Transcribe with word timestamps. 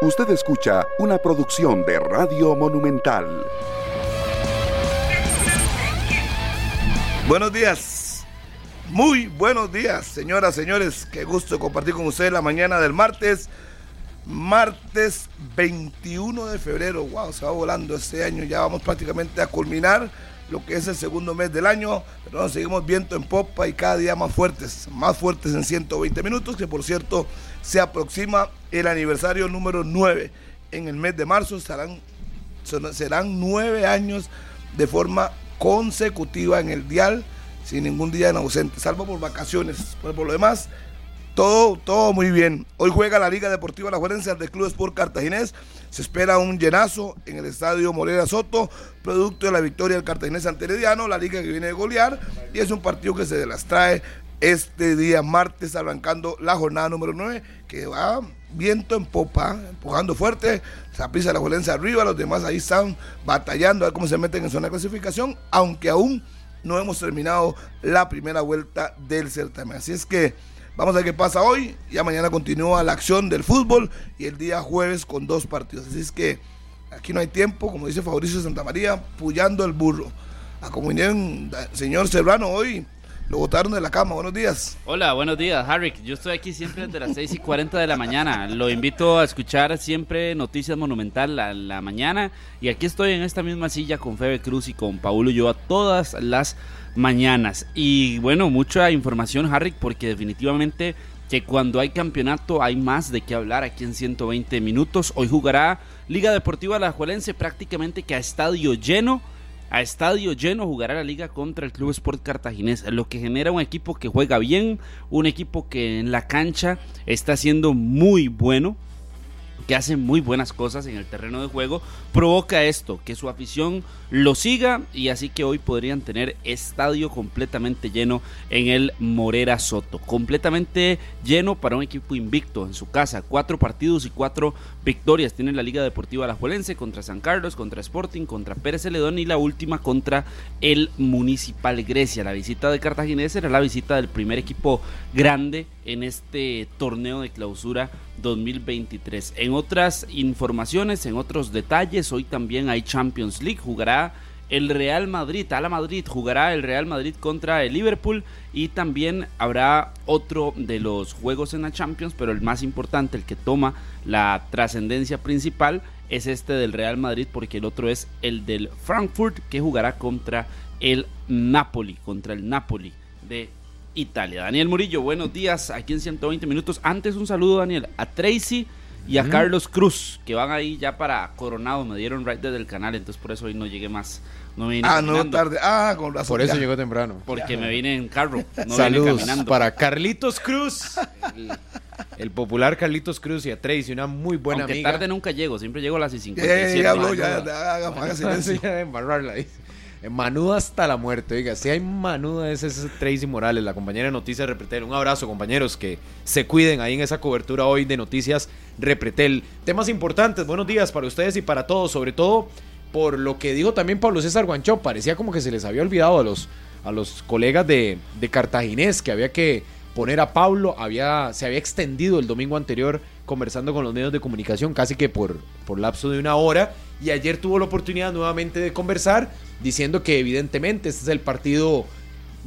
Usted 0.00 0.30
escucha 0.30 0.86
una 1.00 1.18
producción 1.18 1.84
de 1.84 1.98
Radio 1.98 2.54
Monumental. 2.54 3.44
Buenos 7.26 7.52
días. 7.52 8.24
Muy 8.90 9.26
buenos 9.26 9.72
días, 9.72 10.06
señoras, 10.06 10.54
señores. 10.54 11.04
Qué 11.10 11.24
gusto 11.24 11.58
compartir 11.58 11.94
con 11.94 12.06
ustedes 12.06 12.30
la 12.30 12.40
mañana 12.40 12.78
del 12.78 12.92
martes. 12.92 13.48
Martes 14.24 15.28
21 15.56 16.46
de 16.46 16.60
febrero. 16.60 17.02
Wow, 17.04 17.32
se 17.32 17.44
va 17.44 17.50
volando 17.50 17.96
este 17.96 18.22
año. 18.22 18.44
Ya 18.44 18.60
vamos 18.60 18.82
prácticamente 18.82 19.42
a 19.42 19.48
culminar 19.48 20.08
lo 20.50 20.64
que 20.64 20.74
es 20.74 20.88
el 20.88 20.96
segundo 20.96 21.34
mes 21.34 21.52
del 21.52 21.66
año. 21.66 22.02
Pero 22.24 22.48
seguimos 22.48 22.84
viento 22.84 23.16
en 23.16 23.22
popa 23.22 23.68
y 23.68 23.72
cada 23.72 23.96
día 23.96 24.16
más 24.16 24.32
fuertes. 24.32 24.88
Más 24.92 25.16
fuertes 25.16 25.54
en 25.54 25.64
120 25.64 26.22
minutos. 26.22 26.56
Que 26.56 26.66
por 26.66 26.82
cierto, 26.82 27.26
se 27.62 27.80
aproxima 27.80 28.50
el 28.70 28.86
aniversario 28.86 29.48
número 29.48 29.84
9 29.84 30.30
en 30.72 30.88
el 30.88 30.96
mes 30.96 31.16
de 31.16 31.26
marzo. 31.26 31.60
Serán, 31.60 32.00
serán 32.92 33.40
nueve 33.40 33.86
años 33.86 34.28
de 34.76 34.86
forma 34.86 35.32
consecutiva 35.58 36.60
en 36.60 36.70
el 36.70 36.88
dial, 36.88 37.24
sin 37.64 37.84
ningún 37.84 38.10
día 38.10 38.28
en 38.28 38.36
ausente, 38.36 38.80
salvo 38.80 39.04
por 39.04 39.20
vacaciones. 39.20 39.96
Pero 40.00 40.14
por 40.14 40.26
lo 40.26 40.32
demás, 40.32 40.68
todo, 41.38 41.76
todo 41.76 42.12
muy 42.12 42.32
bien. 42.32 42.66
Hoy 42.78 42.90
juega 42.92 43.20
la 43.20 43.30
Liga 43.30 43.48
Deportiva 43.48 43.92
La 43.92 43.98
Juerense 43.98 44.34
del 44.34 44.50
Club 44.50 44.66
Sport 44.66 44.92
Cartaginés. 44.92 45.54
Se 45.88 46.02
espera 46.02 46.36
un 46.36 46.58
llenazo 46.58 47.14
en 47.26 47.36
el 47.36 47.44
estadio 47.44 47.92
Morera 47.92 48.26
Soto, 48.26 48.68
producto 49.04 49.46
de 49.46 49.52
la 49.52 49.60
victoria 49.60 49.96
del 49.96 50.04
Cartaginés 50.04 50.46
ante 50.46 50.66
la 50.66 51.16
liga 51.16 51.40
que 51.40 51.46
viene 51.46 51.68
de 51.68 51.72
golear. 51.72 52.18
Y 52.52 52.58
es 52.58 52.72
un 52.72 52.82
partido 52.82 53.14
que 53.14 53.24
se 53.24 53.46
las 53.46 53.66
trae 53.66 54.02
este 54.40 54.96
día 54.96 55.22
martes, 55.22 55.76
arrancando 55.76 56.36
la 56.40 56.56
jornada 56.56 56.88
número 56.88 57.12
9, 57.12 57.40
que 57.68 57.86
va 57.86 58.20
viento 58.50 58.96
en 58.96 59.06
popa, 59.06 59.56
empujando 59.70 60.16
fuerte, 60.16 60.60
pisa 61.12 61.32
la 61.32 61.38
violencia 61.38 61.74
arriba, 61.74 62.02
los 62.02 62.16
demás 62.16 62.42
ahí 62.42 62.56
están 62.56 62.96
batallando 63.24 63.84
a 63.84 63.90
ver 63.90 63.94
cómo 63.94 64.08
se 64.08 64.18
meten 64.18 64.42
en 64.42 64.50
zona 64.50 64.66
de 64.66 64.70
clasificación, 64.72 65.38
aunque 65.52 65.88
aún 65.88 66.20
no 66.64 66.80
hemos 66.80 66.98
terminado 66.98 67.54
la 67.80 68.08
primera 68.08 68.40
vuelta 68.40 68.96
del 69.06 69.30
certamen. 69.30 69.76
Así 69.76 69.92
es 69.92 70.04
que 70.04 70.34
vamos 70.78 70.94
a 70.94 70.98
ver 70.98 71.06
qué 71.06 71.12
pasa 71.12 71.42
hoy, 71.42 71.74
ya 71.90 72.04
mañana 72.04 72.30
continúa 72.30 72.84
la 72.84 72.92
acción 72.92 73.28
del 73.28 73.42
fútbol 73.42 73.90
y 74.16 74.26
el 74.26 74.38
día 74.38 74.62
jueves 74.62 75.04
con 75.04 75.26
dos 75.26 75.44
partidos. 75.44 75.88
Así 75.88 75.98
es 75.98 76.12
que 76.12 76.38
aquí 76.92 77.12
no 77.12 77.18
hay 77.18 77.26
tiempo, 77.26 77.70
como 77.72 77.88
dice 77.88 78.00
Fabricio 78.00 78.40
Santa 78.40 78.62
María, 78.62 79.02
puyando 79.18 79.64
el 79.64 79.72
burro. 79.72 80.10
A 80.60 80.70
señor 81.72 82.08
Serrano, 82.08 82.48
hoy 82.48 82.86
lo 83.28 83.38
botaron 83.38 83.72
de 83.72 83.80
la 83.80 83.90
cama. 83.90 84.14
Buenos 84.14 84.32
días. 84.32 84.78
Hola, 84.86 85.12
buenos 85.12 85.36
días, 85.36 85.68
Harry. 85.68 85.92
Yo 86.04 86.14
estoy 86.14 86.34
aquí 86.34 86.52
siempre 86.52 86.86
desde 86.86 86.98
las 86.98 87.14
6 87.14 87.34
y 87.34 87.38
40 87.38 87.78
de 87.78 87.86
la 87.86 87.96
mañana. 87.96 88.48
Lo 88.48 88.70
invito 88.70 89.18
a 89.18 89.24
escuchar 89.24 89.76
siempre 89.76 90.34
Noticias 90.34 90.78
Monumental 90.78 91.38
a 91.38 91.52
la 91.52 91.82
mañana. 91.82 92.30
Y 92.60 92.68
aquí 92.68 92.86
estoy 92.86 93.12
en 93.12 93.22
esta 93.22 93.42
misma 93.42 93.68
silla 93.68 93.98
con 93.98 94.16
Febe 94.16 94.40
Cruz 94.40 94.68
y 94.68 94.74
con 94.74 94.98
Paulo 94.98 95.30
Yoa 95.30 95.54
todas 95.54 96.14
las 96.14 96.56
mañanas. 96.96 97.66
Y 97.74 98.18
bueno, 98.20 98.48
mucha 98.48 98.90
información, 98.90 99.52
Harry, 99.52 99.74
porque 99.78 100.08
definitivamente 100.08 100.94
que 101.28 101.44
cuando 101.44 101.78
hay 101.80 101.90
campeonato 101.90 102.62
hay 102.62 102.76
más 102.76 103.12
de 103.12 103.20
qué 103.20 103.34
hablar 103.34 103.62
aquí 103.62 103.84
en 103.84 103.92
120 103.92 104.62
minutos. 104.62 105.12
Hoy 105.14 105.28
jugará 105.28 105.80
Liga 106.08 106.32
Deportiva 106.32 106.78
La 106.78 106.94
prácticamente 107.36 108.02
que 108.02 108.14
a 108.14 108.18
estadio 108.18 108.72
lleno 108.72 109.20
a 109.70 109.80
estadio 109.82 110.32
lleno 110.32 110.66
jugará 110.66 110.94
la 110.94 111.04
liga 111.04 111.28
contra 111.28 111.66
el 111.66 111.72
Club 111.72 111.90
Sport 111.90 112.22
Cartaginés, 112.22 112.84
lo 112.90 113.08
que 113.08 113.18
genera 113.18 113.52
un 113.52 113.60
equipo 113.60 113.94
que 113.94 114.08
juega 114.08 114.38
bien, 114.38 114.78
un 115.10 115.26
equipo 115.26 115.68
que 115.68 116.00
en 116.00 116.10
la 116.10 116.26
cancha 116.26 116.78
está 117.06 117.36
siendo 117.36 117.74
muy 117.74 118.28
bueno, 118.28 118.76
que 119.68 119.76
hace 119.76 119.98
muy 119.98 120.22
buenas 120.22 120.54
cosas 120.54 120.86
en 120.86 120.96
el 120.96 121.04
terreno 121.04 121.42
de 121.42 121.46
juego, 121.46 121.82
provoca 122.12 122.64
esto, 122.64 122.98
que 123.04 123.14
su 123.14 123.28
afición 123.28 123.84
lo 124.10 124.34
siga 124.34 124.80
y 124.94 125.08
así 125.10 125.28
que 125.28 125.44
hoy 125.44 125.58
podrían 125.58 126.00
tener 126.00 126.36
estadio 126.42 127.10
completamente 127.10 127.90
lleno 127.90 128.22
en 128.48 128.68
el 128.68 128.94
Morera 128.98 129.58
Soto, 129.58 129.98
completamente 129.98 130.98
lleno 131.22 131.54
para 131.54 131.76
un 131.76 131.82
equipo 131.82 132.14
invicto 132.14 132.64
en 132.64 132.72
su 132.72 132.90
casa, 132.90 133.20
cuatro 133.20 133.58
partidos 133.58 134.06
y 134.06 134.10
cuatro 134.10 134.54
victorias 134.86 135.34
tiene 135.34 135.52
la 135.52 135.62
Liga 135.62 135.82
Deportiva 135.82 136.24
Alajuelense 136.24 136.74
contra 136.74 137.02
San 137.02 137.20
Carlos, 137.20 137.54
contra 137.54 137.82
Sporting, 137.82 138.24
contra 138.24 138.54
Pérez 138.54 138.82
Celedón 138.82 139.18
y 139.18 139.26
la 139.26 139.36
última 139.36 139.82
contra 139.82 140.24
el 140.62 140.88
Municipal 140.96 141.84
Grecia. 141.84 142.24
La 142.24 142.32
visita 142.32 142.70
de 142.70 142.80
Cartaginés 142.80 143.36
era 143.36 143.50
la 143.50 143.60
visita 143.60 143.96
del 143.96 144.08
primer 144.08 144.38
equipo 144.38 144.80
grande 145.12 145.66
en 145.88 146.02
este 146.02 146.68
torneo 146.76 147.22
de 147.22 147.30
clausura 147.30 147.90
2023. 148.22 149.32
En 149.36 149.54
otras 149.54 150.06
informaciones, 150.10 151.06
en 151.06 151.16
otros 151.16 151.50
detalles, 151.50 152.12
hoy 152.12 152.24
también 152.24 152.68
hay 152.68 152.82
Champions 152.82 153.42
League, 153.42 153.58
jugará 153.58 154.12
el 154.50 154.68
Real 154.68 155.08
Madrid, 155.08 155.50
a 155.52 155.60
la 155.60 155.70
Madrid, 155.70 156.04
jugará 156.06 156.52
el 156.52 156.62
Real 156.62 156.84
Madrid 156.84 157.14
contra 157.18 157.64
el 157.64 157.72
Liverpool 157.72 158.22
y 158.52 158.68
también 158.68 159.28
habrá 159.38 159.92
otro 160.04 160.52
de 160.56 160.78
los 160.78 161.14
juegos 161.14 161.54
en 161.54 161.62
la 161.62 161.72
Champions, 161.72 162.14
pero 162.16 162.32
el 162.32 162.42
más 162.42 162.62
importante, 162.62 163.16
el 163.16 163.24
que 163.24 163.36
toma 163.36 163.74
la 164.04 164.46
trascendencia 164.50 165.18
principal, 165.18 165.82
es 166.10 166.26
este 166.26 166.52
del 166.52 166.72
Real 166.72 166.98
Madrid 166.98 167.26
porque 167.30 167.58
el 167.58 167.64
otro 167.64 167.88
es 167.88 168.08
el 168.22 168.44
del 168.44 168.68
Frankfurt 168.84 169.38
que 169.50 169.60
jugará 169.60 169.96
contra 169.96 170.46
el 170.80 171.06
Napoli, 171.28 171.98
contra 172.04 172.34
el 172.34 172.48
Napoli 172.48 172.92
de 173.28 173.50
Italia. 174.00 174.42
Daniel 174.42 174.68
Murillo, 174.68 175.02
buenos 175.02 175.32
días, 175.32 175.70
aquí 175.70 175.92
en 175.92 176.00
120 176.00 176.46
minutos. 176.46 176.80
Antes 176.82 177.16
un 177.16 177.26
saludo, 177.26 177.58
Daniel, 177.58 177.88
a 177.96 178.06
Tracy 178.06 178.66
y 179.08 179.18
a 179.18 179.28
Carlos 179.28 179.68
Cruz, 179.68 180.20
que 180.24 180.34
van 180.34 180.50
ahí 180.50 180.76
ya 180.76 180.96
para 180.96 181.32
Coronado, 181.34 181.84
me 181.84 181.96
dieron 181.96 182.24
right 182.26 182.40
desde 182.40 182.56
el 182.58 182.66
canal, 182.66 182.94
entonces 182.94 183.20
por 183.20 183.32
eso 183.32 183.46
hoy 183.46 183.54
no 183.54 183.66
llegué 183.66 183.88
más. 183.88 184.22
No 184.56 184.68
vine 184.68 184.88
ah, 184.90 185.00
no 185.00 185.28
tarde. 185.30 185.56
Ah, 185.62 185.94
con 185.96 186.12
razón. 186.12 186.34
Por 186.34 186.42
eso 186.42 186.56
llegó 186.56 186.76
temprano. 186.76 187.22
Porque 187.24 187.56
me 187.56 187.68
vine 187.70 187.94
en 187.94 188.08
carro. 188.08 188.44
No 188.66 188.74
Saludos 188.74 189.22
para 189.46 189.72
Carlitos 189.72 190.40
Cruz. 190.40 190.98
El, 192.16 192.32
popular 192.32 192.76
Carlitos 192.76 193.20
Cruz 193.20 193.46
y 193.46 193.52
a 193.52 193.60
Tracy, 193.60 193.92
una 193.92 194.08
muy 194.08 194.36
buena 194.36 194.62
Aunque 194.62 194.74
amiga. 194.74 194.92
tarde 194.92 195.06
nunca 195.06 195.30
llego, 195.30 195.60
siempre 195.60 195.80
llego 195.80 195.96
a 195.96 196.00
las 196.00 196.12
57. 196.12 196.82
ya 196.82 196.90
habló, 196.90 197.14
ya, 197.14 197.44
ya, 197.44 197.74
haga 197.76 198.14
silencio. 198.16 198.60
ya 198.60 198.74
de 198.74 198.80
embarrarla, 198.80 199.34
Manuda 200.08 200.56
hasta 200.56 200.86
la 200.86 200.96
muerte, 200.96 201.34
oiga, 201.34 201.56
si 201.56 201.70
hay 201.70 201.80
manuda 201.80 202.52
es 202.52 202.62
ese 202.62 202.88
Tracy 203.00 203.26
Morales, 203.26 203.64
la 203.64 203.74
compañera 203.74 204.06
de 204.06 204.12
Noticias 204.12 204.48
Repretel. 204.48 204.84
Un 204.84 204.94
abrazo, 204.94 205.26
compañeros, 205.26 205.76
que 205.76 205.98
se 206.22 206.46
cuiden 206.46 206.80
ahí 206.80 206.94
en 206.94 207.00
esa 207.00 207.20
cobertura 207.20 207.66
hoy 207.66 207.84
de 207.84 207.96
Noticias 207.96 208.48
Repretel. 208.78 209.42
Temas 209.64 209.88
importantes, 209.88 210.46
buenos 210.46 210.68
días 210.68 210.92
para 210.92 211.08
ustedes 211.08 211.36
y 211.36 211.42
para 211.42 211.66
todos, 211.66 211.90
sobre 211.90 212.12
todo 212.12 212.48
por 212.92 213.18
lo 213.18 213.40
que 213.40 213.54
dijo 213.54 213.74
también 213.74 213.98
Pablo 213.98 214.22
César 214.22 214.44
Guancho, 214.44 214.78
parecía 214.78 215.16
como 215.16 215.32
que 215.32 215.40
se 215.40 215.50
les 215.50 215.64
había 215.64 215.82
olvidado 215.82 216.20
a 216.20 216.22
los, 216.22 216.48
a 216.84 216.92
los 216.92 217.24
colegas 217.24 217.66
de, 217.66 217.98
de 218.20 218.28
Cartaginés 218.28 219.02
que 219.02 219.10
había 219.10 219.32
que 219.32 219.64
poner 219.96 220.20
a 220.20 220.32
Pablo, 220.32 220.76
había, 220.78 221.32
se 221.32 221.44
había 221.44 221.58
extendido 221.58 222.20
el 222.20 222.28
domingo 222.28 222.56
anterior 222.56 223.00
conversando 223.28 223.72
con 223.72 223.84
los 223.84 223.94
medios 223.94 224.10
de 224.12 224.18
comunicación 224.18 224.74
casi 224.74 224.96
que 224.96 225.08
por, 225.08 225.38
por 225.64 225.78
lapso 225.78 226.10
de 226.10 226.18
una 226.18 226.34
hora 226.34 226.74
y 227.00 227.10
ayer 227.10 227.36
tuvo 227.36 227.60
la 227.60 227.66
oportunidad 227.66 228.12
nuevamente 228.12 228.58
de 228.58 228.72
conversar 228.72 229.30
diciendo 229.62 230.02
que 230.02 230.18
evidentemente 230.18 230.88
este 230.88 231.02
es 231.02 231.08
el 231.08 231.20
partido 231.20 231.84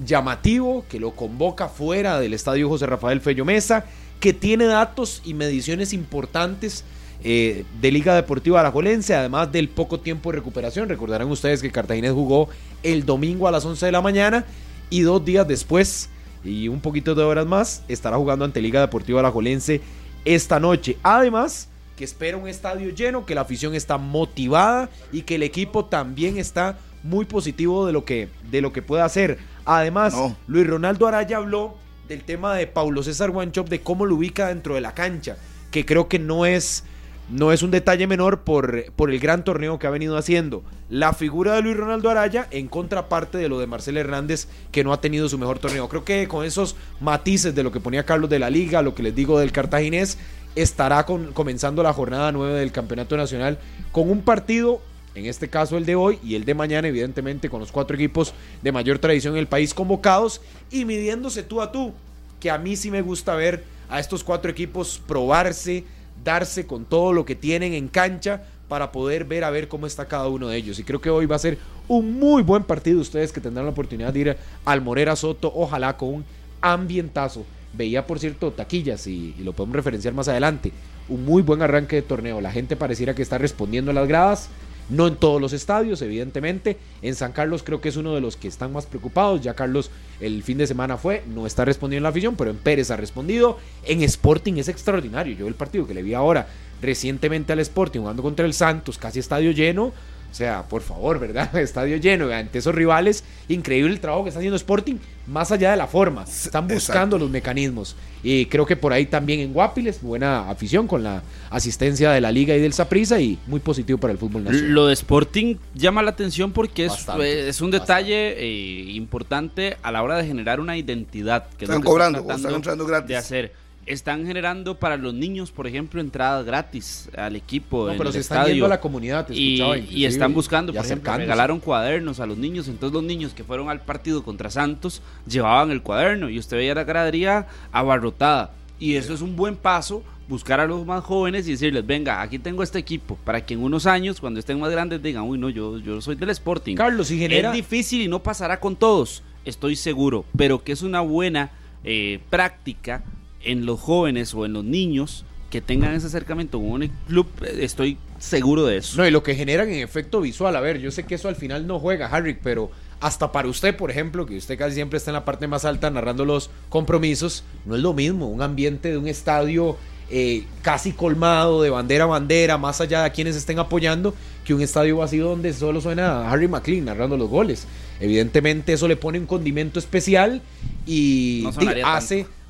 llamativo 0.06 0.86
que 0.90 1.00
lo 1.00 1.12
convoca 1.12 1.70
fuera 1.70 2.20
del 2.20 2.34
estadio 2.34 2.68
José 2.68 2.86
Rafael 2.86 3.22
Fello 3.22 3.46
Mesa, 3.46 3.86
que 4.20 4.34
tiene 4.34 4.66
datos 4.66 5.22
y 5.24 5.34
mediciones 5.34 5.94
importantes 5.94 6.84
eh, 7.24 7.66
de 7.80 7.92
Liga 7.92 8.16
Deportiva 8.16 8.60
Alajuelense, 8.60 9.16
además 9.16 9.52
del 9.52 9.70
poco 9.70 10.00
tiempo 10.00 10.32
de 10.32 10.38
recuperación. 10.38 10.90
Recordarán 10.90 11.30
ustedes 11.30 11.62
que 11.62 11.72
Cartagena 11.72 12.12
jugó 12.12 12.50
el 12.84 13.06
domingo 13.06 13.48
a 13.48 13.52
las 13.52 13.66
11 13.66 13.86
de 13.86 13.92
la 13.92 14.02
mañana 14.02 14.46
y 14.90 15.02
dos 15.02 15.24
días 15.24 15.48
después 15.48 16.10
y 16.44 16.68
un 16.68 16.82
poquito 16.82 17.14
de 17.14 17.24
horas 17.24 17.46
más 17.46 17.84
estará 17.88 18.18
jugando 18.18 18.46
ante 18.46 18.62
Liga 18.62 18.82
Deportiva 18.82 19.20
Alajuelense 19.20 19.82
esta 20.26 20.60
noche. 20.60 20.98
Además, 21.04 21.70
que 21.96 22.04
espera 22.04 22.38
un 22.38 22.48
estadio 22.48 22.90
lleno, 22.90 23.26
que 23.26 23.36
la 23.36 23.42
afición 23.42 23.76
está 23.76 23.98
motivada 23.98 24.90
y 25.12 25.22
que 25.22 25.36
el 25.36 25.44
equipo 25.44 25.86
también 25.86 26.38
está 26.38 26.78
muy 27.04 27.26
positivo 27.26 27.86
de 27.86 27.94
lo 27.94 28.06
que, 28.06 28.30
de 28.50 28.62
lo 28.62 28.74
que 28.74 28.82
puede 28.82 29.04
hacer. 29.04 29.40
Además, 29.66 30.16
Luis 30.48 30.68
Ronaldo 30.68 31.08
Araya 31.08 31.38
habló 31.38 31.76
del 32.08 32.24
tema 32.24 32.56
de 32.56 32.68
Paulo 32.68 33.04
César 33.04 33.32
Guanchop, 33.32 33.70
de 33.70 33.82
cómo 33.82 34.06
lo 34.06 34.16
ubica 34.16 34.48
dentro 34.48 34.76
de 34.76 34.82
la 34.82 34.94
cancha, 34.94 35.38
que 35.72 35.86
creo 35.86 36.08
que 36.08 36.20
no 36.20 36.46
es, 36.46 36.84
no 37.30 37.52
es 37.52 37.64
un 37.64 37.72
detalle 37.72 38.08
menor 38.08 38.42
por, 38.42 38.92
por 38.94 39.12
el 39.12 39.20
gran 39.20 39.44
torneo 39.44 39.80
que 39.80 39.88
ha 39.88 39.92
venido 39.92 40.18
haciendo. 40.18 40.64
La 40.90 41.14
figura 41.14 41.54
de 41.54 41.62
Luis 41.62 41.78
Ronaldo 41.78 42.10
Araya 42.10 42.48
en 42.52 42.68
contraparte 42.68 43.38
de 43.38 43.48
lo 43.48 43.60
de 43.60 43.68
Marcel 43.68 43.98
Hernández, 43.98 44.48
que 44.72 44.84
no 44.84 44.92
ha 44.92 45.02
tenido 45.02 45.30
su 45.30 45.38
mejor 45.38 45.60
torneo. 45.60 45.88
Creo 45.88 46.04
que 46.04 46.28
con 46.28 46.46
esos 46.46 46.76
matices 47.00 47.56
de 47.56 47.64
lo 47.64 47.72
que 47.72 47.80
ponía 47.80 48.06
Carlos 48.06 48.30
de 48.30 48.40
la 48.40 48.50
Liga, 48.50 48.82
lo 48.82 48.96
que 48.96 49.04
les 49.04 49.16
digo 49.16 49.40
del 49.40 49.52
cartaginés, 49.52 50.18
estará 50.56 51.06
comenzando 51.06 51.82
la 51.84 51.94
jornada 51.94 52.32
9 52.32 52.60
del 52.60 52.72
Campeonato 52.72 53.16
Nacional 53.16 53.58
con 53.92 54.10
un 54.10 54.22
partido 54.22 54.82
en 55.16 55.26
este 55.26 55.50
caso 55.50 55.78
el 55.78 55.86
de 55.86 55.96
hoy 55.96 56.20
y 56.24 56.36
el 56.36 56.46
de 56.46 56.54
mañana, 56.54 56.88
evidentemente 56.88 57.50
con 57.50 57.60
los 57.60 57.72
cuatro 57.72 57.96
equipos 57.96 58.34
de 58.62 58.72
mayor 58.72 59.00
tradición 59.00 59.34
en 59.34 59.40
el 59.40 59.48
país 59.48 59.74
convocados 59.74 60.42
y 60.70 60.86
midiéndose 60.86 61.44
tú 61.44 61.62
a 61.62 61.72
tú, 61.72 61.94
que 62.40 62.50
a 62.50 62.58
mí 62.58 62.78
sí 62.78 62.92
me 62.92 63.02
gusta 63.02 63.36
ver 63.36 63.66
a 63.90 64.00
estos 64.00 64.24
cuatro 64.24 64.50
equipos 64.50 65.02
probarse, 65.06 65.84
darse 66.24 66.66
con 66.66 66.86
todo 66.86 67.14
lo 67.14 67.26
que 67.26 67.36
tienen 67.36 67.74
en 67.74 67.88
cancha 67.88 68.44
para 68.68 68.92
poder 68.92 69.26
ver 69.26 69.44
a 69.44 69.50
ver 69.50 69.68
cómo 69.68 69.86
está 69.86 70.08
cada 70.08 70.28
uno 70.28 70.48
de 70.48 70.58
ellos. 70.58 70.80
Y 70.80 70.84
creo 70.84 71.02
que 71.02 71.10
hoy 71.10 71.26
va 71.26 71.36
a 71.36 71.40
ser 71.40 71.58
un 71.88 72.20
muy 72.20 72.42
buen 72.42 72.64
partido. 72.64 73.02
Ustedes 73.02 73.32
que 73.32 73.42
tendrán 73.42 73.66
la 73.66 73.72
oportunidad 73.72 74.14
de 74.14 74.20
ir 74.20 74.38
al 74.64 74.82
Morera 74.82 75.16
Soto, 75.16 75.52
ojalá 75.54 75.98
con 75.98 76.10
un 76.10 76.26
ambientazo. 76.62 77.46
Veía, 77.74 78.08
por 78.08 78.20
cierto, 78.20 78.52
taquillas 78.52 79.08
y, 79.08 79.36
y 79.38 79.44
lo 79.44 79.54
podemos 79.54 79.76
referenciar 79.76 80.14
más 80.14 80.28
adelante. 80.28 80.72
Un 81.10 81.26
muy 81.26 81.42
buen 81.42 81.62
arranque 81.62 81.98
de 81.98 82.02
torneo. 82.02 82.40
La 82.40 82.52
gente 82.52 82.76
pareciera 82.76 83.14
que 83.14 83.22
está 83.22 83.38
respondiendo 83.38 83.92
a 83.92 83.94
las 83.94 84.08
gradas. 84.08 84.50
No 84.92 85.08
en 85.08 85.16
todos 85.16 85.42
los 85.42 85.54
estadios, 85.54 86.02
evidentemente. 86.02 86.78
En 87.02 87.16
San 87.16 87.32
Carlos 87.32 87.64
creo 87.64 87.80
que 87.80 87.90
es 87.90 87.96
uno 87.96 88.14
de 88.14 88.20
los 88.20 88.36
que 88.36 88.50
están 88.50 88.74
más 88.74 88.86
preocupados. 88.86 89.42
Ya 89.42 89.54
Carlos 89.54 89.90
el 90.20 90.44
fin 90.44 90.58
de 90.58 90.68
semana 90.68 90.98
fue, 90.98 91.24
no 91.34 91.48
está 91.48 91.64
respondiendo 91.64 92.00
en 92.00 92.04
la 92.04 92.10
afición, 92.10 92.36
pero 92.36 92.52
en 92.52 92.58
Pérez 92.58 92.92
ha 92.92 92.98
respondido. 92.98 93.58
En 93.86 94.04
Sporting 94.04 94.56
es 94.58 94.68
extraordinario. 94.68 95.36
Yo 95.36 95.48
el 95.48 95.56
partido 95.56 95.88
que 95.88 95.94
le 95.94 96.04
vi 96.04 96.14
ahora 96.14 96.48
recientemente 96.82 97.54
al 97.54 97.60
Sporting 97.60 98.02
jugando 98.02 98.22
contra 98.22 98.46
el 98.46 98.54
Santos, 98.54 98.98
casi 98.98 99.20
estadio 99.20 99.52
lleno. 99.52 99.94
O 100.32 100.34
sea, 100.34 100.64
por 100.64 100.82
favor, 100.82 101.20
¿verdad? 101.20 101.54
Estadio 101.60 101.98
lleno 101.98 102.30
ante 102.32 102.60
esos 102.60 102.74
rivales. 102.74 103.24
Increíble 103.50 103.92
el 103.92 104.00
trabajo 104.00 104.24
que 104.24 104.30
está 104.30 104.40
haciendo 104.40 104.56
Sporting, 104.56 104.96
más 105.28 105.52
allá 105.52 105.72
de 105.72 105.78
la 105.78 105.88
forma. 105.88 106.24
Están 106.24 106.68
buscando 106.68 107.02
Exacto. 107.02 107.18
los 107.20 107.30
mecanismos. 107.30 107.98
Y 108.24 108.46
creo 108.46 108.66
que 108.66 108.78
por 108.78 108.94
ahí 108.94 109.08
también 109.08 109.42
en 109.42 109.52
Guapiles, 109.52 110.02
buena 110.02 110.50
afición 110.50 110.88
con 110.88 111.04
la 111.04 111.22
asistencia 111.50 112.12
de 112.12 112.22
la 112.22 112.32
Liga 112.32 112.56
y 112.56 112.62
del 112.62 112.72
Saprissa 112.72 113.20
y 113.20 113.38
muy 113.48 113.60
positivo 113.60 114.00
para 114.00 114.14
el 114.14 114.20
fútbol 114.20 114.46
nacional. 114.46 114.72
Lo 114.72 114.88
de 114.88 114.94
Sporting 114.94 115.58
llama 115.74 116.02
la 116.02 116.12
atención 116.12 116.54
porque 116.54 116.86
es, 116.86 116.92
Bastante, 116.92 117.26
eh, 117.26 117.50
es 117.50 117.60
un 117.60 117.72
detalle 117.72 118.36
eh, 118.38 118.92
importante 118.92 119.78
a 119.82 119.92
la 119.92 120.02
hora 120.02 120.18
de 120.18 120.26
generar 120.26 120.60
una 120.62 120.78
identidad. 120.78 121.48
Que 121.58 121.66
es 121.66 121.70
lo 121.70 121.76
Están 121.76 121.82
que 121.82 121.88
cobrando, 121.88 122.20
tratando 122.20 122.48
están 122.48 122.56
entrando 122.56 122.86
gratis. 122.86 123.08
De 123.10 123.18
hacer. 123.18 123.61
Están 123.88 124.26
generando 124.28 124.78
para 124.78 124.96
los 124.96 125.14
niños, 125.14 125.52
por 125.52 125.66
ejemplo, 125.66 126.00
entradas 126.02 126.46
gratis 126.46 127.10
al 127.18 127.36
equipo. 127.36 127.86
No, 127.88 127.92
en 127.94 127.98
pero 127.98 128.10
el 128.10 128.14
se 128.14 128.20
están 128.20 128.38
estadio. 128.40 128.54
yendo 128.54 128.66
a 128.68 128.70
la 128.70 128.80
comunidad, 128.80 129.26
te 129.26 129.34
y, 129.34 129.56
escuchaba, 129.56 129.78
y 129.78 130.06
están 130.06 130.34
buscando, 130.34 130.72
por 130.74 130.86
ejemplo, 130.86 131.18
regalaron 131.18 131.60
cuadernos 131.60 132.20
a 132.20 132.26
los 132.28 132.38
niños. 132.38 132.68
Entonces 132.68 132.94
los 132.94 133.04
niños 133.04 133.34
que 133.34 133.44
fueron 133.44 133.70
al 133.70 133.82
partido 133.82 134.24
contra 134.24 134.50
Santos 134.52 135.02
llevaban 135.28 135.72
el 135.72 135.82
cuaderno 135.82 136.30
y 136.30 136.38
usted 136.38 136.58
veía 136.58 136.76
la 136.76 136.84
gradería 136.84 137.48
abarrotada. 137.72 138.52
Y 138.80 138.96
eso 138.96 139.14
es 139.14 139.22
un 139.22 139.36
buen 139.36 139.56
paso, 139.56 140.04
buscar 140.28 140.60
a 140.60 140.66
los 140.68 140.86
más 140.86 141.04
jóvenes 141.04 141.48
y 141.48 141.52
decirles, 141.52 141.86
venga, 141.86 142.22
aquí 142.22 142.40
tengo 142.40 142.64
este 142.64 142.80
equipo, 142.80 143.18
para 143.24 143.46
que 143.46 143.54
en 143.56 143.62
unos 143.64 143.86
años, 143.88 144.20
cuando 144.20 144.40
estén 144.40 144.60
más 144.60 144.72
grandes, 144.72 145.02
digan, 145.04 145.24
uy, 145.24 145.38
no, 145.38 145.50
yo, 145.50 145.78
yo 145.80 146.02
soy 146.02 146.16
del 146.16 146.30
Sporting. 146.30 146.76
Carlos, 146.76 147.12
y 147.12 147.18
genera- 147.20 147.50
Es 147.50 147.56
difícil 147.56 148.02
y 148.02 148.08
no 148.08 148.24
pasará 148.24 148.60
con 148.60 148.76
todos, 148.76 149.22
estoy 149.44 149.76
seguro, 149.76 150.24
pero 150.38 150.64
que 150.64 150.72
es 150.72 150.82
una 150.84 151.02
buena 151.02 151.50
eh, 151.84 152.20
práctica 152.30 153.04
en 153.44 153.66
los 153.66 153.80
jóvenes 153.80 154.34
o 154.34 154.46
en 154.46 154.54
los 154.54 154.64
niños 154.64 155.26
que 155.50 155.62
tengan 155.62 155.94
ese 155.94 156.08
acercamiento 156.08 156.60
con 156.60 156.70
un 156.70 156.92
club, 157.08 157.28
estoy 157.60 157.98
seguro 158.20 158.66
de 158.66 158.78
eso. 158.78 158.98
No, 158.98 159.08
y 159.08 159.12
lo 159.12 159.22
que 159.22 159.36
generan 159.36 159.70
en 159.70 159.84
efecto 159.84 160.22
visual. 160.22 160.56
A 160.56 160.62
ver, 160.62 160.80
yo 160.80 160.92
sé 160.92 161.04
que 161.04 161.16
eso 161.16 161.28
al 161.28 161.36
final 161.36 161.68
no 161.68 161.80
juega, 161.80 162.08
Harry, 162.08 162.38
pero 162.42 162.72
hasta 163.02 163.32
para 163.32 163.50
usted, 163.50 163.76
por 163.76 163.92
ejemplo, 163.92 164.26
que 164.26 164.38
usted 164.38 164.58
casi 164.58 164.76
siempre 164.76 164.98
está 164.98 165.12
en 165.12 165.16
la 165.16 165.26
parte 165.26 165.48
más 165.48 165.66
alta 165.66 165.90
narrando 165.90 166.24
los 166.24 166.50
compromisos, 166.70 167.44
no 167.66 167.76
es 167.76 167.82
lo 167.82 167.94
mismo. 167.94 168.30
Un 168.30 168.42
ambiente 168.42 168.92
de 168.92 168.98
un 168.98 169.08
estadio 169.08 169.76
eh, 170.10 170.46
casi 170.62 170.92
colmado, 170.92 171.62
de 171.62 171.70
bandera 171.70 172.04
a 172.06 172.08
bandera, 172.08 172.58
más 172.58 172.80
allá 172.80 173.04
de 173.04 173.12
quienes 173.12 173.36
estén 173.36 173.60
apoyando, 173.60 174.14
que 174.46 174.54
un 174.54 174.62
estadio 174.62 174.98
vacío 174.98 175.28
donde 175.28 175.54
solo 175.54 175.82
suena 175.82 176.22
a 176.22 176.32
Harry 176.32 176.48
McLean 176.48 176.86
narrando 176.86 177.18
los 177.18 177.30
goles. 177.30 177.66
Evidentemente, 178.00 178.74
eso 178.74 178.88
le 178.88 178.96
pone 178.96 179.20
un 179.20 179.26
condimento 179.26 179.80
especial 179.80 180.42
y 180.86 181.42
No 181.44 181.54
sonaría 181.54 181.96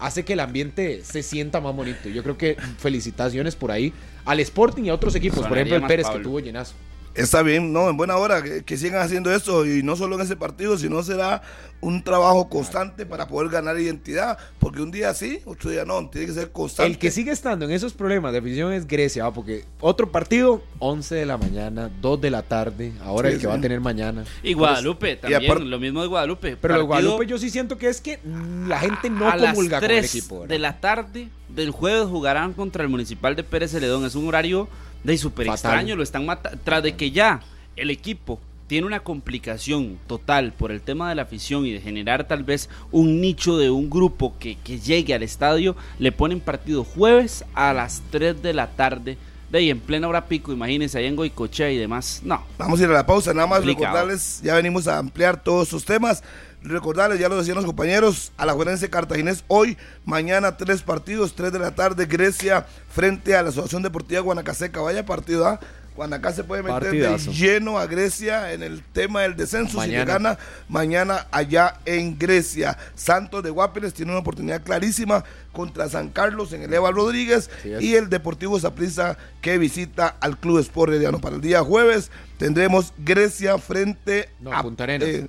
hace, 0.01 0.25
que 0.25 0.33
el 0.33 0.39
ambiente 0.39 1.01
se 1.03 1.23
sienta 1.23 1.61
más 1.61 1.75
bonito. 1.75 2.09
Yo 2.09 2.23
creo 2.23 2.37
que 2.37 2.57
felicitaciones 2.77 3.55
por 3.55 3.71
ahí 3.71 3.93
al 4.25 4.39
Sporting 4.39 4.83
y 4.83 4.89
a 4.89 4.93
otros 4.93 5.15
equipos, 5.15 5.47
por 5.47 5.57
ejemplo 5.57 5.77
el 5.77 5.85
Pérez 5.85 6.07
que 6.09 6.19
tuvo 6.19 6.39
llenazo. 6.39 6.73
Está 7.13 7.41
bien, 7.43 7.73
no, 7.73 7.89
en 7.89 7.97
buena 7.97 8.15
hora 8.17 8.41
que, 8.41 8.63
que 8.63 8.77
sigan 8.77 9.01
haciendo 9.01 9.33
esto 9.33 9.65
y 9.65 9.83
no 9.83 9.95
solo 9.95 10.15
en 10.15 10.21
ese 10.21 10.35
partido, 10.37 10.77
sino 10.77 11.03
será 11.03 11.41
un 11.81 12.03
trabajo 12.03 12.47
constante 12.47 13.05
para 13.05 13.27
poder 13.27 13.49
ganar 13.51 13.77
identidad, 13.79 14.37
porque 14.59 14.81
un 14.81 14.91
día 14.91 15.13
sí, 15.13 15.41
otro 15.45 15.71
día 15.71 15.83
no, 15.83 16.07
tiene 16.09 16.27
que 16.27 16.33
ser 16.33 16.51
constante. 16.51 16.91
El 16.91 16.97
que 16.99 17.11
sigue 17.11 17.31
estando 17.31 17.65
en 17.65 17.71
esos 17.71 17.93
problemas 17.93 18.31
de 18.31 18.37
afición 18.37 18.71
es 18.71 18.87
Grecia, 18.87 19.23
¿va? 19.23 19.33
porque 19.33 19.65
otro 19.79 20.11
partido, 20.11 20.63
11 20.79 21.15
de 21.15 21.25
la 21.25 21.37
mañana, 21.37 21.89
2 22.01 22.21
de 22.21 22.29
la 22.31 22.43
tarde, 22.43 22.93
ahora 23.03 23.29
Sí, 23.29 23.33
el 23.33 23.39
que 23.39 23.45
sí. 23.45 23.47
va 23.47 23.55
a 23.55 23.61
tener 23.61 23.81
mañana. 23.81 24.23
Y 24.43 24.53
Guadalupe 24.53 25.15
también, 25.17 25.43
aparte- 25.51 25.65
lo 25.65 25.79
mismo 25.79 26.01
de 26.01 26.07
Guadalupe. 26.07 26.55
Pero 26.55 26.77
lo 26.77 26.85
Guadalupe 26.85 27.25
yo 27.25 27.37
sí 27.37 27.49
siento 27.49 27.77
que 27.77 27.89
es 27.89 27.99
que 27.99 28.19
la 28.67 28.79
gente 28.79 29.09
no 29.09 29.27
a 29.27 29.35
las 29.35 29.53
comulga 29.55 29.79
con 29.81 29.91
el 29.91 29.97
3 30.01 30.15
equipo. 30.15 30.35
¿verdad? 30.41 30.49
de 30.49 30.59
la 30.59 30.79
tarde 30.79 31.29
del 31.49 31.71
jueves 31.71 32.07
jugarán 32.07 32.53
contra 32.53 32.83
el 32.83 32.89
Municipal 32.89 33.35
de 33.35 33.43
Pérez 33.43 33.71
Celedón. 33.71 34.05
Es 34.05 34.15
un 34.15 34.27
horario 34.27 34.69
de 35.03 35.17
súper 35.17 35.47
extraño, 35.47 35.95
lo 35.95 36.03
están 36.03 36.25
matando. 36.25 36.59
Tras 36.63 36.83
de 36.83 36.95
que 36.95 37.11
ya 37.11 37.41
el 37.75 37.89
equipo 37.89 38.39
tiene 38.67 38.87
una 38.87 39.01
complicación 39.01 39.97
total 40.07 40.53
por 40.53 40.71
el 40.71 40.81
tema 40.81 41.09
de 41.09 41.15
la 41.15 41.23
afición 41.23 41.65
y 41.65 41.73
de 41.73 41.81
generar 41.81 42.27
tal 42.27 42.43
vez 42.43 42.69
un 42.91 43.19
nicho 43.19 43.57
de 43.57 43.69
un 43.69 43.89
grupo 43.89 44.33
que, 44.39 44.55
que 44.55 44.79
llegue 44.79 45.13
al 45.13 45.23
estadio, 45.23 45.75
le 45.99 46.11
ponen 46.13 46.39
partido 46.39 46.83
jueves 46.85 47.43
a 47.53 47.73
las 47.73 48.01
3 48.11 48.41
de 48.41 48.53
la 48.53 48.67
tarde. 48.71 49.17
De 49.49 49.57
ahí 49.57 49.69
en 49.69 49.81
plena 49.81 50.07
hora 50.07 50.27
pico, 50.27 50.53
imagínense, 50.53 50.97
ahí 50.97 51.05
en 51.07 51.17
Goicochea 51.17 51.69
y 51.69 51.77
demás. 51.77 52.21
No, 52.23 52.41
Vamos 52.57 52.79
a 52.79 52.83
ir 52.83 52.89
a 52.89 52.93
la 52.93 53.05
pausa, 53.05 53.33
nada 53.33 53.47
más 53.47 53.59
Complicado. 53.59 53.87
recordarles, 53.87 54.39
ya 54.41 54.55
venimos 54.55 54.87
a 54.87 54.97
ampliar 54.97 55.43
todos 55.43 55.67
estos 55.67 55.83
temas. 55.83 56.23
Recordarles, 56.63 57.19
ya 57.19 57.27
lo 57.27 57.37
decían 57.37 57.55
los 57.55 57.65
compañeros, 57.65 58.31
a 58.37 58.45
la 58.45 58.53
Juerense 58.53 58.89
Cartaginés 58.89 59.43
hoy, 59.47 59.77
mañana 60.05 60.57
tres 60.57 60.83
partidos, 60.83 61.33
3 61.33 61.51
de 61.51 61.59
la 61.59 61.71
tarde, 61.71 62.05
Grecia 62.05 62.65
frente 62.89 63.35
a 63.35 63.41
la 63.41 63.49
Asociación 63.49 63.81
Deportiva 63.81 64.21
Guanacaseca. 64.21 64.79
Vaya 64.81 65.05
partido, 65.05 65.47
¿ah? 65.47 65.59
Guanacaste 65.95 66.41
se 66.41 66.43
puede 66.45 66.63
meter 66.63 66.91
de 66.91 67.17
lleno 67.33 67.77
a 67.77 67.85
Grecia 67.85 68.53
en 68.53 68.63
el 68.63 68.81
tema 68.81 69.21
del 69.23 69.35
descenso. 69.35 69.81
Si 69.81 69.89
le 69.89 69.97
Mañana. 69.97 70.05
gana 70.13 70.37
mañana 70.69 71.27
allá 71.31 71.79
en 71.85 72.17
Grecia. 72.17 72.77
Santos 72.95 73.43
de 73.43 73.49
Guapiles 73.49 73.93
tiene 73.93 74.11
una 74.11 74.21
oportunidad 74.21 74.63
clarísima 74.63 75.25
contra 75.51 75.89
San 75.89 76.09
Carlos 76.09 76.53
en 76.53 76.63
el 76.63 76.73
Eva 76.73 76.91
Rodríguez 76.91 77.49
Sí 77.61 77.73
y 77.81 77.95
el 77.95 78.09
Deportivo 78.09 78.57
Saprissa 78.57 79.17
que 79.41 79.57
visita 79.57 80.15
al 80.21 80.37
Club 80.37 80.59
Sport 80.59 80.93
Herediano. 80.93 81.19
Para 81.19 81.35
el 81.35 81.41
día 81.41 81.61
jueves 81.61 82.09
tendremos 82.37 82.93
Grecia 82.97 83.57
frente 83.57 84.29
No, 84.39 84.53
a 84.53 84.61
Punta 84.63 84.85
Arenas. 84.85 85.07
eh, 85.09 85.27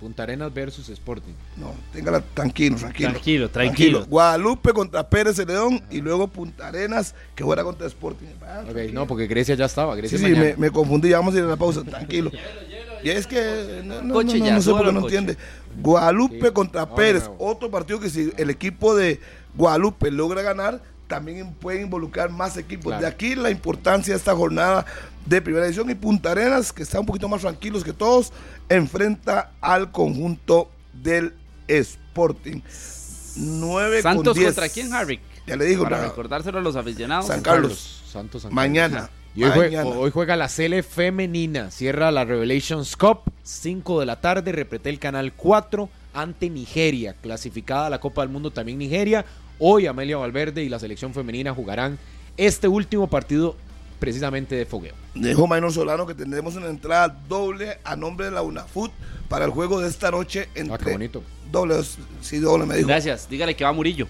Punta 0.00 0.22
Arenas 0.22 0.54
versus 0.54 0.88
Sporting. 0.90 1.32
no, 1.56 1.74
téngala 1.92 2.20
tranquilo, 2.20 2.76
tranquilo. 2.76 3.10
Tranquilo, 3.10 3.50
tranquilo. 3.50 4.06
Guadalupe 4.06 4.72
contra 4.72 5.08
Pérez 5.08 5.36
Celedón 5.36 5.82
y 5.90 6.00
luego 6.00 6.28
Punta 6.28 6.68
Arenas 6.68 7.14
que 7.34 7.42
juega 7.42 7.64
contra 7.64 7.86
Sporting. 7.88 8.26
Ah, 8.42 8.60
Ok, 8.64 8.72
tranquilo. 8.72 9.00
no, 9.00 9.06
porque 9.08 9.26
Grecia 9.26 9.54
ya 9.56 9.64
estaba. 9.64 9.94
Sí, 9.94 10.00
Grecia 10.00 10.18
sí, 10.18 10.24
me, 10.30 10.54
me 10.56 10.70
confundí, 10.70 11.10
vamos 11.10 11.34
a 11.34 11.38
ir 11.38 11.44
a 11.44 11.48
la 11.48 11.56
pausa, 11.56 11.82
tranquilo. 11.82 12.30
Y 13.02 13.10
es 13.10 13.26
que 13.26 13.82
no, 13.84 14.02
no, 14.02 14.14
Coche 14.14 14.38
no, 14.38 14.46
ya, 14.46 14.54
no 14.54 14.62
sé 14.62 14.70
por 14.70 14.86
qué 14.86 14.92
no 14.92 15.00
entiende. 15.00 15.36
Guadalupe 15.80 16.46
Sí. 16.48 16.52
contra 16.52 16.94
Pérez, 16.94 17.28
otro 17.38 17.70
partido 17.70 18.00
que 18.00 18.10
si 18.10 18.32
el 18.36 18.50
equipo 18.50 18.94
de 18.94 19.20
Guadalupe 19.56 20.10
logra 20.10 20.42
ganar, 20.42 20.80
también 21.06 21.54
puede 21.54 21.80
involucrar 21.82 22.30
más 22.30 22.56
equipos. 22.56 22.86
Claro. 22.90 23.00
De 23.02 23.06
aquí 23.08 23.34
la 23.34 23.50
importancia 23.50 24.12
de 24.14 24.18
esta 24.18 24.34
jornada 24.36 24.84
de 25.28 25.42
primera 25.42 25.66
edición 25.66 25.90
y 25.90 25.94
Punta 25.94 26.30
Arenas, 26.32 26.72
que 26.72 26.82
está 26.82 26.98
un 27.00 27.06
poquito 27.06 27.28
más 27.28 27.42
tranquilos 27.42 27.84
que 27.84 27.92
todos, 27.92 28.32
enfrenta 28.68 29.52
al 29.60 29.92
conjunto 29.92 30.70
del 30.92 31.34
Sporting. 31.66 32.60
9 33.36 34.02
Santos 34.02 34.24
con 34.24 34.34
10. 34.34 34.46
contra 34.54 34.68
quién, 34.68 34.92
Harry? 34.92 35.20
Ya 35.46 35.56
le 35.56 35.66
digo, 35.66 35.84
Para 35.84 35.96
nada. 35.98 36.08
recordárselo 36.08 36.58
a 36.58 36.62
los 36.62 36.76
aficionados. 36.76 37.26
San 37.26 37.42
Carlos. 37.42 38.02
Santos 38.10 38.42
San 38.42 38.54
Mañana. 38.54 38.94
Carlos. 38.94 39.10
Y 39.34 39.44
hoy, 39.44 39.50
juega, 39.54 39.84
Mañana. 39.84 39.96
hoy 40.00 40.10
juega 40.10 40.36
la 40.36 40.48
Cele 40.48 40.82
femenina. 40.82 41.70
Cierra 41.70 42.10
la 42.10 42.24
Revelations 42.24 42.96
Cup, 42.96 43.20
5 43.42 44.00
de 44.00 44.06
la 44.06 44.20
tarde. 44.20 44.50
Repreté 44.52 44.88
el 44.90 44.98
canal 44.98 45.32
4 45.34 45.88
ante 46.14 46.48
Nigeria. 46.50 47.14
Clasificada 47.20 47.86
a 47.86 47.90
la 47.90 48.00
Copa 48.00 48.22
del 48.22 48.30
Mundo 48.30 48.50
también 48.50 48.78
Nigeria. 48.78 49.24
Hoy 49.58 49.86
Amelia 49.86 50.16
Valverde 50.16 50.64
y 50.64 50.68
la 50.68 50.78
selección 50.78 51.12
femenina 51.14 51.52
jugarán 51.54 51.98
este 52.36 52.66
último 52.68 53.08
partido 53.08 53.56
precisamente 53.98 54.54
de 54.54 54.66
fogueo. 54.66 54.94
Dijo 55.14 55.46
Maynor 55.46 55.72
Solano 55.72 56.06
que 56.06 56.14
tendremos 56.14 56.54
una 56.56 56.68
entrada 56.68 57.08
doble 57.28 57.78
a 57.84 57.96
nombre 57.96 58.26
de 58.26 58.32
la 58.32 58.42
UNAFUT 58.42 58.90
para 59.28 59.44
el 59.44 59.50
juego 59.50 59.80
de 59.80 59.88
esta 59.88 60.10
noche 60.10 60.48
entre 60.54 60.74
Ah, 60.74 60.78
qué 60.78 60.92
bonito. 60.92 61.22
doble, 61.50 61.74
sí, 62.20 62.38
doble 62.38 62.66
me 62.66 62.76
dijo. 62.76 62.88
Gracias, 62.88 63.28
dígale 63.28 63.54
que 63.56 63.64
va 63.64 63.72
Murillo. 63.72 64.06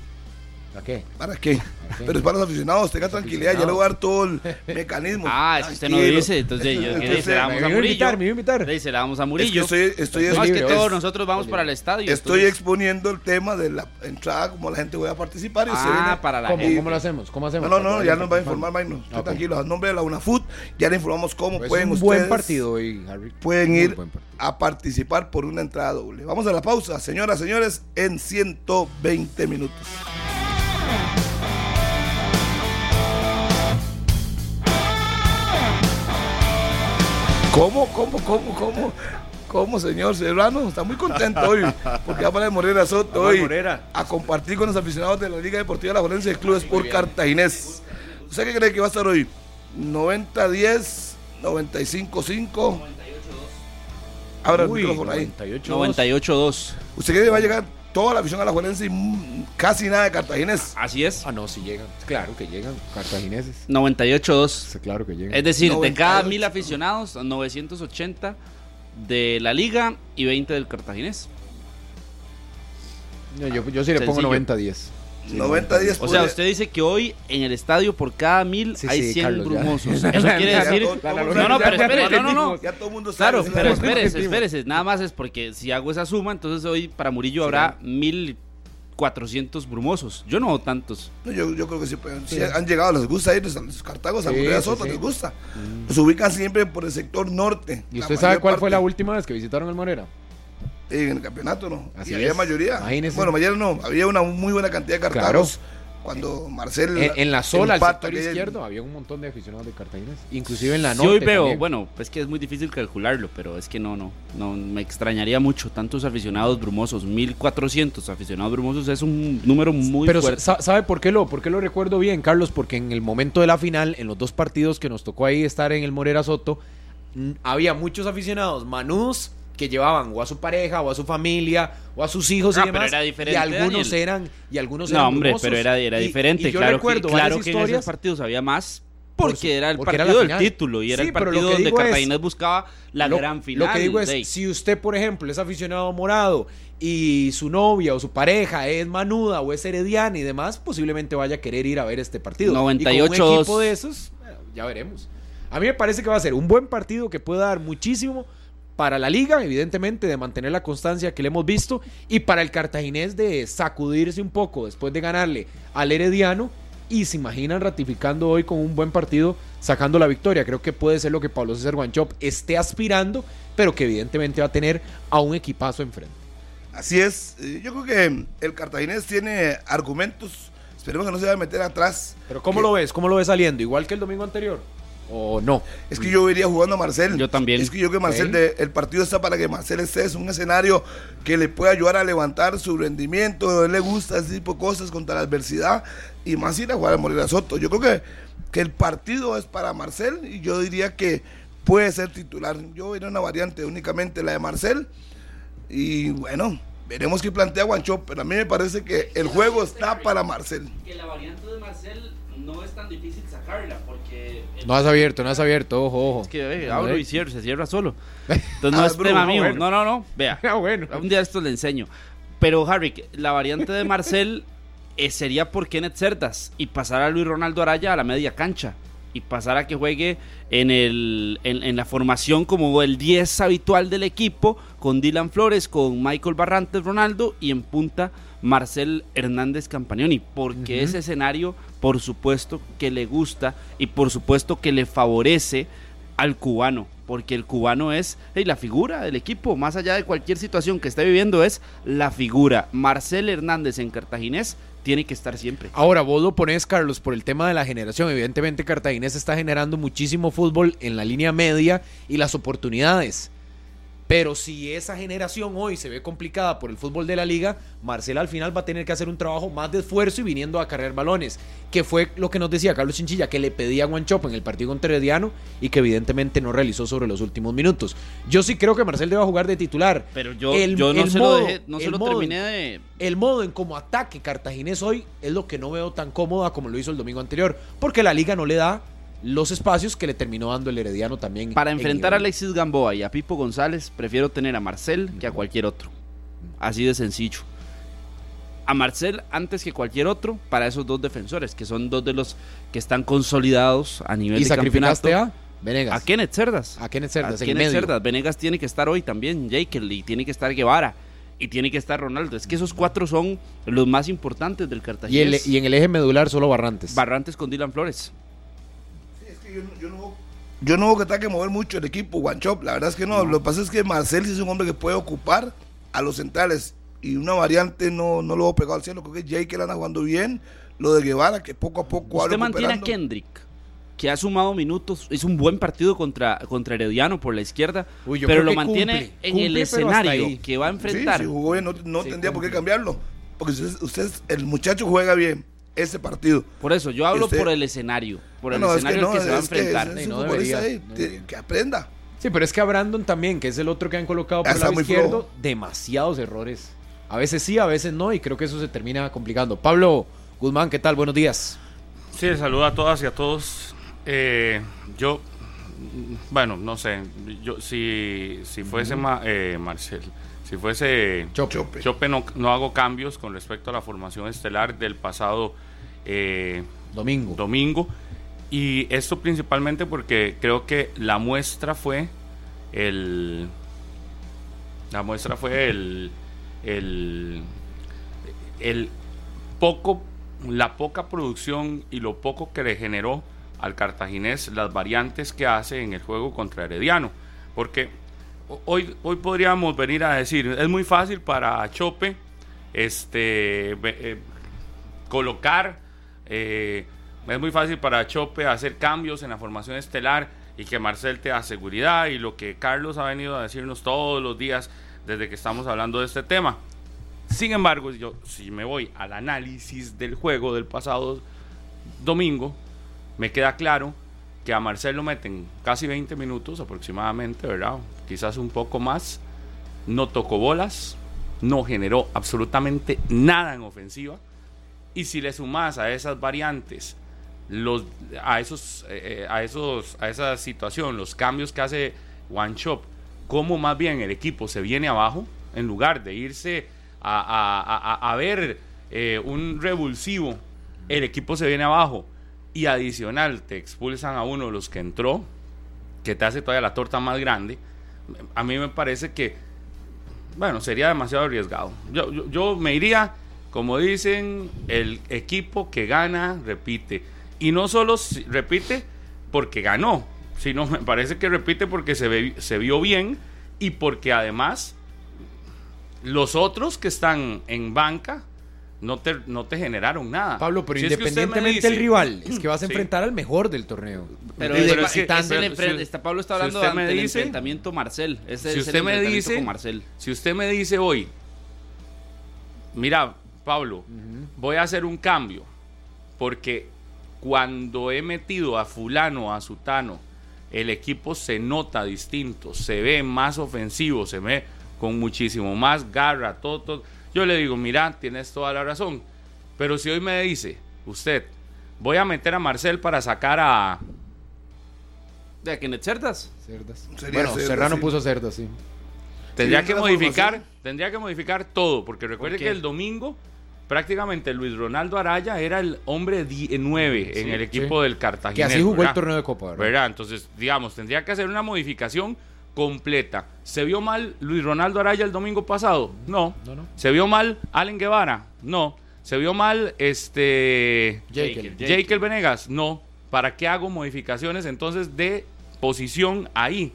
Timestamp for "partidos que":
124.32-124.88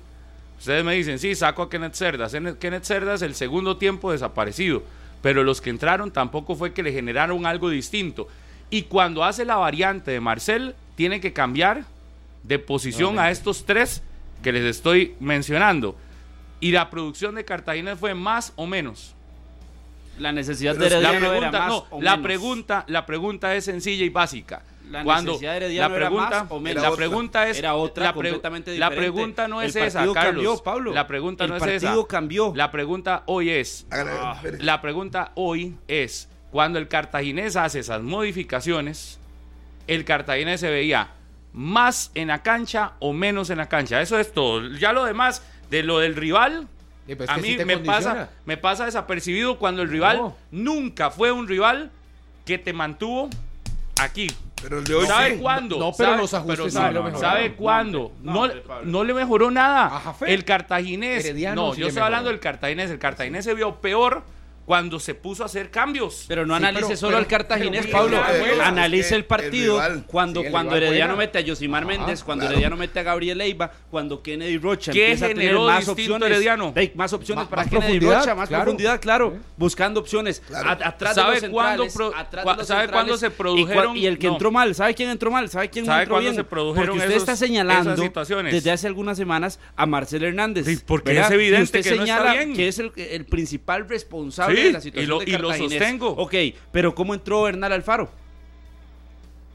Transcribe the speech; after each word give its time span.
Ustedes 0.58 0.84
me 0.84 0.93
dicen, 0.95 1.19
sí, 1.19 1.36
saco 1.36 1.63
a 1.63 1.69
Kenneth 1.69 1.93
Cerdas. 1.95 2.34
En- 2.34 2.56
Kenneth 2.56 2.86
Cerdas 2.86 3.21
el 3.21 3.36
segundo 3.36 3.77
tiempo 3.77 4.12
desaparecido. 4.12 4.84
Pero 5.24 5.44
los 5.44 5.62
que 5.62 5.72
entraron 5.72 6.12
tampoco 6.12 6.56
fue 6.56 6.74
que 6.74 6.84
le 6.84 6.92
generaron 6.92 7.48
algo 7.48 7.70
distinto. 7.70 8.28
Y 8.70 8.84
cuando 8.84 9.24
hace 9.24 9.46
la 9.46 9.56
variante 9.56 10.12
de 10.12 10.20
Marcel, 10.20 10.76
tiene 10.96 11.22
que 11.22 11.32
cambiar 11.34 11.86
de 12.44 12.60
posición 12.60 13.18
a 13.18 13.32
estos 13.32 13.66
tres 13.66 14.04
que 14.44 14.52
les 14.52 14.64
estoy 14.66 15.16
mencionando. 15.22 15.96
Y 16.60 16.72
la 16.72 16.90
producción 16.90 17.36
de 17.36 17.46
Cartagena 17.46 17.96
fue 17.96 18.14
más 18.14 18.52
o 18.58 18.68
menos. 18.68 19.16
La 20.20 20.34
necesidad 20.34 20.76
Pero 20.78 20.98
de 20.98 21.02
La 21.02 21.12
era 21.12 21.20
pregunta, 21.30 21.60
más 21.60 21.70
no, 21.70 21.86
o 21.90 22.02
la 22.02 22.12
menos. 22.12 22.24
pregunta, 22.26 22.86
la 22.88 23.06
pregunta 23.06 23.56
es 23.56 23.66
sencilla 23.66 24.04
y 24.06 24.10
básica. 24.10 24.62
La 24.93 25.03
Cuando 25.03 25.32
necesidad 25.32 25.51
de 25.51 25.58
Herediano 25.58 25.89
la 25.89 25.95
era 25.95 26.08
pregunta, 26.10 26.43
más 26.43 26.51
o 26.51 26.60
menos. 26.60 26.82
la 26.84 26.88
Era 26.89 26.95
pregunta 26.97 27.47
es 27.49 27.58
Era 27.60 27.75
otra 27.75 28.03
la 28.06 28.13
pre- 28.13 28.29
completamente 28.29 28.77
La 28.77 28.89
diferente. 28.89 29.12
pregunta 29.13 29.47
no 29.47 29.62
es 29.62 29.75
El 29.75 29.84
esa, 29.84 29.99
partido 29.99 30.13
Carlos. 30.13 30.34
cambió, 30.34 30.63
Pablo. 30.63 30.93
La 30.93 31.08
pregunta 31.08 31.43
El 31.45 31.49
no 31.49 31.56
es 31.58 31.63
esa. 31.63 31.86
partido 31.88 32.08
cambió. 32.08 32.53
La 32.56 32.71
pregunta 32.71 33.23
hoy 33.25 33.49
es 33.49 33.86
Ah. 33.91 34.39
la 34.60 34.82
pregunta 34.82 35.32
hoy 35.36 35.75
es, 35.88 36.29
cuando 36.51 36.77
el 36.79 36.88
cartaginés 36.88 37.56
hace 37.56 37.79
esas 37.79 38.01
modificaciones, 38.03 39.19
el 39.88 40.06
cartaginés 40.06 40.60
se 40.60 40.69
veía 40.69 41.10
más 41.53 42.12
en 42.15 42.27
la 42.29 42.41
cancha 42.43 42.93
o 42.99 43.13
menos 43.13 43.49
en 43.49 43.58
la 43.58 43.67
cancha. 43.69 44.01
Eso 44.01 44.19
es 44.19 44.32
todo. 44.32 44.62
Ya 44.77 44.93
lo 44.93 45.06
demás, 45.06 45.43
de 45.69 45.84
lo 45.84 45.99
del 45.99 46.15
rival, 46.15 46.67
Sí, 47.08 47.15
pero 47.15 47.23
es 47.25 47.29
a 47.32 47.38
mí 47.38 47.47
sí 47.49 47.58
me, 47.65 47.73
condiciona. 47.73 47.86
pasa, 47.86 48.29
me 48.45 48.58
pasa 48.58 48.86
desapercibido 48.86 49.58
cuando 49.58 49.82
el 49.82 49.89
rival 49.89 50.17
No. 50.17 50.38
nunca 50.51 51.10
fue 51.12 51.32
un 51.32 51.47
rival 51.47 51.91
que 52.45 52.58
te 52.58 52.73
mantuvo 52.73 53.29
aquí. 54.01 54.32
Pero 54.63 54.80
el 54.80 54.84
de 54.86 54.95
hoy 54.95 55.06
¿Sabe 55.06 55.32
sí. 55.36 55.38
cuándo? 55.41 55.78
No, 55.78 55.91
pero 55.95 56.10
¿Sabe- 56.12 56.21
los 56.21 56.34
ajustes 56.34 56.73
pero 56.73 57.04
no, 57.04 57.10
no. 57.12 57.19
¿Sabe 57.19 57.54
cuándo? 57.54 58.12
no, 58.21 58.47
No, 58.86 59.04
le 59.04 59.13
mejoró 59.13 59.52
nada. 59.52 59.95
A 59.95 59.99
Jafé. 59.99 60.34
El 60.34 60.45
cartaginés. 60.45 61.26
Herediano 61.26 61.67
No, 61.67 61.73
sí 61.76 61.82
yo 61.82 61.88
estoy 61.88 62.02
hablando 62.04 62.30
del 62.30 62.39
cartaginés. 62.39 62.89
El 62.89 62.97
cartaginés 62.99 63.43
se 63.45 63.54
vio 63.54 63.76
peor 63.82 64.23
cuando 64.65 64.99
se 64.99 65.13
puso 65.13 65.43
a 65.43 65.47
hacer 65.47 65.69
cambios. 65.69 66.26
Pero 66.28 66.45
no 66.45 66.56
analice 66.56 66.95
solo 66.95 67.17
al 67.17 67.28
cartaginés, 67.28 67.88
Pablo. 67.88 68.21
Analice 68.63 69.15
el 69.15 69.26
partido 69.26 69.82
cuando, 70.08 70.43
cuando 70.49 70.76
Herediano 70.76 71.15
mete 71.15 71.39
a 71.39 71.41
Yosimar 71.41 71.86
Méndez, 71.86 72.23
cuando 72.23 72.43
claro. 72.43 72.54
Herediano 72.54 72.78
mete 72.78 72.99
a 72.99 73.04
Gabriel 73.04 73.38
Leiva, 73.38 73.71
cuando 73.89 74.21
Kennedy 74.21 74.58
Rocha. 74.58 74.91
¿Qué 74.91 75.17
generó 75.17 75.26
a 75.26 75.34
tener 75.34 75.56
más 75.56 75.88
opciones, 75.88 76.30
Herediano? 76.30 76.73
más 76.95 77.13
opciones 77.13 77.47
para 77.47 77.63
más 77.63 77.71
Kennedy 77.71 77.99
Rocha, 77.99 78.36
más 78.36 78.49
profundidad, 78.49 79.02
claro. 79.02 79.38
Buscando 79.58 79.99
opciones. 79.99 80.41
Claro. 80.47 80.84
Atrás 80.84 81.15
¿Sabe 81.15 81.49
cuándo, 81.49 81.86
¿Sabe 82.63 82.89
cuándo 82.89 83.17
se 83.17 83.30
produjeron? 83.30 83.97
Y, 83.97 84.06
el 84.06 84.17
que 84.17 84.28
entró 84.28 84.52
mal, 84.52 84.73
¿sabe 84.76 84.93
quién 84.93 85.10
entró 85.10 85.32
mal? 85.32 85.49
¿Sabe 85.49 85.69
quién 85.69 85.86
¿sabe 85.86 86.04
entró 86.04 86.19
bien? 86.19 86.36
se 86.36 86.43
produjeron 86.43 86.89
Porque 86.89 87.08
usted 87.08 87.17
está 87.17 87.36
señalando 87.36 87.95
desde 88.43 88.71
hace 88.71 88.88
algunas 88.88 89.17
semanas 89.17 89.60
a 89.76 89.86
Marcel 89.86 90.23
Hernández. 90.23 90.84
Porque 90.86 91.19
es 91.19 91.32
evidente 91.32 91.82
que 91.82 91.95
no 91.95 92.04
está 92.04 92.34
que 92.54 92.67
es 92.67 92.80
el 92.80 93.26
principal 93.26 93.88
responsable 93.88 94.53
sí, 94.56 94.63
de 94.63 94.72
la 94.72 94.82
situación. 94.82 95.04
Y 95.04 95.08
lo, 95.08 95.20
de 95.20 95.30
y 95.30 95.38
lo 95.38 95.54
sostengo. 95.54 96.10
Ok, 96.10 96.36
pero 96.72 96.94
¿cómo 96.96 97.13
entró 97.13 97.44
Bernal 97.44 97.72
Alfaro? 97.74 98.10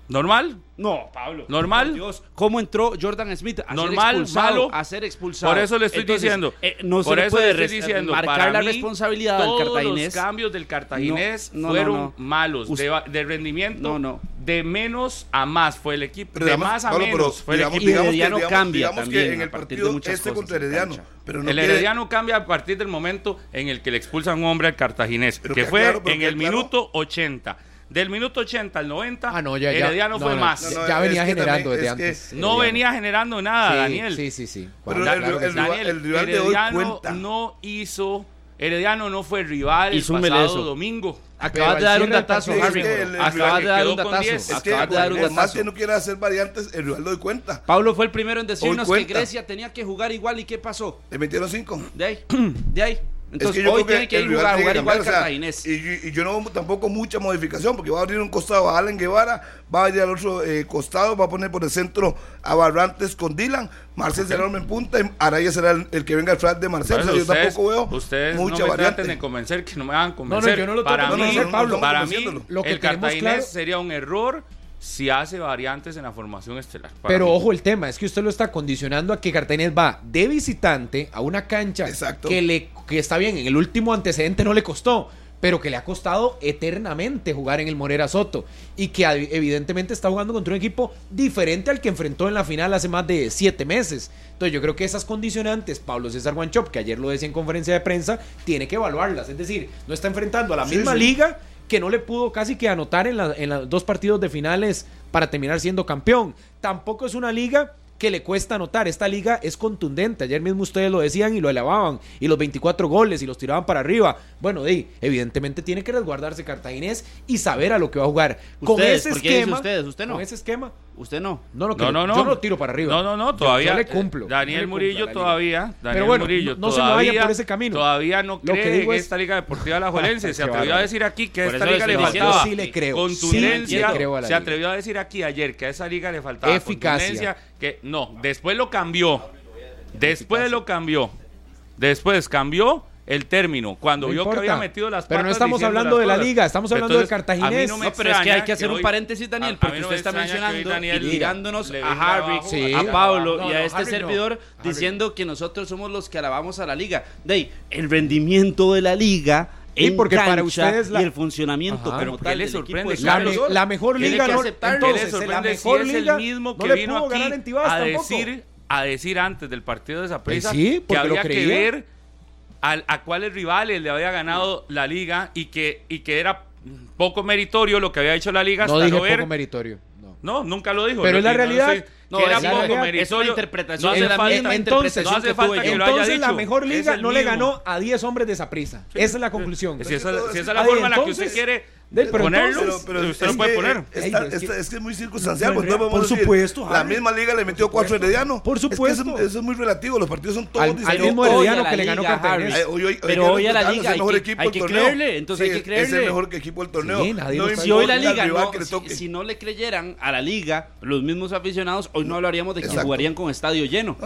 ¿Normal? 0.09 0.59
No, 0.79 1.11
Pablo. 1.13 1.45
¿Normal? 1.49 1.93
Dios, 1.93 2.23
¿cómo 2.35 2.61
entró 2.61 2.93
Jordan 3.01 3.37
Smith 3.37 3.61
¿Normal. 3.75 4.27
Malo? 4.33 4.69
A 4.73 4.85
ser 4.85 5.05
expulsado. 5.05 5.53
Por 5.53 5.63
eso 5.63 5.79
le 5.79 5.87
estoy 5.87 6.05
diciendo. 6.05 6.55
Eh, 6.63 6.77
no 6.83 7.03
por 7.03 7.19
eso 7.19 7.39
le 7.39 7.51
estoy 7.51 7.81
diciendo. 7.81 8.13
Marcar 8.13 8.39
para 8.39 8.53
la 8.53 8.61
mí, 8.61 8.67
responsabilidad 8.67 9.39
todos 9.39 9.65
cartaginés. 9.65 10.15
Los 10.15 10.25
cambios 10.25 10.53
del 10.53 10.67
cartaginés 10.67 11.53
no, 11.53 11.69
no, 11.69 11.75
fueron 11.75 12.15
malos. 12.17 12.69
De, 12.75 13.25
rendimiento. 13.25 13.99
No, 13.99 14.21
De 14.39 14.63
menos 14.63 15.27
a 15.33 15.45
más 15.45 15.77
fue 15.77 15.97
el 15.97 16.05
equipo. 16.05 16.31
Pero 16.35 16.47
de 16.47 16.57
más 16.57 16.85
a 16.85 16.91
Pablo, 16.91 17.07
menos 17.07 17.43
fue 17.43 17.57
el 17.57 17.63
equipo. 17.63 17.81
Digamos, 17.81 18.09
Herediano 18.09 18.39
cambia 18.49 18.91
también 18.93 19.33
en 19.33 19.41
el 19.43 19.51
partido 19.51 19.93
de 19.93 20.13
este 20.13 20.33
contra 20.33 20.57
Herediano. 20.57 20.97
Pero 21.25 21.43
el 21.43 21.59
Herediano 21.59 22.09
cambia 22.09 22.37
a 22.37 22.47
partir 22.47 22.79
del 22.79 22.89
momento 22.89 23.39
en 23.53 23.69
el 23.69 23.83
que 23.83 23.91
le 23.91 23.99
expulsan 23.99 24.39
un 24.39 24.45
hombre 24.45 24.69
al 24.69 24.77
cartaginés, 24.77 25.41
que, 25.41 25.65
fue 25.67 26.01
en 26.07 26.23
el 26.23 26.37
minuto 26.37 26.89
80. 26.95 27.59
Del 27.91 28.11
minuto 28.11 28.41
80 28.41 28.79
al 28.79 28.89
90, 28.89 29.31
ah, 29.31 29.41
no, 29.41 29.57
ya, 29.57 29.73
ya, 29.73 29.87
Herediano 29.87 30.19
no, 30.19 30.27
fue 30.27 30.37
más. 30.37 30.75
ya 30.87 31.01
venía 31.01 31.25
generando 31.25 31.71
también, 31.71 31.93
antes. 31.93 32.33
No 32.35 32.59
venía 32.59 32.93
generando 32.93 33.41
nada, 33.41 33.75
Daniel. 33.75 34.15
Sí, 34.15 34.31
sí, 34.31 34.47
sí. 34.47 34.69
Pero 34.85 34.99
el, 34.99 35.55
Daniel, 35.55 35.87
el 35.87 36.03
rival 36.03 37.01
no 37.15 37.59
hizo 37.63 38.27
Herediano 38.59 39.09
no 39.09 39.23
fue 39.23 39.45
rival 39.45 39.95
y 39.95 39.99
el 39.99 40.05
pasado 40.05 40.45
eso. 40.45 40.63
domingo. 40.65 41.19
Acabas 41.39 41.77
de 41.77 41.85
dar 41.85 42.03
un 42.03 42.11
datazo, 42.11 42.53
Harry. 42.61 42.83
Acabas 43.21 43.63
de 43.63 43.69
dar 43.69 43.87
un 43.87 43.97
datazo. 43.97 44.57
Acabas 44.57 44.91
de 44.91 44.97
dar 44.97 45.53
que 45.53 45.65
no 45.65 45.73
quiera 45.73 45.97
hacer 45.97 46.17
variantes, 46.17 46.71
el 46.75 46.85
rival 46.85 47.05
lo 47.05 47.11
doy 47.11 47.19
cuenta. 47.19 47.63
Pablo 47.65 47.95
fue 47.95 48.07
el 48.07 48.11
primero 48.11 48.41
en 48.41 48.49
decirnos 48.49 48.91
que 48.91 49.05
Grecia 49.05 49.47
tenía 49.47 49.73
que 49.73 49.85
jugar 49.85 50.11
igual 50.11 50.41
y 50.41 50.45
¿qué 50.45 50.59
pasó? 50.59 51.01
Le 51.11 51.19
metieron 51.19 51.49
cinco. 51.49 51.81
De 51.95 52.05
ahí. 52.05 52.19
De 52.75 52.83
ahí. 52.83 52.99
Entonces 53.31 53.59
es 53.59 53.63
que 53.63 53.69
hoy 53.69 53.85
tiene 53.85 54.09
que, 54.09 54.21
ir 54.21 54.29
jugar, 54.29 54.59
jugar 54.59 54.73
que 54.73 54.79
igual 54.81 55.01
o 55.01 55.05
sea. 55.05 55.31
Y, 55.31 56.11
yo 56.13 56.25
no 56.25 56.43
tampoco 56.51 56.89
mucha 56.89 57.19
modificación, 57.19 57.77
porque 57.77 57.91
va 57.91 58.01
a 58.01 58.03
abrir 58.03 58.21
un 58.21 58.31
costado 58.31 58.71
a 58.71 58.79
Alan 58.79 58.97
Guevara, 58.97 59.43
va 59.75 59.85
a 59.85 59.89
ir 59.91 60.01
al 60.01 60.11
otro 60.11 60.43
eh, 60.43 60.67
costado, 60.67 61.15
va 61.15 61.27
a 61.27 61.29
poner 61.29 61.51
por 61.51 61.63
el 61.63 61.71
centro 61.71 62.17
a 62.43 62.55
Barrantes 62.55 63.15
con 63.15 63.37
Dylan, 63.37 63.69
Marcel 63.97 64.25
okay. 64.25 64.37
será 64.37 64.49
el 64.49 64.57
en 64.57 64.67
punta, 64.67 65.01
y 65.01 65.11
Araya 65.19 65.53
será 65.53 65.73
el, 65.73 66.05
que 66.05 66.17
venga 66.17 66.33
atrás 66.33 66.59
de 66.59 66.69
Marcel. 66.71 67.01
O 67.01 67.03
sea, 67.03 67.13
ustedes, 67.13 67.27
yo 67.27 67.35
tampoco 67.35 67.69
veo 67.69 67.89
ustedes 67.91 68.37
mucha 68.37 68.61
no 68.61 68.65
me 68.65 68.71
variante. 68.71 69.05
de 69.05 69.19
convencer 69.19 69.65
que 69.65 69.77
no 69.77 69.85
me 69.85 69.93
van 69.93 70.13
a 70.13 70.17
convencer. 70.17 70.51
No, 70.51 70.57
no, 70.57 70.61
yo 70.61 70.67
no 70.67 70.75
lo 70.75 70.85
tengo. 70.85 71.81
para 71.81 72.07
mí, 72.07 72.19
para 72.19 72.65
mí, 72.65 72.65
el 72.65 72.81
cartaginés 72.81 73.21
claro. 73.21 73.43
sería 73.43 73.79
un 73.79 73.93
error 73.93 74.43
si 74.79 75.11
hace 75.11 75.39
variantes 75.39 75.97
en 75.97 76.05
la 76.05 76.13
formación 76.13 76.59
estelar. 76.59 76.91
Pero 77.07 77.33
ojo 77.33 77.53
el 77.53 77.63
tema, 77.63 77.89
es 77.89 77.99
que 77.99 78.07
usted 78.07 78.23
lo 78.23 78.31
está 78.31 78.51
condicionando 78.53 79.13
a 79.13 79.21
que 79.21 79.33
Cartagena 79.33 79.71
va 79.71 80.01
de 80.03 80.29
visitante 80.29 81.09
a 81.13 81.21
una 81.21 81.47
cancha 81.47 81.87
que 82.27 82.43
le 82.43 82.69
que 82.87 82.99
está 82.99 83.19
bien, 83.19 83.37
en 83.37 83.47
el 83.47 83.57
último 83.57 83.93
antecedente 83.93 84.45
no 84.45 84.55
le 84.55 84.63
costó, 84.63 85.11
pero 85.41 85.61
que 85.61 85.71
le 85.71 85.77
ha 85.77 85.85
costado 85.85 86.39
eternamente 86.41 87.33
jugar 87.33 87.61
en 87.61 87.69
el 87.69 87.77
Morera 87.77 88.09
Soto 88.09 88.45
y 88.77 88.89
que 88.89 89.05
evidentemente 89.05 89.93
está 89.93 90.09
jugando 90.09 90.33
contra 90.33 90.53
un 90.53 90.59
equipo 90.59 90.93
diferente 91.11 91.71
al 91.71 91.81
que 91.81 91.89
enfrentó 91.89 92.29
en 92.29 92.35
la 92.35 92.45
final 92.45 92.73
hace 92.75 92.89
más 92.89 93.07
de 93.07 93.31
siete 93.31 93.65
meses. 93.65 94.11
Entonces 94.33 94.53
yo 94.53 94.61
creo 94.61 94.75
que 94.75 94.85
esas 94.85 95.05
condicionantes, 95.05 95.81
Pablo 95.81 96.11
César 96.11 96.35
Guanchop, 96.35 96.69
que 96.69 96.79
ayer 96.79 96.99
lo 96.99 97.09
decía 97.09 97.27
en 97.27 97.33
conferencia 97.33 97.75
de 97.75 97.81
prensa, 97.81 98.19
tiene 98.45 98.67
que 98.69 98.77
evaluarlas. 98.77 99.29
Es 99.29 99.39
decir, 99.39 99.69
no 99.87 99.95
está 99.95 100.09
enfrentando 100.09 100.55
a 100.55 100.57
la 100.57 100.65
misma 100.65 100.95
liga 100.95 101.39
que 101.69 101.81
no 101.81 101.91
le 101.91 101.99
pudo 101.99 102.33
casi 102.33 102.57
que 102.57 102.69
anotar 102.69 103.07
en, 103.07 103.17
la, 103.17 103.35
en 103.37 103.51
los 103.51 103.69
dos 103.69 103.85
partidos 103.85 104.21
de 104.21 104.29
finales 104.29 104.87
para 105.11 105.31
terminar 105.31 105.61
siendo 105.61 105.87
campeón. 105.87 106.35
Tampoco 106.61 107.07
es 107.07 107.15
una 107.15 107.31
liga 107.31 107.75
que 107.99 108.11
le 108.11 108.23
cuesta 108.23 108.55
anotar. 108.55 108.89
Esta 108.89 109.09
liga 109.09 109.39
es 109.43 109.57
contundente. 109.57 110.25
Ayer 110.25 110.41
mismo 110.41 110.63
ustedes 110.63 110.91
lo 110.91 111.01
decían 111.01 111.37
y 111.37 111.41
lo 111.41 111.51
elevaban. 111.51 112.01
Y 112.21 112.29
los 112.29 112.39
24 112.39 112.89
goles 112.89 113.23
y 113.23 113.27
los 113.27 113.37
tiraban 113.37 113.67
para 113.67 113.81
arriba. 113.81 114.17
Bueno, 114.41 114.63
Dey, 114.63 114.89
evidentemente 115.01 115.63
tiene 115.63 115.85
que 115.85 115.93
resguardarse 115.93 116.45
Cartaginés 116.45 117.05
y 117.27 117.39
saber 117.39 117.73
a 117.73 117.79
lo 117.79 117.91
que 117.91 117.99
va 117.99 118.07
a 118.07 118.09
jugar. 118.09 118.39
Con 118.65 118.81
ese 118.81 119.11
esquema. 119.11 119.57
Usted? 119.57 119.85
¿Usted 119.85 120.07
no? 120.07 120.15
Con 120.15 120.23
ese 120.23 120.37
esquema 120.37 120.73
Usted 120.99 121.21
no. 121.21 121.41
No, 121.53 121.69
lo 121.69 121.77
que. 121.77 121.85
Yo 121.85 122.25
lo 122.25 122.39
tiro 122.39 122.59
para 122.59 122.73
arriba. 122.73 122.93
No, 122.93 123.03
no, 123.05 123.17
no, 123.17 123.37
todavía. 123.37 123.75
Le 123.75 123.87
cumplo. 123.87 124.27
Eh, 124.27 124.29
Daniel 124.29 124.67
Murillo 124.67 125.07
todavía. 125.09 125.73
Daniel 125.81 126.07
Murillo 126.07 126.57
no, 126.57 126.69
no 126.69 126.75
todavía, 126.75 127.13
se 127.13 127.17
vaya 127.17 127.23
por 127.23 127.31
ese 127.31 127.47
camino. 127.47 127.77
Todavía 127.77 128.23
no 128.25 128.41
cree 128.41 128.83
en 128.83 128.93
esta 128.93 129.17
Liga 129.17 129.37
Deportiva 129.37 129.79
La 129.79 129.87
ah, 129.89 129.91
Juelense. 129.93 130.35
se 130.35 130.43
atrevió 130.43 130.75
a 130.75 130.81
decir 130.81 131.05
aquí 131.05 131.29
que 131.29 131.43
a 131.43 131.47
esta 131.47 131.67
liga 131.67 131.87
le 131.87 131.99
faltaba 131.99 132.43
sí 132.43 132.57
le 132.57 132.71
creo. 132.73 132.97
contundencia. 132.97 133.89
Sí 133.89 133.95
creo 133.95 134.23
se 134.23 134.35
atrevió 134.35 134.71
a 134.71 134.77
decir 134.77 134.99
aquí 134.99 135.23
ayer 135.23 135.57
que 135.57 135.67
a 135.67 135.69
esa 135.69 135.87
liga 135.87 136.11
le 136.11 136.21
faltaba 136.21 136.55
Eficacia. 136.55 137.07
contundencia. 137.07 137.37
Que 137.61 137.79
no, 137.83 138.17
después 138.21 138.57
lo 138.57 138.69
cambió. 138.69 139.23
Después 139.93 140.51
lo 140.51 140.65
cambió. 140.65 141.11
Después 141.77 142.29
cambió 142.29 142.85
el 143.09 143.25
término 143.25 143.77
cuando 143.81 144.07
no 144.07 144.13
vio 144.13 144.23
importa. 144.23 144.43
que 144.43 144.51
había 144.51 144.61
metido 144.61 144.91
las 144.91 145.05
patas 145.05 145.17
Pero 145.17 145.23
no 145.25 145.31
estamos 145.31 145.63
hablando 145.63 145.97
de 145.97 146.07
la 146.07 146.19
liga, 146.19 146.45
estamos 146.45 146.71
hablando 146.71 146.95
Entonces, 146.95 147.09
del 147.09 147.17
cartaginés. 147.27 147.69
No, 147.71 147.79
no 147.79 147.93
pero 147.97 148.11
es 148.11 148.19
que 148.19 148.33
hay 148.33 148.43
que 148.43 148.53
hacer 148.53 148.69
que 148.69 148.73
hoy, 148.73 148.77
un 148.77 148.83
paréntesis, 148.83 149.31
Daniel, 149.31 149.55
a, 149.55 149.61
porque 149.61 149.79
a 149.79 149.81
usted 149.81 149.97
está 149.97 150.13
mencionando 150.13 150.69
Daniel, 150.69 151.05
y 151.05 151.11
tirándonos 151.11 151.73
a 151.73 152.17
Harry, 152.17 152.41
sí. 152.49 152.75
a 152.75 152.93
Pablo 152.93 153.49
y 153.49 153.53
a 153.55 153.65
este 153.65 153.79
Harry 153.79 153.91
servidor 153.91 154.39
diciendo 154.63 155.15
que 155.15 155.25
nosotros 155.25 155.69
somos 155.69 155.91
los 155.91 156.11
que 156.11 156.19
alabamos 156.19 156.59
a 156.59 156.67
la 156.67 156.75
liga. 156.75 157.05
De 157.25 157.51
el 157.71 157.89
rendimiento 157.89 158.75
de 158.75 158.83
la 158.83 158.95
liga 158.95 159.51
y 159.75 159.91
porque 159.93 160.17
para 160.17 160.43
ustedes 160.43 160.91
la... 160.91 161.01
y 161.01 161.05
el 161.05 161.13
funcionamiento 161.13 161.91
Ajá, 161.91 161.99
pero 161.99 162.19
tal, 162.19 162.37
le 162.37 162.49
sorprende 162.49 162.95
es 162.95 163.03
la, 163.03 163.21
me, 163.21 163.33
la, 163.49 163.65
mejor 163.65 164.01
liga 164.01 164.27
no 164.27 164.45
entonces 164.45 165.13
la 165.27 165.41
mejor 165.41 165.85
si 165.85 165.91
es 165.91 165.95
liga, 166.01 166.15
el 166.15 166.19
mismo 166.19 166.59
que 166.59 166.69
no 166.69 166.75
vino 166.75 167.07
aquí 167.07 167.23
a 167.55 167.79
decir 167.79 168.27
tampoco. 168.27 168.45
a 168.69 168.83
decir 168.83 169.19
antes 169.21 169.49
del 169.49 169.63
partido 169.63 170.01
de 170.01 170.07
esa 170.07 170.25
pues 170.25 170.43
presa 170.43 170.51
sí, 170.51 170.85
que 170.87 170.97
había 170.97 171.23
lo 171.23 171.29
que 171.29 171.47
ver 171.47 171.98
al, 172.61 172.85
a 172.89 173.03
cuáles 173.03 173.33
rivales 173.33 173.83
le 173.83 173.91
había 173.91 174.11
ganado 174.11 174.65
la 174.69 174.87
liga 174.87 175.31
y 175.35 175.47
que, 175.47 175.85
y 175.89 176.01
que 176.01 176.21
era 176.21 176.45
poco 176.97 177.23
meritorio 177.23 177.81
lo 177.81 177.93
que 177.93 178.01
había 178.01 178.15
hecho 178.15 178.33
la 178.33 178.45
liga. 178.45 178.67
No 178.67 178.75
hasta 178.75 178.87
dije 178.87 178.97
no 178.97 179.03
ver... 179.03 179.19
poco 179.19 179.29
meritorio. 179.29 179.79
No. 180.01 180.17
no. 180.23 180.45
nunca 180.45 180.73
lo 180.73 180.87
dijo. 180.87 181.03
Pero 181.03 181.19
es 181.19 181.25
la 181.25 181.33
realidad. 181.33 181.75
Sé, 181.75 181.85
no, 182.11 182.21
era 182.21 182.41
poco 182.41 182.57
realidad, 182.57 182.81
meritorio. 182.81 183.23
Es 183.23 183.29
interpretación. 183.29 183.93
No 183.93 183.97
hace 183.97 184.17
falta, 184.17 184.55
entonces, 184.55 185.05
no 185.05 185.11
hace 185.11 185.35
falta 185.35 185.63
que, 185.63 185.71
que 185.71 185.77
lo 185.77 185.85
haya 185.85 186.05
dicho. 186.05 186.21
la 186.21 186.33
mejor 186.33 186.67
liga 186.67 186.93
no 186.93 186.97
mismo. 186.97 187.13
le 187.13 187.23
ganó 187.23 187.63
a 187.65 187.79
10 187.79 188.03
hombres 188.05 188.27
de 188.27 188.33
esa 188.33 188.51
prisa. 188.51 188.85
Sí, 188.93 188.99
esa 188.99 189.17
es 189.17 189.21
la 189.21 189.31
conclusión. 189.31 189.85
Si 189.85 189.95
esa, 189.95 190.13
si 190.33 190.39
esa 190.39 190.51
es 190.53 190.57
la 190.57 190.65
forma 190.65 190.87
en 190.87 190.91
la 190.91 191.05
que 191.05 191.11
usted 191.11 191.33
quiere 191.33 191.78
de, 191.91 192.03
eh, 192.03 192.09
pero 192.13 192.25
pero, 192.87 193.09
usted 193.09 193.27
lo 193.29 193.35
puede 193.35 193.55
poner. 193.55 193.85
Es, 193.93 194.69
que, 194.69 194.77
es, 194.77 194.81
muy 194.81 194.95
circunstancial. 194.95 195.55
No, 195.55 195.63
pues, 195.63 195.91
por 195.91 196.07
supuesto. 196.07 196.61
Decir, 196.61 196.77
la 196.77 196.85
misma 196.85 197.13
liga 197.13 197.35
le 197.35 197.47
metió 197.47 197.71
cuatro 197.71 197.97
Herediano. 197.97 198.43
Por 198.43 198.59
supuesto. 198.59 199.17
Eso, 199.19 199.39
es 199.39 199.43
muy 199.43 199.55
relativo. 199.55 199.99
Los 199.99 200.09
partidos 200.09 200.35
son 200.35 200.47
todos 200.49 200.65
al, 200.65 200.77
distintos. 200.77 200.95
Al 200.95 201.03
mismo 201.03 201.25
Herediano 201.25 201.65
que 201.65 201.77
le 201.79 201.85
ganó 201.87 202.03
Cartagena. 202.03 202.57
Pero 203.01 203.33
hoy 203.33 203.47
a 203.47 203.53
la 203.55 203.71
liga 203.71 203.93
hay, 203.93 204.51
que, 204.51 204.61
creerle. 204.61 205.17
Entonces. 205.17 205.67
Es 205.67 205.93
el 205.93 206.05
mejor 206.05 206.29
equipo 206.33 206.63
del 206.63 206.71
torneo. 206.71 207.03
si 207.57 207.71
hoy 207.71 207.87
la 207.87 207.97
liga, 207.97 208.29
si, 208.89 209.09
no 209.09 209.23
le 209.23 209.39
creyeran 209.39 209.97
a 209.99 210.13
la 210.13 210.21
liga, 210.21 210.69
los 210.83 211.03
mismos 211.03 211.33
aficionados, 211.33 211.89
hoy 211.95 212.05
no 212.05 212.17
hablaríamos 212.17 212.55
de 212.55 212.63
que 212.63 212.69
jugarían 212.69 213.15
con 213.15 213.31
estadio 213.31 213.65
lleno. 213.65 213.97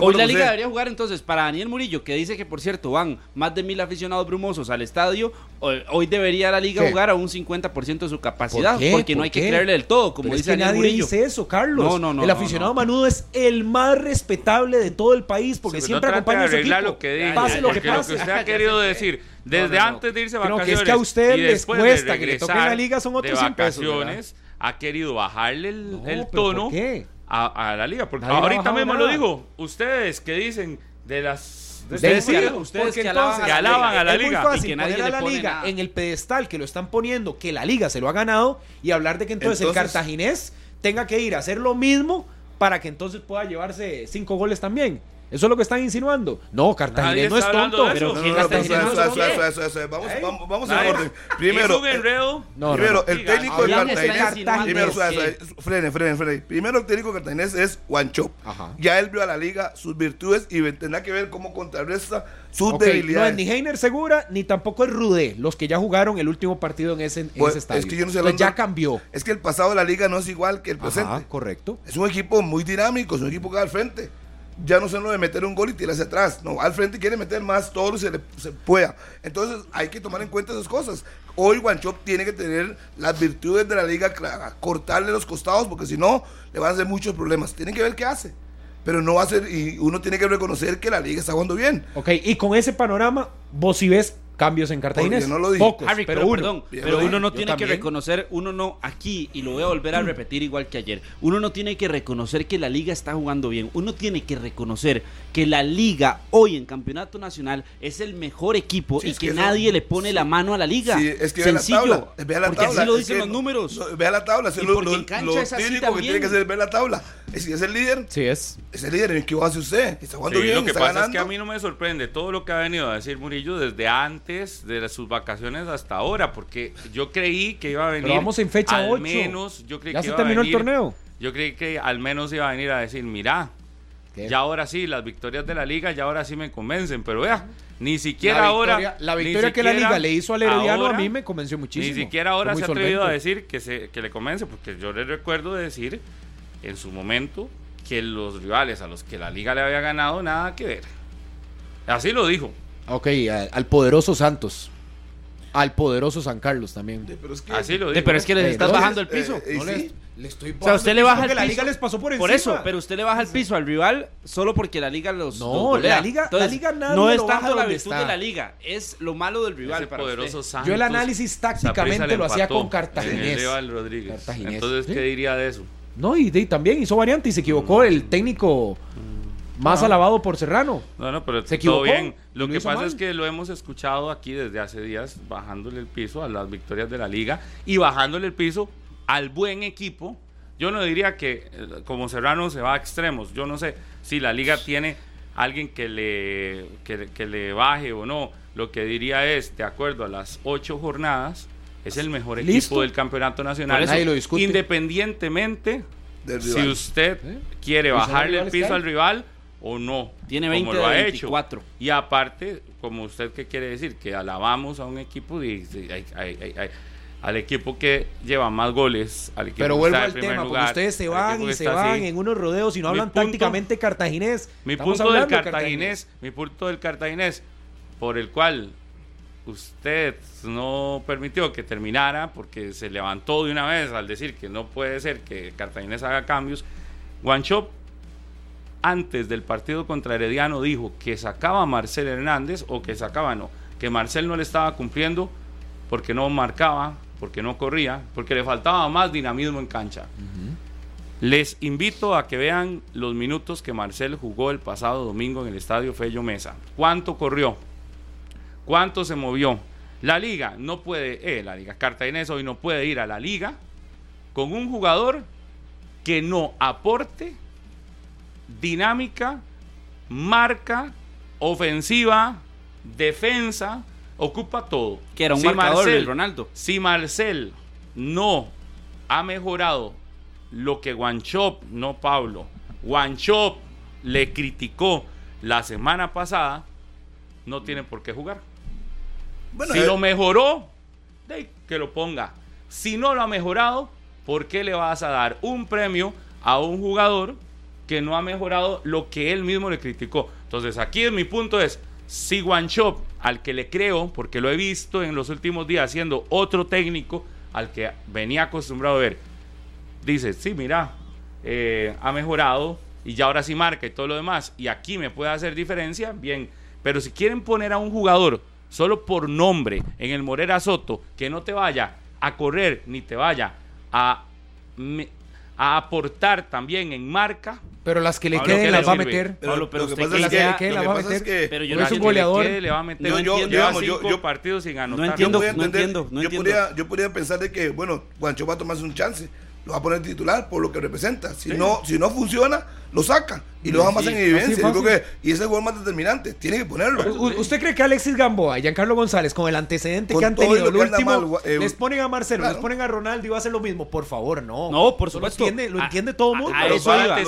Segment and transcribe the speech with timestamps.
[0.00, 3.18] Hoy la liga debería jugar entonces para Daniel Murillo, que dice que por cierto van
[3.34, 5.30] más de mil aficionados brumosos al estadio.
[5.60, 9.40] Hoy debería la liga jugar a un 50% de su capacidad, porque no hay que
[9.40, 12.00] creerle del todo, como dice es que nadie dice eso, Carlos.
[12.22, 16.48] El aficionado Manudo es el más respetable de todo el país, porque siempre acompaña a
[16.48, 16.80] su equipo.
[16.80, 18.14] Lo que diga, pase lo que pase.
[18.14, 20.78] Usted ha querido decir, desde antes de irse a vacaciones.
[20.78, 24.34] Es que a usted les cuesta que le toque la liga, son otros 100 pesos.
[24.58, 26.70] ha querido bajarle el, el tono
[27.26, 28.08] a, la liga.
[28.08, 34.04] Porque ahorita mismo lo digo, ustedes que dicen de las Ustedes, ustedes que, alaban, a
[34.04, 35.62] la liga.
[35.64, 38.90] En el pedestal que lo están poniendo, que la liga se lo ha ganado, y
[38.90, 42.26] hablar de que entonces, entonces el cartaginés tenga que ir a hacer lo mismo
[42.58, 45.00] para que entonces pueda llevarse cinco goles también.
[45.30, 46.40] ¿Eso es lo que están insinuando?
[46.52, 47.88] No, Cartaginés no es tonto.
[47.92, 49.88] Pero No, ¿quién no, no, no.
[49.90, 51.12] Vamos, vamos, vamos en orden.
[51.38, 51.80] Primero.
[52.56, 53.04] No, no, no.
[53.06, 54.06] el técnico de ¿Quién está
[54.44, 54.64] Cartaginés.
[54.64, 54.92] Primero.
[55.60, 56.38] Frene, frene, frene.
[56.42, 58.30] Primero, el técnico de Cartaginés es Guancho.
[58.44, 58.74] Ajá.
[58.78, 62.72] Ya él vio a la liga, sus virtudes y tendrá que ver cómo contrarresta sus
[62.72, 63.34] Ok, no es debilidades.
[63.36, 67.02] ni Heiner Segura ni tampoco es Rudé, los que ya jugaron el último partido en
[67.02, 67.80] ese, en Pues, ese estadio.
[67.80, 69.00] es que yo no sé Entonces hablando- ya cambió.
[69.12, 71.26] Es que el pasado de la liga no es igual que el Ajá, presente.
[71.28, 71.78] correcto.
[71.86, 74.10] Es un equipo muy dinámico, es un equipo que va al frente.
[74.64, 76.40] Ya no se lo de meter un gol y tirarse atrás.
[76.42, 78.96] No, al frente quiere meter más todo lo que se, le, se pueda.
[79.22, 81.04] Entonces hay que tomar en cuenta esas cosas.
[81.36, 85.86] Hoy Guanchop tiene que tener las virtudes de la liga clara, cortarle los costados porque
[85.86, 87.54] si no le van a hacer muchos problemas.
[87.54, 88.34] Tienen que ver qué hace.
[88.84, 91.54] Pero no va a ser, y uno tiene que reconocer que la liga está jugando
[91.54, 91.84] bien.
[91.94, 94.80] Ok, y con ese panorama, vos si ves cambios en.
[94.80, 95.62] Porque no lo dije.
[95.62, 96.36] Pocos, Harry, pero, pero, uno.
[96.36, 99.62] perdón, Bien, pero lo uno no tiene que reconocer, uno no, aquí, y lo voy
[99.62, 102.92] a volver a repetir igual que ayer, uno no tiene que reconocer que la liga
[102.94, 105.02] está jugando bien, uno tiene que reconocer
[105.34, 109.26] que la liga hoy en campeonato nacional es el mejor equipo Sí, y es que,
[109.26, 110.96] que eso- nadie le pone la mano a la liga.
[110.98, 112.24] Sí, es que vea la Sencillo, tabla.
[112.24, 112.80] Vea la porque tabla.
[112.82, 113.76] así lo es dicen que los números.
[113.76, 114.48] no, Vea la tabla.
[114.54, 116.02] Y es lo, porque lo- en cancha lo es así típico que también.
[116.04, 117.02] tiene que hacer ver la tabla.
[117.34, 118.58] Si es el líder, Sí es.
[118.72, 119.16] es el líder.
[119.18, 119.98] ¿Y ¿Qué hace usted?
[120.02, 121.08] Está jugando Sí, bien, lo que está pasa ganando.
[121.08, 123.58] es que a mí no me sorprende todo lo que ha venido a decir Murillo
[123.58, 128.04] desde antes de las- sus vacaciones hasta ahora, porque yo creí que iba a venir.
[128.04, 129.02] Pero vamos en fecha al 8.
[129.02, 130.94] menos, yo creí Ya que se iba a terminó el venir- torneo.
[131.18, 133.48] Yo creí que al menos iba a venir a decir, mira,
[134.14, 134.28] ¿Qué?
[134.28, 137.46] ya ahora sí, las victorias de la liga ya ahora sí me convencen, pero vea,
[137.80, 138.76] ni siquiera la ahora.
[138.76, 141.24] victoria, la ni victoria que la liga le hizo al Herediano ahora- a mí me
[141.24, 141.96] convenció muchísimo.
[141.96, 144.92] Ni siquiera ahora se ha atrevido a decir que, se, que le convence, porque yo
[144.92, 146.00] le recuerdo decir
[146.62, 147.48] en su momento
[147.88, 150.82] que los rivales a los que la liga le había ganado nada que ver.
[151.86, 152.52] Así lo dijo.
[152.90, 154.70] Ok, al, al poderoso Santos.
[155.52, 157.04] Al poderoso San Carlos también.
[157.08, 158.04] Sí, Pero es que, Así lo Sí, dijo.
[158.04, 159.36] pero es que les Eh, estás bajando el piso.
[159.46, 159.70] eh, No sí.
[159.70, 159.90] le,
[160.22, 161.40] le estoy O sea, usted le baja el porque piso.
[161.40, 162.26] la liga les pasó por encima.
[162.26, 165.38] Por eso, pero usted le baja el piso al rival solo porque la liga los.
[165.40, 165.96] No, los golea.
[165.96, 168.00] la liga- la liga nadie no lo es baja tanto la donde virtud está.
[168.00, 169.80] de la liga, es lo malo del rival.
[169.82, 170.50] Ese para poderoso usted.
[170.52, 170.68] Santos.
[170.68, 173.18] Yo el análisis tácticamente le lo hacía empató con Cartaginés.
[173.18, 174.12] en el Eval Rodríguez.
[174.16, 174.54] Cartaginés.
[174.54, 174.92] Entonces, Sí.
[174.92, 175.62] ¿qué diría de eso?
[175.96, 178.76] No, y, y también hizo variante y se equivocó el técnico
[179.58, 179.86] más No.
[179.86, 180.82] alabado por Serrano.
[180.98, 181.82] No, no, pero ¿Se todo equivocó?
[181.82, 182.14] bien.
[182.34, 182.86] Lo ¿Lo que pasa mal?
[182.86, 186.88] es que lo hemos escuchado aquí desde hace días, bajándole el piso a las victorias
[186.90, 188.68] de la liga y bajándole el piso
[189.06, 190.16] al buen equipo.
[190.58, 193.32] Yo no diría que eh, como Serrano se va a extremos.
[193.34, 194.96] Yo no sé si la liga tiene
[195.36, 198.30] alguien que le, que, que le baje o no.
[198.56, 201.48] Lo que diría es, de acuerdo a las ocho jornadas,
[201.84, 202.50] es el mejor Listo.
[202.74, 203.86] equipo del campeonato nacional.
[203.86, 204.42] Nadie lo discute.
[204.42, 205.84] Independientemente
[206.24, 207.38] Del si usted ¿Eh?
[207.64, 209.24] quiere ¿Y son bajarle el piso al rival
[209.60, 210.12] o no.
[210.28, 211.60] Tiene como 20 lo de ha 24.
[211.60, 211.68] hecho.
[211.80, 216.04] Y aparte, como usted qué quiere decir, que alabamos a un equipo y, y- ay,
[216.14, 216.68] ay, ay, ay,
[217.20, 220.64] al equipo que lleva más goles, al equipo Pero que vuelvo al tema, lugar, porque
[220.66, 222.06] ustedes se van y que se van así.
[222.06, 224.48] en unos rodeos y no Mi hablan punto- tácticamente cartaginés.
[224.64, 227.42] Mi Estamos punto del cartaginés, mi punto del cartaginés,
[227.98, 228.70] por el cual
[229.46, 234.66] usted no permitió que terminara porque se levantó de una vez al decir que no
[234.66, 236.64] puede ser que Cartaginés haga cambios.
[237.22, 237.70] Guanchop
[238.90, 243.50] antes del partido contra Herediano dijo que sacaba a Marcel Hernández o que sacaba no,
[243.78, 245.30] que Marcel no le estaba cumpliendo
[245.90, 250.06] porque no marcaba, porque no corría, porque le faltaba más dinamismo en cancha.
[251.20, 255.56] Les invito a que vean los minutos que Marcel jugó el pasado domingo en el
[255.56, 256.54] estadio Fello Mesa.
[256.76, 257.56] ¿Cuánto corrió?
[258.64, 259.58] ¿Cuánto se movió?
[260.00, 263.54] La liga no puede, eh, la liga Cartaginés hoy no puede ir a la liga
[264.32, 265.24] con un jugador
[266.04, 267.34] que no aporte
[268.60, 269.40] dinámica,
[270.08, 270.92] marca,
[271.38, 272.36] ofensiva,
[272.82, 273.84] defensa,
[274.16, 274.98] ocupa todo.
[275.14, 276.48] Que era un Si marcador Marcel- Ronaldo.
[276.52, 277.52] si Marcel
[277.94, 278.48] no
[279.08, 279.94] ha mejorado
[280.50, 282.46] lo que Guanchop, no Pablo,
[282.82, 283.58] Guanchop
[284.02, 285.04] le criticó
[285.42, 286.64] la semana pasada,
[287.46, 288.40] no tiene por qué jugar.
[289.52, 290.68] Bueno, si eh, lo mejoró,
[291.66, 292.32] que lo ponga.
[292.68, 293.90] Si no lo ha mejorado,
[294.26, 297.34] ¿por qué le vas a dar un premio a un jugador
[297.88, 300.30] que no ha mejorado lo que él mismo le criticó?
[300.44, 305.02] Entonces, aquí mi punto es, si Guanchop, al que le creo, porque lo he visto
[305.02, 309.18] en los últimos días siendo otro técnico al que venía acostumbrado a ver,
[310.04, 310.92] dice, sí, mira,
[311.42, 315.10] eh, ha mejorado y ya ahora sí marca y todo lo demás, y aquí me
[315.10, 316.50] puede hacer diferencia, bien,
[316.82, 321.30] pero si quieren poner a un jugador solo por nombre en el Morera Soto, que
[321.30, 323.54] no te vaya a correr ni te vaya
[323.92, 324.24] a,
[325.60, 328.94] a aportar también en marca, Pero las que le Pablo, queden ¿qué las va a
[328.94, 329.36] meter.
[329.40, 331.22] pero Pablo, pero lo que pasa que es la que, la va a meter.
[331.24, 332.04] que Pero yo no es un entiendo.
[332.04, 332.46] goleador.
[332.46, 333.10] ¿qué le va a meter?
[333.10, 335.04] No, yo- digamos, yo- cinco yo- partidos sin anotar.
[335.06, 335.38] No entiendo.
[335.42, 336.50] yo podría entiendo, no yo entiendo.
[336.50, 339.28] podría, yo podría pensar de que, bueno, Guancho va a tomarse un chance.
[339.66, 341.34] Lo va a poner titular por lo que representa.
[341.34, 344.56] Si, no, si no funciona, lo saca y lo deja más en evidencia.
[344.62, 347.02] Yo creo que, y ese es el gol más determinante, tiene que ponerlo.
[347.14, 350.34] U- ¿Usted cree que Alexis Gamboa y Giancarlo González, con el antecedente Con que han
[350.34, 352.54] tenido, lo último, mal, eh, les ponen a Marcelo, claro.
[352.54, 353.88] les ponen a Ronaldo y va a hacer lo mismo?
[353.88, 354.70] Por favor, no.
[354.70, 355.42] No, por supuesto.
[355.44, 356.56] Lo entiende, lo A- entiende todo el mundo.
[356.56, 357.16] a Pero eso ¿cuál iba.
[357.16, 357.20] a.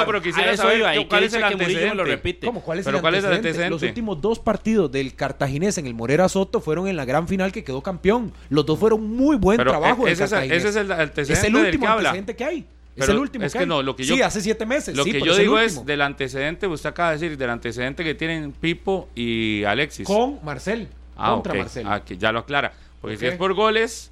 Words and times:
No, 0.00 0.06
pero 0.06 0.22
quisiera 0.22 0.50
A 0.50 0.54
eso 0.54 0.62
saber 0.62 0.78
iba, 0.78 0.92
cuál 1.08 1.24
es 1.24 1.34
el 1.34 1.44
antecedente. 1.44 1.94
lo 1.94 2.04
repite. 2.04 2.46
¿Cómo? 2.46 2.60
¿Cuál 2.62 2.78
es, 2.78 2.84
Pero 2.84 2.98
el, 2.98 3.00
¿cuál 3.02 3.14
es 3.14 3.18
el 3.24 3.26
antecedente? 3.26 3.48
antecedente? 3.48 3.70
Los 3.70 3.82
últimos 3.82 4.20
dos 4.20 4.38
partidos 4.38 4.90
del 4.92 5.14
Cartaginés 5.14 5.78
en 5.78 5.86
el 5.86 5.94
Morera 5.94 6.28
Soto 6.28 6.60
fueron 6.60 6.88
en 6.88 6.96
la 6.96 7.04
gran 7.04 7.28
final 7.28 7.52
que 7.52 7.64
quedó 7.64 7.82
campeón. 7.82 8.32
Los 8.48 8.64
dos 8.66 8.78
fueron 8.78 9.02
muy 9.16 9.36
buen 9.36 9.56
Pero 9.56 9.70
trabajo 9.70 10.04
del 10.04 10.12
ese 10.14 10.24
es 10.24 10.32
el- 10.32 10.52
es 10.52 10.76
el 10.76 10.92
antecedente 10.92 11.32
Es 11.32 11.44
el 11.44 11.52
del 11.52 11.64
último 11.66 11.88
antecedente 11.88 12.36
que 12.36 12.44
hay. 12.44 12.66
Es 12.94 13.00
Pero 13.06 13.12
el 13.12 13.18
último 13.18 13.44
es 13.44 13.52
que 13.52 13.58
que 13.58 13.62
hay. 13.64 13.68
no, 13.68 13.82
lo 13.82 13.96
que 13.96 14.04
yo- 14.04 14.14
sí, 14.14 14.22
hace 14.22 14.40
siete 14.40 14.66
meses. 14.66 14.96
Lo 14.96 15.04
sí, 15.04 15.12
que 15.12 15.20
yo 15.22 15.32
es 15.32 15.38
digo 15.38 15.58
es 15.58 15.84
del 15.86 16.02
antecedente, 16.02 16.66
usted 16.66 16.90
acaba 16.90 17.10
de 17.12 17.18
decir, 17.18 17.36
del 17.38 17.50
antecedente 17.50 18.04
que 18.04 18.14
tienen 18.14 18.52
Pipo 18.52 19.08
y 19.14 19.64
Alexis. 19.64 20.06
Con 20.06 20.38
Marcel. 20.44 20.88
ah, 21.16 21.30
contra 21.32 21.52
ok. 21.54 21.58
Marcel. 21.58 21.86
Ah, 21.88 22.02
que 22.04 22.16
ya 22.18 22.30
lo 22.32 22.40
aclara. 22.40 22.72
Porque 23.00 23.16
¿Por 23.16 23.20
si 23.20 23.26
es 23.26 23.36
por 23.36 23.54
goles, 23.54 24.11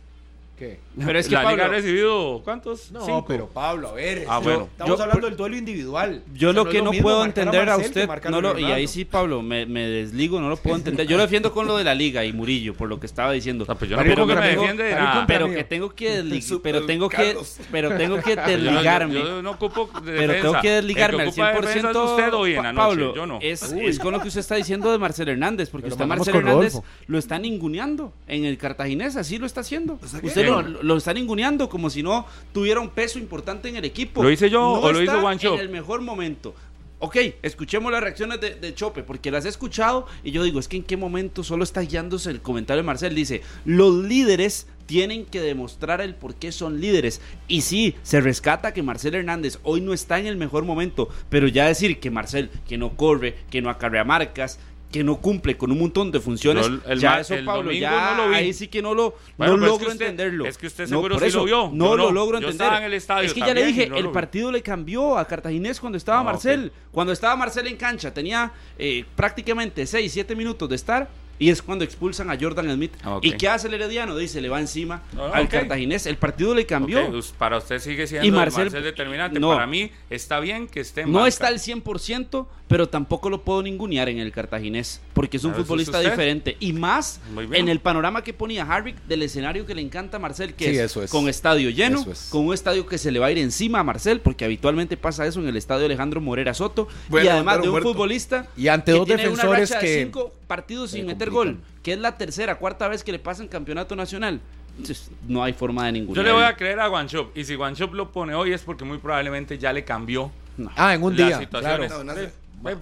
¿Qué? 0.61 0.79
Pero 1.07 1.18
es 1.18 1.27
que 1.27 1.35
la 1.35 1.40
liga 1.40 1.51
Pablo, 1.53 1.64
ha 1.64 1.68
recibido, 1.68 2.40
¿cuántos? 2.44 2.92
No, 2.92 3.01
Cinco. 3.07 3.25
pero 3.27 3.49
Pablo, 3.49 3.88
a 3.88 3.92
ver. 3.94 4.27
Ah, 4.29 4.38
yo- 4.38 4.42
bueno. 4.44 4.68
Estamos 4.70 4.99
Yo- 4.99 5.03
hablando 5.03 5.27
del 5.29 5.37
duelo 5.37 5.57
individual. 5.57 6.23
Yo 6.35 6.51
O 6.51 6.53
sea, 6.53 6.62
lo 6.64 6.68
que 6.70 6.83
no 6.83 6.90
mismo 6.90 7.03
puedo 7.05 7.25
entender 7.25 7.62
a 7.62 7.79
Marcel 7.79 7.87
usted, 7.87 8.31
no 8.31 8.40
lo- 8.42 8.59
y 8.59 8.64
ahí 8.64 8.87
sí, 8.87 9.07
Pablo, 9.07 9.40
me, 9.40 9.64
me 9.64 9.88
desligo, 9.88 10.38
no 10.38 10.51
lo 10.51 10.57
puedo 10.59 10.77
entender. 10.77 11.07
Yo 11.07 11.16
lo 11.16 11.23
defiendo 11.23 11.53
con 11.53 11.66
lo 11.66 11.79
de 11.79 11.85
la 11.85 11.94
liga 11.94 12.25
y 12.27 12.33
Murillo, 12.35 12.75
por 12.75 12.90
lo 12.90 13.01
que 13.01 13.07
estaba 13.07 13.33
diciendo. 13.33 13.62
O 13.62 13.66
sea, 13.66 13.75
pues 13.75 13.90
yo 13.90 13.96
no 13.96 14.03
Pero 14.03 14.27
que 14.27 14.35
me 14.35 14.46
defiende 14.49 14.96
pero 15.27 15.49
tengo 15.66 15.94
que 15.94 16.23
desli- 16.23 16.42
Super 16.42 16.75
pero 16.75 16.87
tengo 16.87 17.09
que 17.09 17.37
pero 17.73 17.96
tengo 17.96 18.20
que 18.20 18.31
Yo 18.37 18.42
no- 18.42 18.46
yo- 18.49 18.57
desligarme. 18.59 19.14
Yo, 19.14 19.42
no 19.42 19.51
ocupo 19.53 19.90
de 20.03 20.12
pero 20.12 20.33
tengo 20.35 20.61
que 20.61 20.70
desligarme 20.70 21.23
El 21.23 21.29
al 21.29 21.35
que 21.35 21.40
ocupa 21.42 21.61
defensa 21.66 21.88
100%. 21.92 22.05
es 22.05 22.11
usted 22.11 22.35
hoy 22.35 22.51
en 22.51 22.57
la 22.57 22.62
Pa- 22.62 22.73
noche, 22.73 22.87
Pablo, 22.88 23.14
yo 23.14 23.27
no. 23.27 23.38
es, 23.40 23.62
es 23.73 23.99
con 23.99 24.12
lo 24.12 24.20
que 24.20 24.29
usted 24.29 24.40
está 24.40 24.57
diciendo 24.57 24.92
de 24.92 24.99
Marcel 24.99 25.29
Hernández, 25.31 25.70
porque 25.70 25.88
usted 25.88 26.03
a 26.03 26.07
mandamos 26.07 26.27
Marcel 26.27 26.42
con 26.42 26.51
Hernández 26.51 26.75
lo 27.07 27.18
está 27.18 27.38
ninguneando 27.38 28.12
en 28.29 28.44
el 28.44 28.59
Cartaginés, 28.59 29.16
así 29.16 29.38
lo 29.38 29.46
está 29.46 29.61
haciendo. 29.62 29.99
¿qué? 30.20 30.27
Usted 30.27 30.49
lo, 30.50 30.62
¿Quién? 30.62 30.76
lo 30.82 30.96
está 30.96 31.14
ninguneando 31.14 31.68
como 31.68 31.90
si 31.90 32.02
no 32.02 32.26
tuviera 32.52 32.80
un 32.80 32.90
peso 32.90 33.18
importante 33.18 33.68
en 33.68 33.76
el 33.76 33.84
equipo. 33.84 34.22
¿Lo 34.22 34.30
hice 34.30 34.50
yo 34.50 34.72
o 34.72 34.92
lo 34.92 35.02
hizo 35.02 35.20
Shop? 35.34 35.54
En 35.54 35.60
el 35.60 35.68
mejor 35.68 36.00
momento. 36.00 36.54
Ok, 37.02 37.16
escuchemos 37.40 37.90
las 37.90 38.02
reacciones 38.02 38.42
de, 38.42 38.56
de 38.56 38.74
Chope, 38.74 39.02
porque 39.02 39.30
las 39.30 39.46
he 39.46 39.48
escuchado 39.48 40.06
y 40.22 40.32
yo 40.32 40.42
digo, 40.42 40.60
es 40.60 40.68
que 40.68 40.76
en 40.76 40.82
qué 40.82 40.98
momento 40.98 41.42
solo 41.42 41.64
está 41.64 41.80
guiándose 41.80 42.30
el 42.30 42.42
comentario 42.42 42.82
de 42.82 42.86
Marcel. 42.86 43.14
Dice, 43.14 43.40
los 43.64 44.04
líderes 44.04 44.66
tienen 44.90 45.24
que 45.24 45.40
demostrar 45.40 46.00
el 46.00 46.16
por 46.16 46.34
qué 46.34 46.50
son 46.50 46.80
líderes. 46.80 47.20
Y 47.46 47.60
sí, 47.60 47.94
se 48.02 48.20
rescata 48.20 48.74
que 48.74 48.82
Marcel 48.82 49.14
Hernández 49.14 49.60
hoy 49.62 49.80
no 49.80 49.92
está 49.92 50.18
en 50.18 50.26
el 50.26 50.36
mejor 50.36 50.64
momento, 50.64 51.08
pero 51.28 51.46
ya 51.46 51.68
decir 51.68 52.00
que 52.00 52.10
Marcel, 52.10 52.50
que 52.68 52.76
no 52.76 52.96
corre, 52.96 53.36
que 53.50 53.62
no 53.62 53.70
acarrea 53.70 54.02
marcas, 54.02 54.58
que 54.90 55.05
no 55.05 55.18
cumple 55.18 55.57
con 55.57 55.70
un 55.70 55.79
montón 55.79 56.11
de 56.11 56.18
funciones, 56.20 56.66
Yo 56.66 56.81
el 56.87 56.98
ya 56.98 57.20
eso, 57.20 57.35
el 57.35 57.44
Pablo, 57.44 57.70
ya 57.70 58.14
no 58.16 58.24
lo 58.24 58.31
vi. 58.31 58.35
ahí 58.37 58.53
sí 58.53 58.66
que 58.68 58.83
no 58.83 58.92
lo 58.92 59.14
Bueno, 59.38 59.57
no 59.57 59.64
es 59.66 59.70
logro 59.70 59.87
que 59.87 59.92
usted- 59.92 60.07
entenderlo. 60.09 60.46
es 60.46 60.59
que 60.59 60.66
usted 60.66 60.85
No, 60.85 60.88
seguro 60.88 61.14
por 61.14 61.22
sí 61.22 61.29
eso, 61.29 61.38
lo 61.38 61.44
vio. 61.44 61.70
No 61.72 61.90
Yo 61.90 61.96
lo 61.96 62.03
no. 62.05 62.11
logro 62.12 62.40
Yo 62.40 62.48
entender. 62.48 62.66
estaba 62.66 62.79
en 62.79 62.85
el 62.85 62.94
estadio 62.94 63.26
es 63.29 63.35
que 63.35 63.40
ya 63.40 63.55
le 63.55 63.64
dije, 63.66 63.87
no 63.88 63.96
el 63.96 64.11
partido 64.11 64.50
le 64.50 64.62
cambió 64.62 65.16
a 65.16 65.24
Cartaginés 65.26 65.79
cuando 65.81 65.96
estaba 65.96 66.20
Ah, 66.20 66.24
Marcel. 66.24 66.72
Cuando 66.90 67.12
estaba 67.12 67.37
Marcel 67.37 67.66
en 67.68 67.76
cancha, 67.76 68.12
tenía 68.12 68.53
eh, 68.79 69.05
prácticamente 69.14 69.87
6, 69.87 70.12
7 70.12 70.35
minutos 70.35 70.68
de 70.68 70.74
estar. 70.76 71.09
Y 71.40 71.50
es 71.50 71.61
cuando 71.62 71.85
expulsan 71.85 72.31
a 72.31 72.38
Jordan 72.40 72.70
Smith. 72.72 72.92
Ah. 73.03 73.18
¿Y 73.22 73.33
qué 73.33 73.48
hace 73.48 73.66
el 73.66 73.74
Herediano? 73.74 74.16
Dice, 74.16 74.40
le 74.40 74.48
va 74.48 74.61
encima 74.61 75.03
Ah, 75.18 75.31
al. 75.35 75.48
Cartaginés. 75.48 76.07
El 76.07 76.16
partido 76.18 76.55
le 76.55 76.66
cambió. 76.66 77.11
Para 77.38 77.59
usted 77.59 77.81
sigue 77.81 78.07
siendo 78.07 78.24
Y 78.26 78.29
el 78.29 78.35
Marcel- 78.37 78.64
Marcel, 78.66 78.83
determinante. 78.85 79.40
no. 79.40 79.48
Para 79.53 79.66
mí 79.66 79.90
está 80.11 80.38
bien 80.38 80.68
que 80.68 80.81
esté 80.81 81.00
en 81.00 81.11
No 81.11 81.18
banca. 81.20 81.29
está 81.29 81.48
al 81.48 81.59
100%, 81.59 82.46
pero 82.68 82.88
tampoco 82.88 83.31
lo 83.31 83.42
puedo 83.42 83.62
ningunear 83.62 84.09
en 84.11 84.18
el 84.18 84.31
cartaginés, 84.33 85.00
porque 85.14 85.38
es 85.38 85.44
un 85.44 85.50
Claro, 85.53 85.62
eso 85.62 85.62
es 85.62 85.66
futbolista 85.87 86.00
diferente. 86.00 86.57
Y 86.61 86.72
más 86.74 87.20
en 87.53 87.68
el 87.68 87.81
panorama 87.81 88.22
que 88.22 88.33
ponía 88.35 88.64
Harvick 88.64 88.96
del 89.07 89.22
escenario 89.22 89.64
que 89.66 89.74
le 89.74 89.81
encanta 89.83 90.18
a 90.18 90.20
Marcel, 90.20 90.55
que 90.55 90.66
Sí, 90.66 90.70
es, 90.76 90.90
eso 90.90 91.03
es. 91.03 91.11
con 91.11 91.29
estadio 91.29 91.70
lleno, 91.70 92.00
Eso 92.03 92.12
es. 92.12 92.29
con 92.31 92.46
un 92.46 92.53
estadio 92.55 92.87
que 92.87 92.98
se 92.98 93.11
le 93.11 93.18
va 93.18 93.26
a 93.26 93.33
ir 93.33 93.38
encima 93.38 93.81
a 93.81 93.83
Marcel, 93.83 94.20
porque 94.20 94.44
habitualmente 94.44 94.96
pasa 94.98 95.26
eso 95.26 95.40
en 95.40 95.48
el 95.48 95.57
estadio 95.57 95.87
Alejandro 95.87 96.20
Morera 96.20 96.53
Soto. 96.53 96.87
Bueno, 97.09 97.26
y 97.26 97.29
además 97.31 97.57
de 97.62 97.62
un 97.68 97.70
muerto. 97.70 97.88
futbolista 97.92 98.46
Y 98.59 98.68
ante 98.68 98.92
que 98.92 98.98
dos 98.98 99.07
tiene 99.07 99.22
una 99.22 99.31
defensores 99.33 99.70
racha 99.70 99.81
de 99.81 99.87
que- 99.87 100.03
cinco 100.05 100.33
partidos 100.46 100.90
sin 100.90 101.03
se 101.03 101.07
meter 101.07 101.29
gol, 101.30 101.58
que 101.82 101.92
es 101.94 101.98
la 101.98 102.16
tercera, 102.18 102.56
cuarta 102.56 102.88
vez 102.88 103.02
que 103.04 103.12
le 103.12 103.18
pasa 103.18 103.42
en 103.42 103.48
campeonato 103.48 103.96
nacional. 103.96 104.40
Entonces, 104.70 105.10
no 105.26 105.42
hay 105.42 105.52
forma 105.52 105.86
de 105.86 105.92
ninguna. 105.92 106.16
Yo 106.16 106.22
le 106.22 106.32
voy 106.32 106.44
a 106.44 106.56
creer 106.56 106.80
a 106.80 106.86
Guanchop. 106.88 107.36
Y 107.36 107.44
si 107.44 107.54
Guanchop 107.54 107.92
lo 107.94 108.12
pone 108.12 108.34
hoy 108.34 108.52
es 108.52 108.62
porque 108.62 108.84
muy 108.84 108.98
probablemente 108.98 109.58
ya 109.58 109.72
le 109.72 109.84
cambió 109.84 110.30
Ah, 110.76 110.94
en 110.94 111.02
un 111.02 111.16
las 111.16 111.26
día. 111.28 111.38
situaciones. 111.38 111.88
Claro. 111.88 112.04
No, 112.04 112.14
no 112.14 112.18
sé. 112.20 112.30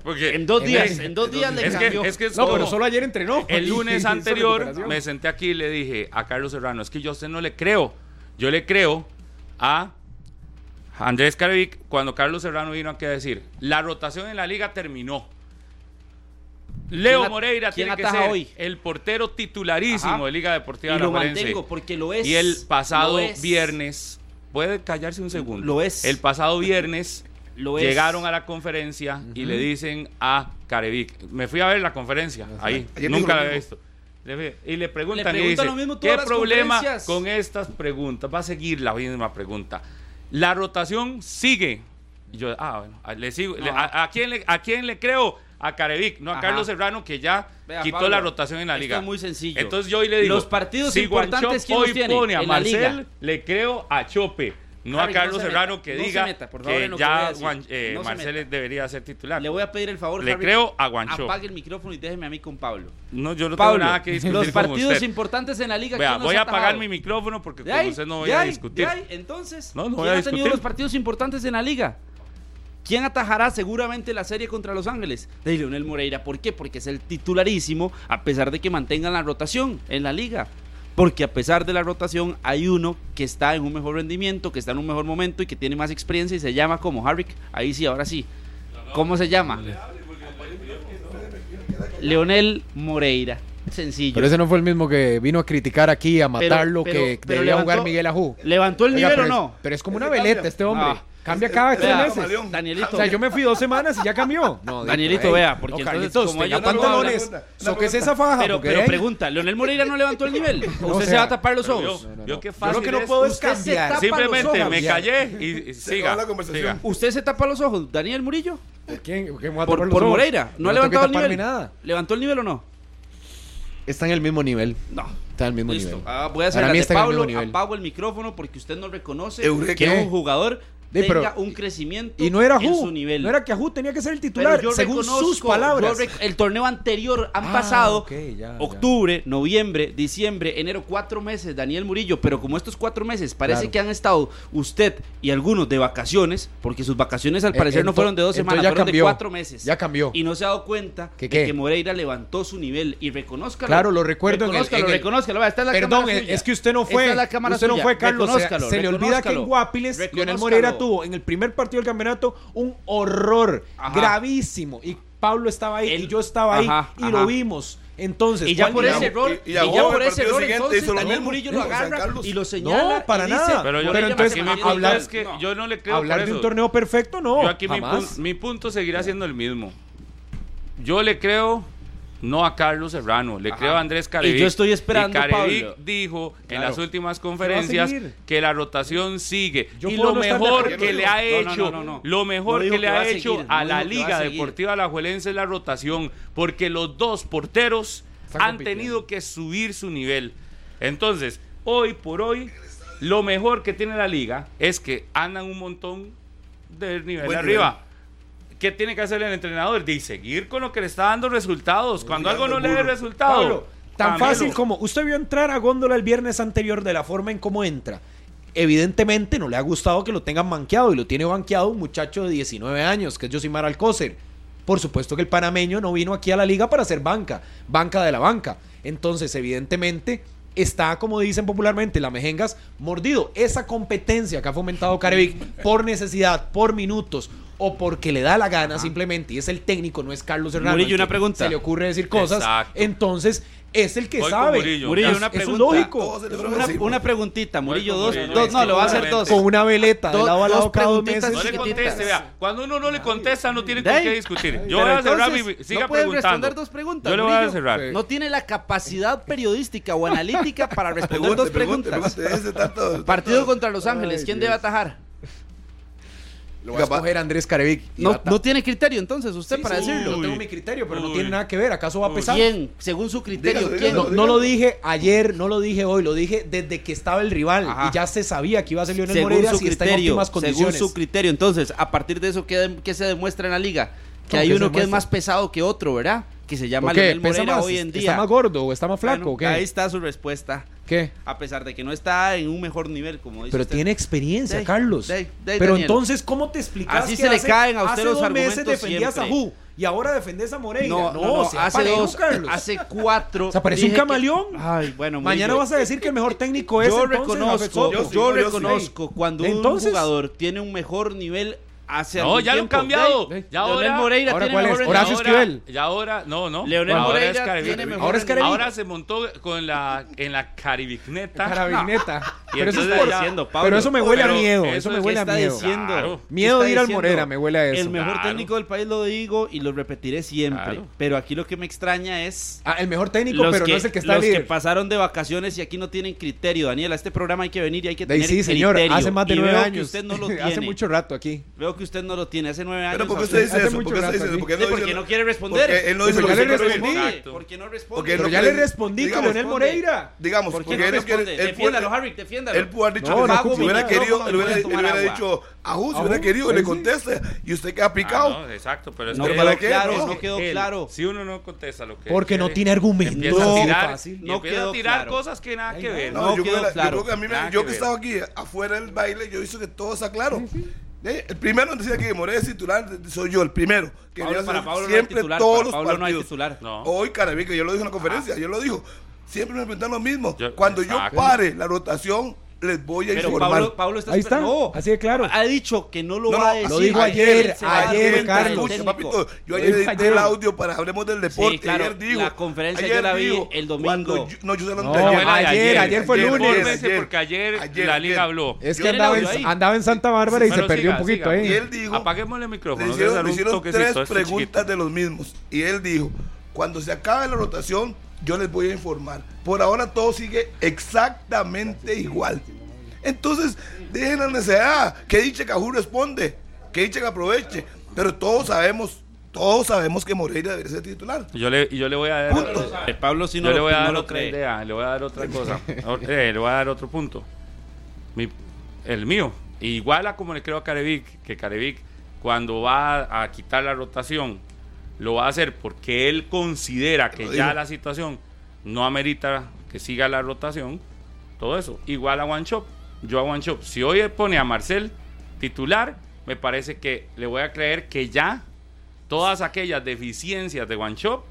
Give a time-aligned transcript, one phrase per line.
[0.02, 2.02] Porque En dos En días, en dos días le es cambió.
[2.02, 3.44] que, es que es No, como- pero solo ayer entrenó.
[3.48, 7.10] El lunes anterior me senté aquí y le dije a Carlos Serrano, es que yo
[7.10, 7.94] a usted no le creo.
[8.38, 9.06] Yo le creo
[9.60, 9.92] a
[10.98, 15.28] Andrés Carevic cuando Carlos Serrano vino aquí a decir, la rotación en la liga terminó.
[16.90, 18.48] Leo ¿Quién a- Moreira tiene que ser hoy?
[18.56, 20.24] el portero titularísimo Ajá.
[20.24, 22.26] de Liga Deportiva Y lo mantengo porque lo es.
[22.26, 24.20] Y el pasado viernes,
[24.52, 25.64] puede callarse un segundo.
[25.66, 26.04] Lo es.
[26.04, 27.24] El pasado viernes
[27.56, 27.84] Lo es.
[27.84, 32.46] llegaron a la conferencia y le dicen a Carevic, me fui a ver la conferencia,
[32.60, 33.76] ahí, Ayer nunca la había mismo.
[33.76, 33.88] visto.
[34.66, 38.30] Y le preguntan, Le y preguntan dice, lo mismo ¿qué problema conferencias?" con estas preguntas?
[38.32, 39.82] Va a seguir la misma pregunta.
[40.30, 41.80] La rotación sigue.
[42.32, 43.56] Y yo, ah, bueno, a- le sigo.
[43.56, 45.38] le- a, a quién le, ¿A quién le creo?
[45.60, 46.40] A Carevic, no a Ajá.
[46.42, 48.98] Carlos Serrano, que ya Vea, quitó Pablo, la rotación en la esto liga.
[48.98, 49.60] es muy sencillo.
[49.60, 52.14] Entonces yo hoy le digo, Los partidos si importantes, Guanchope ¿quién los hoy tiene?
[52.14, 53.04] pone a Marcel, liga.
[53.20, 56.24] le creo a Chope, no Harry, a Carlos no se Serrano meta, que no diga
[56.24, 57.44] meta, por favor, que que ya decir.
[57.44, 59.42] Guan- eh, No debería ser titular.
[59.42, 61.24] Le voy a pedir el favor, Le Harry, creo a Guancho.
[61.24, 62.92] Apague el micrófono y déjeme a mí con Pablo.
[63.10, 65.02] No, yo no Pablo, tengo nada que discutir los partidos usted.
[65.06, 65.98] importantes en la liga.
[65.98, 68.34] Vea, ¿quién los voy a apagar mi micrófono porque ¿De con usted no voy ¿De
[68.36, 68.86] a discutir.
[69.10, 71.98] Entonces, No, no ¿quién voy a ha tenido los partidos importantes en la liga?
[72.88, 75.28] ¿Quién atajará seguramente la serie contra Los Ángeles?
[75.44, 76.24] De Leonel Moreira.
[76.24, 76.52] ¿Por qué?
[76.54, 80.46] Porque es el titularísimo, a pesar de que mantengan la rotación en la liga.
[80.94, 84.58] Porque a pesar de la rotación, hay uno que está en un mejor rendimiento, que
[84.58, 87.28] está en un mejor momento y que tiene más experiencia y se llama como Harvick.
[87.52, 88.24] Ahí sí, ahora sí.
[88.94, 89.62] ¿Cómo se llama?
[92.00, 93.38] Leonel Moreira.
[93.70, 94.14] Sencillo.
[94.14, 97.20] Pero ese no fue el mismo que vino a criticar aquí, a matarlo, pero- que
[97.26, 98.34] pero debía levantó- jugar Miguel Ajú.
[98.42, 99.54] ¿Levantó el Oiga, nivel o es- no?
[99.60, 100.86] Pero es como una veleta este hombre.
[100.88, 101.02] Ah.
[101.28, 102.14] Cambia Es- cada es- tres Vea, es- meses.
[102.16, 102.50] camaleón.
[102.50, 102.88] Danielito.
[102.92, 104.60] O sea, yo me fui dos semanas y ya cambió.
[104.64, 107.30] No, Danielito, vea, porque no, entonces, Carlitos, como ellos no pantalones.
[107.56, 108.38] Sóquese esa faja.
[108.42, 110.64] Pero, pero pregunta, ¿Leonel Moreira no levantó el nivel?
[110.64, 112.02] ¿O No, usted o se sea, va a tapar los ojos?
[112.02, 112.40] yo- No, no, yo no.
[112.40, 114.00] qué Yo fácil lo que no es- puedo es se cambiar.
[114.00, 116.06] Simplemente me callé y, y Se siga.
[116.08, 116.62] acabó la conversación.
[116.62, 116.78] siga.
[116.82, 118.58] ¿Usted se tapa los ojos, Daniel Murillo?
[119.02, 119.36] ¿Quién?
[119.36, 120.10] ¿Quién a Por, los por ojos?
[120.16, 120.52] Moreira.
[120.58, 121.36] ¿No ha levantado el nivel?
[121.36, 121.72] nada.
[121.82, 122.64] ¿Levantó el nivel o no?
[123.86, 124.76] Está en el mismo nivel.
[124.90, 125.06] No.
[125.30, 125.88] Está en el mismo Listo.
[125.90, 126.04] nivel.
[126.06, 127.48] Ah, voy a hacer el Pablo, mismo nivel.
[127.50, 129.74] apago el micrófono porque usted no reconoce Eureka.
[129.76, 130.60] que es un jugador
[130.92, 133.22] tenga pero, un crecimiento y no era en su nivel.
[133.22, 135.98] No era que Ajú tenía que ser el titular, según sus palabras.
[136.20, 138.06] El torneo anterior han ah, pasado
[138.58, 143.78] octubre, noviembre, diciembre, enero, cuatro meses, Daniel Murillo, pero como estos cuatro meses parece que
[143.78, 148.14] han estado usted y algunos de vacaciones, porque sus vacaciones al eh, parecer no fueron
[148.14, 149.64] de dos semanas, ya fueron cambió, de cuatro meses.
[149.64, 150.10] Ya cambió.
[150.14, 151.40] Y no se ha dado cuenta ¿Qué, qué?
[151.40, 154.46] de que Moreira levantó su nivel y reconozca Claro, lo recuerdo.
[154.46, 155.44] En el, en reconózcalo.
[155.44, 157.10] Esta es la Perdón, cámara es que usted no fue.
[157.10, 158.30] Usted no fue, Carlos.
[158.68, 162.34] Se, le olvida que en Guapiles Lionel Moreira tuvo en el primer partido del campeonato
[162.54, 163.64] un horror
[163.94, 164.80] gravísimo.
[164.82, 166.68] Y Pablo estaba ahí, y yo estaba ahí,
[166.98, 167.78] y lo vimos.
[167.96, 171.62] Entonces, y ya por ese error, y, ya por ese error, entonces Daniel Murillo lo
[171.62, 173.00] agarra y lo señala.
[173.00, 173.62] No, para y nada.
[173.64, 175.38] Pero yo, pero entonces, hablar, es que no.
[175.40, 177.42] yo no le creo hablar de un torneo perfecto, no.
[177.42, 177.66] Yo aquí
[178.18, 179.72] mi punto seguirá siendo el mismo.
[180.84, 181.64] Yo le creo
[182.20, 184.36] no a Carlos Serrano, le creo a Andrés Carevic.
[184.36, 187.92] Y yo estoy esperando, y dijo en las últimas conferencias
[188.26, 189.68] que la rotación sigue.
[189.80, 193.84] Y lo mejor, que le ha hecho, lo mejor que, le ha hecho, a la
[193.84, 198.04] Liga a Deportiva Alajuelense es la rotación, porque los dos porteros
[198.38, 200.32] han tenido que subir su nivel.
[200.80, 202.50] Entonces, hoy por hoy,
[203.00, 206.12] lo mejor que tiene la Liga es que andan un montón
[206.68, 207.84] de nivel Buen arriba.
[208.58, 209.84] ¿Qué tiene que hacer el entrenador?
[209.84, 212.04] De seguir con lo que le está dando resultados.
[212.04, 213.40] Cuando algo no le dé resultado.
[213.40, 217.30] Pablo, tan fácil como usted vio entrar a Góndola el viernes anterior de la forma
[217.30, 218.00] en cómo entra.
[218.54, 222.24] Evidentemente no le ha gustado que lo tengan banqueado y lo tiene banqueado un muchacho
[222.24, 224.16] de 19 años, que es Josimar Alcócer.
[224.64, 228.02] Por supuesto que el panameño no vino aquí a la liga para ser banca, banca
[228.02, 228.56] de la banca.
[228.82, 230.24] Entonces, evidentemente,
[230.56, 233.30] está, como dicen popularmente, la mejengas mordido.
[233.34, 238.48] Esa competencia que ha fomentado Carevic por necesidad, por minutos, o porque le da la
[238.48, 240.78] gana simplemente, y es el técnico, no es Carlos Hernández.
[240.78, 241.44] Murillo, una pregunta.
[241.44, 242.38] Se le ocurre decir cosas.
[242.38, 242.72] Exacto.
[242.76, 243.42] Entonces,
[243.72, 244.58] es el que sabe.
[244.58, 244.88] Murillo.
[244.88, 245.52] Murillo, una pregunta.
[245.52, 246.20] Es lógico.
[246.80, 249.28] Una, preguntita, Murillo, dos, dos, no, lo va a hacer dos.
[249.28, 251.32] Con una veleta, do, de lado a lado cada dos meses.
[251.32, 252.32] No le conteste, vea.
[252.38, 254.62] Cuando uno no le contesta, no tiene con qué discutir.
[254.68, 255.54] Yo voy a cerrar mi.
[255.62, 257.10] Siga no responder dos preguntas.
[257.10, 257.80] Yo le voy a cerrar.
[257.92, 262.16] No tiene la capacidad periodística o analítica para responder dos preguntas.
[263.04, 265.07] Partido contra Los Ángeles, ¿quién debe atajar?
[266.74, 267.82] Va a escoger Andrés Carevic.
[267.96, 270.16] No, no tiene criterio entonces usted para sí, decirlo.
[270.16, 271.72] No tengo mi criterio, pero no tiene nada que ver.
[271.72, 272.36] ¿Acaso va a pesar?
[272.36, 272.70] ¿Quién?
[272.78, 273.70] Según su criterio,
[274.10, 277.66] no, lo dije ayer, no lo dije hoy, lo dije desde que estaba el rival
[277.88, 280.00] y ya se sabía que iba a ser Leonel según Moreira su si criterio, está
[280.00, 280.74] en óptimas condiciones.
[280.74, 283.92] Según su criterio, entonces, a partir de eso, ¿qué, qué se demuestra en la liga?
[284.28, 286.24] Que hay uno que es más pesado que otro, ¿verdad?
[286.48, 288.00] que se llama Leonel Morera más, hoy en día.
[288.00, 289.36] ¿Está más gordo o está más flaco?
[289.42, 290.64] Ahí está su respuesta.
[290.86, 291.12] ¿Qué?
[291.26, 294.64] A pesar de que no está en un mejor nivel, como dice Pero tiene experiencia,
[294.64, 295.12] Carlos.
[295.44, 298.66] Pero entonces, ¿cómo te explicas Así se le caen a usted los dos argumentos meses
[298.66, 300.88] defendías a Ju y ahora defendés a Moreira.
[300.88, 302.18] No, no, hace dos,
[302.50, 303.48] hace cuatro.
[303.48, 304.46] O sea, parece un camaleón.
[304.58, 308.10] Ay, bueno, Mañana vas a decir que el mejor técnico es yo entonces, reconozco, yo,
[308.10, 311.58] yo, reconozco cuando un jugador tiene un mejor nivel
[311.88, 313.32] hace No, ya lo han cambiado.
[313.32, 313.46] Ey.
[313.50, 314.88] Ya ahora, Leonel Moreira ahora tiene ¿cuál mejor es?
[314.88, 315.42] Horacio rendimiento.
[315.54, 315.74] Esquivel.
[315.74, 316.66] Ya ahora, no, no.
[316.66, 320.32] Leonel Ahora Moreira es tiene mejor Ahora es Caribe- Ahora se montó con la, en
[320.32, 321.48] la caribicneta.
[321.48, 322.34] Carabineta.
[322.54, 324.64] Y pero, eso es por- diciendo, Pablo, pero eso me huele a miedo.
[324.64, 325.52] eso Eso me huele a está miedo.
[325.54, 325.86] diciendo?
[325.86, 326.20] Claro.
[326.30, 327.02] Miedo de ir al diciendo?
[327.02, 327.82] Morera, me huele a eso.
[327.82, 328.28] El mejor Claro.
[328.30, 330.64] técnico del país lo digo y lo repetiré siempre.
[330.64, 330.86] Claro.
[330.96, 333.84] Pero aquí lo que me extraña es Ah, el mejor técnico, pero que, no es
[333.84, 336.68] el que está los que pasaron de vacaciones y aquí no tienen criterio.
[336.68, 338.78] Daniel, a este programa hay que venir y hay que De ahí tener sí, señor.
[338.80, 339.84] Hace más de nueve años.
[339.84, 340.40] usted no lo tiene.
[340.40, 341.44] hace mucho rato aquí.
[341.58, 342.50] Veo que que usted no lo tiene.
[342.50, 342.98] Hace nueve años.
[342.98, 343.70] Pero ¿por qué usted dice eso?
[343.72, 345.70] ¿Por qué no, porque no quiere responder.
[345.70, 347.22] Él no dice porque ya le respondí.
[347.30, 348.16] Porque no responde.
[348.16, 349.10] Porque ya le respondí
[349.44, 350.14] Moreira.
[350.18, 351.24] Digamos, porque él no quiere.
[351.24, 352.58] Defiéndalo, Harry, defiéndalo.
[352.58, 356.52] Él pudo haber dicho que si hubiera querido, le hubiera dicho a si hubiera querido,
[356.52, 357.20] le conteste.
[357.44, 358.44] Y usted queda aplicado.
[358.44, 359.68] Ah, exacto, pero es que.
[360.08, 360.88] No quedó claro.
[360.90, 362.10] Si uno no contesta lo que.
[362.10, 363.38] Porque no tiene argumentos.
[364.20, 366.12] No quedó tirar cosas que nada que ver.
[366.12, 369.58] No, yo creo que a mí Yo que estaba aquí afuera del baile, yo hice
[369.58, 370.42] que todo está claro.
[371.02, 373.90] El primero decía que Moreno es titular, soy yo, el primero.
[374.12, 376.00] Que Pablo, para Pablo siempre no titular, todos los partidos.
[376.00, 376.58] No titular.
[376.60, 376.82] No.
[376.82, 377.92] Hoy Carabica, yo lo dije en la ah.
[377.92, 378.82] conferencia, yo lo dijo.
[379.26, 380.36] Siempre me preguntan lo mismo.
[380.56, 383.50] Cuando yo pare la rotación, les voy a Pero informar.
[383.50, 384.42] Pablo, Pablo está, Ahí está.
[384.74, 385.28] Así de claro.
[385.30, 386.70] Ha dicho que no lo va a decir.
[386.70, 388.70] Lo dijo ayer, ayer, Carlos.
[389.46, 391.52] Yo ayer edité el audio para hablemos del deporte.
[391.52, 392.22] Sí, claro, ayer digo.
[392.22, 394.28] La conferencia ayer yo la vi el domingo.
[394.42, 396.84] No, yo se lo no, ayer, ayer, fue el lunes.
[396.96, 398.58] porque ayer, la liga habló.
[398.60, 401.30] Es que andaba en, Santa Bárbara y se perdió un poquito.
[401.30, 401.36] Siga.
[401.36, 401.46] Eh.
[401.46, 401.94] Y él dijo.
[401.94, 402.86] Apaguémosle el micrófono.
[402.86, 403.26] Le hicieron
[403.60, 405.34] este tres preguntas de los mismos.
[405.50, 406.10] Y él dijo:
[406.52, 407.94] cuando se acabe la rotación
[408.24, 409.22] yo les voy a informar.
[409.44, 412.40] Por ahora todo sigue exactamente igual.
[413.02, 413.56] Entonces,
[413.92, 414.94] dejen la necesidad.
[415.06, 416.36] Que dicha Cajú responde,
[416.72, 417.64] que dicha que aproveche.
[417.94, 419.02] Pero todos sabemos,
[419.32, 421.26] todos sabemos que Moreira debería ser titular.
[421.32, 422.98] Yo le, yo le voy a dar.
[423.00, 425.02] Pablo, si no, yo le voy a dar no otra idea, le voy a dar
[425.02, 425.60] otra cosa.
[425.66, 427.24] Eh, le voy a dar otro punto.
[428.14, 428.28] Mi,
[428.84, 429.32] el mío.
[429.60, 431.80] Igual a como le creo a Carevic, que Carevic,
[432.22, 434.38] cuando va a quitar la rotación
[434.98, 438.18] lo va a hacer porque él considera que ya la situación
[438.64, 440.80] no amerita que siga la rotación,
[441.38, 441.78] todo eso.
[441.86, 442.64] Igual a One Shop.
[443.02, 444.90] Yo a One Shop, si hoy pone a Marcel
[445.38, 445.96] titular,
[446.26, 448.42] me parece que le voy a creer que ya
[449.08, 451.22] todas aquellas deficiencias de One Shop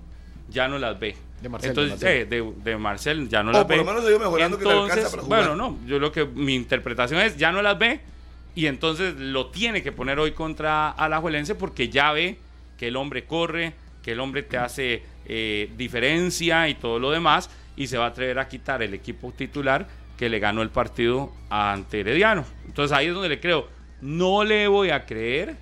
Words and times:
ya 0.49 0.67
no 0.67 0.79
las 0.79 0.97
ve. 0.99 1.15
De 1.41 1.49
Marcel, 1.49 1.69
Entonces, 1.71 1.99
de 1.99 2.21
eh, 2.21 2.25
de, 2.25 2.53
de 2.63 2.77
Marcel 2.77 3.27
ya 3.29 3.43
no 3.43 3.49
O 3.49 3.53
las 3.53 3.63
por 3.63 3.71
ve. 3.71 3.77
lo 3.77 3.83
menos 3.85 4.09
iba 4.09 4.17
mejorando 4.19 4.57
que 4.57 4.65
le 4.65 4.71
alcanza 4.71 4.93
Entonces, 4.95 5.11
para 5.11 5.23
jugar. 5.23 5.39
bueno, 5.49 5.55
no, 5.55 5.77
yo 5.85 5.99
lo 5.99 6.11
que 6.11 6.25
mi 6.25 6.55
interpretación 6.55 7.19
es 7.21 7.37
ya 7.37 7.51
no 7.51 7.61
las 7.61 7.77
ve 7.77 7.99
y 8.55 8.65
entonces 8.65 9.13
lo 9.17 9.47
tiene 9.47 9.83
que 9.83 9.91
poner 9.91 10.17
hoy 10.19 10.31
contra 10.31 10.89
Alajuelense 10.89 11.53
porque 11.53 11.89
ya 11.89 12.11
ve 12.13 12.39
que 12.77 12.87
el 12.87 12.95
hombre 12.95 13.25
corre, 13.25 13.73
que 14.03 14.13
el 14.13 14.19
hombre 14.19 14.43
te 14.43 14.57
hace 14.57 15.03
eh, 15.25 15.69
diferencia 15.77 16.69
y 16.69 16.75
todo 16.75 16.99
lo 16.99 17.11
demás 17.11 17.49
y 17.75 17.87
se 17.87 17.97
va 17.97 18.05
a 18.05 18.09
atrever 18.09 18.39
a 18.39 18.47
quitar 18.47 18.81
el 18.81 18.93
equipo 18.93 19.31
titular 19.31 19.87
que 20.17 20.29
le 20.29 20.39
ganó 20.39 20.61
el 20.61 20.69
partido 20.69 21.31
ante 21.49 21.99
Herediano. 21.99 22.45
Entonces 22.65 22.95
ahí 22.97 23.07
es 23.07 23.13
donde 23.13 23.29
le 23.29 23.39
creo, 23.39 23.67
no 24.01 24.43
le 24.43 24.67
voy 24.67 24.89
a 24.89 25.05
creer 25.05 25.55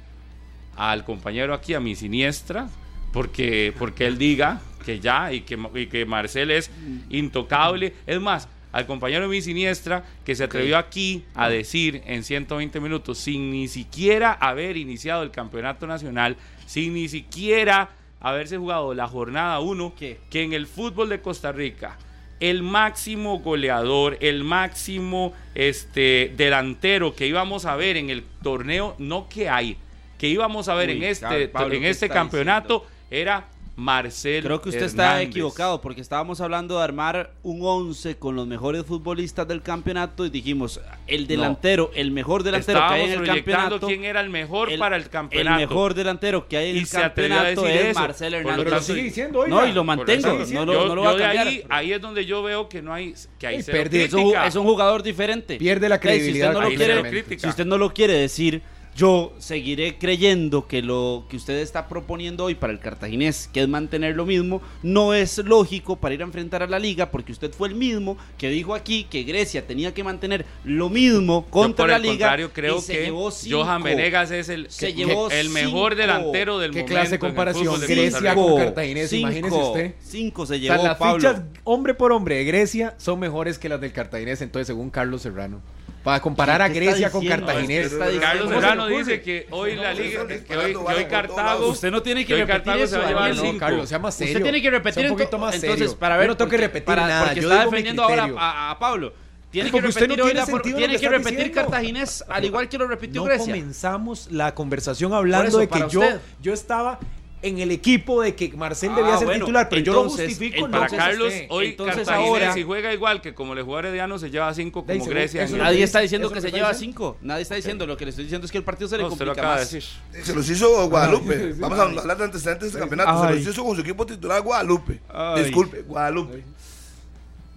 al 0.75 1.03
compañero 1.03 1.53
aquí, 1.53 1.73
a 1.73 1.79
mi 1.79 1.95
siniestra, 1.95 2.69
porque, 3.11 3.73
porque 3.77 4.07
él 4.07 4.17
diga 4.17 4.61
que 4.85 4.99
ya 4.99 5.31
y 5.33 5.41
que, 5.41 5.57
y 5.75 5.87
que 5.87 6.05
Marcel 6.05 6.51
es 6.51 6.69
intocable. 7.09 7.93
Es 8.05 8.19
más, 8.19 8.47
al 8.71 8.85
compañero 8.85 9.23
de 9.23 9.29
mi 9.29 9.41
siniestra 9.41 10.03
que 10.25 10.35
se 10.35 10.43
atrevió 10.43 10.77
aquí 10.77 11.23
a 11.33 11.49
decir 11.49 12.01
en 12.05 12.23
120 12.23 12.79
minutos, 12.81 13.17
sin 13.17 13.51
ni 13.51 13.69
siquiera 13.69 14.33
haber 14.33 14.75
iniciado 14.75 15.23
el 15.23 15.31
campeonato 15.31 15.87
nacional, 15.87 16.35
sin 16.65 16.93
ni 16.93 17.07
siquiera 17.07 17.89
haberse 18.19 18.57
jugado 18.57 18.93
la 18.93 19.07
jornada 19.07 19.59
1, 19.59 19.93
¿Qué? 19.97 20.19
que 20.29 20.43
en 20.43 20.53
el 20.53 20.67
fútbol 20.67 21.09
de 21.09 21.21
Costa 21.21 21.51
Rica 21.51 21.97
el 22.39 22.63
máximo 22.63 23.39
goleador, 23.39 24.17
el 24.19 24.43
máximo 24.43 25.33
este, 25.53 26.33
delantero 26.35 27.15
que 27.15 27.27
íbamos 27.27 27.65
a 27.65 27.75
ver 27.75 27.97
en 27.97 28.09
el 28.09 28.23
torneo, 28.43 28.95
no 28.97 29.29
que 29.29 29.49
hay, 29.49 29.77
que 30.17 30.27
íbamos 30.27 30.67
a 30.67 30.75
ver 30.75 30.89
Uy, 30.89 30.97
en 30.97 31.03
este, 31.03 31.47
Pablo, 31.47 31.75
en 31.75 31.81
¿qué 31.81 31.89
este 31.89 32.09
campeonato 32.09 32.85
era 33.09 33.47
Marcel. 33.75 34.41
Creo 34.43 34.61
que 34.61 34.69
usted 34.69 34.83
está 34.83 35.21
equivocado 35.21 35.81
porque 35.81 35.99
estábamos 36.01 36.39
hablando 36.39 36.77
de 36.77 36.83
armar 36.83 37.31
un 37.43 37.59
11 37.61 38.15
con 38.17 38.35
los 38.35 38.47
mejores 38.47 38.85
futbolistas 38.85 39.47
del 39.47 39.61
campeonato 39.61 40.25
y 40.25 40.29
dijimos, 40.29 40.79
el 41.07 41.27
delantero, 41.27 41.91
el 41.93 42.11
mejor 42.11 42.43
delantero 42.43 42.79
que 42.79 42.83
hay 42.85 43.01
Estábamos 43.01 43.07
en 43.07 43.19
el 43.19 43.25
proyectando 43.25 43.61
campeonato. 43.61 43.87
quién 43.87 44.03
era 44.05 44.21
el 44.21 44.29
mejor 44.29 44.71
el- 44.71 44.79
para 44.79 44.95
el 44.95 45.09
campeonato. 45.09 45.59
El 45.61 45.67
mejor 45.67 45.93
delantero 45.93 46.47
que 46.47 46.57
hay 46.57 46.69
en 46.69 46.75
Y 46.77 46.79
el 46.79 46.85
se 46.85 46.97
atrevió 47.03 47.35
a 47.35 47.37
campeonato 47.43 47.61
decir 47.67 47.81
es 47.81 47.87
eso. 47.91 47.99
Marcel 47.99 48.31
Por 48.31 48.31
lo 48.31 48.37
Hernández. 48.49 48.63
Pero 48.65 48.69
tanto, 48.77 48.85
sigue 48.93 49.03
diciendo, 49.03 49.39
oiga. 49.39 49.55
No, 49.55 49.67
y 49.67 49.71
lo 49.73 49.83
mantengo, 49.83 50.27
no 50.27 50.65
lo, 50.65 50.73
yo, 50.73 50.87
no 50.87 50.95
lo 50.95 51.03
yo 51.03 51.09
va 51.09 51.11
a 51.11 51.17
cambiar. 51.17 51.47
ahí, 51.47 51.63
ahí 51.69 51.91
es 51.93 52.01
donde 52.01 52.25
yo 52.25 52.43
veo 52.43 52.69
que 52.69 52.81
no 52.81 52.93
hay, 52.93 53.13
que 53.37 53.47
hay 53.47 53.55
es, 53.57 54.13
un, 54.13 54.33
es 54.45 54.55
un 54.55 54.63
jugador 54.63 55.03
diferente. 55.03 55.57
Pierde 55.57 55.89
la 55.89 55.95
si 55.95 55.99
usted 55.99 56.09
credibilidad. 56.09 56.53
no 56.53 56.61
lo 56.61 56.69
quiere-. 56.69 57.39
Si 57.39 57.47
usted 57.47 57.65
no 57.65 57.77
lo 57.77 57.93
quiere 57.93 58.13
decir, 58.13 58.61
yo 58.95 59.33
seguiré 59.39 59.97
creyendo 59.97 60.67
que 60.67 60.81
lo 60.81 61.25
que 61.29 61.35
usted 61.35 61.55
está 61.59 61.87
proponiendo 61.89 62.45
hoy 62.45 62.55
para 62.55 62.71
el 62.71 62.79
cartaginés, 62.79 63.49
que 63.51 63.61
es 63.61 63.67
mantener 63.67 64.15
lo 64.15 64.25
mismo, 64.25 64.61
no 64.83 65.13
es 65.13 65.37
lógico 65.39 65.97
para 65.97 66.15
ir 66.15 66.21
a 66.21 66.25
enfrentar 66.25 66.63
a 66.63 66.67
la 66.67 66.79
liga, 66.79 67.11
porque 67.11 67.33
usted 67.33 67.51
fue 67.51 67.67
el 67.67 67.75
mismo 67.75 68.17
que 68.37 68.49
dijo 68.49 68.73
aquí 68.73 69.03
que 69.09 69.23
Grecia 69.23 69.67
tenía 69.67 69.93
que 69.93 70.03
mantener 70.03 70.45
lo 70.63 70.89
mismo 70.89 71.43
Yo, 71.45 71.51
contra 71.51 71.83
por 71.83 71.89
la 71.89 71.95
el 71.97 72.01
liga. 72.03 72.13
contrario, 72.13 72.51
creo 72.53 72.77
y 72.77 72.81
se 72.81 72.93
que 72.93 73.03
llevó 73.05 73.31
cinco. 73.31 73.63
Johan 73.63 73.83
Venegas 73.83 74.31
es 74.31 74.47
el, 74.47 74.69
Se 74.71 74.87
que- 74.87 74.93
llevó 74.93 75.29
el 75.29 75.49
mejor 75.49 75.91
cinco. 75.91 76.01
delantero 76.01 76.59
del 76.59 76.71
¿Qué 76.71 76.79
momento. 76.79 76.93
clase 76.95 77.11
de 77.11 77.19
comparación? 77.19 77.79
de 77.81 77.87
Grecia 77.87 78.33
con 78.33 78.55
Cartaginés, 78.57 79.09
cinco, 79.09 79.21
imagínese 79.29 79.55
usted. 79.57 79.95
Cinco 79.99 80.45
se 80.45 80.53
O 80.53 80.57
llevó 80.57 80.75
sea, 80.75 80.83
las 80.83 80.97
Pablo. 80.97 81.19
fichas 81.29 81.41
hombre 81.65 81.93
por 81.95 82.13
hombre 82.13 82.35
de 82.37 82.45
Grecia 82.45 82.95
son 82.97 83.19
mejores 83.19 83.59
que 83.59 83.67
las 83.67 83.81
del 83.81 83.91
Cartaginés, 83.91 84.41
entonces 84.41 84.67
según 84.67 84.89
Carlos 84.89 85.21
Serrano. 85.21 85.61
Para 86.05 86.21
comparar 86.21 86.61
a 86.61 86.69
¿Qué 86.69 86.73
está 86.77 86.91
Grecia 86.91 87.09
con? 87.09 87.25
Cartaginés. 87.25 87.91
Carlos 88.21 88.43
¿Cómo 88.45 88.49
se 88.53 88.61
Serrano 88.61 88.87
dice 88.87 89.21
que 89.21 89.47
hoy 89.49 89.75
la 89.75 89.91
liga, 89.91 90.27
que 90.27 90.35
hoy, 90.35 90.43
que 90.45 90.55
hoy 90.55 90.73
por 90.75 91.07
Cartago. 91.07 91.67
Usted 91.69 91.89
no 91.89 92.03
tiene 92.03 92.23
que 92.25 92.45
repetir 92.45 92.73
eso, 92.77 92.99
va 92.99 93.05
a 93.05 93.07
llevar 93.07 93.35
Daniel. 93.35 93.53
No. 93.53 93.59
Carlos, 93.59 93.89
sea 93.89 93.97
más 93.97 94.13
Usted 94.13 94.27
serio. 94.27 94.43
tiene 94.43 94.61
que 94.61 94.69
repetir 94.69 95.05
un 95.11 95.17
poquito 95.17 95.39
más 95.39 95.55
entonces 95.55 95.79
serio. 95.79 95.97
para 95.99 96.15
ver 96.17 96.27
Yo 96.27 96.33
no 96.33 96.37
tengo 96.37 96.51
que 96.51 96.57
repetir 96.57 96.85
para- 96.85 97.07
nada. 97.07 97.25
porque 97.25 97.41
yo 97.41 97.51
está 97.51 97.65
defendiendo 97.65 98.03
ahora 98.03 98.29
a, 98.37 98.69
a 98.71 98.79
Pablo. 98.79 99.13
Tiene 99.49 99.69
que 99.69 99.71
porque 99.71 99.87
usted 99.87 100.01
repetir 100.01 100.17
no 100.19 100.25
tiene 100.25 100.39
lo 100.39 100.61
tiene 100.61 100.99
que 100.99 101.09
repetir 101.09 101.37
diciendo. 101.37 101.55
Cartaginés 101.61 102.23
al 102.27 102.45
igual 102.45 102.69
que 102.69 102.77
lo 102.77 102.87
repitió 102.87 103.21
No 103.21 103.25
Grecia. 103.25 103.45
comenzamos 103.53 104.29
la 104.29 104.53
conversación 104.53 105.11
hablando 105.13 105.47
eso, 105.47 105.57
de 105.59 105.67
que 105.69 105.79
yo, 105.89 106.01
usted. 106.01 106.19
yo 106.41 106.53
estaba 106.53 106.99
en 107.47 107.59
el 107.59 107.71
equipo 107.71 108.21
de 108.21 108.35
que 108.35 108.49
Marcel 108.55 108.89
Ah, 108.93 108.95
debía 108.97 109.17
ser 109.17 109.25
bueno, 109.27 109.45
titular, 109.45 109.69
pero 109.69 109.81
yo 109.81 109.93
lo 109.93 110.03
justifico. 110.09 110.55
el- 110.65 110.71
no 110.71 110.71
Para 110.71 110.87
con 110.87 110.97
Carlos, 110.97 111.27
usted. 111.27 111.45
hoy 111.49 111.67
Entonces 111.67 112.07
ahora- 112.07 112.53
si 112.53 112.63
juega 112.63 112.93
igual 112.93 113.21
que 113.21 113.33
como 113.33 113.53
le 113.55 113.61
jugó 113.61 113.79
Herediano, 113.79 114.17
se 114.19 114.29
lleva 114.31 114.53
cinco 114.53 114.85
como 114.85 115.05
Grecia. 115.05 115.43
eso 115.43 115.57
lo 115.57 115.63
Nadie 115.63 115.83
está 115.83 115.99
diciendo 115.99 116.31
que 116.31 116.39
es 116.39 116.43
se 116.43 116.51
lo 116.51 116.57
lleva 116.57 116.73
cinco. 116.73 117.17
Nadie 117.21 117.41
está 117.43 117.55
diciendo. 117.55 117.85
Lo 117.85 117.97
que 117.97 118.05
le 118.05 118.09
estoy 118.09 118.25
diciendo 118.25 118.45
es 118.45 118.51
que 118.51 118.57
el 118.57 118.63
partido 118.63 118.87
se 118.87 118.97
le 118.97 119.03
No, 119.03 119.09
lo 119.09 119.15
complica 119.15 119.41
de 119.41 119.47
más. 119.47 119.71
decir. 119.71 119.83
Se 120.23 120.33
los 120.33 120.49
hizo 120.49 120.89
Guadalupe. 120.89 121.53
Vamos 121.57 121.77
a 121.79 121.83
hablar 121.83 122.17
de 122.17 122.23
antecedentes 122.23 122.61
de 122.63 122.67
este 122.67 122.79
campeonato. 122.79 123.27
Se 123.27 123.33
los 123.35 123.47
hizo 123.47 123.63
con 123.63 123.75
su 123.75 123.81
equipo 123.81 124.05
titular 124.05 124.41
Guadalupe. 124.41 124.99
Ay. 125.09 125.43
Disculpe, 125.43 125.81
Guadalupe. 125.83 126.43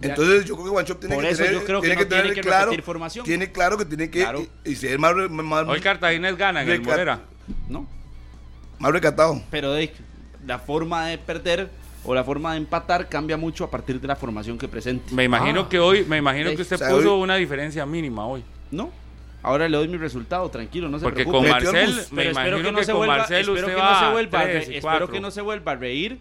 Entonces 0.01 0.45
yo 0.45 0.53
creo 0.55 0.65
que 0.65 0.71
Guanchop 0.71 0.99
tiene 1.01 1.15
Por 1.15 1.23
que 1.25 1.29
eso 1.31 1.43
tener, 1.43 1.59
yo 1.59 1.65
creo 1.65 1.81
que 1.81 1.87
tiene 1.87 1.95
no 1.95 1.99
que 1.99 2.05
tener 2.09 2.23
tiene 2.23 2.35
que 2.35 2.41
claro, 2.47 2.71
formación. 2.83 3.25
tiene 3.25 3.51
claro 3.51 3.77
que 3.77 3.83
tiene 3.83 4.09
que 4.09 4.19
Claro. 4.21 4.45
y, 4.63 4.71
y 4.71 4.75
ser 4.77 4.97
más, 4.97 5.13
más, 5.29 5.67
Hoy 5.67 5.81
Cartaginés 5.81 6.37
gana 6.37 6.61
en 6.63 6.69
el 6.69 6.81
Morera. 6.81 7.19
¿No? 7.67 7.85
Más 8.79 8.91
recatado. 8.91 9.41
Pero 9.51 9.73
de, 9.73 9.91
la 10.45 10.59
forma 10.59 11.07
de 11.07 11.17
perder 11.17 11.69
o 12.03 12.15
la 12.15 12.23
forma 12.23 12.53
de 12.53 12.57
empatar 12.59 13.09
cambia 13.09 13.37
mucho 13.37 13.63
a 13.65 13.69
partir 13.71 13.99
de 13.99 14.07
la 14.07 14.15
formación 14.15 14.57
que 14.57 14.67
presente. 14.67 15.13
Me 15.13 15.25
imagino 15.25 15.61
Ah. 15.61 15.69
que 15.69 15.79
hoy, 15.79 16.05
me 16.05 16.17
imagino 16.17 16.49
Ey. 16.49 16.55
que 16.55 16.61
usted 16.61 16.75
O 16.77 16.79
sea, 16.79 16.89
puso 16.89 17.15
hoy- 17.15 17.21
una 17.23 17.35
diferencia 17.35 17.85
mínima 17.85 18.25
hoy. 18.25 18.43
¿No? 18.71 18.91
Ahora 19.41 19.67
le 19.69 19.77
doy 19.77 19.87
mi 19.87 19.97
resultado, 19.97 20.49
tranquilo, 20.49 20.89
no 20.89 20.99
se 20.99 21.03
Porque 21.03 21.23
preocupe. 21.23 21.37
con 21.49 21.49
Marcel, 21.49 21.95
me 22.11 22.15
Pero 22.23 22.31
imagino 22.31 22.57
que 22.57 22.63
que, 22.63 22.71
no 22.73 22.83
se 22.83 22.93
vuelva, 22.93 23.17
espero 23.23 23.55
que 23.55 23.61
no 23.61 23.67
se 23.67 23.73
vuelva, 24.11 24.39
a 24.39 24.41
a 24.41 24.45
re- 24.45 24.51
3 24.51 24.67
y 24.69 24.75
espero 24.75 24.81
4. 24.81 25.11
que 25.11 25.19
no 25.21 25.31
se 25.31 25.41
vuelva 25.41 25.71
a 25.71 25.75
reír 25.75 26.19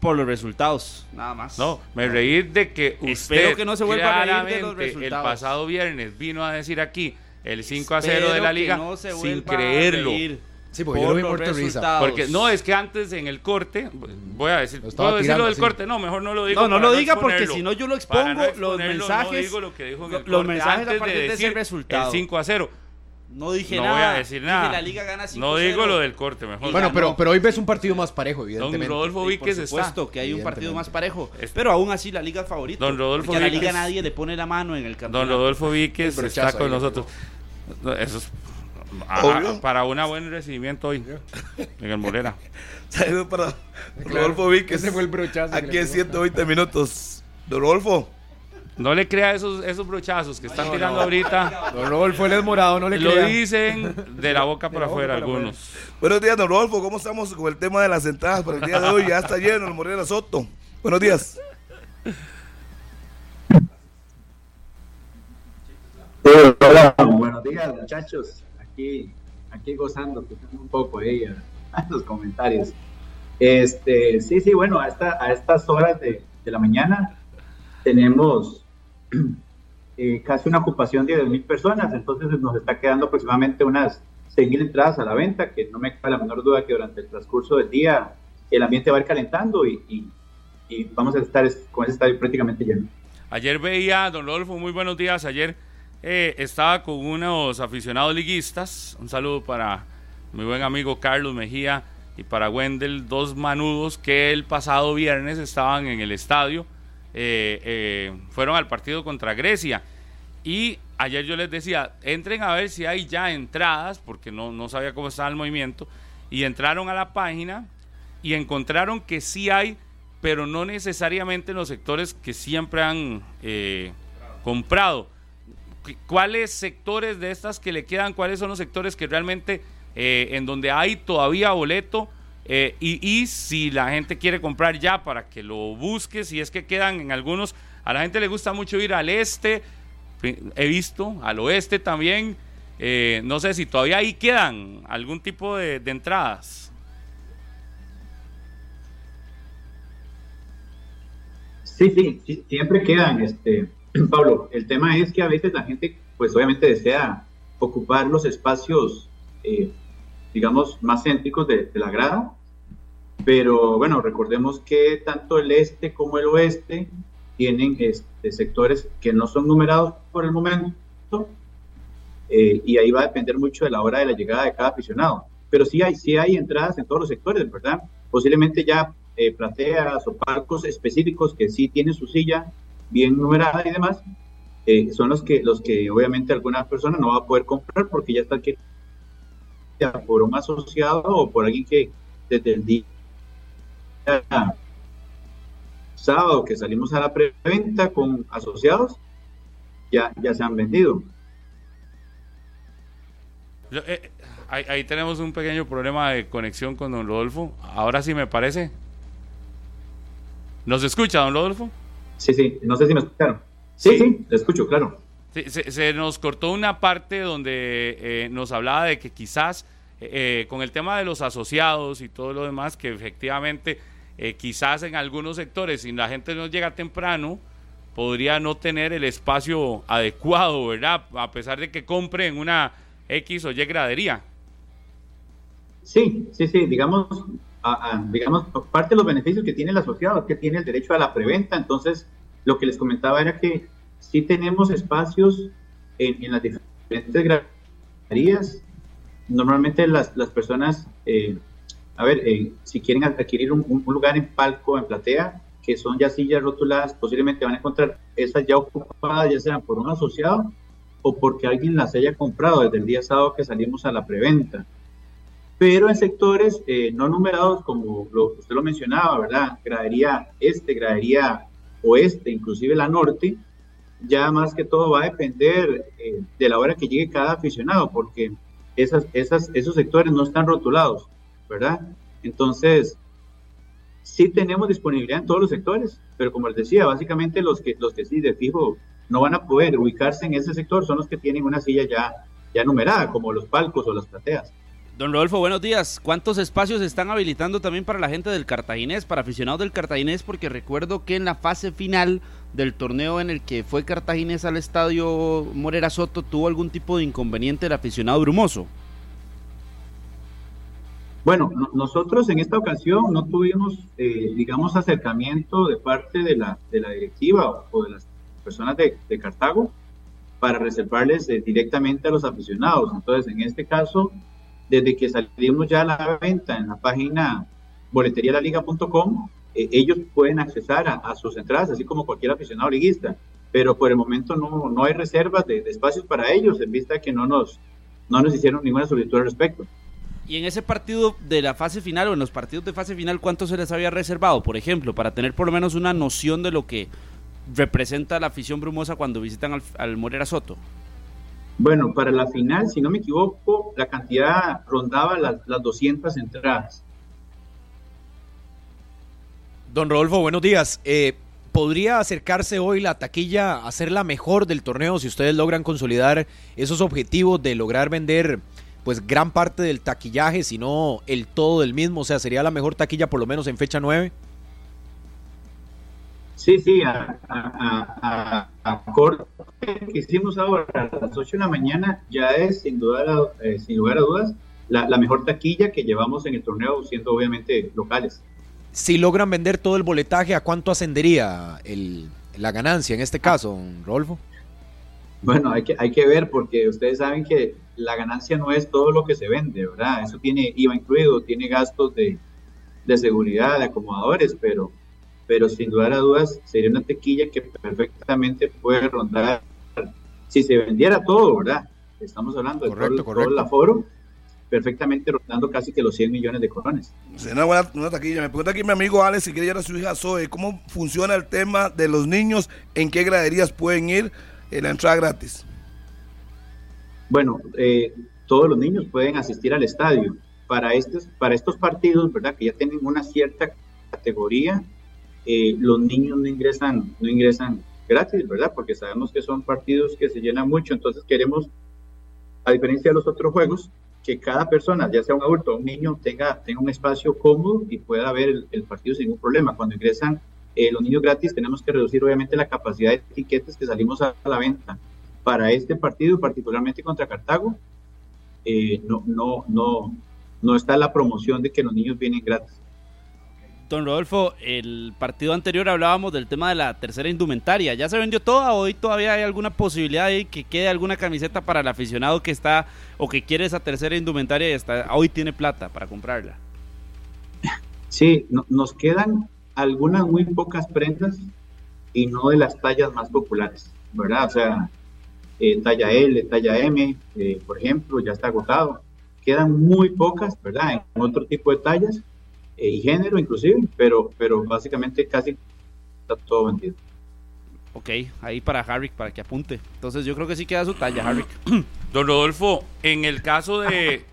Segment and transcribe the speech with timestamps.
[0.00, 1.58] por los resultados, nada más.
[1.58, 4.42] No, me reí de que usted Espero que no se vuelva a reír de los
[4.74, 5.24] claramente el resultados.
[5.24, 8.96] pasado viernes vino a decir aquí el 5 a 0 Espero de la liga no
[8.96, 10.10] se sin a creerlo.
[10.10, 10.40] reír
[10.74, 11.98] Sí, porque yo por lo vi los muerto risa.
[12.00, 15.44] Porque no, es que antes en el corte, voy a decir, puedo decir tirando lo
[15.44, 15.60] del así.
[15.60, 16.60] corte, no, mejor no lo digo.
[16.62, 19.60] No, no lo diga porque si no yo lo expongo, no los mensajes, No digo
[19.60, 21.54] lo que dijo en el los corte mensajes a antes partir de de ese decir
[21.54, 22.06] resultado.
[22.06, 22.70] el 5 a 0.
[23.30, 23.94] No dije no nada.
[23.94, 24.70] voy a decir Dije, nada.
[24.70, 25.38] la liga gana 5-0.
[25.40, 26.70] no digo lo del corte, mejor.
[26.70, 28.86] Bueno, pero, pero hoy ves un partido más parejo, Don evidentemente.
[28.86, 29.66] Rodolfo Sí, por Víquez está.
[29.66, 31.30] supuesto que hay un partido más parejo.
[31.52, 32.84] Pero aún así la liga es favorita.
[32.84, 35.30] Don Rodolfo Porque a la Víquez- liga nadie le pone la mano en el campeonato.
[35.32, 37.06] Don Rodolfo Víquez El está con nosotros.
[37.82, 38.30] No, Eso es a-
[39.22, 39.48] Obvio.
[39.50, 41.04] a- para un buen recibimiento hoy
[41.80, 42.34] en el Morera.
[42.88, 43.54] Saludos para
[44.04, 44.82] Rodolfo Víquez.
[44.82, 45.86] Ese fue el brochazo Aquí en pegó.
[45.94, 47.22] 120 minutos.
[47.46, 48.08] Don Rodolfo,
[48.76, 51.72] No le crea esos, esos brochazos que están tirando ahorita.
[51.74, 53.26] Don Rodolfo, él es morado, no le Lo crea.
[53.26, 55.70] dicen de la boca para afuera para algunos.
[56.00, 56.82] buenos días, don Rodolfo.
[56.82, 59.06] ¿Cómo estamos con el tema de las entradas para el día de hoy?
[59.08, 60.46] Ya está lleno el Morena Soto.
[60.82, 61.38] Buenos días.
[66.24, 66.30] Sí,
[66.60, 68.42] hola, buenos días muchachos,
[68.74, 69.10] aquí,
[69.50, 71.34] aquí gozando, escuchando un poco ahí a,
[71.72, 72.72] a los comentarios.
[73.38, 77.18] Este, sí, sí, bueno, a, esta, a estas horas de, de la mañana
[77.82, 78.64] tenemos
[79.96, 84.02] eh, casi una ocupación de 10.000 personas, entonces nos está quedando aproximadamente unas
[84.36, 87.08] 6.000 entradas a la venta, que no me cabe la menor duda que durante el
[87.08, 88.14] transcurso del día
[88.50, 90.06] el ambiente va a ir calentando y, y,
[90.68, 92.86] y vamos a estar es- con ese estadio prácticamente lleno.
[93.30, 95.24] Ayer veía, don Rodolfo, muy buenos días.
[95.24, 95.56] Ayer
[96.06, 98.94] eh, estaba con unos aficionados liguistas.
[99.00, 99.86] Un saludo para
[100.34, 101.82] mi buen amigo Carlos Mejía
[102.18, 106.66] y para Wendel, dos manudos que el pasado viernes estaban en el estadio.
[107.14, 109.82] Eh, eh, fueron al partido contra Grecia.
[110.44, 114.68] Y ayer yo les decía, entren a ver si hay ya entradas, porque no, no
[114.68, 115.88] sabía cómo estaba el movimiento.
[116.28, 117.66] Y entraron a la página
[118.22, 119.78] y encontraron que sí hay,
[120.20, 123.22] pero no necesariamente en los sectores que siempre han
[124.42, 125.13] comprado.
[125.84, 129.60] Cu- ¿Cuáles sectores de estas que le quedan, cuáles son los sectores que realmente
[129.94, 132.08] eh, en donde hay todavía boleto?
[132.46, 136.66] Eh, y, si la gente quiere comprar ya para que lo busque, si es que
[136.66, 137.54] quedan en algunos,
[137.84, 139.62] a la gente le gusta mucho ir al este,
[140.56, 142.36] he visto, al oeste también.
[142.78, 146.70] Eh, no sé si todavía ahí quedan algún tipo de, de entradas.
[151.62, 153.68] Sí, sí, sí, siempre quedan, este,
[154.10, 154.48] Pablo.
[154.52, 157.24] El tema es que a veces la gente, pues obviamente desea
[157.58, 159.08] ocupar los espacios,
[159.42, 159.70] eh,
[160.32, 162.32] digamos, más céntricos de, de la grada,
[163.24, 166.88] pero bueno, recordemos que tanto el este como el oeste
[167.36, 171.28] tienen este, sectores que no son numerados por el momento,
[172.28, 174.70] eh, y ahí va a depender mucho de la hora de la llegada de cada
[174.70, 175.24] aficionado.
[175.50, 177.82] Pero sí hay, sí hay entradas en todos los sectores, ¿verdad?
[178.10, 182.52] Posiblemente ya eh, plateas o palcos específicos que sí tienen su silla
[182.90, 184.02] bien numerada y demás,
[184.66, 188.14] eh, son los que, los que obviamente alguna persona no va a poder comprar porque
[188.14, 188.56] ya está aquí
[190.06, 191.90] por un asociado o por alguien que
[192.30, 192.84] desde el día
[195.94, 198.96] sábado que salimos a la preventa con asociados,
[199.90, 201.02] ya, ya se han vendido.
[203.70, 204.10] Eh,
[204.48, 207.52] ahí, ahí tenemos un pequeño problema de conexión con don Rodolfo.
[207.62, 208.70] Ahora sí me parece.
[210.66, 211.70] ¿Nos escucha, don Rodolfo?
[212.16, 213.40] Sí, sí, no sé si me escucharon.
[213.76, 213.98] Sí, Sí.
[213.98, 215.00] sí, te escucho, claro.
[215.32, 219.66] Sí, se, se nos cortó una parte donde eh, nos hablaba de que quizás
[220.00, 223.80] eh, con el tema de los asociados y todo lo demás, que efectivamente
[224.16, 227.40] eh, quizás en algunos sectores, si la gente no llega temprano,
[227.96, 231.04] podría no tener el espacio adecuado, ¿verdad?
[231.14, 232.72] A pesar de que compre en una
[233.08, 234.22] X o Y gradería.
[235.82, 237.08] Sí, sí, sí, digamos,
[237.64, 240.64] a- a- digamos, parte de los beneficios que tiene el asociado es que tiene el
[240.64, 242.06] derecho a la preventa, entonces
[242.44, 243.66] lo que les comentaba era que
[244.00, 245.48] sí tenemos espacios
[245.98, 247.24] en, en las diferentes
[248.10, 248.62] graderías,
[249.28, 251.38] normalmente las, las personas, eh,
[251.96, 255.98] a ver, eh, si quieren adquirir un, un lugar en palco, en platea, que son
[255.98, 260.52] ya sillas rotuladas, posiblemente van a encontrar esas ya ocupadas, ya sean por un asociado
[261.00, 264.66] o porque alguien las haya comprado desde el día sábado que salimos a la preventa
[265.58, 269.58] pero en sectores eh, no numerados, como lo, usted lo mencionaba, ¿verdad?
[269.64, 271.46] Gradería este, gradería
[271.82, 273.36] oeste, inclusive la norte,
[274.00, 277.90] ya más que todo va a depender eh, de la hora que llegue cada aficionado,
[277.90, 278.32] porque
[278.76, 281.08] esas, esas, esos sectores no están rotulados,
[281.48, 281.80] ¿verdad?
[282.22, 282.98] Entonces,
[284.02, 287.94] sí tenemos disponibilidad en todos los sectores, pero como les decía, básicamente los que, los
[287.94, 288.76] que sí de fijo
[289.08, 292.12] no van a poder ubicarse en ese sector son los que tienen una silla ya,
[292.54, 294.52] ya numerada, como los palcos o las plateas.
[294.98, 295.98] Don Rodolfo, buenos días.
[296.00, 300.22] ¿Cuántos espacios están habilitando también para la gente del Cartaginés, para aficionados del Cartaginés?
[300.22, 302.20] Porque recuerdo que en la fase final
[302.52, 307.02] del torneo en el que fue Cartaginés al estadio Morera Soto tuvo algún tipo de
[307.04, 308.66] inconveniente el aficionado brumoso.
[311.24, 316.56] Bueno, no- nosotros en esta ocasión no tuvimos, eh, digamos, acercamiento de parte de la,
[316.70, 318.06] de la directiva o, de las
[318.44, 319.72] personas de, de Cartago
[320.38, 322.92] para reservarles eh, directamente a los aficionados.
[322.94, 324.12] Entonces, en este caso,
[324.68, 327.46] desde que salimos ya a la venta en la página
[327.92, 333.16] boleterialaliga.com, eh, ellos pueden accesar a, sus entradas, así como cualquier aficionado liguista.
[333.52, 337.00] Pero por el momento no, no hay reservas de, de espacios para ellos, en vista
[337.00, 337.60] que no nos,
[338.08, 339.64] no nos hicieron ninguna solicitud al respecto.
[340.26, 343.20] Y en ese partido de la fase final o en los partidos de fase final,
[343.20, 344.42] ¿cuánto se les había reservado?
[344.42, 346.88] Por ejemplo, para tener por lo menos una noción de lo que
[347.54, 350.56] representa la afición brumosa cuando visitan al, al Morera Soto.
[351.56, 356.82] Bueno, para la final, si no me equivoco, la cantidad rondaba las, las 200 entradas.
[359.72, 360.80] Don Rodolfo, buenos días.
[360.84, 361.14] Eh,
[361.52, 366.26] ¿Podría acercarse hoy la taquilla a ser la mejor del torneo si ustedes logran consolidar
[366.56, 368.40] esos objetivos de lograr vender
[368.82, 372.00] pues gran parte del taquillaje, si no el todo del mismo?
[372.00, 374.10] O sea, ¿sería la mejor taquilla por lo menos en fecha 9?
[376.36, 379.24] Sí, sí, a, a, a, a corte
[379.64, 383.04] que hicimos ahora a las 8 de la mañana ya es sin, duda,
[383.40, 384.34] eh, sin lugar a dudas
[384.68, 388.22] la, la mejor taquilla que llevamos en el torneo, siendo obviamente locales.
[388.72, 393.50] Si logran vender todo el boletaje, ¿a cuánto ascendería el, la ganancia en este caso,
[393.50, 394.18] don Rodolfo?
[395.22, 398.90] Bueno, hay que, hay que ver porque ustedes saben que la ganancia no es todo
[398.90, 400.02] lo que se vende, ¿verdad?
[400.02, 402.18] Eso tiene IVA incluido, tiene gastos de,
[402.84, 404.70] de seguridad, de acomodadores, pero,
[405.26, 409.42] pero sin lugar a dudas sería una tequilla que perfectamente puede rondar,
[410.28, 411.68] si se vendiera todo, ¿verdad?
[412.00, 413.30] Estamos hablando de Correcto, todo, correcto.
[413.30, 413.84] todo el aforo,
[414.50, 416.92] perfectamente rondando casi que los 100 millones de colones.
[417.32, 418.20] Una buena una taquilla.
[418.20, 420.28] Me pregunta aquí mi amigo Alex si quiere llevar a su hija Zoe.
[420.28, 422.50] ¿Cómo funciona el tema de los niños?
[422.74, 424.12] ¿En qué graderías pueden ir?
[424.50, 425.44] En la entrada gratis.
[427.08, 427.92] Bueno, eh,
[428.26, 430.16] todos los niños pueden asistir al estadio.
[430.46, 432.34] Para estos, para estos partidos, ¿verdad?
[432.36, 433.50] Que ya tienen una cierta
[433.90, 434.62] categoría,
[435.26, 438.52] eh, los niños no ingresan, no ingresan gratis, ¿verdad?
[438.54, 441.48] Porque sabemos que son partidos que se llenan mucho, entonces queremos,
[442.44, 443.70] a diferencia de los otros juegos,
[444.02, 447.64] que cada persona, ya sea un adulto o un niño, tenga, tenga un espacio cómodo
[447.70, 449.56] y pueda ver el, el partido sin ningún problema.
[449.56, 450.20] Cuando ingresan
[450.54, 454.14] eh, los niños gratis, tenemos que reducir obviamente la capacidad de etiquetes que salimos a
[454.24, 454.78] la venta
[455.22, 457.56] para este partido, particularmente contra Cartago,
[458.44, 459.96] eh, no, no, no,
[460.42, 462.60] no está la promoción de que los niños vienen gratis.
[463.68, 467.72] Don Rodolfo, el partido anterior hablábamos del tema de la tercera indumentaria.
[467.74, 468.52] ¿Ya se vendió toda?
[468.52, 472.66] ¿Hoy todavía hay alguna posibilidad de que quede alguna camiseta para el aficionado que está
[472.98, 474.60] o que quiere esa tercera indumentaria y
[474.90, 476.36] hoy tiene plata para comprarla?
[477.88, 481.18] Sí, no- nos quedan algunas muy pocas prendas
[481.92, 484.26] y no de las tallas más populares, ¿verdad?
[484.26, 484.70] O sea,
[485.38, 488.82] eh, talla L, talla M, eh, por ejemplo, ya está agotado.
[489.24, 490.82] Quedan muy pocas, ¿verdad?
[490.94, 492.02] En otro tipo de tallas
[492.56, 495.36] eh, y género inclusive, pero, pero básicamente casi
[496.02, 496.74] está todo vendido.
[497.72, 497.90] Ok,
[498.22, 499.58] ahí para Harrick, para que apunte.
[499.74, 501.26] Entonces yo creo que sí queda su talla, Harrick.
[501.92, 504.04] Don Rodolfo, en el caso de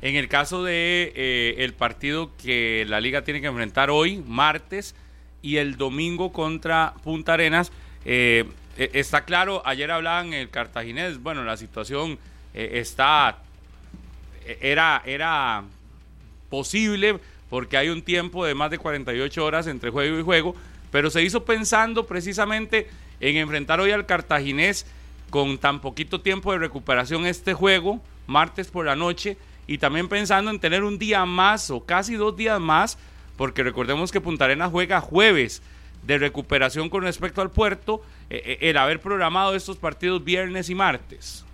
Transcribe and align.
en 0.00 0.14
el 0.14 0.28
caso 0.28 0.62
de 0.62 1.12
eh, 1.16 1.56
el 1.58 1.74
partido 1.74 2.30
que 2.40 2.86
la 2.88 3.00
liga 3.00 3.24
tiene 3.24 3.40
que 3.40 3.48
enfrentar 3.48 3.90
hoy, 3.90 4.22
martes, 4.26 4.94
y 5.42 5.56
el 5.56 5.76
domingo 5.76 6.32
contra 6.32 6.94
Punta 7.02 7.34
Arenas, 7.34 7.72
eh, 8.04 8.44
eh, 8.78 8.90
está 8.94 9.24
claro, 9.24 9.60
ayer 9.64 9.90
hablaban 9.90 10.32
el 10.32 10.50
cartaginés, 10.50 11.20
bueno, 11.20 11.42
la 11.42 11.56
situación 11.56 12.16
eh, 12.54 12.70
está 12.74 13.38
eh, 14.46 14.58
era 14.60 15.02
era 15.04 15.64
posible 16.48 17.18
porque 17.50 17.76
hay 17.76 17.88
un 17.88 18.02
tiempo 18.02 18.44
de 18.44 18.54
más 18.54 18.70
de 18.70 18.78
48 18.78 19.44
horas 19.44 19.66
entre 19.66 19.90
juego 19.90 20.18
y 20.18 20.22
juego, 20.22 20.54
pero 20.90 21.10
se 21.10 21.22
hizo 21.22 21.44
pensando 21.44 22.06
precisamente 22.06 22.88
en 23.20 23.36
enfrentar 23.36 23.80
hoy 23.80 23.90
al 23.90 24.06
cartaginés 24.06 24.86
con 25.30 25.58
tan 25.58 25.80
poquito 25.80 26.20
tiempo 26.20 26.52
de 26.52 26.58
recuperación 26.58 27.26
este 27.26 27.54
juego, 27.54 28.00
martes 28.26 28.68
por 28.68 28.86
la 28.86 28.96
noche, 28.96 29.36
y 29.66 29.78
también 29.78 30.08
pensando 30.08 30.50
en 30.50 30.60
tener 30.60 30.82
un 30.82 30.98
día 30.98 31.26
más 31.26 31.70
o 31.70 31.84
casi 31.84 32.14
dos 32.14 32.36
días 32.36 32.58
más, 32.60 32.98
porque 33.36 33.62
recordemos 33.62 34.10
que 34.10 34.20
Punta 34.20 34.46
Arenas 34.46 34.70
juega 34.70 35.00
jueves 35.00 35.62
de 36.06 36.18
recuperación 36.18 36.88
con 36.88 37.02
respecto 37.02 37.42
al 37.42 37.50
puerto, 37.50 38.02
eh, 38.30 38.42
eh, 38.44 38.70
el 38.70 38.78
haber 38.78 39.00
programado 39.00 39.54
estos 39.54 39.76
partidos 39.76 40.24
viernes 40.24 40.70
y 40.70 40.74
martes. 40.74 41.44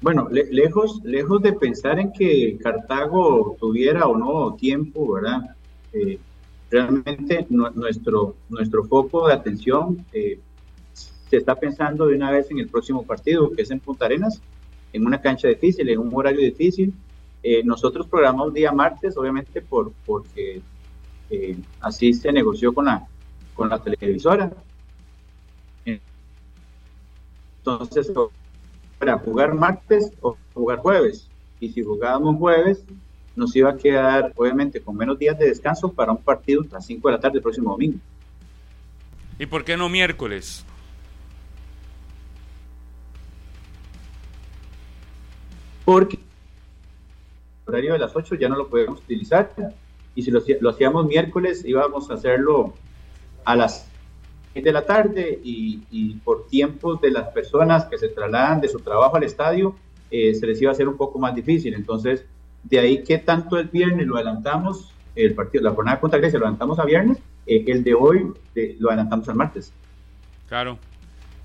Bueno, 0.00 0.28
le- 0.30 0.44
lejos, 0.52 1.00
lejos 1.04 1.42
de 1.42 1.52
pensar 1.54 1.98
en 1.98 2.12
que 2.12 2.58
Cartago 2.62 3.56
tuviera 3.58 4.06
o 4.06 4.16
no 4.16 4.54
tiempo, 4.54 5.12
¿verdad? 5.14 5.56
Eh, 5.92 6.18
realmente 6.70 7.46
nu- 7.48 7.70
nuestro, 7.74 8.36
nuestro 8.48 8.84
foco 8.84 9.26
de 9.28 9.34
atención 9.34 10.04
eh, 10.12 10.38
se 10.92 11.36
está 11.38 11.54
pensando 11.54 12.06
de 12.06 12.14
una 12.16 12.30
vez 12.30 12.50
en 12.50 12.58
el 12.58 12.68
próximo 12.68 13.02
partido, 13.04 13.50
que 13.52 13.62
es 13.62 13.70
en 13.70 13.80
Punta 13.80 14.04
Arenas, 14.04 14.40
en 14.92 15.06
una 15.06 15.20
cancha 15.20 15.48
difícil, 15.48 15.88
en 15.88 15.98
un 15.98 16.10
horario 16.14 16.40
difícil. 16.40 16.92
Eh, 17.42 17.62
nosotros 17.64 18.06
programamos 18.06 18.52
día 18.54 18.72
martes, 18.72 19.16
obviamente, 19.16 19.60
por, 19.62 19.92
porque 20.04 20.60
así 21.80 22.12
se 22.14 22.32
negoció 22.32 22.72
con 22.72 22.84
la, 22.86 23.06
con 23.54 23.68
la 23.68 23.78
televisora. 23.78 24.52
Entonces, 27.58 28.12
para 28.98 29.18
jugar 29.18 29.54
martes 29.54 30.10
o 30.20 30.36
jugar 30.54 30.78
jueves. 30.78 31.28
Y 31.60 31.70
si 31.70 31.82
jugábamos 31.82 32.36
jueves, 32.36 32.84
nos 33.34 33.54
iba 33.56 33.70
a 33.70 33.76
quedar, 33.76 34.32
obviamente, 34.36 34.80
con 34.80 34.96
menos 34.96 35.18
días 35.18 35.38
de 35.38 35.48
descanso 35.48 35.92
para 35.92 36.12
un 36.12 36.18
partido 36.22 36.62
a 36.70 36.74
las 36.74 36.86
5 36.86 37.08
de 37.08 37.14
la 37.14 37.20
tarde 37.20 37.38
el 37.38 37.42
próximo 37.42 37.70
domingo. 37.72 37.98
¿Y 39.38 39.46
por 39.46 39.64
qué 39.64 39.76
no 39.76 39.88
miércoles? 39.88 40.64
Porque 45.84 46.16
el 46.16 46.22
horario 47.74 47.92
de 47.92 47.98
las 47.98 48.14
8 48.14 48.34
ya 48.36 48.48
no 48.48 48.56
lo 48.56 48.68
podemos 48.68 49.00
utilizar. 49.00 49.52
Y 50.14 50.22
si 50.22 50.30
lo, 50.30 50.40
hacía- 50.40 50.56
lo 50.60 50.70
hacíamos 50.70 51.06
miércoles, 51.06 51.64
íbamos 51.64 52.10
a 52.10 52.14
hacerlo 52.14 52.74
a 53.44 53.54
las 53.54 53.82
6 53.82 53.88
de 54.62 54.72
la 54.72 54.84
tarde 54.84 55.40
y, 55.42 56.14
por 56.24 56.46
tiempos 56.48 57.00
de 57.00 57.10
las 57.10 57.28
personas 57.28 57.84
que 57.86 57.98
se 57.98 58.08
trasladan 58.08 58.60
de 58.60 58.68
su 58.68 58.80
trabajo 58.80 59.16
al 59.16 59.24
estadio, 59.24 59.76
eh, 60.10 60.34
se 60.34 60.46
les 60.46 60.60
iba 60.60 60.70
a 60.70 60.72
hacer 60.72 60.88
un 60.88 60.96
poco 60.96 61.18
más 61.18 61.34
difícil. 61.34 61.74
Entonces, 61.74 62.24
de 62.62 62.78
ahí 62.78 63.04
que 63.04 63.18
tanto 63.18 63.58
el 63.58 63.68
viernes 63.68 64.06
lo 64.06 64.16
adelantamos, 64.16 64.92
el 65.14 65.34
partido, 65.34 65.64
la 65.64 65.70
jornada 65.70 66.00
contra 66.00 66.18
Grecia 66.18 66.38
lo 66.38 66.46
adelantamos 66.46 66.78
a 66.78 66.84
viernes, 66.84 67.18
eh, 67.46 67.64
el 67.66 67.84
de 67.84 67.94
hoy 67.94 68.32
de- 68.54 68.76
lo 68.78 68.88
adelantamos 68.90 69.28
al 69.28 69.36
martes. 69.36 69.72
Claro. 70.48 70.78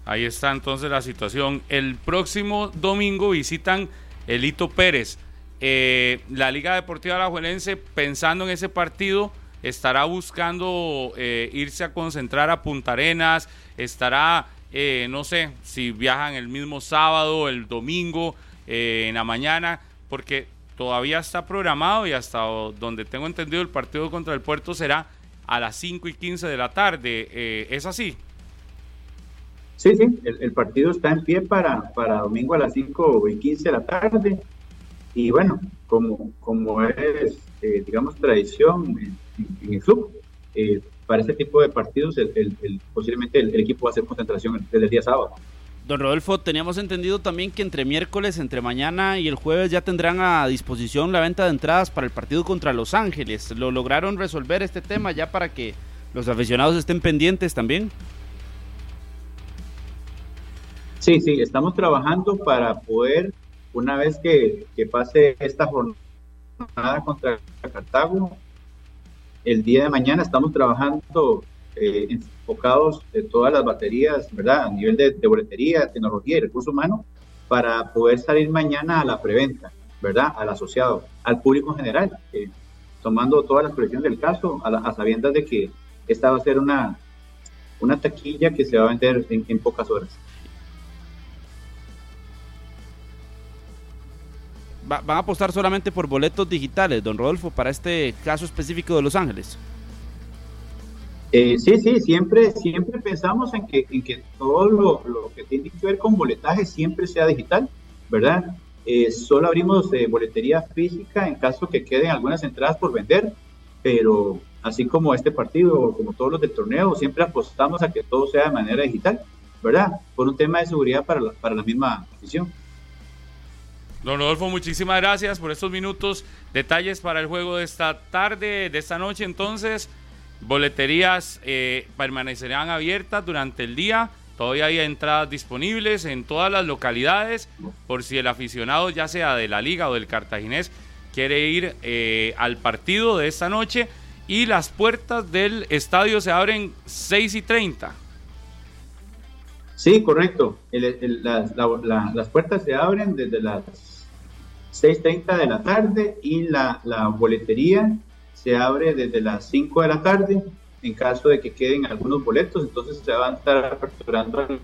Ahí 0.06 0.26
está 0.26 0.52
entonces 0.52 0.90
la 0.90 1.02
situación. 1.02 1.62
El 1.70 1.96
próximo 1.96 2.70
domingo 2.70 3.30
visitan 3.30 3.88
Elito 4.28 4.70
Pérez. 4.70 5.18
Eh, 5.60 6.22
la 6.32 6.52
Liga 6.52 6.74
Deportiva 6.74 7.16
Alajuelense, 7.16 7.78
pensando 7.78 8.46
en 8.46 8.50
ese 8.50 8.68
partido, 8.68 9.32
estará 9.64 10.06
buscando 10.06 11.14
eh, 11.18 11.50
irse 11.54 11.84
a 11.84 11.94
concentrar 11.94 12.50
a 12.50 12.62
Punta 12.62 12.94
Arenas, 12.94 13.50
estará, 13.78 14.48
eh, 14.72 15.08
no 15.10 15.24
sé, 15.24 15.52
si 15.64 15.92
viajan 15.92 16.34
el 16.34 16.48
mismo 16.48 16.82
sábado, 16.82 17.50
el 17.50 17.68
domingo, 17.68 18.36
eh, 18.68 19.08
en 19.10 19.16
la 19.16 19.24
mañana, 19.24 19.82
porque 20.08 20.48
todavía 20.78 21.20
está 21.20 21.46
programado 21.46 22.08
y 22.08 22.14
hasta 22.14 22.40
donde 22.40 23.06
tengo 23.06 23.28
entendido 23.28 23.62
el 23.62 23.70
partido 23.70 24.10
contra 24.10 24.34
el 24.34 24.42
puerto 24.42 24.74
será 24.74 25.08
a 25.48 25.60
las 25.60 25.76
5 25.76 26.08
y 26.08 26.14
15 26.14 26.48
de 26.48 26.58
la 26.58 26.70
tarde. 26.70 27.28
Eh, 27.32 27.68
¿Es 27.70 27.86
así? 27.86 28.16
Sí, 29.76 29.96
sí, 29.96 30.20
el, 30.24 30.54
partido 30.54 30.92
está 30.92 31.10
en 31.12 31.24
pie 31.24 31.42
para, 31.42 31.92
para 31.94 32.20
domingo 32.20 32.54
a 32.54 32.60
las 32.60 32.74
5 32.74 33.28
y 33.28 33.38
15 33.38 33.64
de 33.64 33.72
la 33.72 33.86
tarde. 33.86 34.40
Y 35.16 35.32
bueno, 35.32 35.60
como, 35.88 36.32
como 36.40 36.82
es, 36.84 37.38
eh, 37.62 37.84
digamos, 37.86 38.16
tradición 38.16 39.18
en, 39.62 39.74
el 39.74 39.82
club, 39.82 40.12
eh, 40.56 40.82
para 41.06 41.22
este 41.22 41.34
tipo 41.34 41.62
de 41.62 41.70
partidos, 41.70 42.18
el, 42.18 42.32
el- 42.36 42.58
el- 42.62 42.80
posiblemente 42.94 43.40
el, 43.40 43.54
el 43.54 43.62
equipo 43.62 43.86
va 43.86 43.90
a 43.90 43.92
hacer 43.92 44.06
concentración 44.06 44.66
desde 44.72 44.86
el 44.86 44.90
día 44.90 45.02
sábado. 45.02 45.32
Don 45.88 46.00
Rodolfo, 46.00 46.40
teníamos 46.40 46.78
entendido 46.78 47.20
también 47.20 47.52
que 47.52 47.64
entre 47.64 47.86
miércoles, 47.86 48.38
entre 48.38 48.62
mañana 48.62 49.20
y 49.20 49.28
el 49.28 49.36
jueves 49.36 49.72
ya 49.72 49.82
tendrán 49.82 50.20
a 50.22 50.48
disposición 50.48 51.12
la 51.12 51.20
venta 51.20 51.44
de 51.46 51.50
entradas 51.50 51.90
para 51.90 52.06
el 52.06 52.12
partido 52.14 52.44
contra 52.44 52.72
Los 52.72 52.94
Ángeles. 52.94 53.52
¿Lo 53.58 53.72
lograron 53.72 54.18
resolver 54.18 54.62
este 54.62 54.82
tema 54.82 55.12
ya 55.12 55.32
para 55.32 55.50
que 55.50 55.74
los 56.14 56.28
aficionados 56.28 56.76
estén 56.78 57.02
pendientes 57.02 57.54
también? 57.54 57.92
Sí, 61.00 61.20
sí, 61.20 61.42
estamos 61.42 61.74
trabajando 61.74 62.38
para 62.38 62.80
poder, 62.82 63.34
una 63.74 63.98
vez 63.98 64.20
que, 64.22 64.68
que 64.76 64.86
pase 64.86 65.36
esta 65.40 65.66
jornada 65.66 67.04
contra 67.04 67.40
Cartago, 67.74 68.38
el 69.46 69.64
día 69.64 69.84
de 69.84 69.90
mañana 69.90 70.24
estamos 70.24 70.52
trabajando 70.54 71.44
eh, 71.76 72.08
enfocados 72.10 73.02
de 73.14 73.24
todas 73.24 73.52
las 73.54 73.64
baterías, 73.64 74.28
¿verdad? 74.32 74.66
A 74.66 74.70
nivel 74.70 74.96
de, 74.98 75.12
de 75.12 75.28
boletería, 75.28 75.92
tecnología 75.92 76.38
y 76.38 76.42
recurso 76.42 76.72
humano, 76.72 77.06
para 77.48 77.92
poder 77.94 78.20
salir 78.20 78.50
mañana 78.50 79.02
a 79.02 79.06
la 79.06 79.22
preventa, 79.22 79.72
¿verdad? 80.02 80.34
Al 80.38 80.50
asociado, 80.50 81.06
al 81.24 81.42
público 81.42 81.72
en 81.72 81.78
general, 81.78 82.18
eh, 82.34 82.50
tomando 83.02 83.44
todas 83.44 83.64
las 83.66 83.74
previsiones 83.74 84.10
del 84.10 84.20
caso, 84.20 84.62
a, 84.64 84.70
la- 84.70 84.80
a 84.80 84.94
sabiendas 84.94 85.34
de 85.34 85.46
que 85.46 85.70
esta 86.08 86.32
va 86.32 86.38
a 86.38 86.42
ser 86.42 86.60
una, 86.60 86.98
una 87.80 87.98
taquilla 88.00 88.52
que 88.52 88.64
se 88.66 88.78
va 88.78 88.86
a 88.86 88.90
vender 88.90 89.26
en, 89.30 89.46
en 89.48 89.60
pocas 89.60 89.90
horas. 89.90 90.10
Va- 94.92 95.02
¿Van 95.02 95.18
a 95.18 95.20
apostar 95.22 95.52
solamente 95.52 95.92
por 95.92 96.08
boletos 96.08 96.50
digitales, 96.50 97.04
don 97.04 97.18
Rodolfo, 97.18 97.50
para 97.52 97.70
este 97.70 98.14
caso 98.24 98.46
específico 98.46 98.96
de 98.96 99.02
Los 99.02 99.16
Ángeles? 99.16 99.58
Eh, 101.32 101.58
sí, 101.58 101.80
sí, 101.80 102.00
siempre, 102.02 102.52
siempre 102.52 103.00
pensamos 103.00 103.54
en 103.54 103.66
que, 103.66 103.86
en 103.90 104.02
que 104.04 104.22
todo 104.38 104.68
lo, 104.68 105.02
lo 105.06 105.32
que 105.34 105.44
tiene 105.46 105.70
que 105.70 105.86
ver 105.88 105.98
con 105.98 106.16
boletaje 106.16 106.66
siempre 106.66 107.08
sea 107.08 107.26
digital, 107.26 107.70
¿verdad? 108.10 108.44
Eh, 108.86 109.12
solo 109.12 109.48
abrimos 109.48 109.94
eh, 109.94 110.08
boletería 110.08 110.62
física 110.62 111.28
en 111.28 111.36
caso 111.36 111.68
que 111.70 111.86
queden 111.86 112.12
algunas 112.12 112.44
entradas 112.44 112.76
por 112.78 112.92
vender, 112.92 113.32
pero 113.82 114.40
así 114.62 114.86
como 114.86 115.14
este 115.14 115.32
partido, 115.32 115.94
como 115.94 116.12
todos 116.14 116.34
los 116.34 116.42
del 116.42 116.52
torneo, 116.52 116.96
siempre 116.96 117.24
apostamos 117.24 117.82
a 117.82 117.92
que 117.92 118.04
todo 118.04 118.28
sea 118.28 118.46
de 118.46 118.52
manera 118.52 118.84
digital, 118.84 119.22
¿verdad? 119.64 120.02
Por 120.16 120.28
un 120.28 120.36
tema 120.36 120.60
de 120.60 120.66
seguridad 120.66 121.06
para 121.06 121.22
la, 121.22 121.32
para 121.32 121.56
la 121.56 121.64
misma 121.64 122.06
afición. 122.14 122.52
Don 124.04 124.18
Rodolfo, 124.18 124.50
muchísimas 124.50 125.00
gracias 125.00 125.40
por 125.40 125.52
estos 125.52 125.70
minutos. 125.70 126.26
Detalles 126.54 127.02
para 127.02 127.20
el 127.20 127.28
juego 127.28 127.58
de 127.58 127.64
esta 127.64 128.00
tarde, 128.00 128.72
de 128.72 128.80
esta 128.80 128.98
noche. 128.98 129.24
Entonces, 129.24 129.90
boleterías 130.42 131.40
eh, 131.44 131.88
permanecerán 131.98 132.70
abiertas 132.70 133.24
durante 133.24 133.64
el 133.64 133.76
día. 133.76 134.10
Todavía 134.40 134.66
hay 134.66 134.80
entradas 134.80 135.30
disponibles 135.30 136.06
en 136.06 136.24
todas 136.24 136.52
las 136.52 136.66
localidades. 136.66 137.48
Por 137.86 138.04
si 138.04 138.18
el 138.18 138.26
aficionado, 138.26 138.90
ya 138.90 139.08
sea 139.08 139.36
de 139.36 139.48
la 139.48 139.62
Liga 139.62 139.88
o 139.88 139.94
del 139.94 140.08
Cartaginés, 140.08 140.72
quiere 141.14 141.50
ir 141.50 141.76
eh, 141.84 142.34
al 142.38 142.58
partido 142.58 143.20
de 143.20 143.28
esta 143.28 143.50
noche. 143.50 143.88
Y 144.28 144.48
las 144.48 144.70
puertas 144.70 145.32
del 145.32 145.68
estadio 145.70 146.22
se 146.22 146.32
abren 146.32 146.74
6 146.88 147.36
y 147.36 147.42
30. 147.44 147.94
Sí, 149.76 150.02
correcto. 150.02 150.58
Las 150.72 152.30
puertas 152.30 152.64
se 152.64 152.74
abren 152.74 153.16
desde 153.16 153.42
las 153.42 153.91
6.30 154.72 155.38
de 155.38 155.46
la 155.46 155.64
tarde 155.64 156.18
y 156.22 156.44
la, 156.44 156.82
boletería 157.18 157.96
se 158.34 158.56
abre 158.56 158.96
desde 158.96 159.22
las 159.22 159.50
5 159.50 159.82
de 159.82 159.88
la 159.88 160.02
tarde. 160.02 160.44
En 160.82 160.94
caso 160.94 161.30
de 161.30 161.40
que 161.40 161.54
queden 161.54 161.86
algunos 161.86 162.24
boletos, 162.24 162.64
entonces 162.64 163.02
se 163.06 163.12
van 163.12 163.36
a 163.36 163.38
estar 163.38 163.66
aperturando 163.66 164.60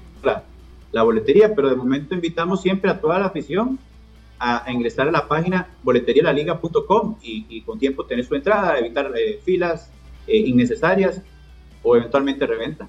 la, 0.91 1.03
boletería. 1.03 1.53
Pero 1.53 1.69
de 1.69 1.75
momento 1.75 2.15
invitamos 2.15 2.61
siempre 2.61 2.89
a 2.89 2.99
toda 2.99 3.19
la 3.19 3.27
afición 3.27 3.77
a, 4.39 4.65
ingresar 4.71 5.07
a 5.07 5.11
la 5.11 5.27
página 5.27 5.67
boleterialaliga.com 5.83 7.17
y, 7.21 7.45
y 7.49 7.61
con 7.61 7.77
tiempo 7.77 8.05
tener 8.05 8.25
su 8.25 8.35
entrada, 8.35 8.79
evitar 8.79 9.11
eh, 9.15 9.39
filas 9.43 9.91
eh, 10.27 10.37
innecesarias 10.37 11.21
o 11.83 11.95
eventualmente 11.95 12.45
reventa. 12.45 12.87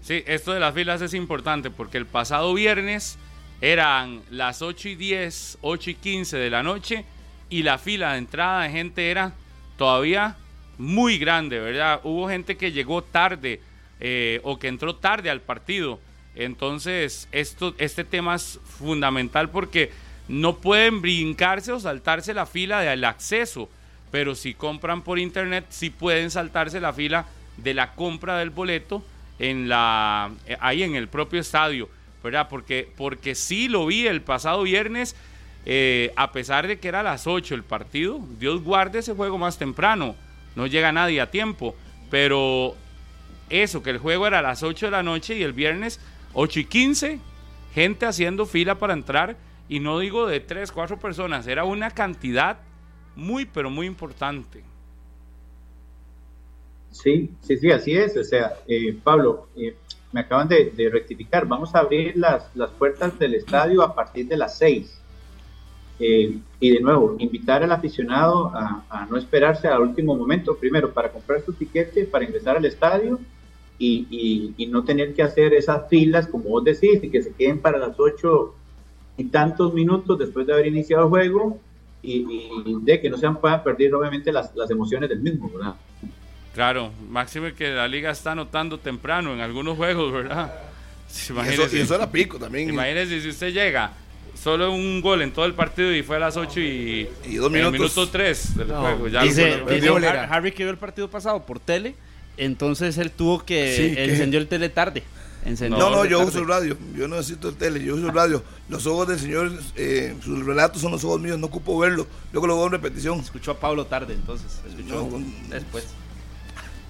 Sí, 0.00 0.22
esto 0.26 0.52
de 0.52 0.60
las 0.60 0.72
filas 0.72 1.02
es 1.02 1.14
importante 1.14 1.70
porque 1.70 1.98
el 1.98 2.06
pasado 2.06 2.54
viernes 2.54 3.18
eran 3.60 4.22
las 4.30 4.62
8 4.62 4.90
y 4.90 4.94
10, 4.94 5.58
8 5.62 5.90
y 5.90 5.94
15 5.94 6.36
de 6.36 6.50
la 6.50 6.62
noche 6.62 7.04
y 7.48 7.62
la 7.62 7.78
fila 7.78 8.12
de 8.12 8.18
entrada 8.18 8.62
de 8.62 8.70
gente 8.70 9.10
era 9.10 9.32
todavía 9.76 10.36
muy 10.78 11.18
grande, 11.18 11.58
¿verdad? 11.58 12.00
Hubo 12.04 12.28
gente 12.28 12.56
que 12.56 12.72
llegó 12.72 13.02
tarde 13.02 13.60
eh, 14.00 14.40
o 14.44 14.58
que 14.58 14.68
entró 14.68 14.96
tarde 14.96 15.30
al 15.30 15.40
partido. 15.40 16.00
Entonces, 16.34 17.28
esto, 17.32 17.74
este 17.78 18.04
tema 18.04 18.34
es 18.34 18.60
fundamental 18.78 19.48
porque 19.50 19.90
no 20.28 20.56
pueden 20.56 21.00
brincarse 21.00 21.72
o 21.72 21.80
saltarse 21.80 22.34
la 22.34 22.46
fila 22.46 22.80
del 22.80 23.04
acceso, 23.04 23.70
pero 24.10 24.34
si 24.34 24.54
compran 24.54 25.02
por 25.02 25.18
internet, 25.18 25.66
sí 25.70 25.88
pueden 25.88 26.30
saltarse 26.30 26.80
la 26.80 26.92
fila 26.92 27.26
de 27.56 27.72
la 27.72 27.92
compra 27.92 28.38
del 28.38 28.50
boleto 28.50 29.02
en 29.38 29.68
la 29.68 30.30
eh, 30.46 30.56
ahí 30.60 30.82
en 30.82 30.94
el 30.94 31.08
propio 31.08 31.40
estadio, 31.40 31.88
¿verdad? 32.26 32.48
Porque, 32.48 32.88
porque 32.96 33.36
sí 33.36 33.68
lo 33.68 33.86
vi 33.86 34.06
el 34.06 34.20
pasado 34.20 34.64
viernes, 34.64 35.14
eh, 35.64 36.12
a 36.16 36.32
pesar 36.32 36.66
de 36.66 36.78
que 36.80 36.88
era 36.88 37.00
a 37.00 37.04
las 37.04 37.28
8 37.28 37.54
el 37.54 37.62
partido, 37.62 38.20
Dios 38.40 38.64
guarde 38.64 38.98
ese 38.98 39.14
juego 39.14 39.38
más 39.38 39.58
temprano, 39.58 40.16
no 40.56 40.66
llega 40.66 40.90
nadie 40.90 41.20
a 41.20 41.30
tiempo, 41.30 41.76
pero 42.10 42.74
eso, 43.48 43.82
que 43.82 43.90
el 43.90 43.98
juego 43.98 44.26
era 44.26 44.40
a 44.40 44.42
las 44.42 44.64
8 44.64 44.86
de 44.86 44.92
la 44.92 45.04
noche 45.04 45.36
y 45.36 45.44
el 45.44 45.52
viernes 45.52 46.00
8 46.32 46.60
y 46.60 46.64
15, 46.64 47.18
gente 47.72 48.06
haciendo 48.06 48.44
fila 48.44 48.74
para 48.74 48.92
entrar, 48.92 49.36
y 49.68 49.78
no 49.78 50.00
digo 50.00 50.26
de 50.26 50.40
3, 50.40 50.72
4 50.72 50.98
personas, 50.98 51.46
era 51.46 51.62
una 51.62 51.92
cantidad 51.92 52.58
muy, 53.14 53.46
pero 53.46 53.70
muy 53.70 53.86
importante. 53.86 54.64
Sí, 56.90 57.30
sí, 57.42 57.56
sí, 57.58 57.70
así 57.70 57.92
es. 57.92 58.16
O 58.16 58.24
sea, 58.24 58.54
eh, 58.66 58.96
Pablo, 59.04 59.48
eh, 59.56 59.76
me 60.16 60.22
acaban 60.22 60.48
de, 60.48 60.70
de 60.74 60.88
rectificar. 60.88 61.46
Vamos 61.46 61.74
a 61.74 61.80
abrir 61.80 62.16
las, 62.16 62.50
las 62.54 62.70
puertas 62.70 63.18
del 63.18 63.34
estadio 63.34 63.82
a 63.82 63.94
partir 63.94 64.26
de 64.26 64.36
las 64.38 64.56
6. 64.56 64.98
Eh, 65.98 66.38
y 66.60 66.70
de 66.70 66.80
nuevo, 66.80 67.16
invitar 67.18 67.62
al 67.62 67.72
aficionado 67.72 68.48
a, 68.54 68.84
a 68.90 69.06
no 69.06 69.16
esperarse 69.16 69.68
al 69.68 69.82
último 69.82 70.14
momento, 70.14 70.56
primero 70.56 70.92
para 70.92 71.10
comprar 71.10 71.42
su 71.44 71.52
tiquete, 71.52 72.04
para 72.04 72.24
ingresar 72.24 72.56
al 72.56 72.64
estadio 72.64 73.18
y, 73.78 74.06
y- 74.10 74.54
y 74.56 74.66
no 74.68 74.84
tener 74.84 75.14
que 75.14 75.22
hacer 75.22 75.52
esas 75.54 75.88
filas, 75.88 76.26
como 76.28 76.44
vos 76.50 76.64
decís, 76.64 76.98
y 77.02 77.10
que 77.10 77.22
se 77.22 77.32
queden 77.34 77.60
para 77.60 77.78
las 77.78 77.94
8 77.98 78.54
y 79.18 79.24
tantos 79.24 79.72
minutos 79.74 80.18
después 80.18 80.46
de 80.46 80.52
haber 80.54 80.66
iniciado 80.66 81.04
el 81.04 81.08
juego 81.10 81.58
y, 82.02 82.14
y 82.66 82.84
de 82.84 83.00
que 83.00 83.10
no 83.10 83.16
se 83.18 83.28
puedan 83.30 83.62
perder 83.62 83.94
obviamente 83.94 84.32
las, 84.32 84.54
las 84.54 84.70
emociones 84.70 85.08
del 85.08 85.20
mismo, 85.20 85.50
¿verdad? 85.54 85.76
Claro, 86.56 86.90
máximo 87.08 87.46
que 87.56 87.68
la 87.70 87.86
liga 87.86 88.10
está 88.10 88.32
anotando 88.32 88.80
temprano 88.80 89.32
en 89.32 89.40
algunos 89.40 89.76
juegos, 89.76 90.12
¿verdad? 90.12 90.52
Y 91.28 91.30
Imagínese, 91.32 91.62
eso, 91.62 91.76
y 91.76 91.80
eso 91.80 91.94
era 91.94 92.10
pico 92.10 92.36
también. 92.36 92.68
imagínese 92.68 93.20
si 93.20 93.28
usted 93.28 93.52
llega 93.52 93.92
solo 94.34 94.72
un 94.72 95.00
gol 95.00 95.22
en 95.22 95.30
todo 95.32 95.44
el 95.44 95.54
partido 95.54 95.94
y 95.94 96.02
fue 96.02 96.16
a 96.16 96.18
las 96.18 96.36
8 96.36 96.58
y, 96.58 97.08
Y 97.26 97.36
dos 97.36 97.48
en 97.50 97.56
el 97.58 97.62
minutos. 97.70 97.72
minuto 97.96 98.08
3 98.08 98.56
del 98.56 98.68
No, 98.68 98.80
juego. 98.80 99.06
Ya 99.08 99.22
Dice, 99.22 99.58
lo- 99.58 99.66
dice. 99.66 99.88
Har- 99.88 100.28
Harry 100.32 100.50
que 100.50 100.64
vio 100.64 100.70
el 100.72 100.78
partido 100.78 101.08
pasado 101.08 101.46
por 101.46 101.60
tele, 101.60 101.94
entonces 102.36 102.98
él 102.98 103.12
tuvo 103.12 103.44
que 103.44 103.76
Sí, 103.76 103.94
encendió 104.00 104.40
el 104.40 104.48
tele 104.48 104.68
tarde. 104.68 105.04
Encendió 105.44 105.78
No, 105.78 105.90
no, 105.90 106.04
yo 106.06 106.18
tarde. 106.18 106.30
uso 106.30 106.38
el 106.40 106.48
radio. 106.48 106.76
Yo 106.96 107.06
no 107.06 107.14
necesito 107.16 107.50
el 107.50 107.54
tele, 107.56 107.84
yo 107.84 107.94
uso 107.94 108.08
el 108.08 108.12
radio. 108.14 108.42
Los 108.68 108.84
ojos 108.86 109.06
del 109.06 109.20
señor, 109.20 109.52
eh, 109.76 110.16
sus 110.24 110.44
relatos 110.44 110.82
son 110.82 110.90
los 110.90 111.04
ojos 111.04 111.20
míos, 111.20 111.38
no 111.38 111.46
ocupo 111.46 111.78
verlo. 111.78 112.06
Luego 112.32 112.48
lo 112.48 112.56
veo 112.56 112.66
en 112.66 112.72
repetición. 112.72 113.20
Escuchó 113.20 113.52
a 113.52 113.60
Pablo 113.60 113.86
tarde, 113.86 114.14
entonces. 114.14 114.60
Escuchó 114.68 115.08
No, 115.08 115.22
después. 115.50 115.86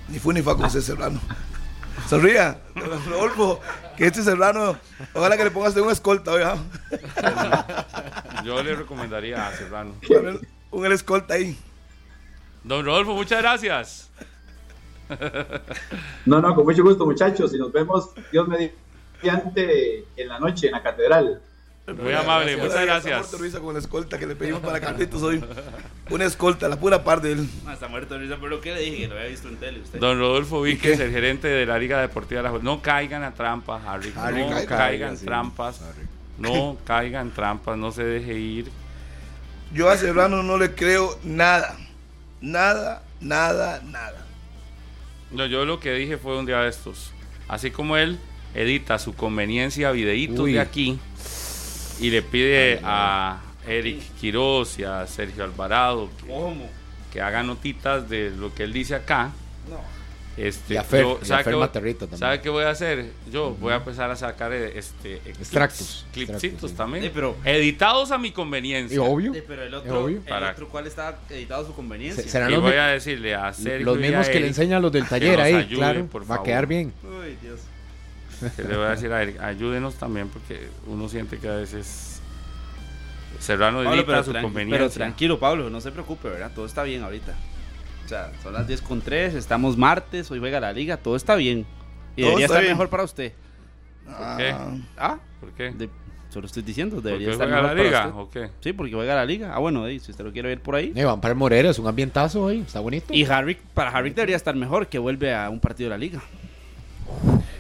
Ni 0.09 0.19
fue 0.19 0.35
ni 0.35 0.43
fa 0.43 0.55
con 0.55 0.67
ese 0.67 0.83
Serrano. 0.83 1.21
Sonría, 2.09 2.61
Rodolfo, 2.75 3.61
que 3.97 4.07
este 4.07 4.23
Serrano, 4.23 4.77
ojalá 5.13 5.37
que 5.37 5.45
le 5.45 5.51
pongas 5.51 5.75
de 5.75 5.81
un 5.81 5.91
escolta, 5.91 6.31
oiga. 6.31 6.57
Yo 8.45 8.63
le 8.63 8.77
recomendaría 8.77 9.49
a 9.49 9.53
Serrano. 9.53 9.95
Un 10.71 10.87
el 10.87 10.93
escolta 10.93 11.35
ahí. 11.35 11.59
Don 12.63 12.85
Rodolfo, 12.85 13.15
muchas 13.15 13.41
gracias. 13.41 14.11
No, 16.25 16.41
no, 16.41 16.55
con 16.55 16.65
mucho 16.65 16.83
gusto, 16.83 17.07
muchachos. 17.07 17.55
Y 17.55 17.59
nos 17.59 17.73
vemos, 17.73 18.11
Dios 18.31 18.47
mediante, 18.49 20.05
en 20.17 20.29
la 20.29 20.39
noche 20.39 20.67
en 20.67 20.73
la 20.73 20.83
catedral. 20.83 21.41
Muy 21.95 22.13
amable, 22.13 22.57
muchas 22.57 22.71
Está 22.71 22.85
gracias. 22.85 23.19
muerto 23.19 23.39
risa 23.39 23.61
con 23.61 23.75
la 23.75 23.79
escolta 23.79 24.19
que 24.19 24.27
le 24.27 24.35
pedimos 24.35 24.61
para 24.61 24.81
Carlitos 24.81 25.23
hoy. 25.23 25.43
Una 26.11 26.25
escolta, 26.25 26.69
la 26.69 26.81
pura 26.81 27.05
par 27.05 27.21
de 27.21 27.33
él. 27.33 27.49
No, 27.65 27.73
está 27.73 27.87
muerto 27.87 28.15
de 28.15 28.21
risa 28.21 28.39
por 28.39 28.51
lo 28.51 28.61
que 28.61 28.75
le 28.75 28.81
dije, 28.81 28.97
que 29.03 29.09
lo 29.09 29.15
había 29.15 29.29
visto 29.29 29.49
en 29.49 29.57
tele 29.57 29.81
usted. 29.81 30.01
Don 30.01 30.19
Rodolfo 30.19 30.63
Víquez, 30.63 30.99
el 30.99 31.13
gerente 31.13 31.47
de 31.47 31.65
la 31.65 31.79
Liga 31.79 32.01
Deportiva 32.01 32.43
de 32.43 32.49
la 32.51 32.59
No 32.59 32.83
caigan 32.83 33.23
a 33.23 33.35
trampas, 33.35 33.85
Harry. 33.87 34.13
Harry, 34.17 34.41
no 34.43 34.49
caigan 34.51 34.67
caiga, 34.67 35.09
en 35.11 35.17
sí. 35.19 35.27
trampas. 35.27 35.81
No 36.39 36.77
caigan 36.85 37.31
trampas, 37.31 37.79
no 37.79 37.93
se 37.93 38.03
deje 38.03 38.35
ir. 38.35 38.71
Yo 39.73 39.89
a 39.89 39.97
Serrano 39.97 40.43
no 40.43 40.59
le 40.59 40.75
creo 40.75 41.17
nada. 41.23 41.77
Nada, 42.41 43.03
nada, 43.21 43.81
nada. 43.85 44.27
No, 45.31 45.47
yo 45.47 45.65
lo 45.65 45.79
que 45.79 45.93
dije 45.93 46.19
fue 46.19 46.37
un 46.37 46.47
día 46.47 46.61
de 46.63 46.69
estos. 46.69 47.13
Así 47.47 47.71
como 47.71 47.97
él 47.97 48.19
edita 48.55 48.95
a 48.95 48.99
su 48.99 49.15
conveniencia 49.15 49.93
videitos 49.93 50.41
Uy. 50.41 50.55
de 50.55 50.61
aquí 50.61 50.99
y 52.01 52.11
le 52.11 52.23
pide 52.23 52.81
a 52.85 53.41
Eric 53.67 54.01
Quiroz 54.21 54.79
y 54.79 54.85
a 54.85 55.07
Sergio 55.07 55.45
Alvarado 55.45 56.09
que, 56.21 56.27
¿Cómo? 56.29 56.69
que 57.13 57.21
hagan 57.21 57.47
notitas 57.47 58.09
de 58.09 58.31
lo 58.31 58.55
que 58.55 58.65
él 58.65 58.73
dice 58.73 58.95
acá. 58.95 59.31
Este, 60.37 60.75
Y 60.75 60.77
a 60.77 60.85
Fer, 60.85 61.01
yo- 61.01 61.19
y 61.19 61.25
a 61.25 61.27
¿sabe 61.27 61.45
Fer 61.45 61.51
qué 61.53 61.55
voy- 61.57 61.61
Materrito 61.67 61.99
también. 62.01 62.19
¿Sabe 62.19 62.41
qué 62.43 62.51
voy 62.51 62.65
a 62.65 62.69
hacer? 62.69 63.07
Yo 63.33 63.53
voy 63.59 63.73
a 63.73 63.77
empezar 63.77 64.11
a 64.11 64.17
sacar 64.17 64.53
eh, 64.53 64.79
este, 64.79 65.15
Extractos, 65.25 66.05
clips- 66.13 66.13
clipsitos 66.13 66.35
extractos, 66.45 66.71
sí. 66.73 66.77
también. 66.77 67.05
Sí, 67.05 67.11
pero- 67.15 67.37
editados 67.43 68.11
a 68.11 68.19
mi 68.19 68.33
conveniencia. 68.33 68.95
Y 68.97 68.99
obvio. 68.99 69.33
Sí, 69.33 69.41
pero 69.49 69.63
el 69.63 69.73
otro, 69.73 70.05
obvio. 70.05 70.19
el 70.19 70.23
Para- 70.25 70.51
otro 70.51 70.69
¿cuál 70.69 70.87
está 70.87 71.19
editado 71.31 71.65
a 71.65 71.67
su 71.67 71.75
conveniencia? 71.75 72.23
Se- 72.23 72.29
serán 72.29 72.51
Y 72.51 72.53
los, 72.53 72.63
voy 72.63 72.75
a 72.75 72.89
decirle 72.89 73.35
a 73.35 73.51
Sergio 73.55 73.87
los 73.87 73.97
y 73.97 74.01
mismos 74.03 74.29
a 74.29 74.31
que 74.31 74.41
le 74.41 74.47
enseñan 74.49 74.83
los 74.83 74.93
del 74.93 75.05
que 75.05 75.09
taller 75.09 75.41
ahí, 75.41 75.67
claro. 75.69 76.05
por 76.05 76.21
Va 76.21 76.25
a 76.27 76.29
favor. 76.29 76.45
quedar 76.45 76.67
bien. 76.67 76.93
Uy, 77.03 77.39
Dios. 77.41 77.61
Que 78.57 78.63
le 78.69 78.77
voy 78.77 78.87
a 78.87 78.91
decir 78.91 79.13
a 79.13 79.23
Eric, 79.23 79.41
ayúdenos 79.41 79.95
también 79.97 80.29
porque 80.29 80.69
uno 80.87 81.09
siente 81.09 81.39
que 81.39 81.49
a 81.49 81.57
veces 81.57 82.21
Serrano 83.39 83.79
Pablo, 83.79 83.93
edita 83.95 84.07
pero, 84.07 84.19
a 84.19 84.25
su 84.25 84.33
conveniencia. 84.33 84.79
pero 84.79 84.91
tranquilo, 84.91 85.39
Pablo, 85.39 85.69
no 85.71 85.81
se 85.81 85.93
preocupe, 85.93 86.29
¿verdad? 86.29 86.51
Todo 86.55 86.67
está 86.67 86.83
bien 86.83 87.03
ahorita. 87.03 87.35
O 88.05 88.09
sea, 88.09 88.33
son 88.43 88.53
las 88.53 88.67
10 88.67 88.83
con 88.83 89.01
3, 89.01 89.35
estamos 89.35 89.77
martes, 89.77 90.31
hoy 90.31 90.39
juega 90.39 90.61
la 90.61 90.73
liga, 90.73 90.97
todo 90.97 91.17
está 91.17 91.35
bien. 91.35 91.67
Y 92.17 92.23
Todo 92.23 92.31
debería 92.31 92.47
está 92.47 92.55
estar 92.55 92.63
bien. 92.63 92.73
mejor 92.75 92.89
para 92.89 93.03
usted. 93.03 93.33
qué? 94.39 94.55
Ah, 94.97 95.19
¿Por 95.41 95.51
qué? 95.53 95.71
de, 95.73 95.91
se 96.31 96.41
lo 96.41 96.47
estoy 96.47 96.63
diciendo, 96.63 96.97
¿Porque 96.97 97.09
debería 97.09 97.33
estar 97.33 97.47
juega 97.49 97.63
mejor 97.63 97.77
la 97.77 97.83
para 97.83 98.07
liga 98.07 98.21
usted. 98.21 98.21
o 98.21 98.31
qué? 98.31 98.51
Sí, 98.61 98.73
porque 98.73 98.93
juega 98.95 99.15
la 99.17 99.25
liga. 99.27 99.53
Ah, 99.55 99.59
bueno, 99.59 99.87
si 99.89 99.97
usted 99.97 100.25
lo 100.25 100.33
quiere 100.33 100.49
ver 100.49 100.61
por 100.63 100.77
ahí. 100.77 100.93
Eh, 100.95 101.05
van 101.05 101.21
para 101.21 101.33
el 101.33 101.39
Morera, 101.39 101.69
es 101.71 101.79
un 101.79 101.87
ambientazo 101.89 102.43
hoy, 102.45 102.61
está 102.61 102.81
bonito. 102.81 103.13
Y 103.13 103.25
Harvick, 103.25 103.59
para 103.75 103.91
Harvick 103.91 104.15
debería 104.15 104.37
estar 104.37 104.55
mejor 104.55 104.87
que 104.87 104.99
vuelve 104.99 105.35
a 105.35 105.51
un 105.51 105.61
partido 105.61 105.91
de 105.91 105.97
la 105.97 105.99
liga. 105.99 106.23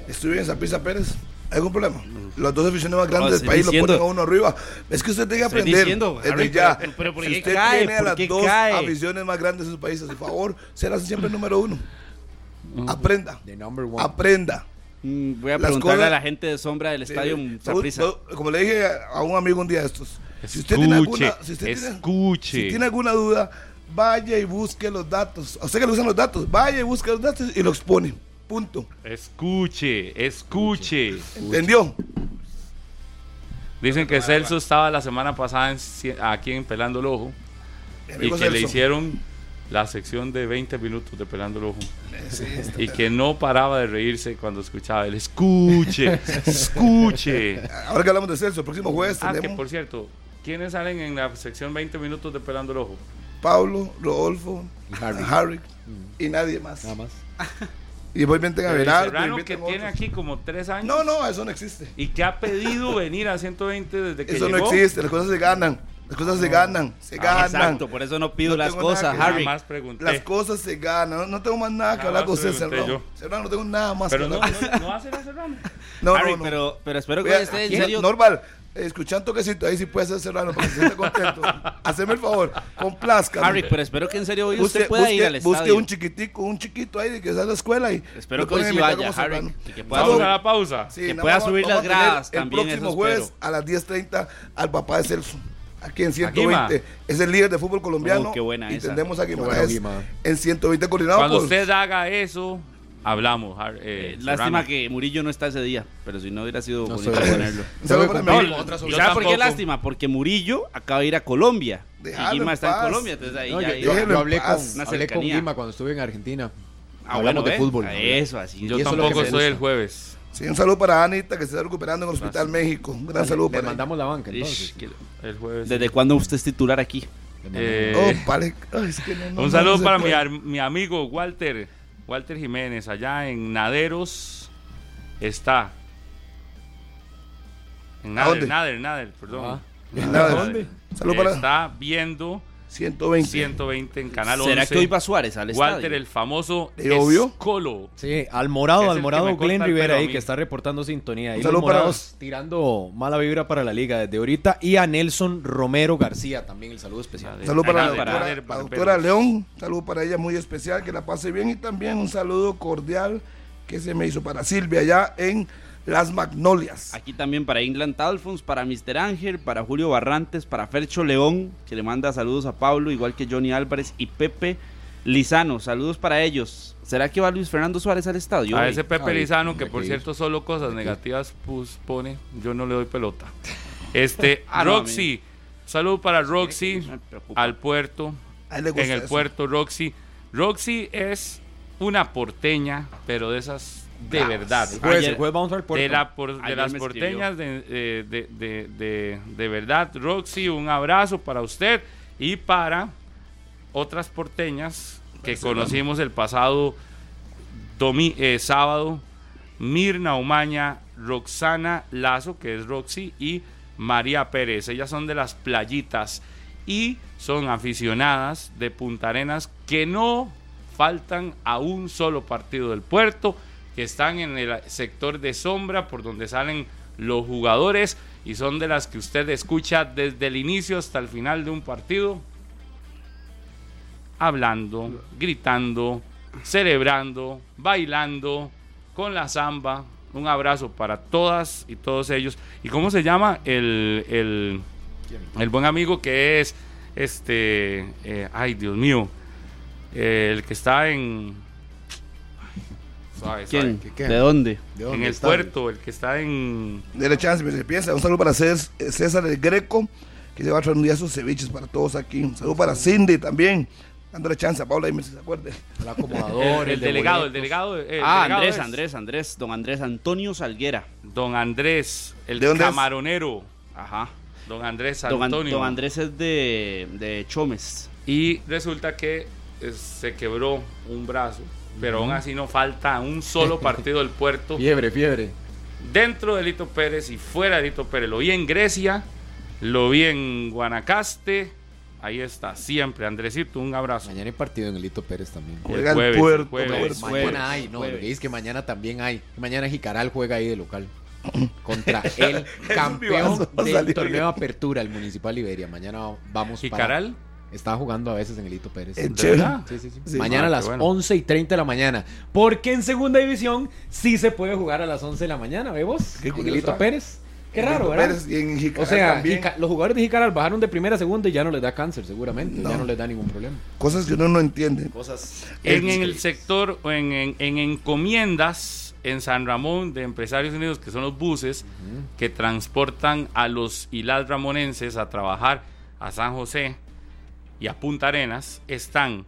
Estuve 0.08 0.38
en 0.38 0.44
Zapisa 0.46 0.82
Pérez. 0.82 1.14
¿Hay 1.50 1.58
algún 1.58 1.72
problema? 1.72 2.02
Las 2.36 2.52
dos 2.52 2.66
aficiones 2.68 2.98
más 2.98 3.08
No, 3.08 3.12
grandes 3.18 3.40
del 3.40 3.48
país 3.48 3.64
diciendo- 3.64 3.92
lo 3.94 3.98
ponen 4.00 4.08
a 4.08 4.12
uno 4.12 4.22
arriba. 4.22 4.54
Es 4.90 5.02
que 5.02 5.12
usted 5.12 5.26
tiene 5.28 5.38
que 5.38 5.44
aprender. 5.44 5.74
diciendo, 5.78 6.20
Harry, 6.24 6.50
ya. 6.50 6.76
pero- 6.76 6.92
pero 6.96 7.14
¿por 7.14 7.24
si 7.24 7.30
qué 7.30 7.38
usted 7.38 7.54
cae? 7.54 7.78
tiene 7.78 7.92
a 7.94 7.98
¿Por 7.98 8.06
las 8.18 8.28
dos 8.28 8.44
cae? 8.44 8.72
aficiones 8.72 9.24
más 9.24 9.38
grandes 9.38 9.66
de 9.66 9.72
su 9.72 9.78
país 9.80 10.02
a 10.02 10.06
su 10.08 10.16
favor, 10.16 10.56
será 10.74 10.98
siempre 10.98 11.28
el 11.28 11.32
número 11.32 11.60
uno. 11.60 11.78
Aprenda. 12.88 13.40
The 13.44 13.56
number 13.56 13.84
one. 13.84 14.02
Aprenda. 14.02 14.66
Mm, 15.02 15.40
voy 15.40 15.52
a 15.52 15.54
Las 15.58 15.62
preguntarle 15.62 15.96
cosas- 15.98 16.06
a 16.08 16.10
la 16.10 16.20
gente 16.20 16.46
de 16.48 16.58
sombra 16.58 16.90
del 16.90 17.02
estadio 17.02 17.36
no, 17.36 18.18
Como 18.34 18.50
le 18.50 18.58
dije 18.58 18.82
a 19.12 19.22
un 19.22 19.36
amigo 19.36 19.60
un 19.60 19.68
día 19.68 19.80
de 19.80 19.86
estos. 19.86 20.18
Si 20.44 20.60
usted 20.60 20.76
tiene 20.76 20.98
Escuche, 20.98 21.26
alguna, 21.26 21.44
si 21.44 21.52
usted 21.52 21.66
tiene- 21.66 21.88
escuche. 21.88 22.50
si 22.62 22.68
tiene 22.68 22.84
alguna 22.86 23.12
duda, 23.12 23.50
vaya 23.94 24.36
y 24.38 24.44
busque 24.44 24.90
los 24.90 25.08
datos. 25.08 25.58
A 25.62 25.66
usted 25.66 25.80
que 25.80 25.86
le 25.86 25.92
usan 25.92 26.06
los 26.06 26.16
datos, 26.16 26.50
vaya 26.50 26.80
y 26.80 26.82
busque 26.82 27.10
los 27.10 27.20
datos 27.20 27.56
y 27.56 27.62
lo 27.62 27.70
expone. 27.70 28.14
Punto. 28.48 28.86
Escuche, 29.02 30.24
escuche. 30.24 31.18
¿Entendió? 31.36 31.94
Dicen 33.82 34.06
que 34.06 34.20
Celso 34.22 34.56
estaba 34.56 34.90
la 34.90 35.00
semana 35.00 35.34
pasada 35.34 35.70
en 35.70 35.78
aquí 36.22 36.52
en 36.52 36.64
Pelando 36.64 37.00
el 37.00 37.06
Ojo 37.06 37.32
y 38.20 38.30
que 38.30 38.50
le 38.50 38.60
hicieron 38.60 39.20
la 39.70 39.86
sección 39.86 40.32
de 40.32 40.46
20 40.46 40.78
minutos 40.78 41.18
de 41.18 41.26
Pelando 41.26 41.58
el 41.58 41.66
Ojo 41.66 41.78
Sí, 42.30 42.44
y 42.78 42.88
que 42.88 43.10
no 43.10 43.38
paraba 43.38 43.80
de 43.80 43.86
reírse 43.88 44.36
cuando 44.36 44.60
escuchaba 44.60 45.06
el 45.06 45.14
escuche, 45.14 46.18
escuche. 46.46 47.60
Ahora 47.86 48.02
que 48.02 48.08
hablamos 48.10 48.30
de 48.30 48.36
Celso, 48.36 48.60
el 48.60 48.64
próximo 48.64 48.92
jueves 48.92 49.18
Ah, 49.20 49.32
que 49.32 49.40
tenemos 49.40 49.56
por 49.56 49.68
cierto, 49.68 50.08
¿quiénes 50.44 50.72
salen 50.72 51.00
en 51.00 51.16
la 51.16 51.34
sección 51.36 51.74
20 51.74 51.98
minutos 51.98 52.32
de 52.32 52.40
Pelando 52.40 52.72
el 52.72 52.78
Ojo? 52.78 52.96
Pablo, 53.42 53.92
Rodolfo, 54.00 54.64
Harry. 55.00 55.24
Harry, 55.28 55.60
y 56.18 56.28
nadie 56.28 56.58
más. 56.58 56.84
Nada 56.84 56.96
más. 56.96 57.10
Y 58.16 58.20
después 58.20 58.38
inventen 58.38 58.66
a 58.66 58.72
Berardo, 58.72 59.04
Serrano 59.10 59.36
que 59.36 59.56
tiene 59.56 59.62
otros. 59.76 59.84
aquí 59.84 60.08
como 60.08 60.38
tres 60.40 60.68
años 60.68 60.86
No, 60.86 61.04
no, 61.04 61.26
eso 61.26 61.44
no 61.44 61.50
existe. 61.50 61.88
y 61.96 62.08
que 62.08 62.24
ha 62.24 62.40
pedido 62.40 62.94
venir 62.94 63.28
a 63.28 63.38
120 63.38 63.96
desde 64.00 64.26
que 64.26 64.36
Eso 64.36 64.48
no 64.48 64.56
existe, 64.58 65.02
las 65.02 65.10
cosas 65.10 65.28
se 65.28 65.38
ganan. 65.38 65.80
Las 66.08 66.16
cosas 66.16 66.38
se 66.38 66.48
ganan, 66.48 66.94
se 67.00 67.16
ganan. 67.16 67.36
Ah, 67.42 67.46
Exacto, 67.46 67.88
por 67.88 68.00
eso 68.00 68.16
no 68.20 68.32
pido 68.34 68.52
No 68.56 68.58
las 68.62 68.76
cosas, 68.76 69.16
Harry. 69.18 69.44
más. 69.44 69.64
Las 69.98 70.20
cosas 70.20 70.60
se 70.60 70.76
ganan. 70.76 71.18
No, 71.18 71.26
no 71.26 71.42
tengo 71.42 71.56
más 71.56 71.72
nada 71.72 71.92
que 71.94 71.96
Nada 71.98 72.08
hablar 72.10 72.24
con 72.26 72.34
usted, 72.34 72.52
Serrano. 72.52 73.02
Serrano, 73.16 73.42
no 73.42 73.50
tengo 73.50 73.64
nada 73.64 73.92
más 73.92 74.10
Pero 74.12 74.24
que 74.24 74.30
no, 74.30 74.36
hablar. 74.36 74.80
no, 74.80 74.86
no 74.86 74.94
hace 74.94 75.10
la 75.10 75.24
Serrano. 75.24 75.56
No, 76.02 76.14
Harry, 76.14 76.30
no, 76.30 76.36
no. 76.36 76.42
Pero, 76.44 76.78
pero 76.84 76.98
espero 77.00 77.24
que 77.24 77.30
Vea, 77.30 77.40
esté 77.40 77.64
en 77.64 77.70
serio. 77.72 78.00
Normal, 78.00 78.40
eh, 78.76 78.86
escuchando 78.86 79.24
toquecito, 79.24 79.66
ahí 79.66 79.76
sí 79.76 79.86
puede 79.86 80.06
ser 80.06 80.20
Serrano 80.20 80.52
para 80.52 80.66
que 80.66 80.72
se 80.74 80.78
sienta 80.80 80.96
contento. 80.96 81.42
Haceme 81.84 82.12
el 82.14 82.18
favor, 82.18 82.52
complazca. 82.78 83.46
Harry, 83.46 83.64
pero 83.68 83.82
espero 83.82 84.08
que 84.08 84.18
en 84.18 84.26
serio 84.26 84.48
hoy 84.48 84.56
busque, 84.56 84.78
usted 84.78 84.88
pueda 84.88 85.04
busque- 85.04 85.14
ir 85.14 85.24
al 85.26 85.32
busque 85.40 85.50
estadio. 85.58 85.76
un 85.76 85.86
chiquitico, 85.86 86.42
un 86.42 86.58
chiquito 86.58 86.98
ahí 86.98 87.20
que 87.20 87.30
sale 87.30 87.42
a 87.42 87.46
la 87.46 87.52
escuela 87.54 87.92
y 87.92 88.02
Espero 88.16 88.46
que 88.46 88.54
hoy 88.54 88.64
sí 88.64 88.78
vaya, 88.78 89.08
Harry, 89.16 89.54
y 89.66 89.72
que 89.72 89.84
pueda 89.84 90.02
Vamos 90.02 90.16
Saludos. 90.18 90.20
a 90.22 90.28
la 90.30 90.42
pausa. 90.42 90.90
Sí, 90.90 91.06
Que 91.06 91.14
pueda 91.14 91.40
subir 91.40 91.64
vamos 91.64 91.76
las 91.76 91.84
gradas 91.84 92.30
también, 92.30 92.60
El 92.60 92.66
próximo 92.66 92.88
eso 92.88 92.96
jueves 92.96 93.32
a 93.40 93.50
las 93.50 93.64
10.30 93.64 94.28
al 94.54 94.70
papá 94.70 94.98
de 94.98 95.04
Celso. 95.04 95.36
Aquí 95.82 96.02
en 96.02 96.12
Guima. 96.12 96.32
120. 96.32 96.82
Es 97.06 97.20
el 97.20 97.30
líder 97.30 97.50
de 97.50 97.58
fútbol 97.58 97.80
colombiano. 97.80 98.30
Oh, 98.30 98.32
qué 98.32 98.40
buena 98.40 98.72
y 98.72 98.76
esa. 98.76 98.88
tendemos 98.88 99.18
a 99.20 99.24
bueno, 99.24 99.42
Guimaraes 99.44 99.68
Guima. 99.68 100.02
en 100.24 100.36
120 100.36 100.88
coordinado 100.88 101.18
Cuando 101.18 101.36
por- 101.36 101.44
usted 101.44 101.68
haga 101.70 102.08
eso, 102.08 102.58
hablamos. 103.10 103.56
Eh, 103.80 104.16
Eh, 104.16 104.18
lástima 104.20 104.64
que 104.66 104.88
Murillo 104.90 105.22
no 105.22 105.30
está 105.30 105.46
ese 105.46 105.62
día, 105.62 105.84
pero 106.04 106.18
si 106.20 106.30
no 106.30 106.42
hubiera 106.42 106.60
sido 106.60 106.86
No 106.88 106.96
bonito 106.96 107.12
ponerlo. 107.12 107.62
Un 107.82 107.88
saludo 107.88 108.06
para 108.08 108.20
mi 108.20 108.26
No, 108.26 108.38
amigo. 108.38 108.56
yo 108.80 108.88
¿Y 108.88 108.92
sabe 108.92 109.14
por 109.14 109.26
qué 109.26 109.36
lástima? 109.36 109.80
Porque 109.80 110.08
Murillo 110.08 110.64
acaba 110.72 111.00
de 111.00 111.06
ir 111.06 111.16
a 111.16 111.20
Colombia. 111.24 111.82
Déjalo 112.02 112.34
y 112.34 112.38
Guima 112.38 112.52
está 112.52 112.76
en. 112.78 112.84
Colombia, 112.90 113.12
entonces 113.14 113.36
ahí 113.36 113.50
No, 113.52 113.60
ya 113.60 113.76
yo, 113.76 113.90
hablé, 113.92 114.02
con, 114.04 114.10
Una 114.12 114.20
hablé 114.20 114.40
con 114.40 114.86
cercanía. 114.86 115.34
Guima 115.36 115.54
cuando 115.54 115.70
estuve 115.70 115.92
en 115.92 116.00
Argentina. 116.00 116.50
Ah, 117.08 117.14
Hablamos 117.16 117.42
bueno, 117.44 117.50
de 117.50 117.56
fútbol. 117.64 117.86
Eso, 117.88 118.38
así. 118.38 118.66
Yo 118.66 118.78
tampoco 118.82 119.24
soy 119.24 119.44
el 119.44 119.54
jueves. 119.54 120.16
Sí, 120.32 120.44
un 120.44 120.54
saludo 120.56 120.76
para 120.76 121.02
Anita 121.02 121.38
que 121.38 121.44
se 121.46 121.52
está 121.52 121.62
recuperando 121.62 122.04
en 122.04 122.10
el 122.10 122.14
Hospital 122.20 122.48
México. 122.48 122.92
Un 122.92 123.06
gran 123.06 123.24
saludo 123.26 123.46
Le 123.46 123.50
para 123.52 123.60
ella. 123.60 123.68
mandamos 123.70 123.96
la 123.96 124.04
banca 124.04 124.30
entonces. 124.30 124.74
que- 124.76 124.88
El 125.22 125.38
jueves. 125.38 125.68
¿Desde 125.68 125.88
cuándo 125.88 126.14
usted 126.16 126.36
es 126.36 126.42
titular 126.42 126.78
aquí? 126.78 127.04
Le 127.52 127.92
Eh, 127.92 127.94
Oh, 127.96 128.28
vale. 128.28 128.52
Ay, 128.72 128.86
es 128.90 129.00
que 129.00 129.14
no, 129.14 129.30
no, 129.30 129.42
un 129.42 129.50
saludo 129.50 129.78
no 129.78 129.84
para 129.84 129.96
mi, 129.98 130.02
puede. 130.02 130.14
ar- 130.14 130.28
mi 130.30 130.58
amigo 130.58 131.04
Walter, 131.04 131.68
Walter 132.06 132.38
Jiménez, 132.38 132.88
allá 132.88 133.28
en 133.28 133.52
Naderos. 133.52 134.50
Está. 135.20 135.70
En 138.04 138.14
Nader, 138.14 138.30
dónde? 138.32 138.46
Nader, 138.46 138.80
Nader, 138.80 139.12
perdón. 139.12 139.60
En 139.94 140.12
Nader. 140.12 140.66
Para- 141.16 141.30
Está 141.34 141.70
viendo 141.78 142.42
120. 142.76 143.28
120 143.30 144.00
en 144.00 144.08
Canal 144.10 144.40
11. 144.40 144.52
¿Será 144.52 144.66
que 144.66 144.78
hoy 144.78 144.86
va 144.86 145.00
Suárez 145.00 145.36
al 145.36 145.50
estadio? 145.50 145.72
Walter, 145.74 145.92
el 145.92 146.06
famoso. 146.06 146.72
Escolo. 146.76 147.90
Sí, 147.96 148.26
al 148.30 148.48
morado, 148.48 148.90
al 148.90 149.00
morado 149.00 149.36
Glenn 149.36 149.62
Rivera 149.62 149.96
ahí 149.96 150.08
que 150.08 150.18
está 150.18 150.36
reportando 150.36 150.84
sintonía. 150.84 151.34
Y 151.34 151.38
Un 151.38 151.42
los 151.44 151.50
saludo 151.52 151.62
para- 151.66 151.78
morados 151.78 152.14
tirando 152.18 152.90
mala 152.94 153.18
vibra 153.18 153.48
para 153.48 153.64
la 153.64 153.72
liga 153.72 153.98
desde 153.98 154.16
ahorita. 154.18 154.58
Y 154.60 154.76
a 154.76 154.86
Nelson 154.86 155.42
Romero 155.44 155.96
García 155.98 156.46
también 156.46 156.72
el 156.72 156.78
saludo 156.78 157.00
especial. 157.00 157.32
Nader. 157.32 157.46
Saludo 157.46 157.64
para, 157.64 157.82
la 157.82 157.88
doctora, 157.88 158.34
la 158.46 158.56
doctora 158.58 158.98
León. 158.98 159.46
Saludo 159.58 159.84
para 159.84 160.02
ella 160.02 160.18
muy 160.18 160.34
especial, 160.36 160.82
que 160.82 160.92
la 160.92 161.04
pase 161.06 161.32
bien. 161.32 161.50
Y 161.50 161.56
también 161.56 161.96
un 161.98 162.08
saludo 162.08 162.54
cordial 162.58 163.20
que 163.66 163.80
se 163.80 163.94
me 163.94 164.06
hizo 164.06 164.22
para 164.22 164.44
Silvia 164.44 164.80
allá 164.80 165.14
en 165.16 165.48
Las 165.86 166.12
Magnolias. 166.12 166.92
Aquí 166.94 167.12
también 167.12 167.46
para 167.46 167.60
England 167.60 168.00
Alphonse, 168.00 168.42
para 168.44 168.64
Mr. 168.64 168.98
Ángel, 168.98 169.38
para 169.38 169.64
Julio 169.64 169.88
Barrantes, 169.88 170.44
para 170.44 170.66
Fercho 170.66 171.04
León, 171.04 171.52
que 171.68 171.76
le 171.76 171.84
manda 171.84 172.12
saludos 172.12 172.44
a 172.44 172.52
Pablo, 172.52 172.90
igual 172.90 173.14
que 173.14 173.28
Johnny 173.30 173.52
Álvarez 173.52 173.94
y 173.96 174.06
Pepe 174.06 174.56
Lizano. 175.04 175.60
Saludos 175.60 175.96
para 175.96 176.22
ellos. 176.22 176.76
¿Será 176.82 177.08
que 177.08 177.20
va 177.20 177.30
Luis 177.30 177.48
Fernando 177.48 177.78
Suárez 177.78 178.06
al 178.08 178.16
estadio? 178.16 178.56
A 178.56 178.62
hoy? 178.62 178.70
ese 178.70 178.82
Pepe 178.82 179.10
Ay, 179.10 179.18
Lizano, 179.18 179.56
que 179.56 179.66
por 179.66 179.82
que 179.82 179.86
cierto 179.86 180.12
solo 180.12 180.44
cosas 180.44 180.74
negativas 180.74 181.32
pues, 181.46 181.78
pone, 181.86 182.18
yo 182.42 182.52
no 182.52 182.66
le 182.66 182.74
doy 182.74 182.84
pelota. 182.86 183.26
Este, 183.94 184.44
Ah, 184.50 184.64
no, 184.64 184.78
Roxy, 184.78 185.20
saludo 185.66 186.00
para 186.00 186.22
Roxy, 186.22 186.84
al 187.36 187.54
puerto, 187.54 188.12
en 188.50 188.66
el 188.66 188.98
eso. 188.98 189.08
puerto 189.08 189.46
Roxy. 189.46 189.94
Roxy 190.32 190.88
es 190.90 191.40
una 191.78 192.12
porteña, 192.12 192.88
pero 193.06 193.30
de 193.30 193.38
esas 193.38 193.85
de 194.10 194.24
verdad. 194.24 194.72
El 194.72 194.80
jueves, 194.80 194.98
Ayer- 194.98 195.10
el 195.10 195.16
jueves 195.16 195.32
vamos 195.34 195.52
al 195.52 195.64
puerto. 195.64 195.82
De, 195.82 195.88
la 195.88 196.14
por- 196.14 196.42
de 196.42 196.56
las 196.56 196.72
porteñas 196.74 197.36
de, 197.36 197.64
eh, 197.68 198.04
de, 198.08 198.26
de- 198.30 198.68
de- 198.68 199.20
de 199.36 199.48
verdad, 199.48 199.90
Roxy, 199.94 200.48
un 200.48 200.68
abrazo 200.68 201.18
para 201.18 201.42
usted 201.42 201.82
y 202.18 202.36
para 202.36 202.88
otras 203.72 204.08
porteñas 204.08 205.00
que 205.22 205.36
conocimos 205.36 205.98
el 205.98 206.10
pasado 206.10 206.74
domi- 207.78 208.14
eh, 208.16 208.38
sábado, 208.38 209.00
Mirna 209.58 210.16
Umaña, 210.16 210.78
Roxana 210.98 211.84
Lazo, 211.90 212.38
que 212.38 212.54
es 212.56 212.66
Roxy, 212.66 213.12
y 213.18 213.42
María 213.76 214.30
Pérez. 214.30 214.68
Ellas 214.68 214.88
son 214.90 215.06
de 215.06 215.14
las 215.14 215.34
playitas 215.34 216.22
y 216.66 216.96
son 217.18 217.48
aficionadas 217.48 218.52
de 218.58 218.70
Punta 218.70 219.08
Arenas 219.10 219.50
que 219.66 219.84
no 219.86 220.32
faltan 220.76 221.34
a 221.44 221.58
un 221.58 221.88
solo 221.88 222.22
partido 222.22 222.70
del 222.70 222.82
puerto, 222.82 223.36
que 223.76 223.82
están 223.82 224.18
en 224.18 224.38
el 224.38 224.60
sector 224.66 225.20
de 225.20 225.34
sombra 225.34 225.86
por 225.86 226.02
donde 226.02 226.26
salen 226.26 226.66
los 226.98 227.26
jugadores 227.26 227.96
y 228.24 228.34
son 228.34 228.58
de 228.58 228.68
las 228.68 228.86
que 228.86 228.98
usted 228.98 229.28
escucha 229.28 229.84
desde 229.84 230.26
el 230.26 230.36
inicio 230.36 230.78
hasta 230.78 230.98
el 230.98 231.08
final 231.08 231.44
de 231.44 231.50
un 231.50 231.60
partido, 231.60 232.18
hablando, 234.18 235.04
gritando, 235.18 236.02
celebrando, 236.42 237.40
bailando, 237.58 238.50
con 238.94 239.14
la 239.14 239.28
samba. 239.28 239.84
Un 240.14 240.26
abrazo 240.26 240.70
para 240.70 240.96
todas 240.96 241.66
y 241.68 241.76
todos 241.76 242.08
ellos. 242.08 242.38
¿Y 242.62 242.70
cómo 242.70 242.90
se 242.90 243.02
llama 243.02 243.40
el, 243.44 244.06
el, 244.08 244.60
el 245.38 245.48
buen 245.50 245.66
amigo 245.66 246.00
que 246.00 246.40
es 246.40 246.54
este, 246.96 247.86
eh, 248.04 248.28
ay 248.32 248.54
Dios 248.54 248.74
mío, 248.74 249.08
eh, 249.94 250.32
el 250.34 250.42
que 250.42 250.54
está 250.54 250.88
en, 250.88 251.34
Suave, 253.18 253.44
¿Quién? 253.48 253.78
¿Qué, 253.78 253.90
qué? 253.94 254.04
¿De 254.08 254.16
dónde? 254.16 254.58
¿De 254.76 254.84
En 254.92 255.02
el 255.02 255.10
está? 255.10 255.26
puerto, 255.28 255.70
el 255.70 255.78
que 255.78 255.90
está 255.90 256.20
en. 256.20 256.82
Dele 256.94 257.16
chance, 257.16 257.42
me 257.42 257.50
se 257.52 257.64
piensa. 257.64 257.94
Un 257.94 258.00
saludo 258.00 258.18
para 258.18 258.32
Cés- 258.32 258.70
César 258.90 259.26
el 259.26 259.38
Greco, 259.38 259.88
que 260.34 260.44
se 260.44 260.50
va 260.50 260.58
a 260.58 260.62
traer 260.62 260.76
un 260.76 260.82
día 260.82 260.96
sus 260.96 261.12
ceviches 261.12 261.48
para 261.48 261.66
todos 261.66 261.94
aquí. 261.96 262.22
Un 262.22 262.36
saludo 262.36 262.56
para 262.56 262.74
Cindy 262.74 263.18
también. 263.18 263.66
Dándole 264.12 264.36
chance 264.36 264.62
a 264.62 264.66
Paula, 264.66 264.86
ahí 264.86 264.92
me 264.94 265.02
se 265.02 265.18
acuerde. 265.18 265.52
El 265.80 265.88
acomodador, 265.88 266.66
El, 266.68 266.74
el 266.74 266.80
de 266.80 266.86
delegado, 266.86 267.26
el 267.26 267.32
delegado. 267.32 267.76
el 267.78 268.00
ah, 268.02 268.22
delegado 268.22 268.34
Andrés, 268.34 268.54
es 268.54 268.60
Andrés, 268.60 268.94
Andrés, 268.94 269.36
don 269.38 269.52
Andrés 269.52 269.80
Antonio 269.82 270.32
Salguera. 270.32 270.86
Don 271.02 271.34
Andrés, 271.34 272.14
el 272.26 272.40
¿De 272.40 272.46
dónde 272.46 272.64
es? 272.64 272.70
camaronero. 272.70 273.42
Ajá. 273.74 274.08
Don 274.48 274.64
Andrés 274.64 275.02
Don, 275.02 275.14
An- 275.14 275.22
Antonio. 275.24 275.56
don 275.58 275.66
Andrés 275.66 275.98
es 275.98 276.16
de, 276.16 276.86
de 276.92 277.26
Chomes. 277.28 277.90
Y 278.06 278.38
resulta 278.46 278.96
que 278.96 279.26
eh, 279.60 279.72
se 279.72 280.14
quebró 280.14 280.62
un 280.88 281.06
brazo, 281.06 281.40
pero 281.80 281.98
aún 281.98 282.10
así 282.10 282.34
no 282.34 282.46
falta 282.48 283.00
un 283.00 283.22
solo 283.22 283.60
partido 283.60 283.98
del 283.98 284.08
puerto 284.08 284.56
Fiebre, 284.56 284.90
fiebre. 284.90 285.30
dentro 285.92 286.36
de 286.36 286.42
Lito 286.42 286.66
Pérez 286.66 287.10
y 287.10 287.18
fuera 287.18 287.56
de 287.56 287.64
Lito 287.64 287.84
Pérez. 287.86 288.08
Lo 288.08 288.18
vi 288.18 288.30
en 288.30 288.46
Grecia, 288.46 289.04
lo 289.60 289.90
vi 289.90 290.04
en 290.04 290.50
Guanacaste. 290.50 291.52
Ahí 292.02 292.20
está, 292.20 292.54
siempre. 292.54 293.06
Andresito, 293.06 293.58
un 293.58 293.74
abrazo. 293.74 294.08
Mañana 294.10 294.26
hay 294.26 294.32
partido 294.32 294.68
en 294.68 294.76
el 294.76 294.82
Lito 294.82 295.02
Pérez 295.02 295.30
también. 295.30 295.58
Juega 295.62 295.90
el 295.90 295.96
jueves, 295.96 296.18
puerto, 296.18 296.50
jueves, 296.50 296.70
jueves. 296.70 297.00
jueves. 297.00 297.26
Mañana 297.26 297.50
hay, 297.50 297.68
no, 297.68 297.84
es 297.84 298.20
que 298.20 298.28
mañana 298.28 298.64
también 298.64 299.00
hay. 299.00 299.22
Mañana 299.36 299.68
Jicaral 299.68 300.10
juega 300.10 300.36
ahí 300.36 300.46
de 300.46 300.56
local. 300.56 300.86
Contra 301.62 302.02
el 302.18 302.44
campeón 302.68 303.48
del 303.64 303.94
torneo 303.94 304.22
de 304.22 304.28
apertura, 304.28 304.82
el 304.82 304.88
Municipal 304.88 305.34
Liberia. 305.34 305.66
Mañana 305.66 306.16
vamos 306.32 306.62
¿Y 306.62 306.70
para... 306.70 307.12
Estaba 307.52 307.76
jugando 307.76 308.10
a 308.10 308.14
veces 308.14 308.36
en 308.38 308.44
el 308.46 308.50
Lito 308.50 308.68
Pérez. 308.70 308.98
En 308.98 309.10
¿De 309.10 309.14
Chile. 309.14 309.30
verdad? 309.32 309.60
Sí, 309.68 309.78
sí, 309.78 309.90
sí. 309.90 310.00
Sí. 310.04 310.16
Mañana 310.18 310.44
Ah, 310.44 310.46
a 310.48 310.50
las 310.50 310.66
bueno. 310.66 310.84
11 310.84 311.14
y 311.16 311.22
30 311.22 311.54
de 311.54 311.56
la 311.56 311.64
mañana. 311.64 312.04
Porque 312.32 312.72
en 312.72 312.82
segunda 312.82 313.18
división 313.20 313.70
sí 313.88 314.18
se 314.18 314.30
puede 314.30 314.54
jugar 314.56 314.82
a 314.82 314.86
las 314.86 315.02
11 315.02 315.24
de 315.24 315.28
la 315.28 315.36
mañana, 315.38 315.70
¿vemos? 315.72 316.16
Qué 316.20 316.28
En 316.28 316.34
el 316.34 316.34
curioso, 316.34 316.56
Lito 316.56 316.70
¿ah? 316.72 316.78
Pérez. 316.78 317.18
Qué 317.54 317.60
En 317.60 317.66
raro, 317.66 317.88
¿verdad? 317.88 318.08
Pérez 318.08 318.28
y 318.28 318.36
en 318.36 318.58
Jicaral 318.58 318.82
O 318.84 318.86
sea, 318.86 319.14
también. 319.14 319.38
Jica- 319.40 319.56
los 319.56 319.70
jugadores 319.70 319.94
de 319.96 320.02
Jicaral 320.02 320.30
bajaron 320.32 320.60
de 320.60 320.68
primera 320.68 320.96
a 320.96 320.98
segunda 320.98 321.28
y 321.28 321.32
ya 321.32 321.42
no 321.44 321.50
les 321.50 321.62
da 321.62 321.72
cáncer, 321.74 322.04
seguramente. 322.04 322.60
No. 322.60 322.68
Ya 322.68 322.76
no 322.76 322.84
les 322.84 322.98
da 322.98 323.06
ningún 323.06 323.28
problema. 323.28 323.56
Cosas 323.78 324.04
que 324.04 324.12
uno 324.14 324.28
no 324.28 324.40
entiende. 324.40 324.90
Cosas. 324.90 325.46
En, 325.64 325.88
en 325.88 326.02
el 326.02 326.18
sector, 326.18 326.78
o 326.82 326.90
en, 326.90 327.12
en- 327.12 327.36
en 327.38 327.56
encomiendas 327.58 328.94
en 329.04 329.20
San 329.20 329.46
Ramón 329.46 329.94
de 329.94 330.02
Empresarios 330.02 330.52
Unidos, 330.54 330.78
que 330.78 330.90
son 330.90 331.02
los 331.02 331.16
buses 331.16 331.64
que 332.18 332.28
transportan 332.28 333.28
a 333.34 333.48
los 333.48 333.88
hilas 333.92 334.28
ramonenses 334.28 334.96
a 334.96 335.08
trabajar 335.08 335.62
a 336.00 336.10
San 336.12 336.34
José 336.34 336.76
y 337.60 337.66
a 337.68 337.78
Punta 337.78 338.08
Arenas, 338.08 338.62
están 338.68 339.24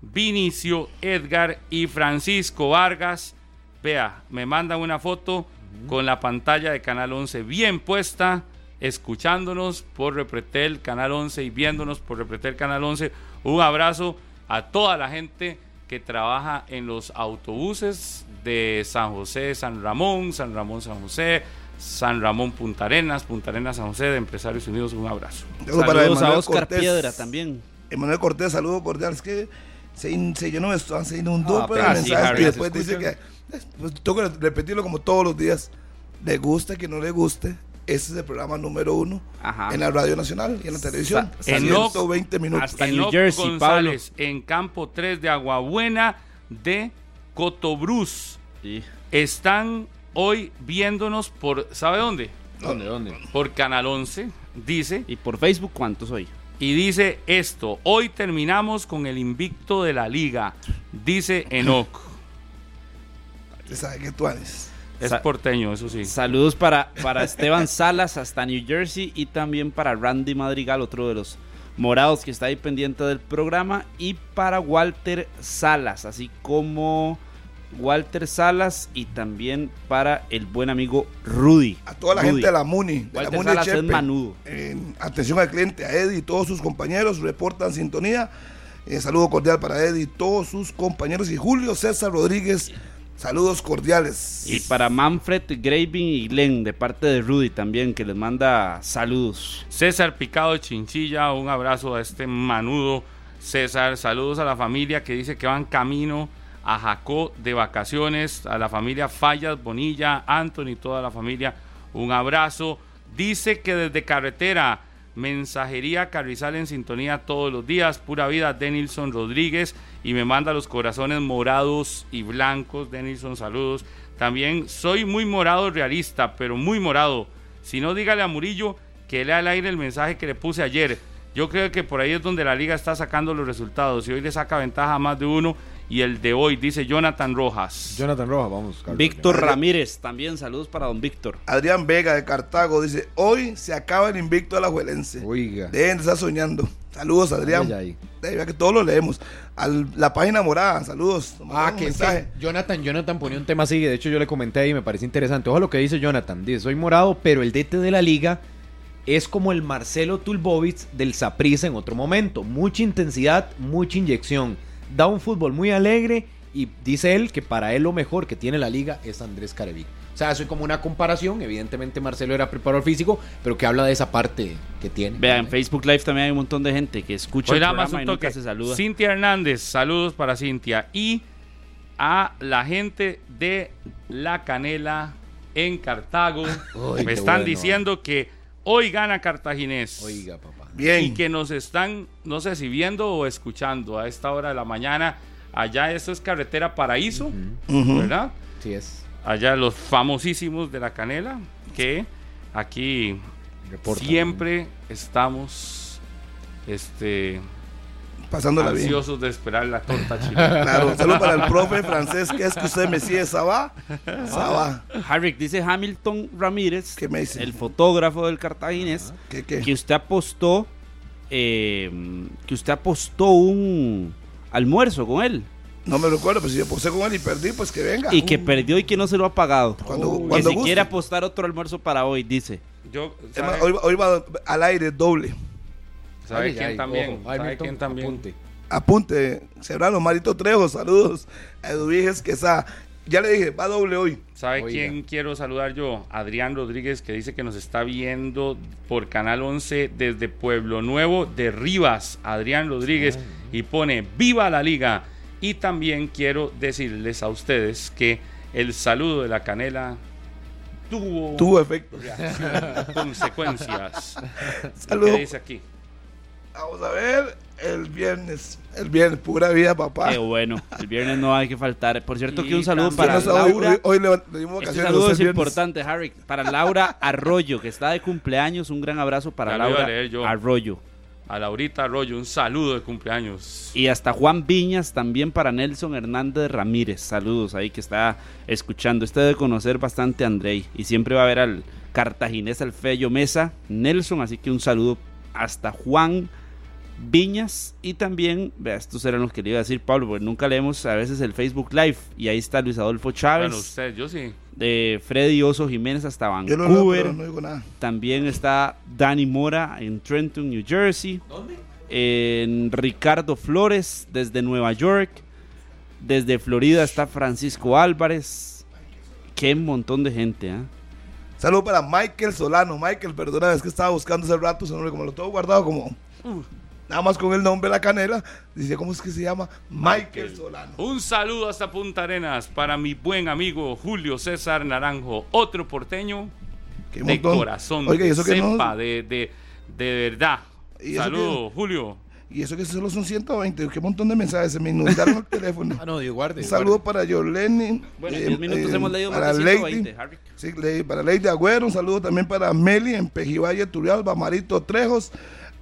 Vinicio, 0.00 0.88
Edgar 1.00 1.60
y 1.70 1.86
Francisco 1.86 2.70
Vargas. 2.70 3.34
Vea, 3.82 4.22
me 4.30 4.46
mandan 4.46 4.80
una 4.80 4.98
foto 4.98 5.46
con 5.86 6.06
la 6.06 6.20
pantalla 6.20 6.72
de 6.72 6.80
Canal 6.80 7.12
11 7.12 7.42
bien 7.44 7.80
puesta, 7.80 8.44
escuchándonos 8.80 9.82
por 9.82 10.14
Repretel 10.14 10.80
Canal 10.80 11.12
11 11.12 11.44
y 11.44 11.50
viéndonos 11.50 12.00
por 12.00 12.18
Repretel 12.18 12.56
Canal 12.56 12.82
11. 12.82 13.12
Un 13.44 13.60
abrazo 13.60 14.16
a 14.48 14.66
toda 14.66 14.96
la 14.96 15.08
gente 15.08 15.58
que 15.88 16.00
trabaja 16.00 16.64
en 16.68 16.86
los 16.86 17.12
autobuses 17.14 18.26
de 18.44 18.82
San 18.84 19.12
José, 19.12 19.54
San 19.54 19.82
Ramón, 19.82 20.32
San 20.32 20.54
Ramón, 20.54 20.82
San 20.82 21.00
José, 21.00 21.42
San 21.82 22.20
Ramón, 22.20 22.52
Punta 22.52 22.84
Arenas, 22.84 23.24
Punta 23.24 23.50
Arenas, 23.50 23.76
San 23.76 23.88
José, 23.88 24.04
de 24.04 24.16
Empresarios 24.16 24.66
Unidos. 24.68 24.92
Un 24.92 25.06
abrazo. 25.08 25.44
Saludo 25.66 25.80
para 25.80 26.00
Saludos 26.02 26.22
a 26.22 26.38
Oscar 26.38 26.54
Cortés. 26.60 26.80
Piedra 26.80 27.12
también. 27.12 27.60
Emanuel 27.90 28.18
Cortés, 28.18 28.52
saludo 28.52 28.82
cordial. 28.82 29.12
Es 29.12 29.20
que 29.22 29.48
se, 29.94 30.34
se 30.36 30.50
llenó 30.50 30.72
esto, 30.72 31.04
se 31.04 31.18
inundó 31.18 31.62
Ah, 31.62 31.66
pero 31.68 31.84
pero 31.84 31.98
el 31.98 32.04
sí, 32.04 32.14
Harry, 32.14 32.42
y 32.42 32.44
después 32.46 32.72
dice 32.72 32.96
que 32.98 33.08
eh, 33.08 33.18
pues, 33.78 33.92
tengo 34.02 34.16
que 34.22 34.28
repetirlo 34.40 34.82
como 34.82 34.98
todos 35.00 35.24
los 35.24 35.36
días. 35.36 35.70
Le 36.24 36.38
gusta 36.38 36.76
que 36.76 36.86
no 36.88 37.00
le 37.00 37.10
guste. 37.10 37.56
Ese 37.84 38.12
es 38.12 38.18
el 38.18 38.24
programa 38.24 38.56
número 38.56 38.94
uno 38.94 39.20
Ajá. 39.42 39.74
en 39.74 39.80
la 39.80 39.90
Radio 39.90 40.14
Nacional 40.14 40.60
y 40.62 40.68
en 40.68 40.74
la 40.74 40.78
televisión. 40.80 41.30
Sa- 41.40 41.50
Enoch- 41.58 41.90
120 41.90 42.38
minutos. 42.38 42.64
hasta 42.70 42.86
New 42.86 42.94
Enoch 42.94 43.10
Jersey, 43.10 43.48
González, 43.50 44.12
en 44.16 44.40
campo 44.40 44.88
3 44.88 45.20
de 45.20 45.28
Aguabuena 45.28 46.16
de 46.48 46.92
Cotobruz. 47.34 48.38
Sí. 48.62 48.82
Están 49.10 49.88
hoy 50.14 50.52
viéndonos 50.60 51.30
por, 51.30 51.68
¿sabe 51.72 51.98
dónde? 51.98 52.30
¿Dónde, 52.60 52.84
dónde? 52.84 53.16
Por 53.32 53.52
Canal 53.52 53.86
11, 53.86 54.30
dice. 54.54 55.04
¿Y 55.08 55.16
por 55.16 55.38
Facebook 55.38 55.72
cuántos 55.74 56.10
hoy? 56.10 56.28
Y 56.58 56.74
dice 56.74 57.18
esto, 57.26 57.80
hoy 57.82 58.08
terminamos 58.08 58.86
con 58.86 59.06
el 59.06 59.18
invicto 59.18 59.82
de 59.82 59.92
la 59.92 60.08
liga, 60.08 60.54
dice 60.92 61.46
Enoch. 61.50 62.00
Usted 63.64 63.74
sabe 63.74 63.98
que 63.98 64.12
tú 64.12 64.28
eres. 64.28 64.70
Es 65.00 65.12
porteño, 65.14 65.72
eso 65.72 65.88
sí. 65.88 66.04
Saludos 66.04 66.54
para, 66.54 66.92
para 67.02 67.24
Esteban 67.24 67.66
Salas 67.66 68.16
hasta 68.16 68.46
New 68.46 68.64
Jersey 68.64 69.10
y 69.16 69.26
también 69.26 69.72
para 69.72 69.96
Randy 69.96 70.36
Madrigal, 70.36 70.80
otro 70.80 71.08
de 71.08 71.14
los 71.14 71.38
morados 71.76 72.24
que 72.24 72.30
está 72.30 72.46
ahí 72.46 72.54
pendiente 72.54 73.02
del 73.02 73.18
programa, 73.18 73.84
y 73.98 74.14
para 74.14 74.60
Walter 74.60 75.26
Salas, 75.40 76.04
así 76.04 76.30
como 76.42 77.18
Walter 77.78 78.26
Salas 78.26 78.88
y 78.94 79.06
también 79.06 79.70
para 79.88 80.26
el 80.30 80.46
buen 80.46 80.70
amigo 80.70 81.06
Rudy. 81.24 81.78
A 81.86 81.94
toda 81.94 82.14
la 82.16 82.22
Rudy. 82.22 82.32
gente 82.32 82.46
de 82.46 82.52
la 82.52 82.64
MUNI, 82.64 82.98
de 82.98 83.10
la 83.12 83.20
Walter 83.20 83.38
MUNI 83.38 83.44
de 83.46 83.54
Salas 83.54 83.68
es 83.68 83.74
Chepe. 83.74 83.92
manudo. 83.92 84.34
En 84.44 84.96
atención 85.00 85.38
al 85.38 85.50
cliente, 85.50 85.84
a 85.84 85.92
Eddie 85.92 86.18
y 86.18 86.22
todos 86.22 86.46
sus 86.46 86.60
compañeros, 86.60 87.18
reportan 87.20 87.72
sintonía. 87.72 88.30
Eh, 88.86 89.00
saludo 89.00 89.30
cordial 89.30 89.60
para 89.60 89.82
Eddie 89.84 90.02
y 90.02 90.06
todos 90.06 90.48
sus 90.48 90.72
compañeros. 90.72 91.30
Y 91.30 91.36
Julio 91.36 91.74
César 91.74 92.10
Rodríguez, 92.12 92.72
saludos 93.16 93.62
cordiales. 93.62 94.44
Y 94.48 94.58
para 94.60 94.88
Manfred, 94.88 95.42
Graving 95.48 96.08
y 96.08 96.28
Glenn, 96.28 96.64
de 96.64 96.72
parte 96.72 97.06
de 97.06 97.22
Rudy 97.22 97.50
también, 97.50 97.94
que 97.94 98.04
les 98.04 98.16
manda 98.16 98.82
saludos. 98.82 99.64
César 99.68 100.16
Picado 100.16 100.52
de 100.52 100.60
Chinchilla, 100.60 101.32
un 101.32 101.48
abrazo 101.48 101.94
a 101.94 102.00
este 102.00 102.26
manudo 102.26 103.04
César. 103.40 103.96
Saludos 103.96 104.38
a 104.40 104.44
la 104.44 104.56
familia 104.56 105.04
que 105.04 105.14
dice 105.14 105.36
que 105.36 105.46
van 105.46 105.64
camino 105.64 106.28
a 106.64 106.78
Jacó 106.78 107.32
de 107.38 107.54
vacaciones, 107.54 108.46
a 108.46 108.58
la 108.58 108.68
familia 108.68 109.08
Fallas, 109.08 109.62
Bonilla, 109.62 110.24
Anthony, 110.26 110.76
toda 110.80 111.02
la 111.02 111.10
familia, 111.10 111.54
un 111.92 112.12
abrazo. 112.12 112.78
Dice 113.16 113.60
que 113.60 113.74
desde 113.74 114.04
carretera, 114.04 114.80
mensajería 115.14 116.10
Carrizal 116.10 116.56
en 116.56 116.66
sintonía 116.66 117.18
todos 117.18 117.52
los 117.52 117.66
días, 117.66 117.98
pura 117.98 118.28
vida, 118.28 118.54
Denilson 118.54 119.12
Rodríguez, 119.12 119.74
y 120.02 120.14
me 120.14 120.24
manda 120.24 120.52
los 120.52 120.68
corazones 120.68 121.20
morados 121.20 122.06
y 122.10 122.22
blancos, 122.22 122.90
Denilson, 122.90 123.36
saludos. 123.36 123.84
También 124.18 124.68
soy 124.68 125.04
muy 125.04 125.24
morado 125.24 125.70
realista, 125.70 126.36
pero 126.36 126.56
muy 126.56 126.80
morado. 126.80 127.26
Si 127.62 127.80
no, 127.80 127.94
dígale 127.94 128.22
a 128.22 128.28
Murillo 128.28 128.76
que 129.08 129.24
lea 129.24 129.38
al 129.38 129.48
aire 129.48 129.68
el 129.68 129.76
mensaje 129.76 130.16
que 130.16 130.26
le 130.26 130.34
puse 130.34 130.62
ayer. 130.62 130.98
Yo 131.34 131.48
creo 131.48 131.72
que 131.72 131.82
por 131.82 132.00
ahí 132.00 132.12
es 132.12 132.22
donde 132.22 132.44
la 132.44 132.54
liga 132.54 132.74
está 132.74 132.94
sacando 132.94 133.34
los 133.34 133.46
resultados. 133.46 134.06
Y 134.06 134.12
hoy 134.12 134.20
le 134.20 134.32
saca 134.32 134.58
ventaja 134.58 134.94
a 134.94 134.98
más 134.98 135.18
de 135.18 135.26
uno. 135.26 135.56
Y 135.92 136.00
el 136.00 136.22
de 136.22 136.32
hoy, 136.32 136.56
dice 136.56 136.86
Jonathan 136.86 137.34
Rojas. 137.34 137.96
Jonathan 137.98 138.26
Rojas, 138.26 138.50
vamos. 138.50 138.76
Carlos. 138.78 138.96
Víctor 138.96 139.38
Ramírez, 139.38 139.98
también 139.98 140.38
saludos 140.38 140.66
para 140.66 140.86
don 140.86 141.02
Víctor. 141.02 141.36
Adrián 141.44 141.86
Vega 141.86 142.14
de 142.14 142.24
Cartago 142.24 142.80
dice: 142.80 143.10
Hoy 143.14 143.58
se 143.58 143.74
acaba 143.74 144.08
el 144.08 144.16
invicto 144.16 144.56
de 144.56 144.62
la 144.62 144.68
Juelense. 144.68 145.20
Oiga. 145.22 145.68
Dejen 145.68 145.98
de 145.98 146.00
estar 146.00 146.16
soñando. 146.16 146.66
Saludos, 146.92 147.32
Adrián. 147.32 147.70
Ay, 147.70 147.94
ay. 148.22 148.46
Que 148.46 148.54
todos 148.54 148.72
lo 148.72 148.82
leemos. 148.82 149.20
A 149.54 149.68
la 149.68 150.14
página 150.14 150.40
morada, 150.40 150.82
saludos. 150.82 151.34
Ah, 151.50 151.74
que 151.76 151.88
es 151.88 151.98
mensaje. 151.98 152.28
que 152.32 152.40
Jonathan, 152.40 152.82
Jonathan 152.82 153.18
ponía 153.18 153.36
un 153.36 153.44
tema 153.44 153.64
así, 153.64 153.78
de 153.78 153.92
hecho 153.92 154.08
yo 154.08 154.18
le 154.18 154.26
comenté 154.26 154.60
ahí 154.60 154.70
y 154.70 154.74
me 154.74 154.80
parece 154.80 155.04
interesante. 155.04 155.50
Ojo 155.50 155.60
lo 155.60 155.68
que 155.68 155.76
dice 155.76 156.00
Jonathan, 156.00 156.42
dice, 156.42 156.60
soy 156.60 156.74
morado, 156.74 157.18
pero 157.22 157.42
el 157.42 157.52
DT 157.52 157.76
de 157.76 157.90
la 157.90 158.00
liga 158.00 158.40
es 159.04 159.28
como 159.28 159.52
el 159.52 159.60
Marcelo 159.60 160.20
Tulbovic 160.20 160.90
del 160.92 161.12
Saprissa 161.12 161.66
en 161.66 161.74
otro 161.76 161.94
momento. 161.94 162.44
Mucha 162.44 162.82
intensidad, 162.82 163.50
mucha 163.58 163.98
inyección. 163.98 164.56
Da 164.96 165.06
un 165.06 165.20
fútbol 165.20 165.52
muy 165.52 165.70
alegre 165.70 166.26
y 166.54 166.68
dice 166.84 167.14
él 167.14 167.32
que 167.32 167.42
para 167.42 167.74
él 167.74 167.82
lo 167.84 167.92
mejor 167.92 168.26
que 168.26 168.36
tiene 168.36 168.58
la 168.58 168.70
liga 168.70 169.00
es 169.04 169.22
Andrés 169.22 169.54
Carevic. 169.54 169.86
O 170.12 170.16
sea, 170.16 170.30
eso 170.30 170.42
es 170.42 170.48
como 170.48 170.64
una 170.64 170.80
comparación. 170.80 171.40
Evidentemente 171.40 172.00
Marcelo 172.00 172.34
era 172.34 172.50
preparador 172.50 172.84
físico, 172.84 173.18
pero 173.42 173.56
que 173.56 173.64
habla 173.64 173.84
de 173.84 173.92
esa 173.92 174.10
parte 174.10 174.56
que 174.80 174.90
tiene. 174.90 175.18
Vean, 175.18 175.38
en 175.38 175.48
Facebook 175.48 175.86
Live 175.86 176.00
también 176.00 176.26
hay 176.26 176.30
un 176.30 176.36
montón 176.36 176.62
de 176.62 176.72
gente 176.72 177.02
que 177.02 177.14
escucha 177.14 177.52
Hoy 177.52 177.58
el 177.58 177.64
programa 177.64 177.88
un 177.90 178.02
y 178.02 178.04
nunca 178.04 178.30
se 178.30 178.42
saluda. 178.42 178.76
Cintia 178.76 179.12
Hernández, 179.12 179.62
saludos 179.62 180.12
para 180.12 180.36
Cintia. 180.36 180.88
Y 180.92 181.22
a 181.98 182.34
la 182.40 182.64
gente 182.64 183.20
de 183.38 183.70
La 184.08 184.44
Canela 184.44 185.14
en 185.54 185.78
Cartago. 185.78 186.44
Uy, 186.74 187.04
me 187.04 187.12
están 187.12 187.36
bueno. 187.36 187.44
diciendo 187.44 188.02
que 188.02 188.28
hoy 188.64 188.90
gana 188.90 189.20
Cartaginés. 189.20 190.02
Oiga, 190.02 190.36
papá. 190.36 190.61
Bien. 190.74 191.04
y 191.04 191.10
que 191.12 191.28
nos 191.28 191.50
están, 191.50 192.06
no 192.24 192.40
sé 192.40 192.56
si 192.56 192.68
viendo 192.68 193.12
o 193.12 193.26
escuchando 193.26 193.98
a 193.98 194.08
esta 194.08 194.32
hora 194.32 194.50
de 194.50 194.54
la 194.54 194.64
mañana. 194.64 195.16
Allá 195.52 195.92
esto 195.92 196.12
es 196.12 196.20
carretera 196.20 196.74
Paraíso. 196.74 197.30
¿verdad? 197.68 198.32
Sí 198.60 198.74
es. 198.74 199.04
Allá 199.24 199.54
los 199.54 199.74
famosísimos 199.74 200.72
de 200.72 200.80
la 200.80 200.92
canela, 200.92 201.38
que 201.76 202.06
aquí 202.52 203.20
siempre 203.96 204.66
estamos 204.88 206.00
este 206.66 207.40
Pasándola 208.32 208.70
bien. 208.72 208.82
Ansiosos 208.86 209.20
de 209.20 209.28
esperar 209.28 209.66
la 209.66 209.80
torta 209.82 210.18
chilena. 210.18 210.62
Claro, 210.62 210.96
saludo 210.96 211.18
para 211.20 211.34
el 211.34 211.42
profe 211.50 211.82
francés, 211.84 212.30
que 212.30 212.42
es 212.44 212.54
que 212.54 212.66
usted 212.66 212.88
me 212.88 212.98
sigue, 212.98 213.24
Sabá. 213.26 213.72
Sabá. 214.28 214.82
Harrick 215.08 215.36
dice 215.38 215.62
Hamilton 215.62 216.30
Ramírez, 216.38 216.96
¿Qué 216.96 217.08
me 217.08 217.20
dice? 217.20 217.42
el 217.42 217.52
fotógrafo 217.52 218.26
del 218.26 218.38
cartaginés, 218.38 219.12
¿Qué, 219.28 219.44
qué? 219.44 219.60
que 219.60 219.72
usted 219.72 219.94
apostó, 219.94 220.66
eh, 221.30 221.90
que 222.46 222.54
usted 222.54 222.72
apostó 222.72 223.26
un 223.32 224.14
almuerzo 224.50 225.06
con 225.06 225.22
él 225.24 225.42
No 225.84 225.98
me 225.98 226.08
recuerdo, 226.08 226.40
pero 226.40 226.52
si 226.52 226.58
yo 226.58 226.66
puse 226.66 226.90
con 226.90 227.00
él 227.02 227.14
y 227.14 227.18
perdí, 227.18 227.52
pues 227.52 227.70
que 227.70 227.82
venga. 227.82 228.14
y 228.14 228.22
que 228.22 228.38
perdió 228.38 228.78
y 228.78 228.84
que 228.84 228.96
no 228.96 229.06
se 229.06 229.16
lo 229.18 229.24
ha 229.26 229.34
pagado. 229.34 229.76
Cuando- 229.84 230.20
que 230.22 230.28
cuando 230.28 230.48
si 230.50 230.54
guste. 230.56 230.66
quiere 230.68 230.80
apostar 230.80 231.22
otro 231.24 231.44
almuerzo 231.46 231.78
para 231.78 232.04
hoy, 232.06 232.22
dice. 232.22 232.60
Yo, 232.92 233.14
Es 233.34 233.40
más, 233.42 233.58
¿sabe, 233.58 233.62
hoy, 233.62 233.74
hoy 233.82 233.94
va 233.94 234.24
al 234.46 234.62
aire 234.62 234.90
doble. 234.90 235.34
Sabe 236.26 236.46
Ay, 236.46 236.54
quién 236.54 236.66
ay, 236.70 236.76
también? 236.76 237.10
ojo, 237.20 237.30
ay, 237.30 237.36
¿Sabe 237.38 237.48
Milton, 237.50 237.66
quién 237.66 237.78
también? 237.78 238.06
apunte. 238.06 238.34
Apunte, 238.68 239.42
Serrano, 239.60 240.00
Marito 240.00 240.34
Trejo, 240.36 240.68
saludos. 240.68 241.28
A 241.62 241.70
Eduviges 241.72 242.22
Quesada. 242.22 242.64
Ya 243.04 243.20
le 243.20 243.30
dije, 243.30 243.50
va 243.50 243.66
doble 243.68 243.96
hoy. 243.96 244.18
¿Sabe 244.34 244.62
Oiga. 244.62 244.68
quién 244.70 245.02
quiero 245.02 245.34
saludar 245.34 245.74
yo? 245.74 246.06
Adrián 246.08 246.54
Rodríguez, 246.54 247.02
que 247.02 247.12
dice 247.12 247.34
que 247.34 247.42
nos 247.42 247.56
está 247.56 247.82
viendo 247.82 248.56
por 248.88 249.08
Canal 249.08 249.42
11 249.42 249.90
desde 249.98 250.28
Pueblo 250.28 250.82
Nuevo 250.82 251.26
de 251.26 251.50
Rivas. 251.50 252.18
Adrián 252.22 252.68
Rodríguez. 252.68 253.18
Y 253.50 253.64
pone 253.64 254.06
¡Viva 254.16 254.48
la 254.50 254.62
Liga! 254.62 255.02
Y 255.40 255.54
también 255.54 256.06
quiero 256.06 256.52
decirles 256.60 257.22
a 257.24 257.28
ustedes 257.28 257.90
que 257.90 258.20
el 258.54 258.72
saludo 258.72 259.22
de 259.22 259.28
la 259.28 259.40
canela 259.40 259.96
tuvo, 260.88 261.36
Tuvo 261.36 261.60
efecto. 261.60 261.98
consecuencias. 262.94 264.16
Saludos. 264.76 265.14
¿Qué 265.16 265.20
dice 265.20 265.36
aquí? 265.36 265.60
Vamos 266.54 266.82
a 266.82 266.90
ver 266.90 267.36
el 267.64 267.88
viernes. 267.88 268.58
El 268.76 268.88
viernes, 268.88 269.18
pura 269.20 269.50
vida, 269.50 269.74
papá. 269.74 270.10
Qué 270.10 270.18
bueno, 270.18 270.56
el 270.78 270.86
viernes 270.86 271.18
no 271.18 271.34
hay 271.34 271.46
que 271.48 271.56
faltar. 271.56 272.02
Por 272.04 272.18
cierto, 272.18 272.42
Y 272.42 272.48
que 272.48 272.54
un 272.54 272.64
saludo 272.64 272.90
para 272.92 273.18
hoy, 273.18 273.24
Laura. 273.24 273.70
hoy, 273.70 273.78
hoy 273.82 273.98
le, 274.00 274.08
le 274.32 274.38
dimos 274.38 274.62
Este 274.62 274.82
saludo 274.82 275.10
es 275.10 275.20
importante, 275.20 275.82
Harry. 275.82 276.12
Para 276.26 276.42
Laura 276.50 276.96
Arroyo, 277.00 277.60
que 277.60 277.68
está 277.68 277.90
de 277.90 278.00
cumpleaños. 278.00 278.70
Un 278.70 278.80
gran 278.80 278.98
abrazo 278.98 279.30
para 279.30 279.52
Ya 279.52 279.54
a 279.56 279.58
Laura 279.58 279.86
leer 279.86 280.08
yo. 280.10 280.26
Arroyo. 280.26 280.78
A 281.28 281.38
Laurita 281.38 281.84
Arroyo, 281.84 282.18
un 282.18 282.26
saludo 282.26 282.74
de 282.74 282.80
cumpleaños. 282.80 283.70
Y 283.74 283.86
hasta 283.86 284.12
Juan 284.12 284.46
Viñas, 284.46 284.92
también 284.92 285.32
para 285.32 285.52
Nelson 285.52 285.94
Hernández 285.94 286.50
Ramírez. 286.50 287.00
Saludos 287.00 287.54
ahí 287.54 287.70
que 287.70 287.80
está 287.80 288.16
escuchando. 288.46 289.04
Este 289.04 289.20
debe 289.20 289.34
conocer 289.34 289.78
bastante 289.78 290.24
a 290.24 290.26
Andrei. 290.26 290.66
Y 290.74 290.84
siempre 290.84 291.14
va 291.14 291.22
a 291.22 291.26
ver 291.26 291.38
al 291.38 291.62
cartaginés 291.92 292.60
Alfeyo 292.60 293.08
Mesa, 293.08 293.52
Nelson. 293.68 294.20
Así 294.20 294.36
que 294.36 294.50
un 294.50 294.60
saludo 294.60 294.98
hasta 295.32 295.70
Juan 295.70 296.28
Viñas. 297.10 297.74
Y 297.82 297.94
también, 297.94 298.52
vea, 298.58 298.76
estos 298.76 299.04
eran 299.04 299.20
los 299.22 299.32
que 299.32 299.42
le 299.42 299.50
iba 299.50 299.58
a 299.58 299.62
decir 299.62 299.80
Pablo, 299.80 300.06
porque 300.08 300.24
nunca 300.24 300.48
leemos 300.48 300.84
a 300.86 300.94
veces 300.94 301.20
el 301.20 301.32
Facebook 301.32 301.72
Live. 301.72 301.96
Y 302.16 302.28
ahí 302.28 302.38
está 302.38 302.62
Luis 302.62 302.78
Adolfo 302.78 303.10
Chávez, 303.12 303.48
Bueno, 303.50 303.60
usted, 303.60 303.94
yo 303.94 304.08
sí. 304.08 304.32
de 304.54 305.02
Freddy 305.04 305.42
Oso 305.42 305.68
Jiménez 305.68 306.04
hasta 306.04 306.26
Yo 306.46 306.56
no, 306.56 306.64
leo, 306.64 306.74
Vancouver. 306.74 307.02
pero 307.02 307.12
no 307.14 307.24
digo 307.24 307.40
nada. 307.40 307.62
También 307.78 308.26
está 308.26 308.76
Danny 308.96 309.26
Mora 309.26 309.76
en 309.80 310.00
Trenton, 310.00 310.48
New 310.48 310.62
Jersey. 310.66 311.20
En 311.88 312.70
Ricardo 312.72 313.36
Flores 313.36 314.08
desde 314.12 314.40
Nueva 314.42 314.72
York. 314.72 315.10
Desde 316.00 316.38
Florida 316.38 316.82
está 316.82 317.06
Francisco 317.06 317.78
Álvarez. 317.78 318.64
Qué 319.34 319.54
montón 319.54 320.02
de 320.04 320.10
gente, 320.12 320.50
¿ah? 320.50 320.62
Saludos 321.38 321.64
para 321.64 321.82
Michael 321.82 322.32
Solano. 322.32 322.78
Michael, 322.78 323.14
perdona, 323.14 323.52
es 323.52 323.60
que 323.62 323.68
estaba 323.68 323.90
buscando 323.90 324.24
hace 324.24 324.36
rato 324.36 324.64
su 324.64 324.72
nombre, 324.74 324.90
como 324.90 325.04
lo 325.04 325.12
tengo 325.12 325.28
guardado 325.30 325.64
como. 325.64 325.86
uh, 326.24 326.42
nada 326.92 327.02
más 327.02 327.16
con 327.18 327.32
el 327.32 327.42
nombre 327.42 327.68
de 327.68 327.72
la 327.72 327.80
canela. 327.80 328.22
Dice, 328.54 328.76
¿cómo 328.76 328.92
es 328.92 329.00
que 329.00 329.10
se 329.10 329.22
llama? 329.22 329.48
Michael 329.70 330.36
Solano. 330.36 330.72
Un 330.76 331.00
saludo 331.00 331.48
hasta 331.48 331.70
Punta 331.70 332.04
Arenas 332.04 332.48
para 332.48 332.76
mi 332.76 332.92
buen 332.94 333.28
amigo 333.28 333.74
Julio 333.76 334.18
César 334.18 334.64
Naranjo, 334.64 335.24
otro 335.30 335.66
porteño 335.66 336.28
Qué 336.92 337.00
de 337.00 337.14
montón. 337.14 337.38
corazón, 337.38 337.88
Oiga, 337.88 338.04
y 338.04 338.08
de 338.08 338.12
eso 338.12 338.24
que 338.24 338.36
no- 338.36 338.76
de, 338.76 339.02
de, 339.08 339.30
de 339.76 340.10
verdad. 340.10 340.40
¿Y 340.80 340.94
Saludo, 340.96 341.48
Julio. 341.50 341.96
Y 342.28 342.40
eso 342.42 342.56
que 342.56 342.64
solo 342.64 342.88
son 342.88 343.04
120. 343.04 343.68
Qué 343.68 343.78
montón 343.80 344.08
de 344.08 344.16
mensajes. 344.16 344.52
Se 344.52 344.60
me 344.60 344.70
inundaron 344.70 345.16
el 345.18 345.24
teléfono. 345.40 345.76
Ah, 345.80 345.84
no, 345.86 345.98
Dios 345.98 346.14
guarde. 346.14 346.40
Un 346.42 346.46
saludo 346.48 346.78
guarde. 346.80 347.00
para 347.04 347.14
Jorleni. 347.14 347.82
Bueno, 347.98 348.16
en 348.16 348.22
eh, 348.22 348.26
10 348.28 348.40
minutos 348.40 348.72
eh, 348.72 348.76
hemos 348.76 348.90
leído 348.90 349.10
para 349.10 349.26
más 349.28 349.36
de 349.38 349.44
Lady. 349.44 349.56
120, 349.58 349.94
Harry. 349.98 350.18
Sí, 350.36 350.52
Lady- 350.56 350.82
para 350.82 351.02
Lady 351.02 351.28
Agüero, 351.28 351.66
un 351.66 351.72
saludo 351.72 352.00
también 352.02 352.26
para 352.26 352.52
Meli 352.54 352.94
en 352.94 353.08
Pejivalle, 353.08 353.66
Turrialba, 353.66 354.14
Marito 354.14 354.62
Trejos, 354.62 355.12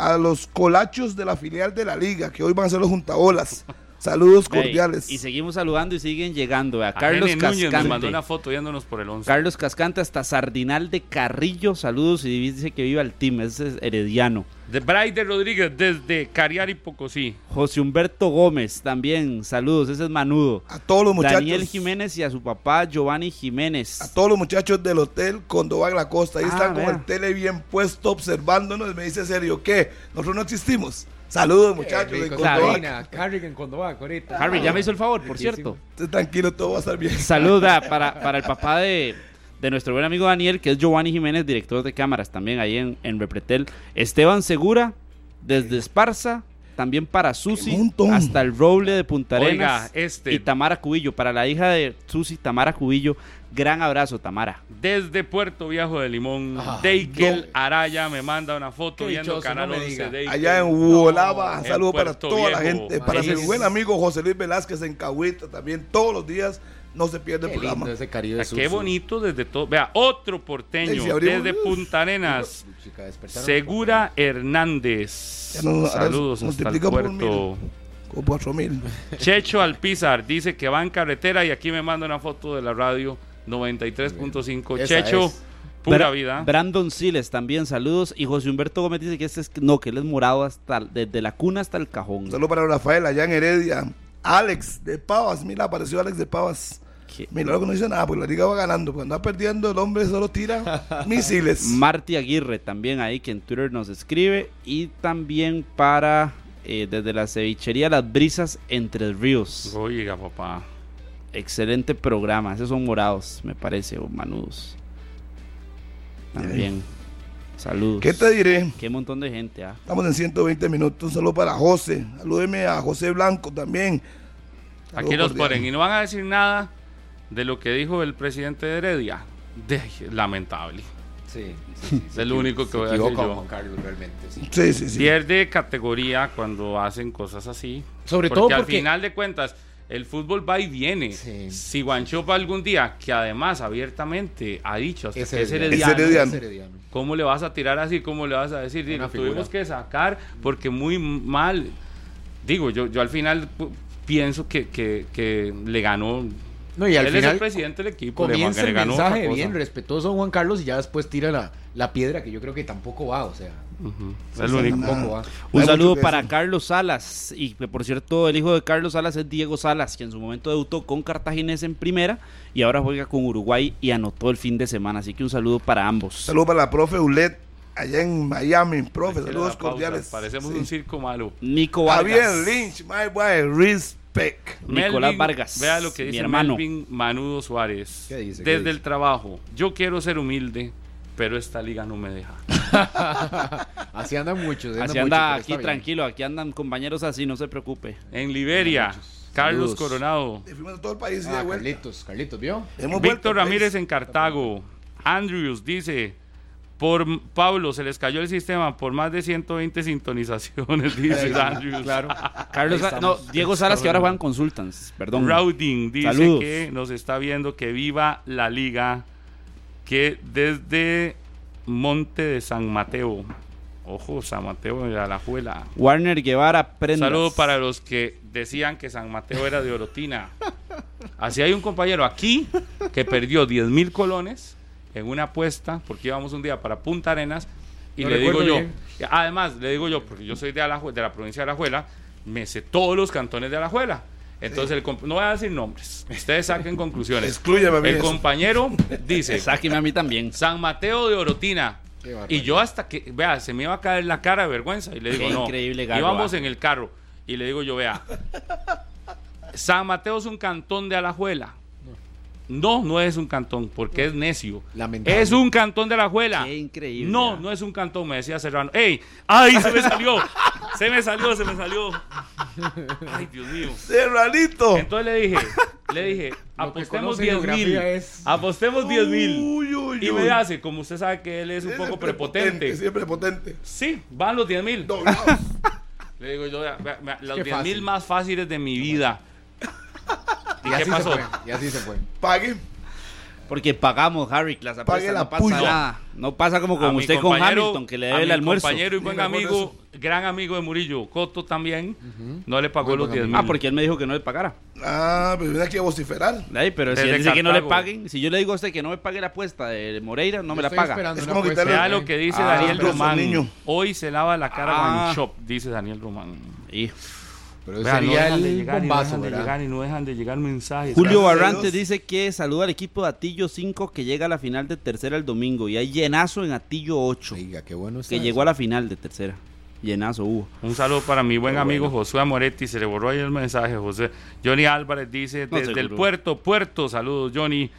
a 0.01 0.19
los 0.19 0.47
colachos 0.47 1.17
de 1.17 1.25
la 1.25 1.37
filial 1.37 1.75
de 1.75 1.85
la 1.85 1.97
liga, 1.97 2.31
que 2.31 2.43
hoy 2.43 2.53
van 2.53 2.67
a 2.67 2.71
ser 2.71 2.81
los 2.81 2.89
juntabolas. 2.89 3.65
Saludos 4.01 4.49
cordiales. 4.49 5.11
y 5.11 5.19
seguimos 5.19 5.57
saludando 5.57 5.95
y 5.95 6.01
siguen 6.01 6.33
llegando. 6.33 6.83
A 6.83 6.89
A 6.89 6.95
Carlos 6.95 7.29
nos 7.37 7.43
mandó 7.43 7.71
Cascante. 7.71 8.07
una 8.09 8.23
foto 8.23 8.51
yéndonos 8.51 8.85
por 8.87 9.01
el 9.03 9.09
11. 9.11 9.27
Carlos 9.29 9.59
Cascante 9.59 10.01
hasta 10.01 10.25
Sardinal 10.25 10.91
de 10.91 11.03
Carrillo. 11.03 11.75
Saludos 11.75 12.25
y 12.25 12.41
dice 12.41 12.71
que 12.71 12.83
viva 12.83 13.03
el 13.03 13.13
team. 13.13 13.43
Ese 13.43 13.69
es 13.69 13.75
herediano. 13.83 14.47
De 14.73 14.81
Braider 14.81 15.27
Rodríguez 15.27 15.71
desde 15.77 16.29
Cariari 16.33 16.75
Pocosí. 16.77 17.35
José 17.51 17.81
Humberto 17.81 18.29
Gómez 18.29 18.81
también. 18.81 19.45
Saludos. 19.45 19.91
Ese 19.91 20.05
es 20.05 20.11
Manudo. 20.11 20.63
a 20.69 20.79
todos 20.79 21.05
los 21.05 21.15
muchachos. 21.15 21.41
Daniel 21.41 21.67
Jiménez 21.67 22.17
y 22.17 22.23
a 22.23 22.31
su 22.31 22.41
papá 22.41 22.85
Giovanni 22.85 23.31
Jiménez. 23.31 24.01
A 24.01 24.15
todos 24.15 24.31
los 24.31 24.39
muchachos 24.39 24.83
del 24.83 24.99
hotel 24.99 25.41
Condoval 25.47 25.95
La 25.95 26.09
Costa. 26.09 26.39
Ahí 26.39 26.47
Ah, 26.49 26.55
están 26.55 26.75
con 26.75 26.85
el 26.85 27.05
tele 27.05 27.35
bien 27.35 27.63
puesto, 27.71 28.11
observándonos. 28.13 28.95
Me 28.95 29.05
dice 29.05 29.27
serio, 29.27 29.63
¿qué? 29.63 29.91
Nosotros 30.15 30.37
no 30.37 30.41
existimos. 30.43 31.07
Saludos, 31.31 31.77
muchachos 31.77 32.11
de 32.13 32.25
Rico, 32.25 32.35
Condoval. 32.37 32.61
Sabina, 32.73 33.05
Carrigan, 33.11 33.55
Condovac, 33.55 34.01
ahorita. 34.03 34.37
Harry, 34.37 34.61
ya 34.61 34.73
me 34.73 34.81
hizo 34.81 34.91
el 34.91 34.97
favor, 34.97 35.21
por 35.23 35.39
Riquísimo. 35.39 35.55
cierto. 35.55 35.77
Esté 35.91 36.09
tranquilo, 36.09 36.53
todo 36.53 36.71
va 36.73 36.77
a 36.77 36.81
estar 36.81 36.99
bien. 36.99 37.17
Saluda 37.19 37.81
para, 37.81 38.21
para 38.21 38.39
el 38.39 38.45
papá 38.45 38.81
de, 38.81 39.15
de 39.61 39.71
nuestro 39.71 39.93
buen 39.95 40.05
amigo 40.05 40.27
Daniel, 40.27 40.61
que 40.61 40.73
es 40.73 40.79
Giovanni 40.79 41.13
Jiménez, 41.13 41.47
director 41.47 41.83
de 41.85 41.93
cámaras 41.93 42.31
también 42.31 42.59
ahí 42.59 42.77
en, 42.77 42.99
en 43.05 43.21
Repretel. 43.21 43.67
Esteban 43.95 44.43
Segura, 44.43 44.93
desde 45.43 45.79
Esparza. 45.79 46.43
También 46.77 47.05
para 47.05 47.35
Susi, 47.35 47.93
hasta 48.11 48.41
el 48.41 48.57
Roble 48.57 48.93
de 48.93 49.05
Punta 49.05 49.37
Oiga, 49.39 49.49
Arenas. 49.77 49.91
este- 49.93 50.33
Y 50.33 50.39
Tamara 50.39 50.81
Cubillo. 50.81 51.13
Para 51.13 51.31
la 51.31 51.47
hija 51.47 51.69
de 51.69 51.95
Susi, 52.07 52.39
Tamara 52.39 52.73
Cubillo. 52.73 53.19
Gran 53.53 53.83
abrazo, 53.83 54.19
Tamara. 54.19 54.63
Desde 54.81 55.25
Puerto 55.25 55.69
Viejo 55.69 55.99
de 56.01 56.09
Limón, 56.09 56.57
Ah, 56.61 56.79
Deikel 56.83 57.43
no. 57.43 57.47
Araya 57.53 58.09
me 58.09 58.23
manda 58.23 58.57
una 58.57 58.71
foto 58.71 59.05
Qué 59.05 59.11
viendo 59.11 59.33
dichoso, 59.35 59.49
Canal 59.49 59.69
no 59.69 59.75
me 59.75 59.81
11. 59.81 59.91
diga. 59.91 60.09
Deikel. 60.11 60.33
Allá 60.33 60.59
en 60.61 60.67
Uolaba, 60.67 61.59
en 61.59 61.65
saludos 61.65 61.95
para 61.95 62.15
toda 62.15 62.51
la 62.51 62.59
gente, 62.59 63.01
para 63.01 63.23
mi 63.23 63.35
buen 63.45 63.63
amigo 63.65 63.99
José 63.99 64.23
Luis 64.23 64.37
Velázquez 64.37 64.83
en 64.83 64.95
Cahuita, 64.95 65.49
también 65.49 65.85
todos 65.91 66.15
los 66.15 66.27
días 66.27 66.61
no 66.95 67.09
se 67.09 67.19
pierde 67.21 67.47
el 67.47 67.53
Qué 67.53 67.59
programa. 67.59 67.87
lindo 67.87 67.93
ese 67.95 68.09
Caribe 68.09 68.41
Ah, 68.41 68.45
Qué 68.55 68.69
bonito 68.69 69.19
desde 69.21 69.45
todo. 69.45 69.67
Vea, 69.67 69.91
otro 69.95 70.41
porteño 70.45 70.93
Ey, 70.93 71.01
si 71.01 71.11
abrimos- 71.11 71.43
desde 71.45 71.59
Punta 71.63 72.03
Arenas. 72.03 72.65
Segura 73.27 74.13
Hernández. 74.17 75.61
No- 75.63 75.87
Saludos 75.87 76.43
hasta 76.43 76.69
el 76.69 76.81
puerto. 76.81 77.57
Cuatro 78.25 78.53
mil. 78.53 78.81
Checho 79.19 79.61
Alpizar 79.61 80.27
dice 80.27 80.57
que 80.57 80.69
va 80.69 80.83
en 80.83 80.91
carretera 80.91 81.45
y 81.45 81.51
aquí 81.51 81.71
me 81.71 81.81
manda 81.83 82.07
una 82.07 82.19
foto 82.19 82.57
de 82.57 82.63
la 82.63 82.73
radio 82.75 83.17
93.5. 83.51 84.79
Esa 84.81 84.87
Checho, 85.03 85.27
es. 85.27 85.43
pura 85.83 86.09
Bra- 86.11 86.13
vida. 86.13 86.43
Brandon 86.45 86.91
Siles 86.91 87.31
también, 87.31 87.67
saludos. 87.67 88.15
Y 88.17 88.25
José 88.25 88.49
Humberto 88.51 88.83
Gómez 88.83 89.01
dice 89.01 89.19
que 89.19 89.25
este 89.25 89.41
es, 89.41 89.51
no, 89.61 89.79
que 89.81 89.91
él 89.91 89.99
es 89.99 90.05
morado 90.05 90.45
hasta, 90.45 90.81
desde 90.81 91.21
la 91.23 91.33
cuna 91.33 91.61
hasta 91.61 91.77
el 91.79 91.89
cajón. 91.89 92.31
Saludos 92.31 92.49
para 92.49 92.67
Rafael 92.67 93.07
allá 93.07 93.25
en 93.25 93.33
Heredia. 93.33 93.93
Alex 94.23 94.85
de 94.85 94.99
Pavas, 94.99 95.45
mira, 95.45 95.65
apareció 95.65 95.99
Alex 96.01 96.19
de 96.19 96.27
Pavas. 96.27 96.81
¿Qué? 97.17 97.27
Mira, 97.33 97.59
que 97.59 97.67
no 97.67 97.73
dice 97.73 97.89
nada, 97.89 98.07
porque 98.07 98.21
la 98.21 98.27
liga 98.27 98.47
va 98.47 98.55
ganando. 98.55 98.93
Cuando 98.93 99.15
va 99.17 99.23
perdiendo, 99.23 99.71
el 99.71 99.79
hombre 99.79 100.05
solo 100.07 100.29
tira 100.29 100.85
misiles. 101.07 101.65
Marty 101.67 102.17
Aguirre 102.17 102.59
también 102.59 103.01
ahí 103.01 103.19
que 103.19 103.31
en 103.33 103.41
Twitter 103.41 103.73
nos 103.73 103.89
escribe 103.89 104.51
y 104.65 104.89
también 105.01 105.65
para 105.75 106.35
eh, 106.65 106.87
desde 106.89 107.13
la 107.13 107.27
cevichería 107.27 107.89
Las 107.89 108.13
Brisas 108.13 108.59
Entre 108.69 109.13
Ríos. 109.13 109.73
Oiga, 109.75 110.17
papá. 110.17 110.63
Excelente 111.33 111.95
programa, 111.95 112.55
esos 112.55 112.69
son 112.69 112.85
morados, 112.85 113.41
me 113.45 113.55
parece, 113.55 113.99
o 113.99 114.09
manudos. 114.09 114.77
También. 116.35 116.83
Saludos. 117.57 118.01
¿Qué 118.01 118.13
te 118.15 118.31
diré? 118.31 118.73
Qué 118.79 118.89
montón 118.89 119.21
de 119.21 119.31
gente, 119.31 119.65
ah. 119.65 119.75
Estamos 119.81 120.07
en 120.07 120.15
120 120.15 120.69
minutos. 120.69 121.13
Solo 121.13 121.35
para 121.35 121.53
José. 121.53 122.07
Salúdeme 122.19 122.65
a 122.67 122.81
José 122.81 123.11
Blanco 123.11 123.53
también. 123.53 124.01
Aquí 124.95 125.17
los 125.17 125.33
ponen 125.35 125.65
y 125.65 125.71
no 125.71 125.79
van 125.79 125.93
a 125.93 126.01
decir 126.01 126.25
nada 126.25 126.71
de 127.29 127.45
lo 127.45 127.61
que 127.61 127.71
dijo 127.73 128.03
el 128.03 128.15
presidente 128.15 128.67
de 128.67 128.79
Heredia. 128.79 129.23
De- 129.69 129.83
lamentable. 130.11 130.83
Sí, 131.27 131.55
sí, 131.75 131.89
sí, 131.91 132.03
Es 132.11 132.19
equivo- 132.19 132.39
único 132.41 132.69
que 132.69 132.77
voy 132.79 132.89
a 132.89 132.93
decir 132.93 133.11
yo. 133.17 133.35
Juan 133.35 133.47
Carlos, 133.47 133.79
realmente, 133.83 134.17
sí. 134.31 134.49
Sí, 134.51 134.73
sí, 134.73 134.89
sí. 134.89 134.99
Pierde 134.99 135.49
categoría 135.51 136.31
cuando 136.35 136.81
hacen 136.81 137.13
cosas 137.13 137.47
así. 137.47 137.85
Sobre 138.07 138.29
porque 138.31 138.41
todo 138.41 138.55
al 138.55 138.63
porque- 138.63 138.79
final 138.79 139.03
de 139.03 139.13
cuentas 139.13 139.55
el 139.91 140.07
fútbol 140.07 140.49
va 140.49 140.59
y 140.61 140.69
viene. 140.69 141.13
Sí. 141.13 141.51
Si 141.51 141.83
Guanchopa 141.83 142.35
algún 142.37 142.63
día, 142.63 142.97
que 143.05 143.13
además 143.13 143.61
abiertamente 143.61 144.61
ha 144.63 144.77
dicho 144.77 145.09
hasta 145.09 145.21
Es 145.21 145.31
que 145.31 145.43
es 145.43 145.53
herediano. 145.53 145.93
herediano, 145.93 146.31
Es 146.31 146.35
herediano. 146.35 146.77
Es. 146.77 146.83
¿cómo 146.91 147.17
le 147.17 147.25
vas 147.25 147.43
a 147.43 147.53
tirar 147.53 147.79
así? 147.79 148.01
¿Cómo 148.01 148.27
le 148.27 148.37
vas 148.37 148.53
a 148.53 148.61
decir? 148.61 148.87
Digo, 148.87 149.09
tuvimos 149.09 149.49
que 149.49 149.65
sacar 149.65 150.19
porque 150.43 150.71
muy 150.71 150.99
mal. 150.99 151.67
digo, 152.47 152.71
yo, 152.71 152.87
yo 152.87 153.01
al 153.01 153.09
final 153.09 153.49
pienso 154.07 154.49
que, 154.49 154.69
que, 154.69 155.07
que 155.13 155.53
le 155.67 155.81
ganó. 155.81 156.25
No, 156.77 156.89
y 156.89 156.97
al 156.97 157.07
él 157.09 157.15
es 157.17 157.21
final 157.21 157.33
el 157.35 157.39
presidente 157.39 157.83
del 157.83 157.93
equipo. 157.93 158.27
le, 158.27 158.35
comienza 158.35 158.63
le 158.63 158.69
el 158.69 158.75
ganó 158.75 158.97
mensaje 158.97 159.29
bien 159.29 159.53
respetuoso 159.53 160.11
a 160.11 160.15
Juan 160.15 160.31
Carlos 160.31 160.61
y 160.63 160.65
ya 160.65 160.77
después 160.77 161.09
tira 161.11 161.31
la, 161.33 161.53
la 161.75 161.93
piedra 161.93 162.23
que 162.23 162.31
yo 162.31 162.41
creo 162.41 162.55
que 162.55 162.65
tampoco 162.65 163.09
va, 163.09 163.25
o 163.25 163.35
sea, 163.35 163.51
Es 164.43 164.51
único. 164.53 165.23
Un 165.53 165.65
saludo 165.65 165.97
para 165.97 166.19
decir. 166.19 166.31
Carlos 166.31 166.65
Salas. 166.65 167.33
Y 167.37 167.55
que 167.55 167.69
por 167.69 167.85
cierto, 167.85 168.29
el 168.29 168.37
hijo 168.37 168.55
de 168.55 168.63
Carlos 168.63 168.93
Salas 168.93 169.17
es 169.17 169.29
Diego 169.29 169.57
Salas, 169.57 169.97
que 169.97 170.05
en 170.05 170.13
su 170.13 170.19
momento 170.21 170.51
debutó 170.51 170.85
con 170.87 171.03
Cartaginés 171.03 171.63
en 171.63 171.75
primera 171.75 172.19
y 172.55 172.63
ahora 172.63 172.81
juega 172.83 173.07
con 173.07 173.25
Uruguay 173.25 173.75
y 173.81 173.91
anotó 173.91 174.31
el 174.31 174.37
fin 174.37 174.59
de 174.59 174.67
semana. 174.67 175.01
Así 175.01 175.15
que 175.15 175.23
un 175.23 175.31
saludo 175.31 175.59
para 175.59 175.87
ambos. 175.89 176.15
Saludos 176.17 176.47
para 176.49 176.59
la 176.61 176.71
profe 176.71 176.99
Ulet, 176.99 177.39
allá 177.75 178.03
en 178.03 178.29
Miami. 178.29 178.83
Profe, 178.83 179.23
saludos 179.23 179.57
cordiales. 179.57 180.09
Parecemos 180.09 180.53
Sí. 180.53 180.59
un 180.59 180.67
circo 180.67 181.01
malo. 181.01 181.33
Nico 181.41 181.85
Vargas. 181.85 182.21
Javier 182.21 182.47
Lynch, 182.47 182.83
my 182.85 183.09
boy, 183.13 183.43
respect. 183.67 184.61
Nicolás 184.67 185.17
Vargas, 185.17 185.59
Vea 185.61 185.81
lo 185.81 185.93
que 185.95 186.03
mi 186.05 186.11
dice 186.11 186.21
hermano. 186.23 186.57
Melvin 186.57 186.87
Manudo 186.91 187.41
Suárez. 187.43 188.07
¿Qué 188.09 188.17
dice? 188.17 188.43
¿Qué 188.43 188.51
Desde 188.51 188.65
dice? 188.65 188.71
el 188.71 188.81
trabajo. 188.83 189.39
Yo 189.55 189.73
quiero 189.73 190.01
ser 190.01 190.19
humilde, 190.19 190.73
pero 191.21 191.37
esta 191.37 191.61
liga 191.61 191.85
no 191.85 191.97
me 191.99 192.09
deja. 192.09 192.33
Así 193.93 194.17
andan 194.17 194.43
muchos. 194.43 194.75
Así 194.79 194.89
mucho, 194.89 195.03
anda 195.03 195.35
aquí 195.35 195.49
bien. 195.53 195.61
tranquilo, 195.61 196.03
aquí 196.07 196.23
andan 196.23 196.51
compañeros 196.51 197.03
así, 197.03 197.27
no 197.27 197.37
se 197.37 197.47
preocupe. 197.47 197.99
En 198.11 198.33
Liberia, 198.33 198.95
Carlos 199.35 199.73
Saludos. 199.73 199.91
Coronado. 199.91 200.43
Fuimos 200.47 200.79
a 200.79 200.81
todo 200.81 200.93
el 200.93 200.99
país 200.99 201.27
y 201.27 201.29
Ah, 201.29 201.39
de 201.39 201.43
vuelta. 201.45 201.63
Carlitos, 201.65 202.05
Carlitos, 202.07 202.41
¿vio? 202.41 202.67
Víctor 202.79 203.35
país. 203.35 203.37
Ramírez 203.37 203.75
en 203.75 203.85
Cartago. 203.85 204.63
Andrews 205.05 205.63
dice, 205.63 206.15
por 206.79 207.05
Pablo 207.35 207.75
se 207.75 207.85
les 207.85 207.99
cayó 207.99 208.23
el 208.23 208.29
sistema 208.29 208.79
por 208.79 208.95
más 208.95 209.13
de 209.13 209.21
120 209.21 209.83
sintonizaciones, 209.83 210.97
dice 211.03 211.35
Andrews. 211.39 211.83
Claro. 211.83 212.09
Carlos, 212.53 212.81
Sa- 212.81 212.99
no. 212.99 213.17
Diego 213.31 213.57
Salas 213.57 213.83
que 213.83 213.89
ahora 213.89 214.01
juegan 214.01 214.17
consultants, 214.17 214.95
perdón. 214.97 215.29
Rauding 215.29 215.93
dice 215.93 216.09
Saludos. 216.15 216.41
que 216.41 216.71
nos 216.73 216.89
está 216.89 217.19
viendo 217.19 217.57
que 217.57 217.73
viva 217.73 218.23
la 218.25 218.49
liga, 218.49 219.05
que 219.91 220.21
desde 220.23 221.17
Monte 221.67 222.23
de 222.23 222.41
San 222.41 222.69
Mateo, 222.69 223.25
ojo, 223.85 224.23
San 224.23 224.45
Mateo 224.45 224.87
de 224.87 224.97
Alajuela. 224.97 225.65
Warner 225.75 226.23
Guevara 226.23 226.79
Prendas. 226.79 227.09
Saludo 227.09 227.33
para 227.35 227.59
los 227.59 227.81
que 227.81 228.17
decían 228.33 228.77
que 228.79 228.89
San 228.89 229.11
Mateo 229.11 229.45
era 229.49 229.63
de 229.63 229.73
Orotina. 229.73 230.29
Así 231.19 231.43
hay 231.43 231.53
un 231.53 231.61
compañero 231.61 232.05
aquí 232.05 232.47
que 232.93 233.05
perdió 233.05 233.47
10 233.47 233.67
mil 233.67 233.91
colones 233.91 234.57
en 234.95 235.09
una 235.09 235.25
apuesta 235.25 235.81
porque 235.89 236.07
íbamos 236.07 236.33
un 236.35 236.43
día 236.43 236.61
para 236.63 236.79
Punta 236.79 237.11
Arenas 237.11 237.49
y 237.97 238.05
No 238.05 238.11
le 238.11 238.19
digo 238.19 238.45
yo, 238.45 238.55
bien. 238.55 238.73
además 239.11 239.57
le 239.57 239.73
digo 239.73 239.89
yo, 239.89 240.05
porque 240.07 240.25
yo 240.25 240.37
soy 240.37 240.53
de, 240.53 240.63
Alajue- 240.63 240.93
de 240.93 241.03
la 241.03 241.13
provincia 241.13 241.41
de 241.45 241.51
Alajuela, 241.51 241.87
me 242.27 242.47
sé 242.47 242.63
todos 242.63 242.97
los 242.97 243.11
cantones 243.11 243.51
de 243.51 243.57
Alajuela. 243.57 244.05
Entonces, 244.41 244.77
el 244.77 244.83
no 245.07 245.15
voy 245.17 245.25
a 245.25 245.31
decir 245.33 245.51
nombres, 245.51 246.07
ustedes 246.09 246.47
saquen 246.47 246.75
conclusiones. 246.77 247.29
Exclúyeme 247.31 247.77
a 247.77 247.81
mí 247.81 247.89
El 247.91 247.97
eso. 247.97 248.05
compañero 248.05 248.71
dice, 249.07 249.39
Sáqueme 249.39 249.77
a 249.77 249.83
mí 249.83 249.93
también. 249.93 250.33
San 250.33 250.61
Mateo 250.61 251.09
de 251.09 251.17
Orotina. 251.17 251.81
Y 252.29 252.41
yo 252.41 252.59
hasta 252.59 252.89
que, 252.89 253.05
vea, 253.13 253.39
se 253.41 253.53
me 253.53 253.65
iba 253.65 253.75
a 253.75 253.81
caer 253.81 254.07
la 254.07 254.23
cara 254.23 254.45
de 254.45 254.49
vergüenza. 254.49 254.95
Y 254.97 255.01
le 255.01 255.11
digo, 255.13 255.29
Qué 255.29 255.35
no. 255.35 255.45
increíble 255.45 255.85
garro, 255.87 256.01
Íbamos 256.01 256.33
ah. 256.33 256.39
en 256.39 256.47
el 256.47 256.57
carro. 256.59 256.91
Y 257.27 257.37
le 257.37 257.45
digo 257.45 257.63
yo, 257.63 257.77
vea, 257.77 258.03
San 259.55 259.87
Mateo 259.87 260.17
es 260.17 260.25
un 260.27 260.39
cantón 260.39 260.89
de 260.89 260.97
Alajuela. 260.97 261.55
No, 262.51 262.83
no 262.83 263.01
es 263.01 263.17
un 263.17 263.27
cantón, 263.27 263.69
porque 263.69 264.05
es 264.07 264.13
necio. 264.15 264.63
Lamentable. 264.75 265.23
Es 265.23 265.31
un 265.33 265.51
cantón 265.51 265.89
de 265.89 265.95
Alajuela. 265.95 266.45
Qué 266.45 266.57
increíble. 266.57 267.11
No, 267.11 267.37
no 267.37 267.53
es 267.53 267.63
un 267.63 267.73
cantón, 267.73 268.09
me 268.09 268.17
decía 268.17 268.39
Serrano. 268.39 268.71
¡Ey! 268.75 269.01
¡Ay, 269.27 269.57
se 269.61 269.71
me 269.71 269.81
salió! 269.81 270.17
Se 270.79 270.89
me 270.89 271.03
salió, 271.03 271.35
se 271.37 271.45
me 271.45 271.55
salió. 271.57 271.91
¡Ay, 273.13 273.29
Dios 273.33 273.47
mío! 273.49 273.71
Serranito. 273.77 274.79
Entonces 274.79 275.05
le 275.05 275.21
dije, 275.21 275.37
le 275.93 276.05
dije, 276.05 276.31
apostemos 276.57 277.17
conoce 277.17 277.23
10 277.23 277.43
mil. 277.43 277.77
es- 277.77 278.23
Apostemos 278.25 278.89
10 278.89 279.09
mil. 279.09 279.39
Uy, 279.41 279.75
uy, 279.75 279.99
Y 280.01 280.11
uy. 280.11 280.23
me 280.23 280.31
hace, 280.31 280.61
como 280.61 280.81
usted 280.83 280.97
sabe 280.97 281.21
que 281.23 281.43
él 281.43 281.51
es 281.51 281.65
un 281.65 281.73
poco 281.73 281.95
es 281.95 281.99
prepotente. 281.99 282.77
Sí, 282.77 282.89
prepotente. 282.91 283.57
Sí, 283.63 284.01
van 284.11 284.37
los 284.37 284.47
10 284.49 284.63
mil. 284.65 284.87
Doblados. 284.87 285.23
Le 286.21 286.33
digo 286.33 286.47
yo, 286.47 286.61
vea, 286.61 286.77
vea, 286.83 286.99
vea, 287.03 287.19
los 287.21 287.37
Qué 287.39 287.45
10 287.45 287.63
mil 287.63 287.83
más 287.83 288.05
fáciles 288.05 288.49
de 288.49 288.59
mi 288.59 288.79
vida. 288.79 289.21
¿Y, 290.65 290.69
Y 290.69 290.71
qué 290.71 290.77
así 290.77 290.91
pasó? 290.91 291.13
Se 291.13 291.19
fue, 291.19 291.27
y 291.47 291.51
así 291.51 291.71
se 291.71 291.79
fue. 291.79 291.97
Pague. 292.21 292.57
Porque 293.49 293.75
pagamos, 293.75 294.31
Harry, 294.31 294.57
las 294.61 294.79
apuestas, 294.79 294.87
Pague 295.03 295.11
la 295.13 295.25
no 295.25 295.31
pasa 295.31 295.43
puya. 295.43 295.61
nada. 295.61 296.01
No 296.15 296.37
pasa 296.37 296.61
como 296.61 296.79
con 296.79 296.95
usted 296.95 297.19
con 297.19 297.43
Hamilton, 297.43 297.85
que 297.85 297.99
le 297.99 298.07
a 298.07 298.11
debe 298.11 298.23
el 298.23 298.29
mi 298.29 298.33
almuerzo. 298.35 298.69
compañero 298.69 298.97
y 298.97 299.01
buen 299.01 299.19
amigo, 299.19 299.75
gran 299.95 300.25
amigo 300.25 300.55
de 300.55 300.61
Murillo, 300.63 301.11
Coto 301.11 301.45
también, 301.45 301.97
no 302.47 302.61
le 302.61 302.71
pagó 302.71 302.91
Muy 302.91 302.99
los 302.99 303.09
buen 303.09 303.19
10 303.23 303.27
mil. 303.27 303.35
Ah, 303.37 303.43
porque 303.45 303.67
él 303.67 303.73
me 303.73 303.83
dijo 303.83 303.99
que 303.99 304.07
no 304.07 304.13
le 304.13 304.21
pagara. 304.21 304.55
Ah, 304.85 305.35
pero 305.37 305.51
viene 305.51 305.65
aquí 305.67 305.79
a 305.79 305.83
vociferar. 305.83 306.45
Ahí, 306.55 306.71
pero 306.71 306.95
si 306.95 307.09
él 307.09 307.19
dice 307.19 307.33
que 307.33 307.43
no 307.43 307.51
le 307.51 307.63
paguen, 307.63 308.09
si 308.09 308.21
yo 308.21 308.31
le 308.31 308.39
digo 308.39 308.53
a 308.53 308.55
usted 308.55 308.73
que 308.73 308.85
no 308.85 308.91
me 308.91 308.99
pague 308.99 309.21
la 309.21 309.29
apuesta 309.29 309.67
de 309.67 310.01
Moreira, 310.01 310.45
no 310.45 310.55
me 310.55 310.63
la 310.63 310.71
paga. 310.71 311.15
Es 311.17 311.27
como 311.27 311.43
quitarle- 311.43 311.73
Vea 311.73 311.89
lo 311.89 312.05
que 312.05 312.19
dice 312.19 312.41
Ah, 312.41 312.55
Daniel 312.57 312.79
Román. 312.79 313.17
niño. 313.17 313.49
Hoy 313.65 313.95
se 313.95 314.13
lava 314.13 314.37
la 314.37 314.51
cara 314.51 314.73
Ah. 314.77 315.05
One 315.07 315.15
Shop, 315.17 315.33
dice 315.45 315.71
Daniel 315.71 316.01
Román. 316.01 316.37
Y 316.71 316.89
Pero 317.67 317.83
Vea, 317.83 317.95
no 317.95 318.01
sería 318.01 318.25
dejan 318.25 318.43
de 318.43 318.49
el 318.51 318.57
llegar, 318.57 318.85
y 318.85 318.89
no 318.89 318.95
dejan 318.99 319.21
de 319.21 319.29
¿verdad? 319.29 319.39
llegar 319.41 319.63
y 319.63 319.69
no 319.69 319.83
dejan 319.83 320.05
de 320.05 320.15
llegar 320.17 320.37
mensajes. 320.39 320.95
Julio 320.95 321.21
Gracias 321.23 321.33
a 321.33 321.37
Barrantes 321.45 321.73
Dios. 321.73 321.89
dice 321.89 322.03
que 322.03 322.33
saluda 322.33 322.65
al 322.65 322.71
equipo 322.71 323.03
de 323.03 323.09
Atillo 323.09 323.49
5 323.49 323.93
que 323.93 324.05
llega 324.05 324.27
a 324.27 324.29
la 324.29 324.39
final 324.39 324.67
de 324.67 324.77
tercera 324.77 325.17
el 325.17 325.25
domingo. 325.25 325.69
Y 325.69 325.77
hay 325.77 325.91
llenazo 325.93 326.45
en 326.45 326.53
Atillo 326.53 326.99
8, 327.01 327.35
Oiga, 327.35 327.63
qué 327.63 327.75
bueno 327.75 328.01
está 328.01 328.11
que 328.11 328.17
eso. 328.17 328.25
llegó 328.25 328.43
a 328.43 328.47
la 328.47 328.55
final 328.55 328.89
de 328.89 328.97
tercera. 328.97 329.37
Llenazo 329.83 330.25
hubo. 330.25 330.49
Un 330.63 330.75
saludo 330.75 331.01
para 331.01 331.23
mi 331.23 331.39
buen 331.39 331.57
amigo 331.57 331.89
Josué 331.89 332.23
Moretti. 332.25 332.67
Se 332.67 332.79
le 332.79 332.85
borró 332.87 333.09
ahí 333.11 333.19
el 333.19 333.31
mensaje, 333.31 333.77
José. 333.77 334.11
Johnny 334.45 334.67
Álvarez 334.67 335.11
dice, 335.11 335.49
No, 335.51 335.59
desde 335.59 335.81
el 335.81 335.89
puerto, 335.91 336.37
puerto, 336.39 336.89
saludos, 336.89 337.33
Johnny. 337.35 337.71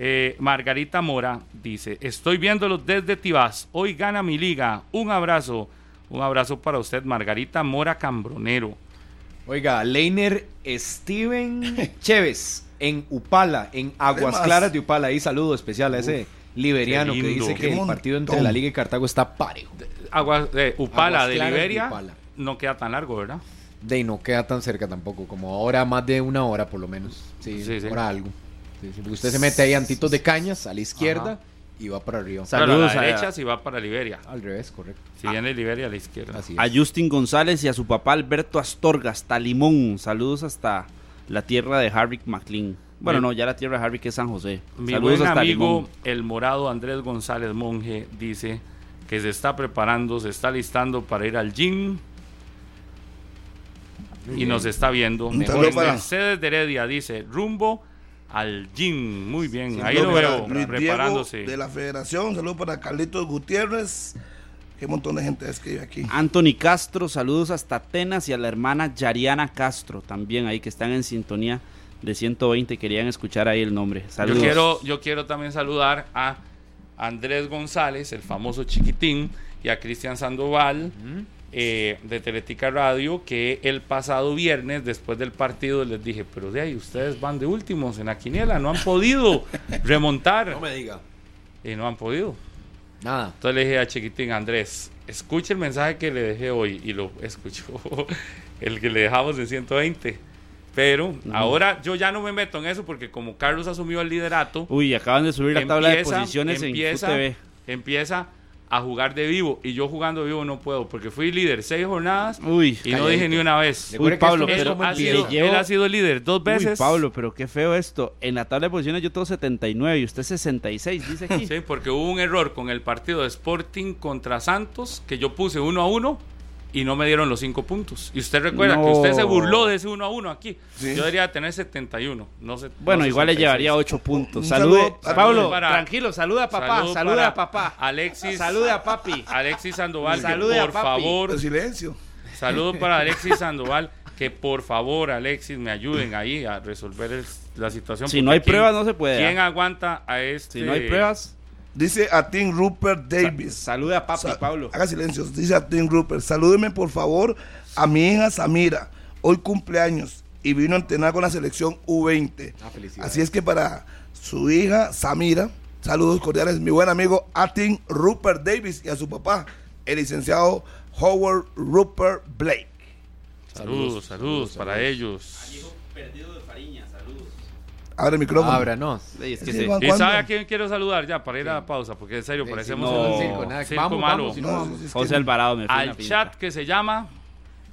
Eh, 0.00 0.36
Margarita 0.38 1.00
Mora 1.02 1.40
dice, 1.62 1.96
estoy 2.00 2.36
viéndolo 2.36 2.78
desde 2.78 3.16
Tibás. 3.16 3.68
Hoy 3.72 3.94
gana 3.94 4.22
mi 4.22 4.36
liga. 4.38 4.82
Un 4.92 5.10
abrazo. 5.10 5.68
Un 6.10 6.22
abrazo 6.22 6.58
para 6.60 6.78
usted, 6.78 7.02
Margarita 7.02 7.62
Mora 7.62 7.96
Cambronero. 7.98 8.76
Oiga, 9.48 9.82
Leiner 9.82 10.46
Steven 10.66 11.90
Chévez 12.00 12.64
en 12.78 13.04
Upala, 13.10 13.70
en 13.72 13.92
Aguas 13.98 14.34
Además. 14.34 14.40
Claras 14.42 14.72
de 14.72 14.78
Upala. 14.78 15.08
Ahí 15.08 15.18
saludo 15.20 15.54
especial 15.54 15.94
a 15.94 15.98
ese 15.98 16.26
liberiano 16.54 17.12
que 17.14 17.22
dice 17.22 17.54
que 17.54 17.72
el 17.72 17.86
partido 17.86 18.18
entre 18.18 18.40
la 18.40 18.52
Liga 18.52 18.68
y 18.68 18.72
Cartago 18.72 19.06
está 19.06 19.36
parejo. 19.36 19.72
Agua, 20.10 20.48
eh, 20.54 20.74
Upala 20.78 21.20
Aguas 21.22 21.28
de 21.28 21.34
Claras 21.36 21.52
de 21.52 21.56
Liberia 21.56 21.86
Upala. 21.88 22.14
no 22.36 22.58
queda 22.58 22.76
tan 22.76 22.92
largo, 22.92 23.16
¿verdad? 23.16 23.38
De 23.80 24.04
no 24.04 24.20
queda 24.22 24.46
tan 24.46 24.60
cerca 24.60 24.86
tampoco, 24.88 25.26
como 25.26 25.54
ahora 25.54 25.84
más 25.84 26.04
de 26.04 26.20
una 26.20 26.44
hora 26.44 26.68
por 26.68 26.80
lo 26.80 26.88
menos. 26.88 27.22
Sí, 27.40 27.62
Sí, 27.64 27.80
sí. 27.80 27.86
hora 27.86 28.08
algo. 28.08 28.28
Sí, 28.80 28.88
sí, 28.94 29.00
porque 29.00 29.14
usted 29.14 29.30
se 29.30 29.38
mete 29.38 29.62
ahí 29.62 29.74
antitos 29.74 30.10
de 30.10 30.20
cañas 30.22 30.66
a 30.66 30.74
la 30.74 30.80
izquierda 30.80 31.32
Ajá. 31.32 31.40
Y 31.78 31.88
va 31.88 32.00
para 32.00 32.18
arriba. 32.18 32.44
Saludos 32.44 32.92
a 32.92 32.96
la 32.96 33.02
derecha 33.02 33.32
si 33.32 33.44
va 33.44 33.62
para 33.62 33.78
Liberia. 33.80 34.18
Al 34.26 34.42
revés, 34.42 34.70
correcto. 34.72 35.00
Si 35.20 35.28
viene 35.28 35.54
Liberia 35.54 35.86
a 35.86 35.88
la 35.88 35.96
izquierda. 35.96 36.38
Así 36.38 36.54
A. 36.58 36.68
Justin 36.68 37.08
González 37.08 37.62
y 37.64 37.68
a 37.68 37.72
su 37.72 37.86
papá 37.86 38.12
Alberto 38.12 38.58
Astorga, 38.58 39.10
hasta 39.10 39.38
Limón. 39.38 39.98
Saludos 39.98 40.42
hasta 40.42 40.86
la 41.28 41.42
tierra 41.42 41.78
de 41.78 41.88
Harvick 41.88 42.22
McLean. 42.26 42.76
Bueno, 43.00 43.20
no, 43.20 43.32
ya 43.32 43.46
la 43.46 43.54
tierra 43.54 43.78
de 43.78 43.84
Harvick 43.84 44.06
es 44.06 44.16
San 44.16 44.28
José. 44.28 44.60
Mi 44.76 44.92
Saludos 44.92 45.18
buen 45.18 45.28
hasta 45.28 45.40
amigo, 45.40 45.66
Limón. 45.66 45.88
el 46.04 46.22
morado 46.24 46.68
Andrés 46.68 47.00
González 47.00 47.54
Monje, 47.54 48.08
dice 48.18 48.60
que 49.08 49.20
se 49.20 49.28
está 49.28 49.54
preparando, 49.54 50.18
se 50.18 50.30
está 50.30 50.50
listando 50.50 51.02
para 51.02 51.26
ir 51.26 51.36
al 51.36 51.52
gym 51.52 51.98
y 54.36 54.44
nos 54.46 54.64
está 54.64 54.90
viendo. 54.90 55.30
Mercedes 55.30 56.40
de 56.40 56.46
Heredia 56.46 56.86
dice 56.86 57.24
rumbo 57.30 57.82
al 58.30 58.68
gym. 58.74 59.30
Muy 59.30 59.48
bien, 59.48 59.74
Sí, 59.74 59.80
ahí 59.82 59.96
lo 59.96 60.12
veo 60.12 60.46
Luis 60.48 60.66
preparándose. 60.66 61.38
Diego 61.38 61.50
de 61.52 61.56
la 61.56 61.68
Federación. 61.68 62.34
Saludos 62.34 62.56
para 62.56 62.80
Carlitos 62.80 63.26
Gutiérrez. 63.26 64.14
Qué 64.78 64.86
montón 64.86 65.16
de 65.16 65.24
gente 65.24 65.48
es 65.50 65.58
que 65.58 65.70
vive 65.70 65.82
aquí. 65.82 66.06
Anthony 66.10 66.54
Castro, 66.56 67.08
saludos 67.08 67.50
hasta 67.50 67.76
Atenas 67.76 68.28
y 68.28 68.32
a 68.32 68.38
la 68.38 68.46
hermana 68.46 68.94
Yariana 68.94 69.48
Castro, 69.48 70.02
también 70.02 70.46
ahí 70.46 70.60
que 70.60 70.68
están 70.68 70.92
en 70.92 71.02
sintonía 71.02 71.60
de 72.00 72.14
120, 72.14 72.76
querían 72.76 73.08
escuchar 73.08 73.48
ahí 73.48 73.60
el 73.60 73.74
nombre. 73.74 74.02
Yo 74.06 74.12
Saludos. 74.12 74.38
quiero, 74.42 74.80
yo 74.84 75.00
quiero 75.00 75.26
también 75.26 75.50
saludar 75.50 76.06
a 76.14 76.36
Andrés 76.96 77.48
González, 77.48 78.12
el 78.12 78.22
famoso 78.22 78.62
chiquitín, 78.62 79.30
y 79.64 79.68
a 79.68 79.80
Cristian 79.80 80.16
Sandoval 80.16 80.92
eh, 81.52 81.98
de 82.02 82.20
Teletica 82.20 82.70
Radio, 82.70 83.24
que 83.24 83.60
el 83.62 83.80
pasado 83.80 84.34
viernes, 84.34 84.84
después 84.84 85.18
del 85.18 85.32
partido, 85.32 85.84
les 85.84 86.02
dije, 86.02 86.24
pero 86.34 86.52
de 86.52 86.60
ahí 86.60 86.74
ustedes 86.74 87.20
van 87.20 87.38
de 87.38 87.46
últimos 87.46 87.98
en 87.98 88.06
la 88.06 88.18
quiniela, 88.18 88.58
no 88.58 88.70
han 88.70 88.82
podido 88.82 89.44
remontar. 89.84 90.60
me 90.60 90.74
diga. 90.74 91.00
Y 91.64 91.74
no 91.74 91.86
han 91.88 91.96
podido. 91.96 92.34
Nada. 93.02 93.32
Entonces 93.34 93.54
le 93.54 93.64
dije 93.64 93.78
a 93.78 93.86
Chiquitín, 93.86 94.32
Andrés, 94.32 94.90
escuche 95.06 95.52
el 95.54 95.58
mensaje 95.58 95.96
que 95.96 96.10
le 96.10 96.20
dejé 96.20 96.50
hoy. 96.50 96.80
Y 96.84 96.92
lo 96.92 97.10
escuchó 97.22 98.06
el 98.60 98.80
que 98.80 98.90
le 98.90 99.00
dejamos 99.00 99.38
en 99.38 99.46
120. 99.46 100.18
Pero 100.74 101.16
ahora 101.32 101.82
yo 101.82 101.96
ya 101.96 102.12
no 102.12 102.22
me 102.22 102.30
meto 102.30 102.58
en 102.58 102.66
eso 102.66 102.84
porque 102.84 103.10
como 103.10 103.36
Carlos 103.36 103.66
asumió 103.66 104.00
el 104.00 104.08
liderato, 104.08 104.66
Uy, 104.68 104.94
acaban 104.94 105.24
de 105.24 105.32
subir 105.32 105.54
la 105.54 105.66
tabla 105.66 105.88
de 105.88 106.04
posiciones 106.04 106.62
empieza, 106.62 107.20
en 107.20 107.32
FUTV. 107.32 107.36
empieza 107.66 108.26
a 108.70 108.80
jugar 108.82 109.14
de 109.14 109.26
vivo. 109.26 109.60
Y 109.62 109.72
yo 109.72 109.88
jugando 109.88 110.20
de 110.22 110.26
vivo 110.28 110.44
no 110.44 110.60
puedo, 110.60 110.88
porque 110.88 111.10
fui 111.10 111.32
líder 111.32 111.62
seis 111.62 111.86
jornadas 111.86 112.40
Uy, 112.44 112.78
y 112.84 112.90
no 112.92 113.06
dije 113.08 113.28
ni 113.28 113.36
una 113.38 113.56
vez. 113.56 113.96
Uy, 113.98 114.16
Pablo, 114.16 114.46
pero 114.46 114.76
ha 114.82 114.94
sido, 114.94 115.28
llevo- 115.28 115.48
él 115.48 115.54
ha 115.56 115.64
sido 115.64 115.88
líder 115.88 116.22
dos 116.22 116.38
Uy, 116.40 116.44
veces. 116.44 116.78
Pablo, 116.78 117.12
pero 117.12 117.32
qué 117.32 117.48
feo 117.48 117.74
esto. 117.74 118.14
En 118.20 118.34
la 118.34 118.44
tabla 118.46 118.66
de 118.66 118.70
posiciones 118.70 119.02
yo 119.02 119.10
tengo 119.12 119.24
79 119.26 119.98
y 120.00 120.04
usted 120.04 120.22
66, 120.22 121.08
dice 121.08 121.24
aquí. 121.24 121.46
Sí, 121.46 121.60
porque 121.66 121.90
hubo 121.90 122.10
un 122.10 122.20
error 122.20 122.52
con 122.54 122.70
el 122.70 122.80
partido 122.82 123.22
de 123.22 123.28
Sporting 123.28 123.94
contra 123.94 124.40
Santos, 124.40 125.02
que 125.06 125.18
yo 125.18 125.34
puse 125.34 125.60
uno 125.60 125.80
a 125.82 125.86
uno 125.88 126.18
y 126.72 126.84
no 126.84 126.96
me 126.96 127.06
dieron 127.06 127.28
los 127.28 127.40
cinco 127.40 127.62
puntos. 127.62 128.10
Y 128.14 128.20
usted 128.20 128.42
recuerda 128.42 128.74
que 128.76 128.88
usted 128.90 129.12
se 129.14 129.22
burló 129.22 129.66
de 129.66 129.76
ese 129.76 129.88
uno 129.88 130.04
a 130.04 130.08
uno 130.10 130.30
aquí. 130.30 130.58
Sí. 130.76 130.88
Yo 130.94 131.02
debería 131.02 131.32
tener 131.32 131.52
71. 131.52 132.28
No 132.40 132.58
sé, 132.58 132.70
Bueno, 132.80 133.02
no 133.02 133.06
igual 133.08 133.26
le 133.28 133.32
66. 133.32 133.38
llevaría 133.38 133.74
8 133.74 133.98
puntos. 133.98 134.42
Un 134.42 134.48
Salude, 134.48 134.80
saludo 134.82 135.00
a- 135.04 135.14
Pablo, 135.14 135.50
para- 135.50 135.70
tranquilo, 135.70 136.12
saluda 136.12 136.44
a 136.44 136.48
papá, 136.50 136.66
Saludo 136.78 136.94
saluda 136.94 137.26
a 137.28 137.34
papá. 137.34 137.74
Alexis. 137.78 138.36
Salude 138.38 138.70
a 138.70 138.82
papi. 138.82 139.24
Alexis 139.28 139.76
Sandoval, 139.76 140.20
Salude 140.20 140.54
que 140.54 140.60
a 140.60 140.64
por 140.64 140.72
papi. 140.72 140.86
favor, 141.02 141.28
Pero 141.30 141.38
silencio. 141.40 141.96
saludo 142.36 142.74
para 142.78 142.98
Alexis 142.98 143.38
Sandoval, 143.38 143.90
que 144.18 144.30
por 144.30 144.62
favor, 144.62 145.10
Alexis, 145.10 145.56
me 145.58 145.70
ayuden 145.70 146.14
ahí 146.14 146.44
a 146.44 146.60
resolver 146.60 147.12
el- 147.12 147.24
la 147.56 147.70
situación. 147.70 148.08
Si 148.08 148.20
no 148.20 148.30
hay 148.30 148.40
¿quién- 148.40 148.52
pruebas, 148.56 148.74
no 148.74 148.84
se 148.84 148.92
puede. 148.94 149.16
¿Quién 149.18 149.38
¿ah? 149.38 149.46
aguanta 149.46 150.02
a 150.06 150.20
este? 150.20 150.60
Si 150.60 150.64
no 150.64 150.72
hay 150.72 150.86
pruebas, 150.88 151.34
Dice 151.78 152.08
a 152.10 152.28
Tim 152.28 152.50
Rupert 152.50 153.06
Davis. 153.08 153.54
salude 153.54 153.94
a 153.94 154.04
papi, 154.04 154.22
Sa- 154.22 154.38
Pablo. 154.38 154.68
Haga 154.72 154.84
silencio. 154.88 155.22
Dice 155.24 155.54
a 155.54 155.68
Tim 155.68 155.88
Rupert. 155.88 156.22
Salúdeme 156.22 156.72
por 156.72 156.90
favor 156.90 157.36
a 157.76 157.86
mi 157.86 158.08
hija 158.08 158.32
Samira. 158.32 158.90
Hoy 159.20 159.36
cumpleaños 159.36 160.24
y 160.42 160.54
vino 160.54 160.74
a 160.74 160.78
entrenar 160.80 161.12
con 161.12 161.22
la 161.22 161.30
selección 161.30 161.78
U20. 161.86 162.52
Ah. 162.62 163.04
Así 163.04 163.20
es 163.20 163.30
que 163.30 163.42
para 163.42 163.86
su 164.12 164.50
hija 164.50 164.92
Samira, 164.92 165.50
saludos 165.80 166.20
cordiales, 166.20 166.58
mi 166.58 166.72
buen 166.72 166.88
amigo 166.88 167.28
Atin 167.32 167.80
Rupert 167.88 168.42
Davis 168.42 168.82
y 168.84 168.88
a 168.88 168.96
su 168.96 169.08
papá, 169.08 169.46
el 169.86 169.98
licenciado 169.98 170.64
Howard 170.98 171.44
Rupert 171.54 172.24
Blake. 172.36 172.66
Saludos, 173.54 174.04
saludos, 174.04 174.56
para 174.56 174.80
ellos. 174.80 175.36
perdido 175.94 176.34
de 176.34 176.40
Fariña, 176.40 176.80
saludos. 176.82 176.87
Abre 177.98 178.14
el 178.14 178.20
micrófono. 178.20 178.52
Ábranos. 178.52 179.02
Es 179.20 179.42
que 179.42 179.52
Sí. 179.52 179.66
¿Y 179.82 179.90
sabe 179.90 180.16
a 180.18 180.24
quién 180.24 180.44
quiero 180.44 180.68
saludar 180.68 181.04
ya 181.06 181.22
para 181.24 181.40
ir 181.40 181.48
a 181.48 181.54
la 181.54 181.66
pausa? 181.66 181.96
Porque 181.96 182.18
en 182.18 182.22
serio, 182.22 182.44
Sí, 182.44 182.50
parecemos 182.50 182.90
no, 182.90 183.14
un 183.14 183.20
circo, 183.20 183.44
nada. 183.46 183.64
circo 183.64 183.82
Vamos, 183.82 184.00
malo. 184.00 184.22
vamos, 184.22 184.34
si 184.36 184.40
no, 184.40 184.48
No, 184.52 184.58
vamos. 184.60 184.80
es 184.80 184.86
que- 184.86 184.92
José 184.92 185.16
Alvarado 185.16 185.56
me 185.56 185.66
fue 185.66 185.74
Al 185.74 185.96
pinta. 185.96 186.08
chat 186.08 186.34
que 186.36 186.50
se 186.52 186.64
llama 186.64 187.08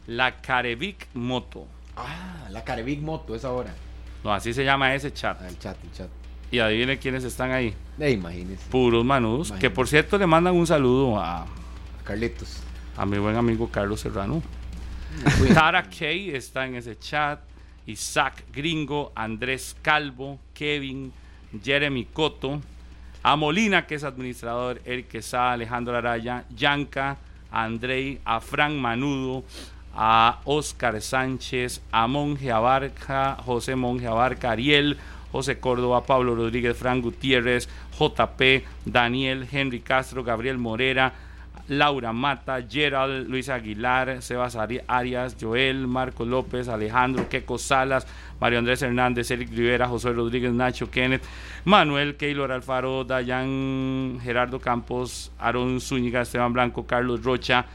La 0.08 0.42
Carevic 0.42 1.08
Moto. 1.14 1.68
Ah, 1.96 2.48
la 2.50 2.64
Carevic 2.64 3.02
Moto 3.02 3.36
es 3.36 3.46
ahora. 3.46 3.74
No, 4.24 4.34
así 4.34 4.54
se 4.54 4.66
llama 4.66 4.94
ese 4.96 5.14
chat. 5.14 5.38
Ah, 5.42 5.48
el 5.48 5.60
chat, 5.60 5.78
el 5.84 5.92
chat. 5.92 6.10
Y 6.52 6.58
adivine 6.60 6.98
quiénes 6.98 7.24
están 7.24 7.52
ahí. 7.52 7.74
Eh, 8.00 8.12
imagínese. 8.12 8.68
Puros 8.72 9.06
manudos. 9.06 9.50
Imagínate. 9.50 9.62
Que 9.62 9.70
por 9.76 9.88
cierto 9.88 10.18
le 10.18 10.26
mandan 10.26 10.56
un 10.56 10.66
saludo 10.66 11.20
a, 11.20 11.46
Carlitos. 12.04 12.58
a 12.98 13.06
mi 13.06 13.18
buen 13.20 13.36
amigo 13.36 13.70
Carlos 13.72 14.00
Serrano. 14.00 14.42
Tara 15.54 15.84
Kay 15.84 16.32
está 16.36 16.66
en 16.66 16.76
ese 16.76 16.98
chat. 16.98 17.40
Isaac 17.88 18.46
Gringo, 18.52 19.12
Andrés 19.16 19.76
Calvo, 19.82 20.40
Kevin, 20.54 21.12
Jeremy 21.64 22.06
Coto, 22.06 22.62
a 23.24 23.36
Molina, 23.36 23.88
que 23.88 23.96
es 23.96 24.04
administrador, 24.04 24.82
Eric 24.86 25.08
Quesada, 25.08 25.54
Alejandro 25.54 25.96
Araya, 25.98 26.46
Yanka, 26.56 27.18
Andrei, 27.52 28.20
a 28.24 28.40
Fran 28.40 28.78
Manudo, 28.78 29.44
a 29.96 30.42
Oscar 30.46 31.02
Sánchez, 31.02 31.82
a 31.92 32.08
Monje 32.08 32.52
Abarca, 32.52 33.38
José 33.46 33.76
Monje 33.76 34.08
Abarca, 34.08 34.52
Ariel, 34.52 34.98
José 35.32 35.60
Córdoba, 35.60 36.06
Pablo 36.06 36.36
Rodríguez, 36.36 36.78
Fran 36.78 37.02
Gutiérrez, 37.02 37.68
JP, 37.98 38.64
Daniel, 38.86 39.48
Henry 39.52 39.80
Castro, 39.80 40.24
Gabriel 40.24 40.58
Morera, 40.58 41.14
Laura 41.68 42.14
Mata, 42.14 42.62
Gerald, 42.70 43.28
Luis 43.28 43.50
Aguilar, 43.50 44.22
Sebas 44.22 44.56
Ari- 44.56 44.82
Arias, 44.88 45.36
Joel, 45.40 45.88
Marco 45.88 46.24
López, 46.26 46.68
Alejandro, 46.68 47.28
Queco 47.28 47.58
Salas, 47.58 48.06
Mario 48.40 48.60
Andrés 48.60 48.82
Hernández, 48.82 49.32
Eric 49.32 49.50
Rivera, 49.50 49.88
José 49.88 50.12
Rodríguez, 50.14 50.54
Nacho 50.54 50.92
Kenneth, 50.92 51.24
Manuel, 51.64 52.16
Keylor 52.18 52.52
Alfaro, 52.52 53.04
Dayan, 53.04 54.20
Gerardo 54.24 54.60
Campos, 54.60 55.32
Aaron 55.40 55.80
Zúñiga, 55.80 56.22
Esteban 56.22 56.54
Blanco, 56.54 56.86
Carlos 56.86 57.24
Rocha, 57.24 57.66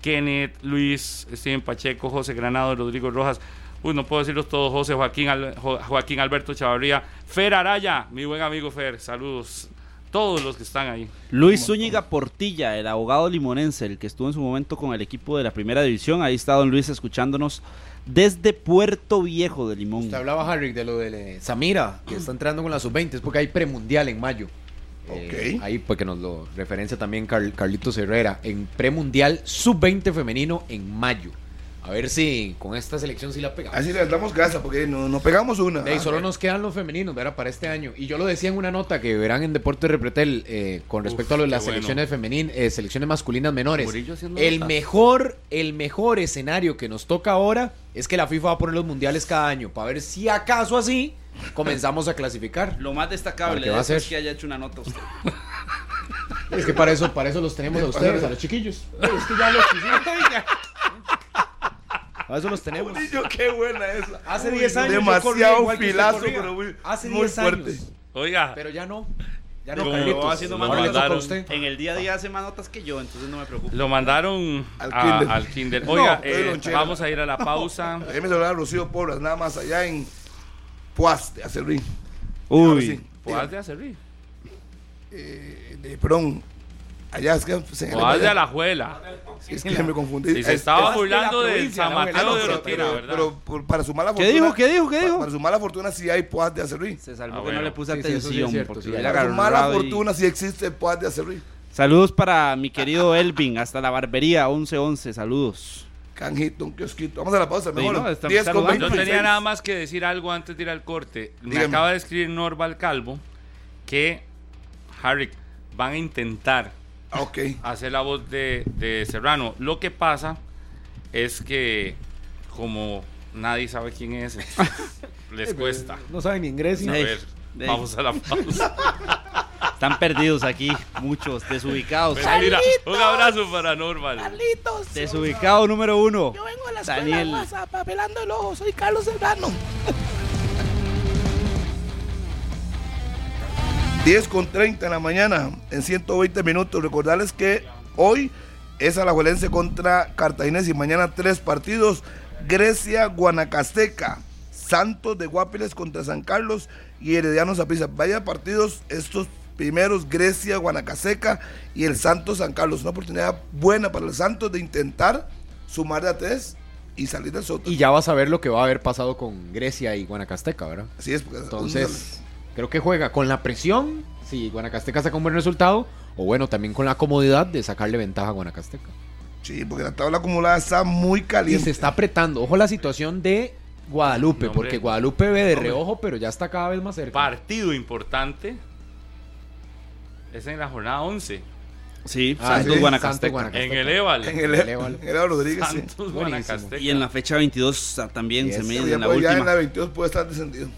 Kenneth, 0.00 0.62
Luis, 0.62 1.26
Steven 1.32 1.60
Pacheco, 1.60 2.08
José 2.08 2.34
Granado, 2.34 2.74
Rodrigo 2.76 3.10
Rojas. 3.10 3.40
Uy, 3.82 3.94
no 3.94 4.04
puedo 4.04 4.20
decirlos 4.20 4.48
todos, 4.48 4.70
José 4.72 4.94
Joaquín, 4.94 5.28
Joaquín 5.56 6.20
Alberto 6.20 6.52
Chavarría, 6.54 7.02
Fer 7.26 7.54
Araya, 7.54 8.06
mi 8.10 8.26
buen 8.26 8.42
amigo 8.42 8.70
Fer, 8.70 9.00
saludos. 9.00 9.70
Todos 10.10 10.42
los 10.42 10.56
que 10.56 10.64
están 10.64 10.88
ahí. 10.88 11.08
Luis 11.30 11.64
Zúñiga 11.66 12.06
Portilla, 12.08 12.76
el 12.76 12.86
abogado 12.88 13.28
limonense, 13.28 13.86
el 13.86 13.96
que 13.98 14.06
estuvo 14.08 14.26
en 14.28 14.34
su 14.34 14.40
momento 14.40 14.76
con 14.76 14.92
el 14.92 15.00
equipo 15.02 15.38
de 15.38 15.44
la 15.44 15.52
primera 15.52 15.82
división. 15.82 16.22
Ahí 16.22 16.34
está 16.34 16.54
don 16.54 16.70
Luis 16.70 16.88
escuchándonos 16.88 17.62
desde 18.06 18.52
Puerto 18.52 19.22
Viejo 19.22 19.68
de 19.68 19.76
Limón. 19.76 20.04
Usted 20.04 20.16
hablaba, 20.16 20.50
Harry, 20.52 20.72
de 20.72 20.84
lo 20.84 20.98
de 20.98 21.38
Samira, 21.40 22.00
que 22.06 22.16
está 22.16 22.32
entrando 22.32 22.62
con 22.62 22.70
la 22.70 22.80
sub-20, 22.80 23.14
es 23.14 23.20
porque 23.20 23.38
hay 23.38 23.46
premundial 23.48 24.08
en 24.08 24.18
mayo. 24.18 24.48
Eh, 25.12 25.54
Ok. 25.56 25.62
ahí 25.64 25.78
porque 25.78 26.04
nos 26.04 26.18
lo 26.18 26.46
referencia 26.56 26.96
también 26.96 27.26
Carl- 27.26 27.52
Carlitos 27.54 27.96
Herrera, 27.98 28.40
en 28.42 28.66
premundial 28.76 29.40
sub-20 29.44 30.12
femenino 30.12 30.62
en 30.68 30.92
mayo. 30.92 31.30
A 31.90 31.92
ver 31.92 32.08
si 32.08 32.54
con 32.60 32.76
esta 32.76 33.00
selección 33.00 33.32
sí 33.32 33.40
la 33.40 33.52
pegamos. 33.52 33.76
Así 33.76 33.92
le 33.92 34.06
damos 34.06 34.32
casa 34.32 34.62
porque 34.62 34.86
no, 34.86 35.08
no 35.08 35.18
pegamos 35.18 35.58
una. 35.58 35.92
Y 35.92 35.98
solo 35.98 36.20
nos 36.20 36.38
quedan 36.38 36.62
los 36.62 36.72
femeninos, 36.72 37.16
¿verdad? 37.16 37.34
Para 37.34 37.50
este 37.50 37.66
año. 37.66 37.92
Y 37.96 38.06
yo 38.06 38.16
lo 38.16 38.26
decía 38.26 38.48
en 38.48 38.56
una 38.56 38.70
nota 38.70 39.00
que 39.00 39.16
verán 39.16 39.42
en 39.42 39.52
Deporte 39.52 39.88
Repretel 39.88 40.44
eh, 40.46 40.82
con 40.86 41.02
respecto 41.02 41.34
a 41.34 41.36
lo 41.38 41.42
de 41.42 41.48
qué 41.48 41.50
las 41.50 41.64
bueno. 41.64 41.74
selecciones 41.74 42.08
femeninas, 42.08 42.54
eh, 42.54 42.70
selecciones 42.70 43.08
masculinas 43.08 43.52
menores. 43.52 43.92
El 43.92 44.60
notas. 44.60 44.68
mejor, 44.68 45.38
el 45.50 45.72
mejor 45.72 46.20
escenario 46.20 46.76
que 46.76 46.88
nos 46.88 47.08
toca 47.08 47.32
ahora 47.32 47.72
es 47.92 48.06
que 48.06 48.16
la 48.16 48.28
FIFA 48.28 48.46
va 48.46 48.52
a 48.52 48.58
poner 48.58 48.76
los 48.76 48.84
mundiales 48.84 49.26
cada 49.26 49.48
año 49.48 49.70
para 49.70 49.88
ver 49.88 50.00
si 50.00 50.28
acaso 50.28 50.76
así 50.76 51.14
comenzamos 51.54 52.06
a 52.06 52.14
clasificar. 52.14 52.76
Lo 52.78 52.94
más 52.94 53.10
destacable 53.10 53.54
¿Para 53.54 53.64
qué 53.64 53.70
va 53.70 53.76
de 53.78 53.80
a 53.80 53.82
eso 53.82 53.94
es 53.96 54.06
que 54.06 54.14
haya 54.14 54.30
hecho 54.30 54.46
una 54.46 54.58
nota 54.58 54.82
usted. 54.82 55.00
Es 56.52 56.64
que 56.64 56.72
para 56.72 56.92
eso, 56.92 57.12
para 57.12 57.30
eso 57.30 57.40
los 57.40 57.56
tenemos 57.56 57.82
a 57.82 57.86
ustedes, 57.86 58.22
a 58.22 58.28
los 58.28 58.38
chiquillos. 58.38 58.84
Es 59.02 59.24
que 59.24 59.36
ya 59.36 59.50
los 59.50 59.64
Para 62.30 62.38
eso 62.38 62.48
los 62.48 62.62
tenemos. 62.62 62.92
Murillo, 62.92 63.24
qué 63.28 63.50
buena 63.50 63.84
esa. 63.86 64.20
Hace 64.24 64.50
Uy, 64.52 64.60
10 64.60 64.76
años 64.76 64.92
yo 64.92 64.98
Demasiado 65.00 65.22
corría 65.22 65.58
igual 65.58 65.78
que 65.78 65.84
usted 65.86 65.92
filazo, 65.96 66.20
pero 66.22 66.54
muy, 66.54 66.76
Hace 66.84 67.08
muy 67.08 67.18
10 67.22 67.34
fuerte. 67.34 67.70
años. 67.70 67.92
Oiga, 68.12 68.52
Pero 68.54 68.70
ya 68.70 68.86
no. 68.86 69.08
Ya 69.66 69.74
no, 69.74 69.90
Carlitos. 69.90 70.24
va 70.24 70.32
haciendo 70.32 70.56
más 70.56 70.70
a 70.70 70.74
mandaron. 70.80 71.18
usted. 71.18 71.50
En 71.50 71.64
el 71.64 71.76
día 71.76 71.94
a 71.94 71.96
día 71.96 72.14
hace 72.14 72.28
más 72.28 72.44
notas 72.44 72.68
que 72.68 72.84
yo, 72.84 73.00
entonces 73.00 73.28
no 73.28 73.38
me 73.38 73.46
preocupo. 73.46 73.74
lo 73.76 73.88
mandaron 73.88 74.64
Al 74.78 74.92
a- 74.92 75.18
al. 75.18 75.46
Oiga, 75.88 76.16
No, 76.16 76.20
eh, 76.22 76.60
vamos 76.72 77.00
a 77.00 77.10
ir 77.10 77.18
a 77.18 77.26
la 77.26 77.36
pausa. 77.44 77.98
Déjeme 78.06 78.28
saludar 78.28 78.50
a 78.50 78.54
Rocío 78.54 78.86
Porras, 78.92 79.20
nada 79.20 79.34
más 79.34 79.56
allá 79.56 79.84
en 79.84 80.06
Puas 80.94 81.34
de 81.34 81.42
Acerrí. 81.42 81.80
Uy, 82.48 82.86
sí, 82.86 83.00
Poás 83.24 83.50
de 83.50 83.58
Acerrí. 83.58 83.96
eh, 85.10 85.76
de- 85.82 85.98
perdón, 85.98 86.42
allá 87.10 87.34
es 87.34 87.44
que 87.44 87.60
se 87.72 87.88
Poás 87.88 88.20
de 88.20 88.28
Alajuela. 88.28 89.00
Es 89.48 89.62
que 89.62 89.82
me 89.82 89.92
confundí. 89.92 90.28
Si 90.34 90.42
se 90.42 90.52
Es- 90.54 90.60
estaba 90.60 90.90
es- 90.90 90.96
burlando 90.96 91.40
de 91.42 91.70
San 91.70 91.94
Mateo 91.94 92.24
no, 92.24 92.34
de 92.34 92.42
Orotina, 92.44 92.84
¿verdad? 92.90 93.14
pero 93.46 93.64
para 93.66 93.82
su 93.84 93.94
mala 93.94 94.10
¿Qué 94.14 94.24
fortuna. 94.24 94.32
dijo? 94.44 94.54
¿Qué 94.54 94.68
dijo? 94.68 94.88
¿Qué 94.90 95.00
dijo? 95.04 95.18
Para 95.18 95.30
su 95.30 95.40
mala 95.40 95.58
fortuna 95.58 95.90
sí 95.92 96.08
hay 96.10 96.22
Puas 96.24 96.54
de 96.54 96.62
Acerrí. 96.62 96.96
se 96.98 97.16
salvó 97.16 97.36
Ah, 97.36 97.38
que 97.38 97.42
bueno. 97.44 97.58
no 97.60 97.64
le 97.64 97.70
puse 97.72 97.92
Sí, 97.92 97.98
sí, 97.98 98.02
sí 98.08 98.08
atención 98.16 98.50
cierto, 98.50 98.66
porque 98.68 98.82
sí. 98.84 98.90
hubiera 98.90 99.12
Para 99.12 99.28
su 99.28 99.34
mala 99.34 99.68
fortuna 99.72 100.14
sí 100.14 100.26
existe 100.26 100.70
Puas 100.70 101.00
de 101.00 101.06
Acerrí. 101.08 101.40
Saludos 101.72 102.10
para 102.12 102.54
mi 102.56 102.70
querido 102.70 103.14
Elvin, 103.14 103.58
hasta 103.58 103.80
la 103.80 103.90
barbería 103.90 104.48
1111, 104.48 105.12
saludos. 105.12 105.86
Canjito, 106.14 106.66
un 106.66 106.72
kiosquito. 106.72 107.20
Vamos 107.20 107.32
a 107.32 107.38
la 107.38 107.48
pausa, 107.48 107.72
mejor. 107.72 107.94
no, 107.94 108.08
estamos 108.08 108.30
10 108.32 108.44
con 108.44 108.52
saludando. 108.54 108.74
Yo 108.74 108.80
26. 108.90 109.06
tenía 109.08 109.22
nada 109.22 109.40
más 109.40 109.62
que 109.62 109.74
decir 109.74 110.04
algo 110.04 110.30
antes 110.32 110.54
de 110.56 110.62
ir 110.64 110.68
al 110.68 110.84
corte. 110.84 111.32
Me 111.40 111.58
acaba 111.60 111.92
de 111.92 111.96
escribir 111.96 112.28
Norval 112.28 112.76
Calvo 112.76 113.18
que 113.86 114.22
Harry 115.02 115.30
van 115.76 115.92
a 115.92 115.96
intentar 115.96 116.72
Ah, 117.10 117.22
Ok. 117.22 117.38
hacer 117.62 117.92
la 117.92 118.00
voz 118.02 118.28
de, 118.30 118.62
de 118.66 119.06
Serrano. 119.08 119.54
Lo 119.58 119.78
que 119.80 119.90
pasa 119.90 120.36
es 121.12 121.40
que 121.42 121.94
como 122.56 123.04
nadie 123.34 123.68
sabe 123.68 123.92
quién 123.92 124.12
es, 124.14 124.38
les 125.32 125.54
cuesta. 125.54 125.98
No 126.10 126.20
saben 126.20 126.42
ni 126.42 126.48
inglés. 126.48 126.86
A 126.86 126.92
ver, 126.92 127.20
ey. 127.58 127.66
vamos 127.66 127.96
a 127.98 128.02
la 128.02 128.12
pausa. 128.12 128.74
Están 129.74 129.98
perdidos 129.98 130.42
aquí, 130.44 130.70
muchos, 131.00 131.48
desubicados. 131.48 132.18
Mentira. 132.22 132.60
Un 132.84 132.96
abrazo 132.96 133.50
para 133.50 133.74
Norval. 133.74 134.20
Desubicado 134.92 135.66
número 135.66 135.96
uno. 135.96 136.34
Yo 136.34 136.44
vengo 136.44 136.68
a 136.68 136.72
la 136.72 136.80
escuela 136.82 137.00
Daniel. 137.00 137.28
WhatsApp 137.32 137.84
pelando 137.86 138.20
el 138.22 138.30
ojo, 138.30 138.54
soy 138.54 138.72
Carlos 138.74 139.04
Serrano. 139.04 139.48
10 144.04 144.28
con 144.28 144.46
30 144.46 144.86
en 144.86 144.92
la 144.92 144.98
mañana, 144.98 145.50
en 145.70 145.82
120 145.82 146.42
minutos. 146.42 146.82
Recordarles 146.82 147.34
que 147.34 147.64
hoy 147.96 148.30
es 148.78 148.96
Alajuelense 148.96 149.50
contra 149.50 150.14
Cartaginés 150.16 150.66
y 150.68 150.74
mañana 150.74 151.14
tres 151.14 151.38
partidos. 151.38 152.02
Grecia, 152.48 153.04
Guanacasteca, 153.04 154.18
Santos 154.50 155.18
de 155.18 155.26
Guapiles 155.26 155.74
contra 155.74 156.02
San 156.02 156.22
Carlos 156.22 156.70
y 156.98 157.16
Herediano 157.16 157.54
Zaprisa. 157.54 157.88
Vaya 157.88 158.24
partidos 158.24 158.80
estos 158.88 159.28
primeros 159.58 160.08
Grecia, 160.08 160.56
Guanacaseca 160.56 161.40
y 161.74 161.84
el 161.84 161.94
Santos 161.94 162.38
San 162.38 162.54
Carlos. 162.54 162.80
Una 162.80 162.90
oportunidad 162.90 163.42
buena 163.52 163.92
para 163.92 164.06
el 164.06 164.14
Santos 164.14 164.50
de 164.50 164.60
intentar 164.60 165.28
sumar 165.66 166.02
de 166.02 166.08
a 166.08 166.16
tres 166.16 166.56
y 166.96 167.06
salir 167.06 167.32
del 167.32 167.44
sótano. 167.44 167.70
Y 167.70 167.76
ya 167.76 167.90
vas 167.90 168.08
a 168.08 168.14
ver 168.14 168.30
lo 168.30 168.40
que 168.40 168.48
va 168.48 168.62
a 168.62 168.64
haber 168.64 168.80
pasado 168.80 169.18
con 169.18 169.52
Grecia 169.52 169.94
y 169.94 170.06
Guanacasteca, 170.06 170.66
¿verdad? 170.66 170.86
Así 170.98 171.12
es, 171.12 171.20
porque 171.20 171.40
Entonces, 171.40 172.19
creo 172.54 172.68
que 172.70 172.78
juega 172.78 173.12
con 173.12 173.28
la 173.28 173.42
presión, 173.42 174.04
si 174.28 174.50
Guanacasteca 174.50 175.02
saca 175.02 175.16
un 175.16 175.22
buen 175.22 175.34
resultado, 175.34 175.86
o 176.16 176.24
bueno, 176.24 176.48
también 176.48 176.74
con 176.74 176.86
la 176.86 176.96
comodidad 176.96 177.46
de 177.46 177.62
sacarle 177.62 177.96
ventaja 177.98 178.28
a 178.28 178.32
Guanacasteca. 178.32 178.88
Sí, 179.42 179.64
porque 179.64 179.84
la 179.84 179.92
tabla 179.92 180.18
acumulada 180.18 180.56
está 180.58 180.84
muy 180.84 181.20
Y 181.20 181.22
caliente. 181.24 181.64
se 181.64 181.70
está 181.70 181.88
apretando. 181.88 182.42
Ojo 182.42 182.56
la 182.56 182.68
situación 182.68 183.22
de 183.22 183.54
Guadalupe, 183.88 184.44
No, 184.46 184.50
hombre. 184.52 184.54
porque 184.64 184.78
Guadalupe 184.78 185.30
ve 185.30 185.44
de 185.44 185.54
reojo, 185.56 185.98
pero 186.00 186.16
ya 186.16 186.28
está 186.28 186.48
cada 186.50 186.68
vez 186.68 186.82
más 186.82 186.94
cerca. 186.94 187.12
Partido 187.12 187.72
importante 187.72 188.56
es 190.32 190.46
en 190.46 190.58
la 190.58 190.68
jornada 190.68 191.00
11. 191.02 191.42
Sí, 192.04 192.36
Ah, 192.40 192.56
Santos 192.56 192.74
sí, 192.74 192.80
Guanacasteca. 192.80 193.10
Santos, 193.12 193.30
Guanacasteca. 193.32 193.72
En 193.74 193.78
el 193.78 193.88
Eval. 193.88 194.24
En 194.28 194.38
el, 194.38 194.54
Elévalo. 194.54 194.98
en 195.02 195.08
el 195.08 195.16
Rodríguez. 195.28 195.66
Santos. 195.66 196.12
Guanacasteca. 196.12 196.78
Y 196.78 196.90
en 196.90 197.00
la 197.00 197.08
fecha 197.08 197.36
22 197.36 197.98
ah, 197.98 198.08
también 198.08 198.46
Yes. 198.46 198.56
se 198.56 198.62
mide 198.62 198.88
ya, 198.88 198.94
en 198.94 199.00
la 199.00 199.06
ya 199.08 199.14
en 199.14 199.22
la 199.22 199.30
última. 199.32 199.54
22 199.54 199.90
puede 199.90 200.06
estar 200.06 200.26
descendido. 200.28 200.68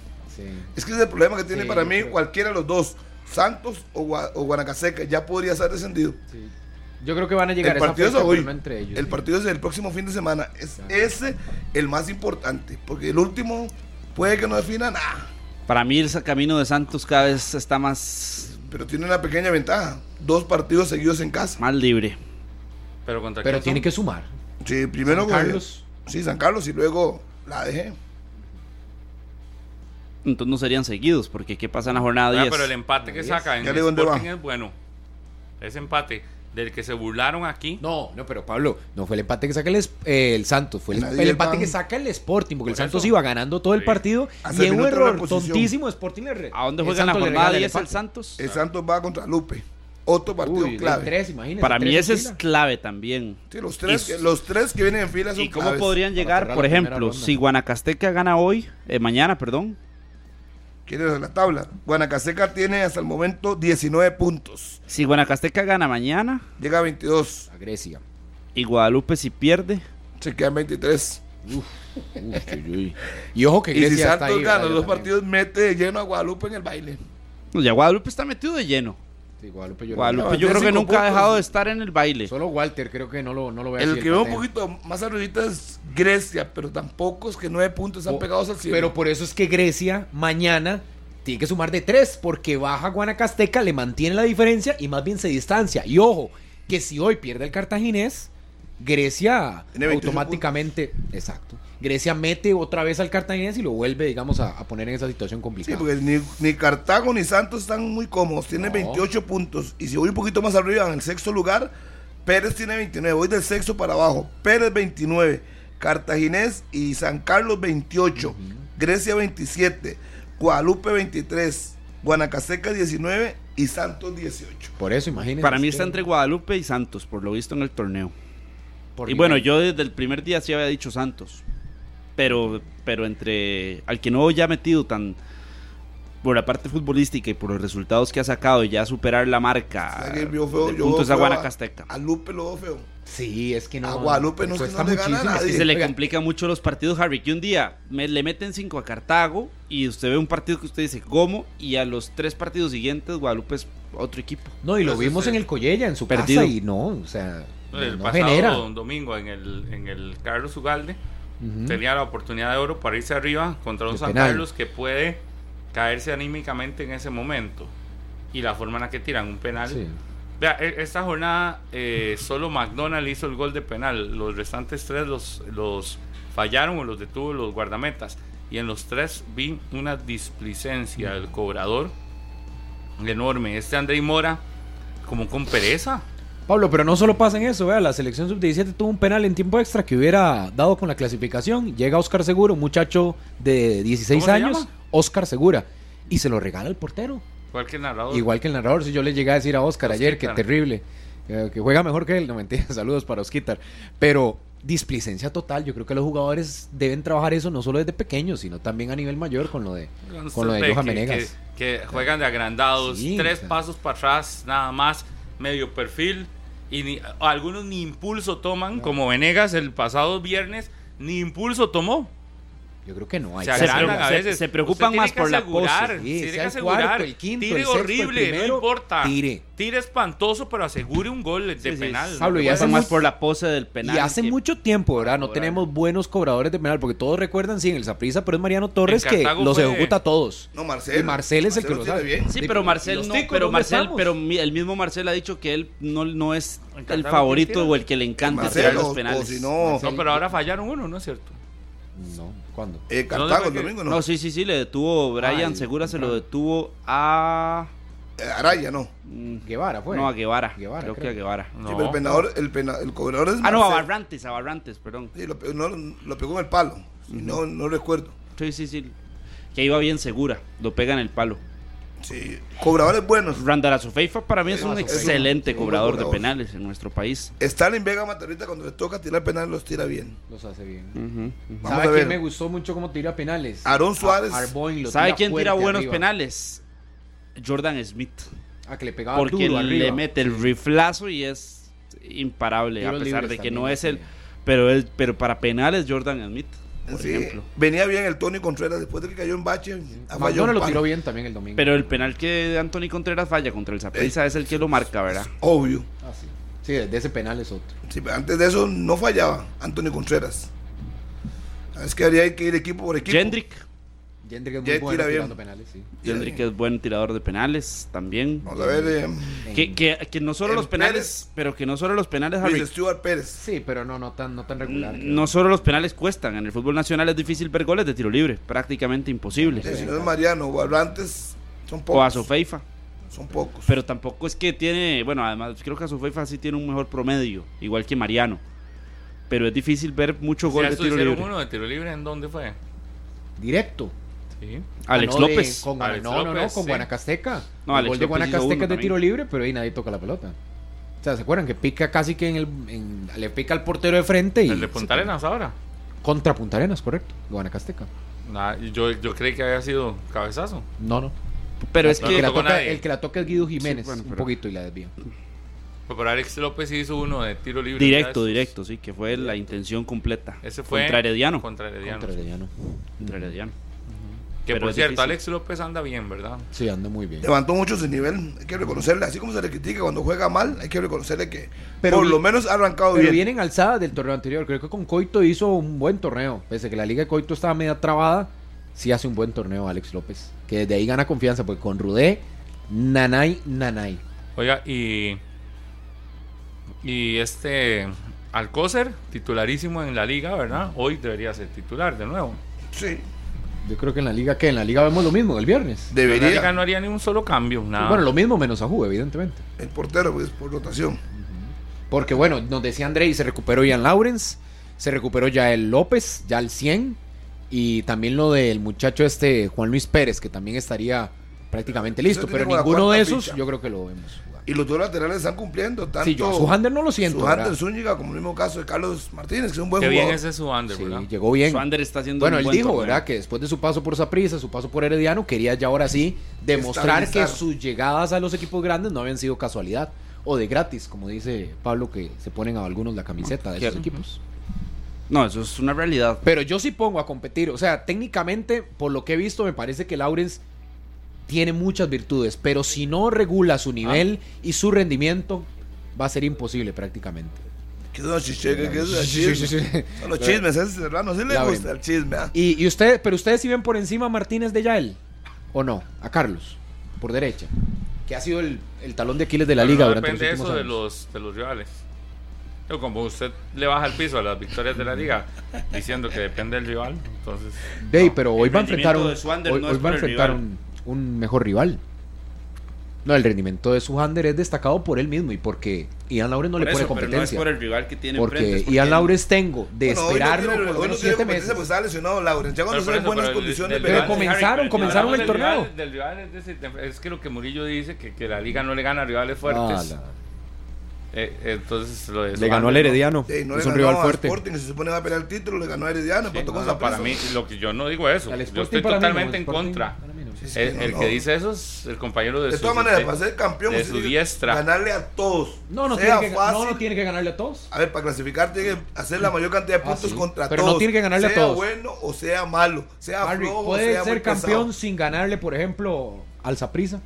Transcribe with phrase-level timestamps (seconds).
[0.43, 0.59] Sí.
[0.77, 2.11] Es que ese es el problema que tiene Sí, para mí creo.
[2.11, 2.97] cualquiera de los dos,
[3.31, 6.15] Santos o, Gua- o Guanacaseca, ya podría estar descendido.
[6.31, 6.49] Sí.
[7.05, 8.39] Yo creo que van a llegar El a esa partido es fecha, hoy.
[8.49, 8.99] entre ellos.
[8.99, 9.11] el sí.
[9.11, 10.49] partido es el próximo fin de semana.
[10.59, 10.95] Es Claro.
[10.95, 11.37] ese
[11.75, 13.67] el más importante, porque el último
[14.15, 15.29] puede que no defina nada,
[15.67, 19.99] Para mí el camino de Santos cada vez está más, pero tiene una pequeña ventaja.
[20.21, 21.59] Dos partidos seguidos en casa.
[21.61, 22.17] más libre.
[23.07, 24.23] Pero contra Pero tiene que sumar.
[24.65, 25.85] Sí, primero San con- Carlos.
[26.07, 27.93] Sí, San Carlos y luego la dejé.
[30.25, 32.51] Entonces no serían seguidos, porque ¿qué pasa en la jornada Ah, 10?
[32.53, 34.31] pero el empate que saca en el Sporting va.
[34.31, 34.71] es bueno.
[35.61, 36.23] Ese empate
[36.55, 37.79] del que se burlaron aquí.
[37.81, 40.97] No, no, pero Pablo, no fue el empate que saca el, eh, el Santos, fue
[40.97, 43.09] el, el empate que saca el Sporting, porque el Santos eso.
[43.09, 43.87] iba ganando todo el Sí.
[43.87, 47.07] partido Hasta y en un error tontísimo Sporting le re- ¿A dónde el juega en
[47.07, 47.87] la jornada regala el 10 el.
[47.89, 48.39] Santos?
[48.39, 49.63] El Santos va contra Lupe.
[50.05, 51.05] Otro partido Uy, clave.
[51.05, 53.37] tres, Para mí ese es clave también.
[53.51, 55.81] Sí, los tres, Y- que, los tres que vienen en fila son ¿Y cómo claves.
[55.81, 59.77] podrían llegar, por ejemplo, si Guanacasteca gana hoy, eh, mañana, perdón,
[60.87, 61.69] ¿Quieres ver la tabla?
[61.87, 64.83] Guanacaseca tiene hasta el momento 19 puntos.
[64.87, 67.51] si Guanacasteca gana mañana Llega a 22.
[67.55, 68.01] A Grecia.
[68.55, 69.81] y Guadalupe si pierde,
[70.21, 71.23] Se quedan 23.
[71.55, 71.65] Uf,
[72.15, 72.95] uy, uy.
[73.35, 74.43] Y ojo que Y si Grecia está Santos ahí.
[74.45, 74.99] gana los dos También.
[74.99, 76.99] partidos, mete de lleno a Guadalupe en el baile.
[77.55, 78.97] ya Guadalupe está metido de lleno.
[79.43, 81.91] Sí, Guadalupe, yo Guadalupe no, yo creo que nunca ha dejado de estar en el
[81.91, 82.29] baile.
[82.29, 84.69] Solo Walter creo que no lo, no lo ve El así, que veo un poquito
[84.85, 88.77] más arribita es Grecia, pero tampoco es que nueve puntos están O- pegados al cielo.
[88.77, 90.81] Pero por eso es que Grecia mañana
[91.25, 95.19] tiene que sumar de tres, porque baja Guanacasteca, le mantiene la diferencia y más bien
[95.19, 95.83] se distancia.
[95.85, 96.31] Y ojo,
[96.69, 98.31] que si hoy pierde el cartaginés,
[98.81, 104.41] Grecia Tiene 28 automáticamente, exacto, Grecia mete otra vez al cartaginés y lo vuelve, digamos,
[104.41, 105.79] a, a poner en esa situación Sí, complicada.
[105.79, 108.47] porque ni, ni Cartago ni Santos están muy cómodos.
[108.47, 108.75] Tienen No.
[108.75, 109.75] 28 puntos.
[109.79, 111.73] Y si voy un poquito más arriba, en el sexto lugar,
[112.25, 113.13] Pérez tiene 29.
[113.15, 114.29] Voy del sexto para abajo.
[114.43, 115.43] Pérez 29.
[115.79, 118.35] Cartaginés y San Carlos 28.
[118.79, 119.97] Grecia 27.
[120.39, 121.75] Guadalupe 23.
[122.05, 124.71] Guanacaseca 19 y Santos 18.
[124.79, 125.43] Por eso, imagínense.
[125.43, 128.13] Para mí es está entre Guadalupe y Santos, por lo visto en el torneo.
[128.95, 131.43] Por Y bueno, yo desde el primer día sí había dicho Santos.
[132.17, 135.17] Pero, pero entre al que no ya metido tan
[136.23, 139.41] por la parte futbolística y por los resultados que ha sacado y ya superar la
[139.41, 141.85] marca yo de yo puntos a feo Guanacasteca.
[141.89, 142.79] A Lupe lo veo feo.
[143.05, 143.89] Sí, es que no.
[143.89, 145.35] A Guadalupe no cuesta no le gana a muchísimo.
[145.35, 145.51] nadie.
[145.51, 148.53] Y se le Oiga, complican mucho los partidos, Harry, que un día me, le meten
[148.53, 151.45] 5 a Cartago y usted ve un partido que usted dice, ¿cómo?
[151.59, 154.49] Y a los tres partidos siguientes Guadalupe es otro equipo.
[154.63, 156.43] No, y lo Pues, vimos este, en el Collella, en su perdido.
[156.43, 158.51] casa, y no, o sea, no, El no pasado genera.
[158.51, 160.97] domingo en el, en el Carlos Ugalde
[161.67, 164.29] tenía la oportunidad de oro para irse arriba contra un De San penal.
[164.29, 165.19] Carlos que puede
[165.73, 167.67] caerse anímicamente en ese momento.
[168.33, 169.69] Y la forma en la que tiran un penal.
[169.69, 169.87] Sí.
[170.41, 174.17] Vea, e- esta jornada eh, solo McDonald hizo el gol de penal.
[174.17, 175.99] Los restantes tres los, los
[176.35, 178.19] fallaron o los detuvo los guardametas.
[178.51, 181.91] Y en los tres vi una displicencia del cobrador
[183.05, 183.57] enorme.
[183.57, 184.39] Este André Mora,
[185.07, 186.03] como con pereza.
[186.47, 189.35] Pablo, pero no solo pasa en eso, vea, la selección sub-17 tuvo un penal en
[189.35, 191.77] tiempo extra que hubiera dado con la clasificación.
[191.77, 194.69] Llega Oscar Segura, un muchacho de 16 ¿Cómo se años?
[194.91, 195.65] Oscar Segura,
[196.11, 197.23] y se lo regala el portero.
[197.51, 198.17] Igual que el narrador.
[198.17, 200.83] Igual que el narrador, si yo le llegué a decir a Oscar ayer, que terrible,
[201.29, 203.59] eh, que juega mejor que él, no mentira, saludos para Osquitar,
[203.99, 208.41] pero displicencia total, yo creo que los jugadores deben trabajar eso no solo desde pequeños,
[208.41, 209.89] sino también a nivel mayor con lo de,
[210.35, 211.37] con lo de Johan ve que- Venegas.
[211.57, 213.49] Que, que juegan de agrandados, Sí, tres o sea.
[213.49, 215.05] pasos para atrás, nada más,
[215.43, 216.27] medio perfil.
[216.71, 222.09] Y ni- algunos ni impulso toman, como Venegas el pasado viernes, ni impulso tomó.
[222.85, 223.47] Yo creo que no hay.
[223.47, 224.39] Se que Se a se- veces.
[224.39, 225.69] se preocupan más que por la pose.
[225.99, 226.83] Sí, Tiene sea que el asegurar.
[226.89, 229.03] cuarto, el quinto, tire el sexto, el horrible, primero, no importa.
[229.05, 229.43] tire.
[229.55, 232.13] Tire espantoso, pero asegure un gol de Sí, sí, penal.
[232.15, 233.95] se Pablo, y hace más mucho- por la pose del penal.
[233.95, 235.17] y hace que- mucho tiempo, ¿verdad?
[235.21, 238.43] No tenemos buenos cobradores de penal, porque todos recuerdan, sí, en el Saprissa, pero es
[238.43, 240.51] Mariano Torres que los fue- ejecuta a todos.
[240.53, 240.99] No, Marcel.
[240.99, 242.03] Y Marcel es el que lo sabe.
[242.03, 242.25] bien.
[242.33, 245.13] Sí, Sí, pero ¿y Marcel no, ticos pero Marcel, pero mi- el mismo Marcel ha
[245.13, 248.93] dicho que él no, no es el favorito o el que le encanta tirar los
[248.93, 249.41] penales.
[249.41, 251.31] No, pero ahora fallaron uno, ¿no es cierto?
[252.17, 252.79] No, ¿cuándo?
[252.91, 253.91] eh, ¿Dónde Cartago el domingo, ¿no?
[253.91, 257.67] No, sí, sí, sí, le detuvo Brian Ay, Segura, se lo detuvo a
[258.19, 258.89] Eh, Araya, no.
[259.47, 259.97] Guevara fue.
[259.97, 260.55] No, a Guevara.
[260.57, 261.05] Guevara, creo, creo.
[261.05, 261.51] que a Guevara.
[261.59, 261.69] No.
[261.69, 263.69] Sí, pero el penador, el, pena- el cobrador es Ah, no, a.
[263.69, 265.11] Barrantes, a Barrantes, perdón.
[265.17, 265.69] Sí, lo, no,
[266.05, 266.77] lo pegó en el palo.
[267.09, 268.09] No, no recuerdo.
[268.39, 268.91] Sí, sí, sí.
[269.55, 270.41] Que iba bien segura.
[270.61, 271.37] Lo pega en el palo.
[272.03, 273.43] Sí, cobradores buenos.
[273.45, 276.13] Randall Azofeifa para mí es un Es un- excelente es un cobrador de cobrador.
[276.13, 277.33] penales en nuestro país.
[277.41, 280.17] Stalin Vega Matarrita cuando le toca tirar penales los tira bien.
[280.31, 281.33] Los hace bien.
[281.63, 283.65] ¿Sabe quién me gustó mucho cómo tira penales?
[283.65, 284.33] Aarón Suárez.
[284.33, 285.93] A- Arboin lo ¿Sabe tira quién tira buenos arriba.
[285.93, 286.63] penales?
[287.47, 288.11] Jordan Smith.
[288.69, 289.95] Ah, que le pegaba Porque duro le arriba.
[289.97, 291.71] mete el riflazo y es
[292.03, 294.01] imparable, a pesar de que no es el...
[294.45, 296.47] Pero, es, pero para penales Jordan Smith,
[296.91, 297.43] por Sí, ejemplo.
[297.57, 299.75] venía bien el Tony Contreras después de que cayó en bache.
[299.75, 301.57] un lo tiró bien también el domingo.
[301.57, 305.03] Pero el penal que Anthony Contreras falla contra el Zaprisa es el que lo marca,
[305.03, 305.27] ¿verdad?
[305.41, 305.85] Obvio.
[306.03, 306.27] Ah, sí.
[306.63, 307.77] Sí, de ese penal es otro.
[307.89, 310.49] Sí, pero antes de eso no fallaba Anthony Contreras.
[311.85, 313.17] Es que habría que ir equipo por equipo.
[313.17, 313.49] Jendrik.
[314.33, 315.83] Jendrik es muy Jendrik bueno tirando penales, sí.
[316.03, 318.41] Jendrik es buen tirador de penales también.
[318.45, 318.85] Vamos a ver.
[318.87, 320.95] eh, Que, que, que no solo los penales,
[321.27, 321.33] Pérez.
[321.35, 323.29] pero que no solo los penales, Harry, Luis Stuart Pérez.
[323.29, 324.95] Sí, pero no, no tan, no tan regular.
[324.95, 325.05] creo.
[325.05, 326.37] no solo los penales cuestan.
[326.37, 329.63] En el fútbol nacional es difícil ver goles de tiro libre, prácticamente imposible.
[329.63, 331.35] Si no es Mariano o Barrantes,
[331.69, 332.15] son O a pocos.
[332.15, 332.63] Sofeifa.
[333.11, 333.63] Son pocos.
[333.67, 337.45] Pero tampoco es que tiene, bueno, además creo que Sofeifa sí tiene un mejor promedio,
[337.61, 338.39] igual que Mariano.
[339.29, 341.23] Pero es difícil ver mucho Si gol de tiro libre.
[341.23, 342.53] uno de tiro libre, ¿en dónde fue?
[343.41, 343.91] Directo.
[344.43, 344.59] Sí.
[344.89, 345.61] Alex Ah, no, de- López.
[345.63, 346.69] con Alex no, no, no, con sí.
[346.69, 347.43] Guanacasteca.
[347.65, 349.91] No, el Alex gol de Guanacasteca uno es de tiro libre, pero ahí nadie toca
[349.93, 350.29] la pelota.
[351.01, 352.49] O sea, ¿se acuerdan que pica casi que en el.
[352.69, 354.51] en- le pica al portero de frente y.
[354.51, 355.53] El de Punta Arenas ahora.
[356.03, 357.15] Contra Punta Arenas, correcto.
[357.31, 357.85] Guanacasteca.
[358.33, 360.63] Nah, yo, yo creí que había sido cabezazo.
[360.81, 361.13] No, no.
[361.71, 363.87] Pero es No, el, que que la toca, el que la toca es Guido Jiménez,
[363.87, 364.89] bueno, un pero- poquito y la desvía.
[365.87, 367.85] Pues Pero Alex López sí hizo uno de tiro libre.
[367.85, 370.37] directo, directo, sí, que fue la intención completa.
[370.43, 371.43] Ese fue Contra Herediano.
[371.43, 371.99] Contra Herediano.
[372.01, 372.49] Contra Herediano.
[372.99, 373.53] Contra Herediano.
[374.47, 375.05] Que Pero por cierto, difícil.
[375.11, 376.37] Alex López anda bien, ¿verdad?
[376.51, 377.23] Sí, anda muy bien.
[377.23, 379.07] Levantó mucho su nivel, hay que reconocerle.
[379.07, 381.49] Así como se le critica cuando juega mal, hay que reconocerle que
[381.81, 383.13] Pero por vi- lo menos ha arrancado Pero bien.
[383.15, 384.45] vienen alzadas del torneo anterior.
[384.45, 386.43] Creo que con Coito hizo un buen torneo.
[386.49, 388.31] Pese a que la liga de Coito estaba media trabada,
[388.75, 390.33] sí hace un buen torneo Alex López.
[390.49, 392.19] Que desde ahí gana confianza, porque con Rudé,
[392.69, 393.97] nanay, nanay.
[394.37, 395.19] Oiga, y.
[396.83, 397.87] Y este.
[398.33, 400.73] Alcócer, titularísimo en la liga, ¿verdad?
[400.75, 402.35] Hoy debería ser titular de nuevo.
[402.71, 402.97] Sí,
[403.69, 404.49] Yo creo que en la liga, ¿qué?
[404.49, 405.91] En la liga vemos lo mismo el viernes.
[405.91, 406.53] En la liga debería.
[406.53, 407.89] no haría ni un solo cambio, nada.
[407.89, 409.37] Bueno, lo mismo menos a Ju, evidentemente.
[409.59, 410.99] El portero, pues, por rotación.
[411.89, 414.39] Porque bueno, nos decía André, se recuperó Ian Lawrence,
[414.79, 416.97] se recuperó ya el López, ya el 100,
[417.51, 421.11] y también lo del muchacho este Juan Luis Pérez, que también estaría
[421.53, 423.37] prácticamente listo, pero ninguno de esos ficha.
[423.37, 424.43] yo creo que lo vemos jugar.
[424.47, 425.87] Y los dos laterales están cumpliendo.
[425.87, 426.27] Tanto Sí, yo
[426.59, 427.59] no lo siento, Sujander ¿verdad?
[427.59, 430.19] Zúñiga, como el mismo caso de Carlos Martínez, que es un buen Qué bien jugador.
[430.29, 431.03] ese su under, Sí, ¿verdad?
[431.09, 431.53] llegó bien.
[431.53, 432.81] Suander está haciendo Bueno, un él buen dijo, torneo.
[432.81, 433.05] ¿verdad?
[433.05, 436.17] Que después de su paso por Saprissa, su paso por Herediano, quería ya ahora sí
[436.45, 439.91] demostrar que sus llegadas a los equipos grandes no habían sido casualidad
[440.25, 443.77] o de gratis, como dice Pablo, que se ponen a algunos la camiseta de esos
[443.77, 444.21] equipos.
[445.11, 446.19] No, eso es una realidad.
[446.25, 447.51] Pero yo sí pongo a competir.
[447.51, 450.41] O sea, técnicamente, por lo que he visto, me parece que Lawrence
[451.33, 452.37] tiene muchas virtudes.
[452.37, 455.45] Pero si no regula su nivel y su rendimiento,
[455.99, 457.31] va a ser imposible prácticamente.
[457.93, 458.71] ¿Qué es una chicheca?
[458.71, 459.35] ¿Qué es chisme?
[459.35, 459.67] sí, sí, sí.
[460.01, 461.15] Son los chismes, ese hermano.
[461.15, 461.77] Sí le Ya gusta ven.
[461.77, 462.17] el chisme.
[462.17, 462.31] ¿ah?
[462.35, 464.97] Y, y usted, pero ustedes sí ven por encima a Martínez de Yael.
[465.55, 465.83] ¿O no?
[466.03, 466.57] A Carlos.
[467.01, 467.47] Por derecha.
[468.07, 470.21] Que ha sido el, el talón de Aquiles de la Pero liga no durante los
[470.21, 470.73] depende últimos eso de años.
[470.73, 471.69] los, de los rivales.
[472.69, 475.27] Pero como usted le baja el piso a las victorias de la liga
[475.75, 477.53] diciendo que depende del rival, entonces.
[477.91, 479.03] Dey, pero hoy el va a enfrentar, un,
[479.43, 480.31] de hoy, no hoy va a enfrentar rival.
[480.33, 481.79] un, un mejor rival.
[483.05, 486.61] No, el rendimiento de Sujander es destacado por él mismo y porque Ian Laures no
[486.61, 487.39] le Por pone eso, pero no es competencia.
[487.39, 490.13] por el rival que tiene porque enfrente, es Ian Laures tengo de Bueno, hoy no
[490.13, 491.55] esperarlo tiene- por lo hoy no menos tiene siete competencia, meses.
[491.57, 492.55] Pues está lesionado Lauren.
[492.55, 495.55] Ya cuando en por eso, buenas condiciones, del Pero comenzaron, Harry, comenzaron el del rival-
[495.57, 495.77] torneo.
[495.77, 498.73] del rival es, decir, es que lo que Murillo dice, que, que la liga no
[498.77, 499.63] le gana a rivales fuertes.
[499.93, 500.03] Ah, la-
[501.15, 502.81] Eh, entonces lo de Le ganó al ¿no?
[502.81, 503.27] Herediano.
[503.29, 504.29] Sí, no es un rival fuerte.
[504.29, 506.79] Sporting, se supone va a pelear el título, le ganó a Herediano, Sí, no, no,
[506.79, 508.31] para mí, lo que yo no digo eso.
[508.55, 509.97] Yo estoy no, totalmente en contra.
[510.43, 510.99] Sí, sí, El, no, el no.
[511.01, 513.73] que dice eso es el compañero de, De su, todas maneras, de- para ser campeón,
[513.75, 514.55] de usted su diestra.
[514.57, 515.57] Ganarle a todos.
[515.71, 516.59] No, no sea tiene, que, fácil.
[516.65, 517.69] no, no tiene que ganarle a todos.
[517.71, 520.17] A ver, para clasificar tiene que hacer la mayor cantidad de Ah, puntos sí.
[520.17, 520.75] contra Pero todos.
[520.75, 521.57] no tiene que ganarle a sea todos.
[521.57, 522.85] bueno o sea malo.
[522.99, 524.41] Sea Harry, flojo o puede sea muy ser pesado.
[524.43, 527.01] campeón sin ganarle, por ejemplo, al Saprissa.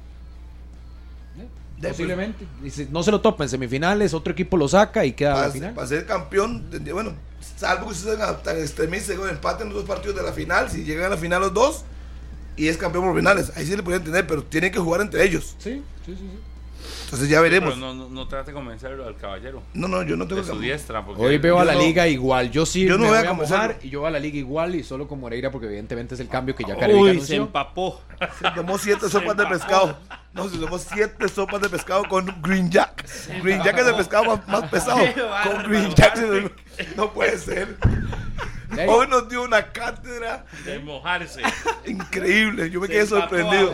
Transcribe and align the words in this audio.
De- 1.79 1.89
Posiblemente. 1.91 2.47
Y 2.65 2.71
si 2.71 2.87
no 2.91 3.03
se 3.03 3.11
lo 3.11 3.21
topa 3.21 3.45
en 3.45 3.51
semifinales, 3.51 4.15
otro 4.15 4.33
equipo 4.33 4.57
lo 4.57 4.67
saca 4.67 5.05
y 5.05 5.13
queda 5.13 5.33
a 5.33 5.35
la 5.35 5.41
Para, 5.43 5.53
final. 5.53 5.75
para 5.75 5.87
ser 5.87 6.07
campeón, 6.07 6.71
bueno, 6.91 7.13
salvo 7.59 7.87
que 7.89 7.93
ustedes 7.93 8.19
tan 8.43 8.59
extremistas 8.59 9.15
que 9.19 9.29
empaten 9.29 9.67
los 9.69 9.77
dos 9.79 9.85
partidos 9.85 10.17
de 10.17 10.23
la 10.23 10.33
final, 10.33 10.71
si 10.71 10.85
llegan 10.85 11.05
a 11.05 11.09
la 11.11 11.17
final 11.19 11.43
los 11.43 11.53
dos 11.53 11.85
y 12.57 12.69
es 12.69 12.77
campeón 12.77 13.05
por 13.05 13.15
penales. 13.15 13.53
Ahí 13.57 13.67
sí 13.67 13.77
le 13.77 13.83
podrían 13.83 14.05
tener, 14.05 14.27
pero 14.27 14.43
tienen 14.43 14.73
que 14.73 14.79
jugar 14.79 15.01
entre 15.01 15.25
ellos. 15.25 15.57
Sí, 15.59 15.83
sí, 16.05 16.15
sí. 16.15 16.17
sí. 16.17 16.39
Entonces 17.07 17.29
ya 17.29 17.41
veremos. 17.41 17.75
Pero 17.75 17.95
no, 17.95 18.09
no, 18.09 18.29
trate 18.29 18.51
de 18.51 18.55
convencer 18.55 18.91
al 18.93 19.17
caballero. 19.17 19.63
No, 19.75 19.87
no, 19.87 20.03
yo 20.03 20.17
no 20.17 20.27
tengo 20.27 20.43
de 20.43 20.49
su 20.49 20.59
diestra. 20.59 21.05
Porque 21.05 21.23
Hoy 21.23 21.39
veo 21.39 21.61
a 21.61 21.65
la 21.65 21.77
liga 21.77 22.09
igual. 22.09 22.51
Yo 22.51 22.67
sí 22.67 22.85
yo 22.85 22.99
no 22.99 23.07
voy, 23.07 23.19
a, 23.19 23.33
mojar 23.33 23.79
y 23.81 23.91
yo 23.91 24.01
veo 24.01 24.09
a 24.09 24.11
la 24.11 24.19
liga 24.19 24.39
igual 24.39 24.75
y 24.75 24.83
solo 24.83 25.07
con 25.07 25.21
Moreira 25.21 25.53
porque 25.53 25.69
evidentemente 25.69 26.15
es 26.15 26.21
el 26.21 26.29
cambio 26.29 26.57
que 26.57 26.65
ya 26.65 26.77
Caribe 26.77 26.99
Uy, 26.99 27.21
se 27.21 27.37
empapó. 27.37 28.01
Se 28.41 28.51
tomó 28.57 28.77
siete 28.77 29.09
sopas 29.11 29.37
de 29.37 29.47
pescado. 29.47 29.97
No, 30.33 30.49
se 30.49 30.59
tomó 30.59 30.79
siete 30.79 31.29
sopas 31.29 31.63
de 31.63 31.69
pescado 31.69 32.09
con 32.09 32.27
Green 32.43 32.71
Jack. 32.71 33.05
Green 33.41 33.63
Jack 33.63 33.79
es 33.79 33.87
el 33.87 33.95
pescado 33.95 34.43
más, 34.49 34.69
pesado. 34.69 34.99
Con 35.45 35.63
Green 35.71 35.95
Jack. 35.95 36.17
Se... 36.17 36.51
No 36.97 37.13
puede 37.13 37.39
ser. 37.39 37.77
Hoy 38.89 39.07
nos 39.09 39.29
dio 39.29 39.43
una 39.43 39.73
cátedra. 39.73 40.45
De 40.65 40.79
mojarse. 40.79 41.41
Increíble. 41.87 42.71
Yo 42.71 42.81
me 42.81 42.89
quedé 42.89 43.07
sorprendido. 43.07 43.73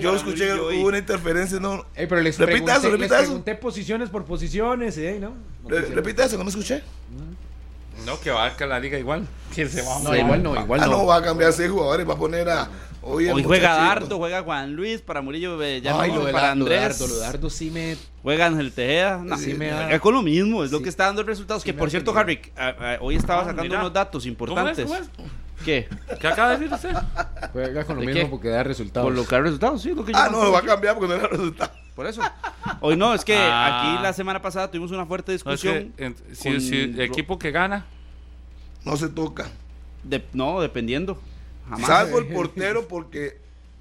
Yo 0.00 0.16
escuché 0.16 0.54
hubo 0.54 0.88
una 0.88 0.98
interferencia. 0.98 1.58
No. 1.60 1.84
Ey, 1.94 2.06
pero 2.06 2.20
les 2.20 2.38
repita 2.38 2.80
pregunté, 2.80 2.90
repita 2.90 3.20
eso. 3.20 3.60
Posiciones 3.60 4.10
por 4.10 4.24
posiciones. 4.24 4.96
¿eh? 4.98 5.18
¿No? 5.20 5.34
Re, 5.68 5.80
repita 5.86 6.24
eso, 6.24 6.36
no 6.38 6.44
me 6.44 6.50
escuché. 6.50 6.82
No, 8.04 8.20
que 8.20 8.30
va 8.30 8.46
a 8.46 8.66
la 8.66 8.78
liga 8.78 8.98
igual. 8.98 9.26
¿Quién 9.54 9.68
se 9.68 9.82
No, 9.82 10.14
igual 10.14 10.42
no, 10.42 10.60
igual 10.60 10.80
ah, 10.80 10.86
no. 10.86 10.98
no, 10.98 11.06
va 11.06 11.16
a 11.16 11.22
cambiar 11.22 11.52
seis 11.52 11.70
jugadores, 11.70 12.08
va 12.08 12.14
a 12.14 12.18
poner 12.18 12.48
a 12.48 12.68
Hoy, 13.08 13.42
juega 13.44 13.74
Dardo, 13.74 14.18
juega 14.18 14.42
Juan 14.42 14.74
Luis, 14.74 15.00
para 15.00 15.22
Murillo 15.22 15.62
ya 15.78 16.00
Ay, 16.00 16.10
lo 16.10 16.24
para 16.24 16.48
Dardo, 16.48 16.64
Andrés. 16.64 16.98
Dardo, 16.98 17.06
lo 17.06 17.16
Dardo 17.18 17.50
sí 17.50 17.70
me... 17.70 17.96
Juega 18.22 18.46
Ángel 18.46 18.72
Tejeda. 18.72 19.18
No, 19.18 19.38
sí 19.38 19.56
con 20.00 20.14
lo 20.14 20.22
mismo, 20.22 20.64
es 20.64 20.72
lo 20.72 20.82
que 20.82 20.88
está 20.88 21.06
dando 21.06 21.20
el 21.20 21.26
resultado. 21.28 21.60
Que 21.60 21.72
por 21.72 21.88
cierto, 21.90 22.16
Harry, 22.18 22.40
hoy 23.00 23.14
estaba 23.14 23.42
ah, 23.42 23.44
sacando 23.46 23.76
unos 23.76 23.92
datos 23.92 24.26
importantes. 24.26 24.90
¿Qué? 25.64 25.88
¿Qué 26.20 26.26
acaba 26.26 26.50
de 26.50 26.58
decir 26.58 26.74
usted? 26.74 26.94
Juega 27.52 27.84
con 27.84 27.96
lo 27.96 28.02
mismo 28.02 28.30
porque 28.30 28.48
da 28.48 28.62
resultados. 28.62 29.06
Por 29.06 29.16
lo 29.16 29.24
que 29.24 29.34
da 29.34 29.40
resultados, 29.40 29.82
sí. 29.82 29.92
Lo 29.94 30.04
que 30.04 30.12
ah, 30.14 30.28
no, 30.30 30.44
lo 30.44 30.52
va 30.52 30.58
a 30.58 30.62
cambiar 30.62 30.94
porque 30.94 31.14
no 31.14 31.20
da 31.20 31.28
resultados. 31.28 31.76
Por 31.94 32.06
eso. 32.06 32.20
Hoy 32.80 32.96
no, 32.96 33.14
es 33.14 33.24
que 33.24 33.36
ah. 33.36 33.94
aquí 33.94 34.02
la 34.02 34.12
semana 34.12 34.42
pasada 34.42 34.70
tuvimos 34.70 34.90
una 34.90 35.06
fuerte 35.06 35.32
discusión. 35.32 35.92
Si, 36.32 36.48
el 36.48 37.00
equipo 37.00 37.38
que 37.38 37.50
gana. 37.52 37.86
No 38.84 38.96
se 38.96 39.08
toca. 39.08 39.48
No, 40.32 40.60
dependiendo. 40.60 41.18
Jamás 41.68 41.86
Salvo 41.86 42.18
el 42.18 42.26
portero 42.26 42.86
porque 42.88 43.38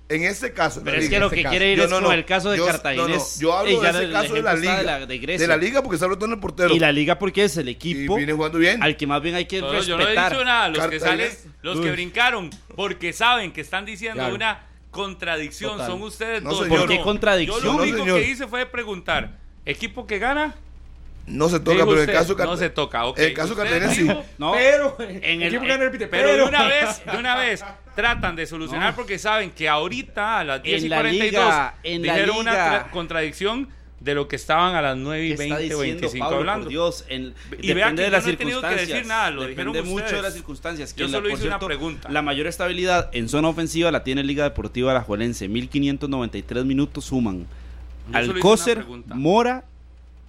en 0.07 0.23
ese 0.23 0.53
caso. 0.53 0.81
Pero 0.83 0.97
es 0.97 1.09
que 1.09 1.19
lo 1.19 1.27
este 1.27 1.37
que 1.37 1.49
quiere 1.49 1.71
ir 1.71 1.77
yo, 1.77 1.85
es 1.85 1.89
no, 1.89 1.97
con 1.97 2.05
no, 2.05 2.11
el 2.11 2.25
caso 2.25 2.51
de 2.51 2.57
yo, 2.57 2.65
Cartagena. 2.65 3.17
Yo 3.39 3.53
hablo 3.53 3.81
de 3.81 3.89
ese 3.89 4.11
caso 4.11 4.33
de 4.33 4.41
la 4.41 4.53
liga. 4.53 4.77
De 4.77 4.83
la, 4.83 5.05
de 5.05 5.37
de 5.37 5.47
la 5.47 5.57
liga 5.57 5.81
porque 5.81 5.97
sale 5.97 6.15
todo 6.15 6.25
en 6.25 6.33
el 6.33 6.39
portero. 6.39 6.73
Y 6.73 6.79
la 6.79 6.91
liga 6.91 7.17
porque 7.17 7.43
es 7.43 7.57
el 7.57 7.67
equipo. 7.67 8.15
Viene 8.15 8.33
jugando 8.33 8.59
bien. 8.59 8.81
Al 8.83 8.95
que 8.97 9.07
más 9.07 9.21
bien 9.21 9.35
hay 9.35 9.45
que 9.45 9.61
no, 9.61 9.71
respetar. 9.71 9.87
Yo 9.87 9.97
no 9.97 10.07
he 10.07 10.29
dicho 10.29 10.45
nada. 10.45 10.69
Los 10.69 10.87
que 10.87 10.99
salen, 10.99 11.31
los 11.61 11.79
que 11.79 11.91
brincaron 11.91 12.49
porque 12.75 13.13
saben 13.13 13.51
que 13.51 13.61
están 13.61 13.85
diciendo 13.85 14.27
una 14.33 14.63
contradicción 14.91 15.77
son 15.79 16.01
ustedes 16.03 16.43
dos. 16.43 16.67
¿Por 16.67 16.87
qué 16.87 17.01
contradicción? 17.01 17.61
Yo 17.61 17.73
lo 17.73 17.83
único 17.83 18.05
que 18.05 18.29
hice 18.29 18.47
fue 18.47 18.65
preguntar: 18.65 19.37
¿equipo 19.65 20.05
que 20.05 20.19
gana? 20.19 20.55
No 21.27 21.49
se 21.49 21.59
toca, 21.59 21.85
pero 21.85 22.03
en 22.03 22.09
el 22.09 22.15
caso 22.15 22.35
No 22.35 22.57
se 22.57 22.69
toca, 22.69 23.05
ok. 23.05 23.17
el 23.17 23.33
caso 23.33 23.55
Cartagena 23.55 23.91
sí. 23.91 24.07
No, 24.37 24.51
pero 24.53 24.95
en 24.99 25.41
el, 25.41 25.59
pero, 26.09 26.35
de 26.35 26.43
una 26.43 26.67
vez, 26.67 27.01
de 27.05 27.17
una 27.17 27.35
vez 27.35 27.63
tratan 27.95 28.35
de 28.35 28.45
solucionar 28.45 28.95
porque 28.95 29.17
saben 29.17 29.51
que 29.51 29.67
ahorita 29.67 30.39
a 30.39 30.43
las 30.43 30.63
10 30.63 30.83
y 30.83 30.87
42 30.89 31.53
dijeron 31.83 32.37
una 32.37 32.87
contradicción 32.91 33.69
de 33.99 34.13
lo 34.13 34.27
que 34.27 34.35
estaban 34.35 34.75
a 34.75 34.81
las 34.81 34.97
9 34.97 35.25
y 35.25 35.35
20, 35.35 35.57
diciendo, 35.57 35.79
25 35.79 36.25
hablando. 36.25 36.69
Dios, 36.69 37.05
en, 37.09 37.33
y 37.59 37.67
depende 37.67 38.03
de 38.03 38.11
las 38.11 38.23
no 38.23 38.29
circunstancias. 38.29 38.87
Que 38.87 38.93
decir 38.93 39.07
nada, 39.07 39.31
lo 39.31 39.43
depende 39.43 39.81
mucho 39.81 40.15
de 40.15 40.21
las 40.21 40.33
circunstancias. 40.33 40.93
Que 40.93 41.01
Yo 41.01 41.09
solo 41.09 41.27
la, 41.27 41.33
hice 41.33 41.47
una 41.47 41.59
pregunta. 41.59 42.09
La 42.11 42.21
mayor 42.21 42.45
estabilidad 42.45 43.09
en 43.13 43.27
zona 43.29 43.47
ofensiva 43.47 43.91
la 43.91 44.03
tiene 44.03 44.23
Liga 44.23 44.43
Deportiva 44.43 44.91
Alajuelense. 44.91 45.47
1593 45.47 46.65
minutos 46.65 47.05
suman 47.05 47.47
Alcócer, 48.13 48.85
Mora 49.07 49.65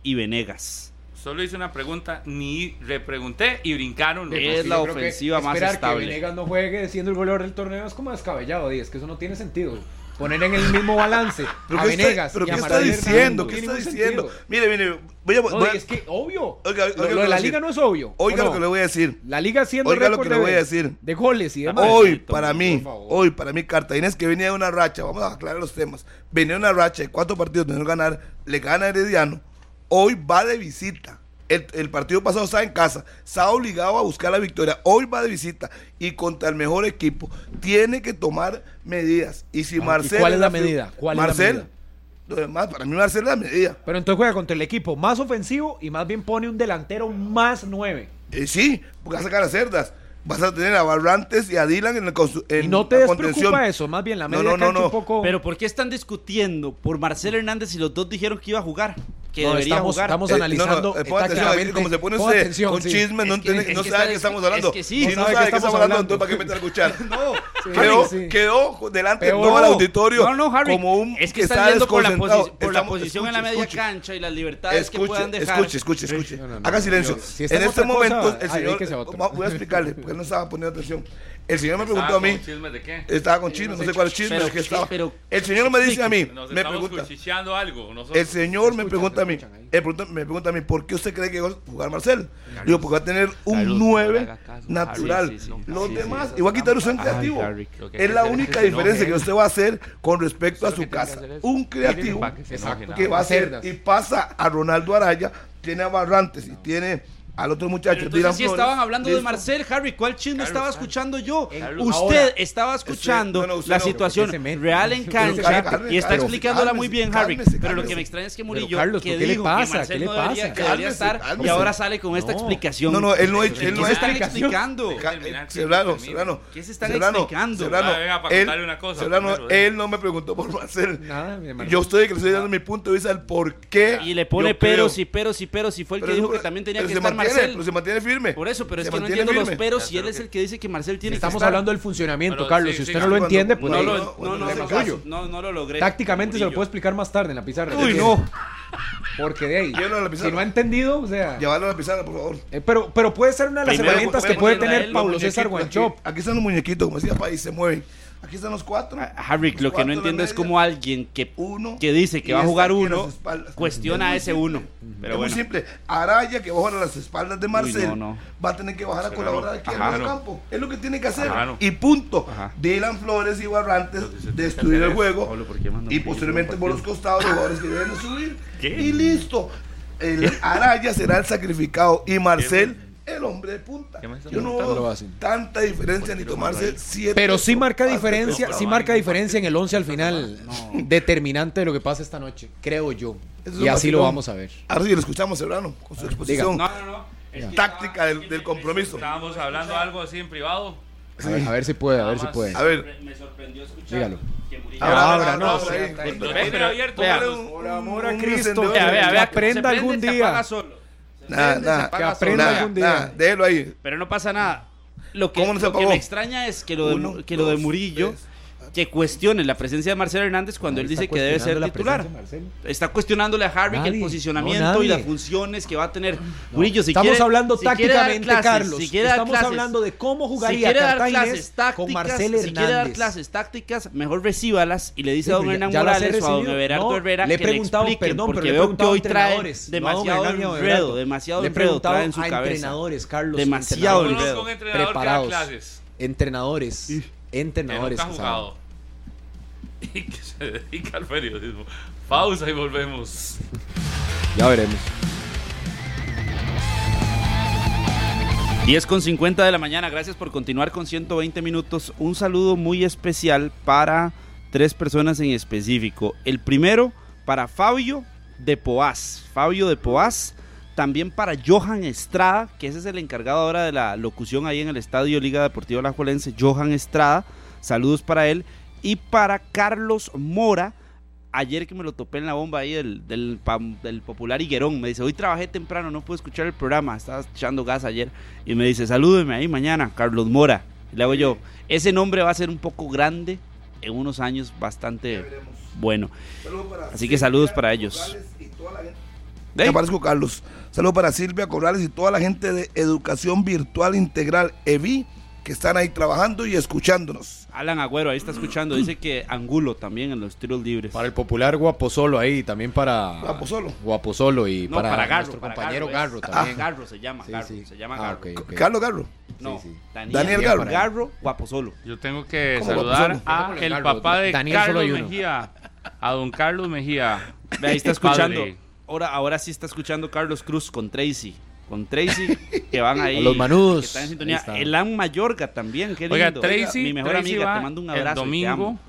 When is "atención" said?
62.40-62.72, 80.70-81.04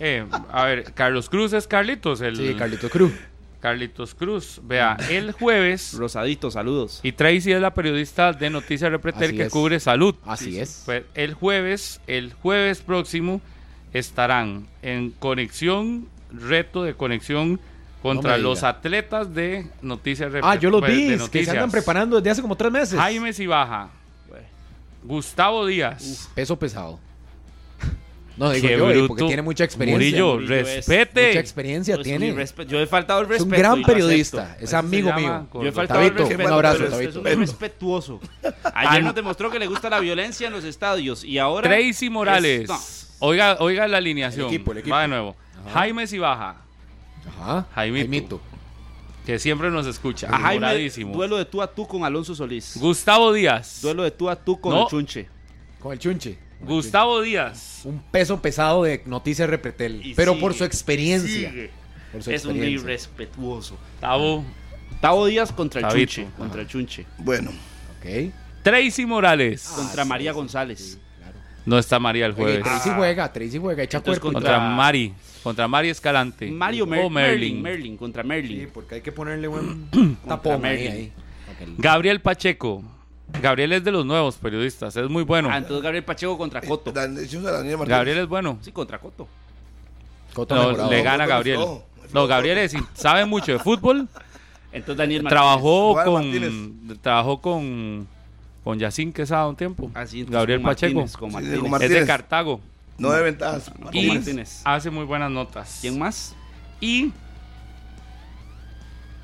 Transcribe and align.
Eh, 0.00 0.26
a 0.50 0.64
ver, 0.64 0.92
Carlos 0.92 1.28
Cruz 1.30 1.52
es 1.52 1.68
Carlitos. 1.68 2.20
El, 2.20 2.36
Sí, 2.36 2.54
Carlitos 2.58 2.90
Cruz. 2.90 3.12
Carlitos 3.60 4.12
Cruz. 4.16 4.60
Vea, 4.64 4.96
el 5.08 5.30
jueves. 5.30 5.94
Rosadito, 5.96 6.50
saludos. 6.50 6.98
Y 7.04 7.12
Tracy 7.12 7.52
es 7.52 7.60
la 7.60 7.72
periodista 7.72 8.32
de 8.32 8.50
Noticias 8.50 8.90
Repretel 8.90 9.28
Así 9.28 9.36
que 9.36 9.42
es. 9.44 9.52
cubre 9.52 9.78
salud. 9.78 10.16
Así 10.26 10.58
es. 10.58 10.82
Pues 10.84 11.04
el 11.14 11.34
jueves, 11.34 12.00
el 12.08 12.32
jueves 12.32 12.80
próximo 12.82 13.40
estarán 13.92 14.66
en 14.82 15.10
conexión, 15.12 16.08
reto 16.32 16.82
de 16.82 16.94
conexión 16.94 17.60
contra 18.04 18.36
No 18.36 18.42
los 18.44 18.62
atletas 18.62 19.34
de 19.34 19.66
Noticias. 19.82 20.30
Ah, 20.42 20.56
yo 20.56 20.68
los 20.70 20.86
vi, 20.86 21.06
de 21.16 21.28
que 21.30 21.44
se 21.44 21.50
andan 21.50 21.70
preparando 21.70 22.16
desde 22.16 22.30
hace 22.30 22.42
como 22.42 22.54
tres 22.56 22.70
meses. 22.70 22.98
Jaime 22.98 23.32
Cibaja, 23.32 23.88
Gustavo 25.02 25.66
Díaz. 25.66 26.28
Peso 26.34 26.58
pesado. 26.58 27.00
No, 28.36 28.50
digo 28.50 28.66
Qué 28.66 28.76
yo, 28.76 28.90
eh, 28.90 28.94
bruto. 28.94 29.06
porque 29.08 29.24
tiene 29.26 29.42
mucha 29.42 29.62
experiencia. 29.62 29.96
Murillo, 29.96 30.34
Murillo 30.34 30.54
es- 30.56 30.74
respete. 30.88 31.28
Mucha 31.28 31.38
experiencia 31.38 31.94
Pues, 31.94 32.04
tiene. 32.04 32.34
respe- 32.34 32.66
Yo 32.66 32.80
he 32.80 32.86
faltado 32.88 33.20
el 33.20 33.26
Es 33.26 33.30
respeto. 33.30 33.54
un 33.54 33.58
gran 33.60 33.82
periodista. 33.84 34.42
acepto. 34.42 34.64
Es 34.64 34.74
amigo 34.74 35.12
mío. 35.12 35.46
Yo 35.54 35.62
he 35.62 35.70
faltado 35.70 36.00
el 36.00 36.14
respeto. 36.16 36.42
un 36.44 36.52
abrazo, 36.52 36.78
pero 36.78 36.88
es- 36.98 37.12
Tabito. 37.14 37.28
Es 37.28 37.34
un 37.36 37.40
respetuoso. 37.42 38.20
Ayer 38.74 39.04
nos 39.04 39.14
demostró 39.14 39.50
que 39.52 39.60
le 39.60 39.68
gusta 39.68 39.88
la 39.88 40.00
violencia 40.00 40.48
en 40.48 40.52
los 40.52 40.64
estadios 40.64 41.22
y 41.22 41.38
ahora. 41.38 41.68
Tracy 41.70 42.10
Morales. 42.10 42.62
es- 42.62 42.68
no. 42.68 42.80
Oiga, 43.20 43.56
oiga 43.60 43.86
la 43.86 43.98
alineación. 43.98 44.48
El 44.48 44.54
equipo, 44.54 44.72
el 44.72 44.78
equipo. 44.78 44.96
Va 44.96 45.02
de 45.02 45.08
nuevo. 45.08 45.36
Jaime 45.72 46.04
Cibaja, 46.08 46.56
Ajá. 47.28 47.66
Jaimito. 47.74 48.00
Jaimito. 48.08 48.40
que 49.26 49.38
siempre 49.38 49.70
nos 49.70 49.86
escucha. 49.86 50.28
A 50.30 50.38
Jaime, 50.38 50.88
duelo 51.12 51.36
de 51.38 51.44
tú 51.46 51.62
a 51.62 51.66
tú 51.74 51.86
con 51.88 52.04
Alonso 52.04 52.34
Solís. 52.34 52.76
Gustavo 52.78 53.32
Díaz. 53.32 53.80
Duelo 53.80 54.02
de 54.02 54.10
tú 54.10 54.28
a 54.28 54.36
tú 54.36 54.60
con 54.60 54.74
No. 54.74 54.82
el 54.82 54.88
Chunche. 54.88 55.28
Con 55.80 55.92
el 55.92 55.98
chunche. 55.98 56.38
Gustavo 56.60 57.20
Díaz. 57.22 57.80
Un 57.84 58.00
peso 58.10 58.40
pesado 58.42 58.84
de 58.84 59.02
noticias 59.06 59.48
repretel. 59.48 60.04
Y 60.04 60.14
pero 60.14 60.32
sigue, 60.32 60.40
por 60.42 60.54
su 60.54 60.64
experiencia. 60.64 61.50
sigue. 61.50 61.70
Por 62.12 62.22
su 62.22 62.30
Es 62.30 62.44
un 62.44 62.50
experiencia. 62.52 62.84
irrespetuoso. 62.84 63.78
Tavo. 64.00 64.44
Tavo 65.00 65.26
Díaz 65.26 65.52
contra 65.52 65.80
el 65.80 65.88
Tabito. 65.88 66.12
Chunche. 66.12 66.30
Contra 66.36 66.60
el 66.60 66.68
Chunche. 66.68 67.06
Bueno, 67.18 67.50
Ok. 67.50 68.32
Tracy 68.62 69.04
Morales. 69.06 69.66
Contra 69.74 70.04
María 70.04 70.32
González. 70.32 70.98
No 71.66 71.78
está 71.78 71.98
María 71.98 72.26
el 72.26 72.32
Oye, 72.32 72.42
jueves. 72.42 72.62
Tracy 72.62 72.90
juega, 72.94 73.32
Tracy 73.32 73.58
juega, 73.58 73.82
echa 73.82 73.98
Entonces, 73.98 74.20
cuerpo. 74.20 74.34
Contra 74.36 74.54
contra- 74.58 74.74
Mari. 74.76 75.14
Contra 75.44 75.68
Mari 75.68 75.90
Escalante. 75.90 76.50
Mario 76.50 76.86
Mer- 76.86 77.04
o 77.04 77.10
Merlin. 77.10 77.38
Merlin. 77.40 77.62
Merlin. 77.62 77.96
Contra 77.96 78.22
Sí, 78.22 78.28
Merlin. 78.28 78.68
porque 78.74 78.96
hay 78.96 79.00
que 79.02 79.12
ponerle 79.12 79.46
buen 79.46 79.86
tapón 80.26 80.64
ahí, 80.64 80.86
ahí. 80.88 81.12
Gabriel 81.78 82.20
Pacheco. 82.20 82.82
Gabriel 83.40 83.72
es 83.72 83.84
de 83.84 83.92
los 83.92 84.04
nuevos 84.06 84.36
periodistas. 84.36 84.96
Es 84.96 85.08
muy 85.08 85.22
bueno. 85.22 85.48
Ah, 85.52 85.58
entonces 85.58 85.82
Gabriel 85.82 86.02
Pacheco 86.04 86.36
contra 86.38 86.60
Coto. 86.62 86.90
Daniel 86.92 87.28
Martínez. 87.42 87.88
Gabriel 87.88 88.18
es 88.18 88.26
bueno. 88.28 88.58
Sí, 88.62 88.72
contra 88.72 88.98
Coto. 88.98 89.28
Coto 90.32 90.54
No, 90.54 90.62
mejorado. 90.68 90.90
le 90.90 91.02
gana 91.02 91.24
Coto 91.24 91.28
Gabriel. 91.36 91.60
No, 92.12 92.26
Gabriel 92.26 92.58
es, 92.58 92.74
sabe 92.94 93.24
mucho 93.24 93.52
de 93.52 93.58
fútbol. 93.58 94.08
Entonces 94.72 94.96
Daniel 94.96 95.22
Martínez. 95.24 95.40
Trabajó 95.42 95.94
con 96.04 96.14
Martínez. 96.32 96.98
trabajó 97.02 97.40
con 97.40 98.08
con 98.64 98.78
Yacín 98.78 99.12
Quesada 99.12 99.46
un 99.46 99.56
tiempo. 99.56 99.90
Ah, 99.94 100.06
sí, 100.06 100.20
entonces 100.20 100.32
Gabriel 100.34 100.62
Pacheco. 100.62 101.00
Martínez, 101.30 101.60
Sí, 101.60 101.68
Martínez. 101.68 101.90
Es 101.96 102.00
de 102.00 102.06
Cartago. 102.06 102.60
No 102.98 103.10
de 103.10 103.22
ventajas. 103.22 103.70
Y 103.92 104.06
Martínez. 104.08 104.60
hace 104.64 104.90
muy 104.90 105.04
buenas 105.04 105.30
notas. 105.30 105.78
¿Quién 105.80 105.98
más? 105.98 106.34
Y 106.80 107.12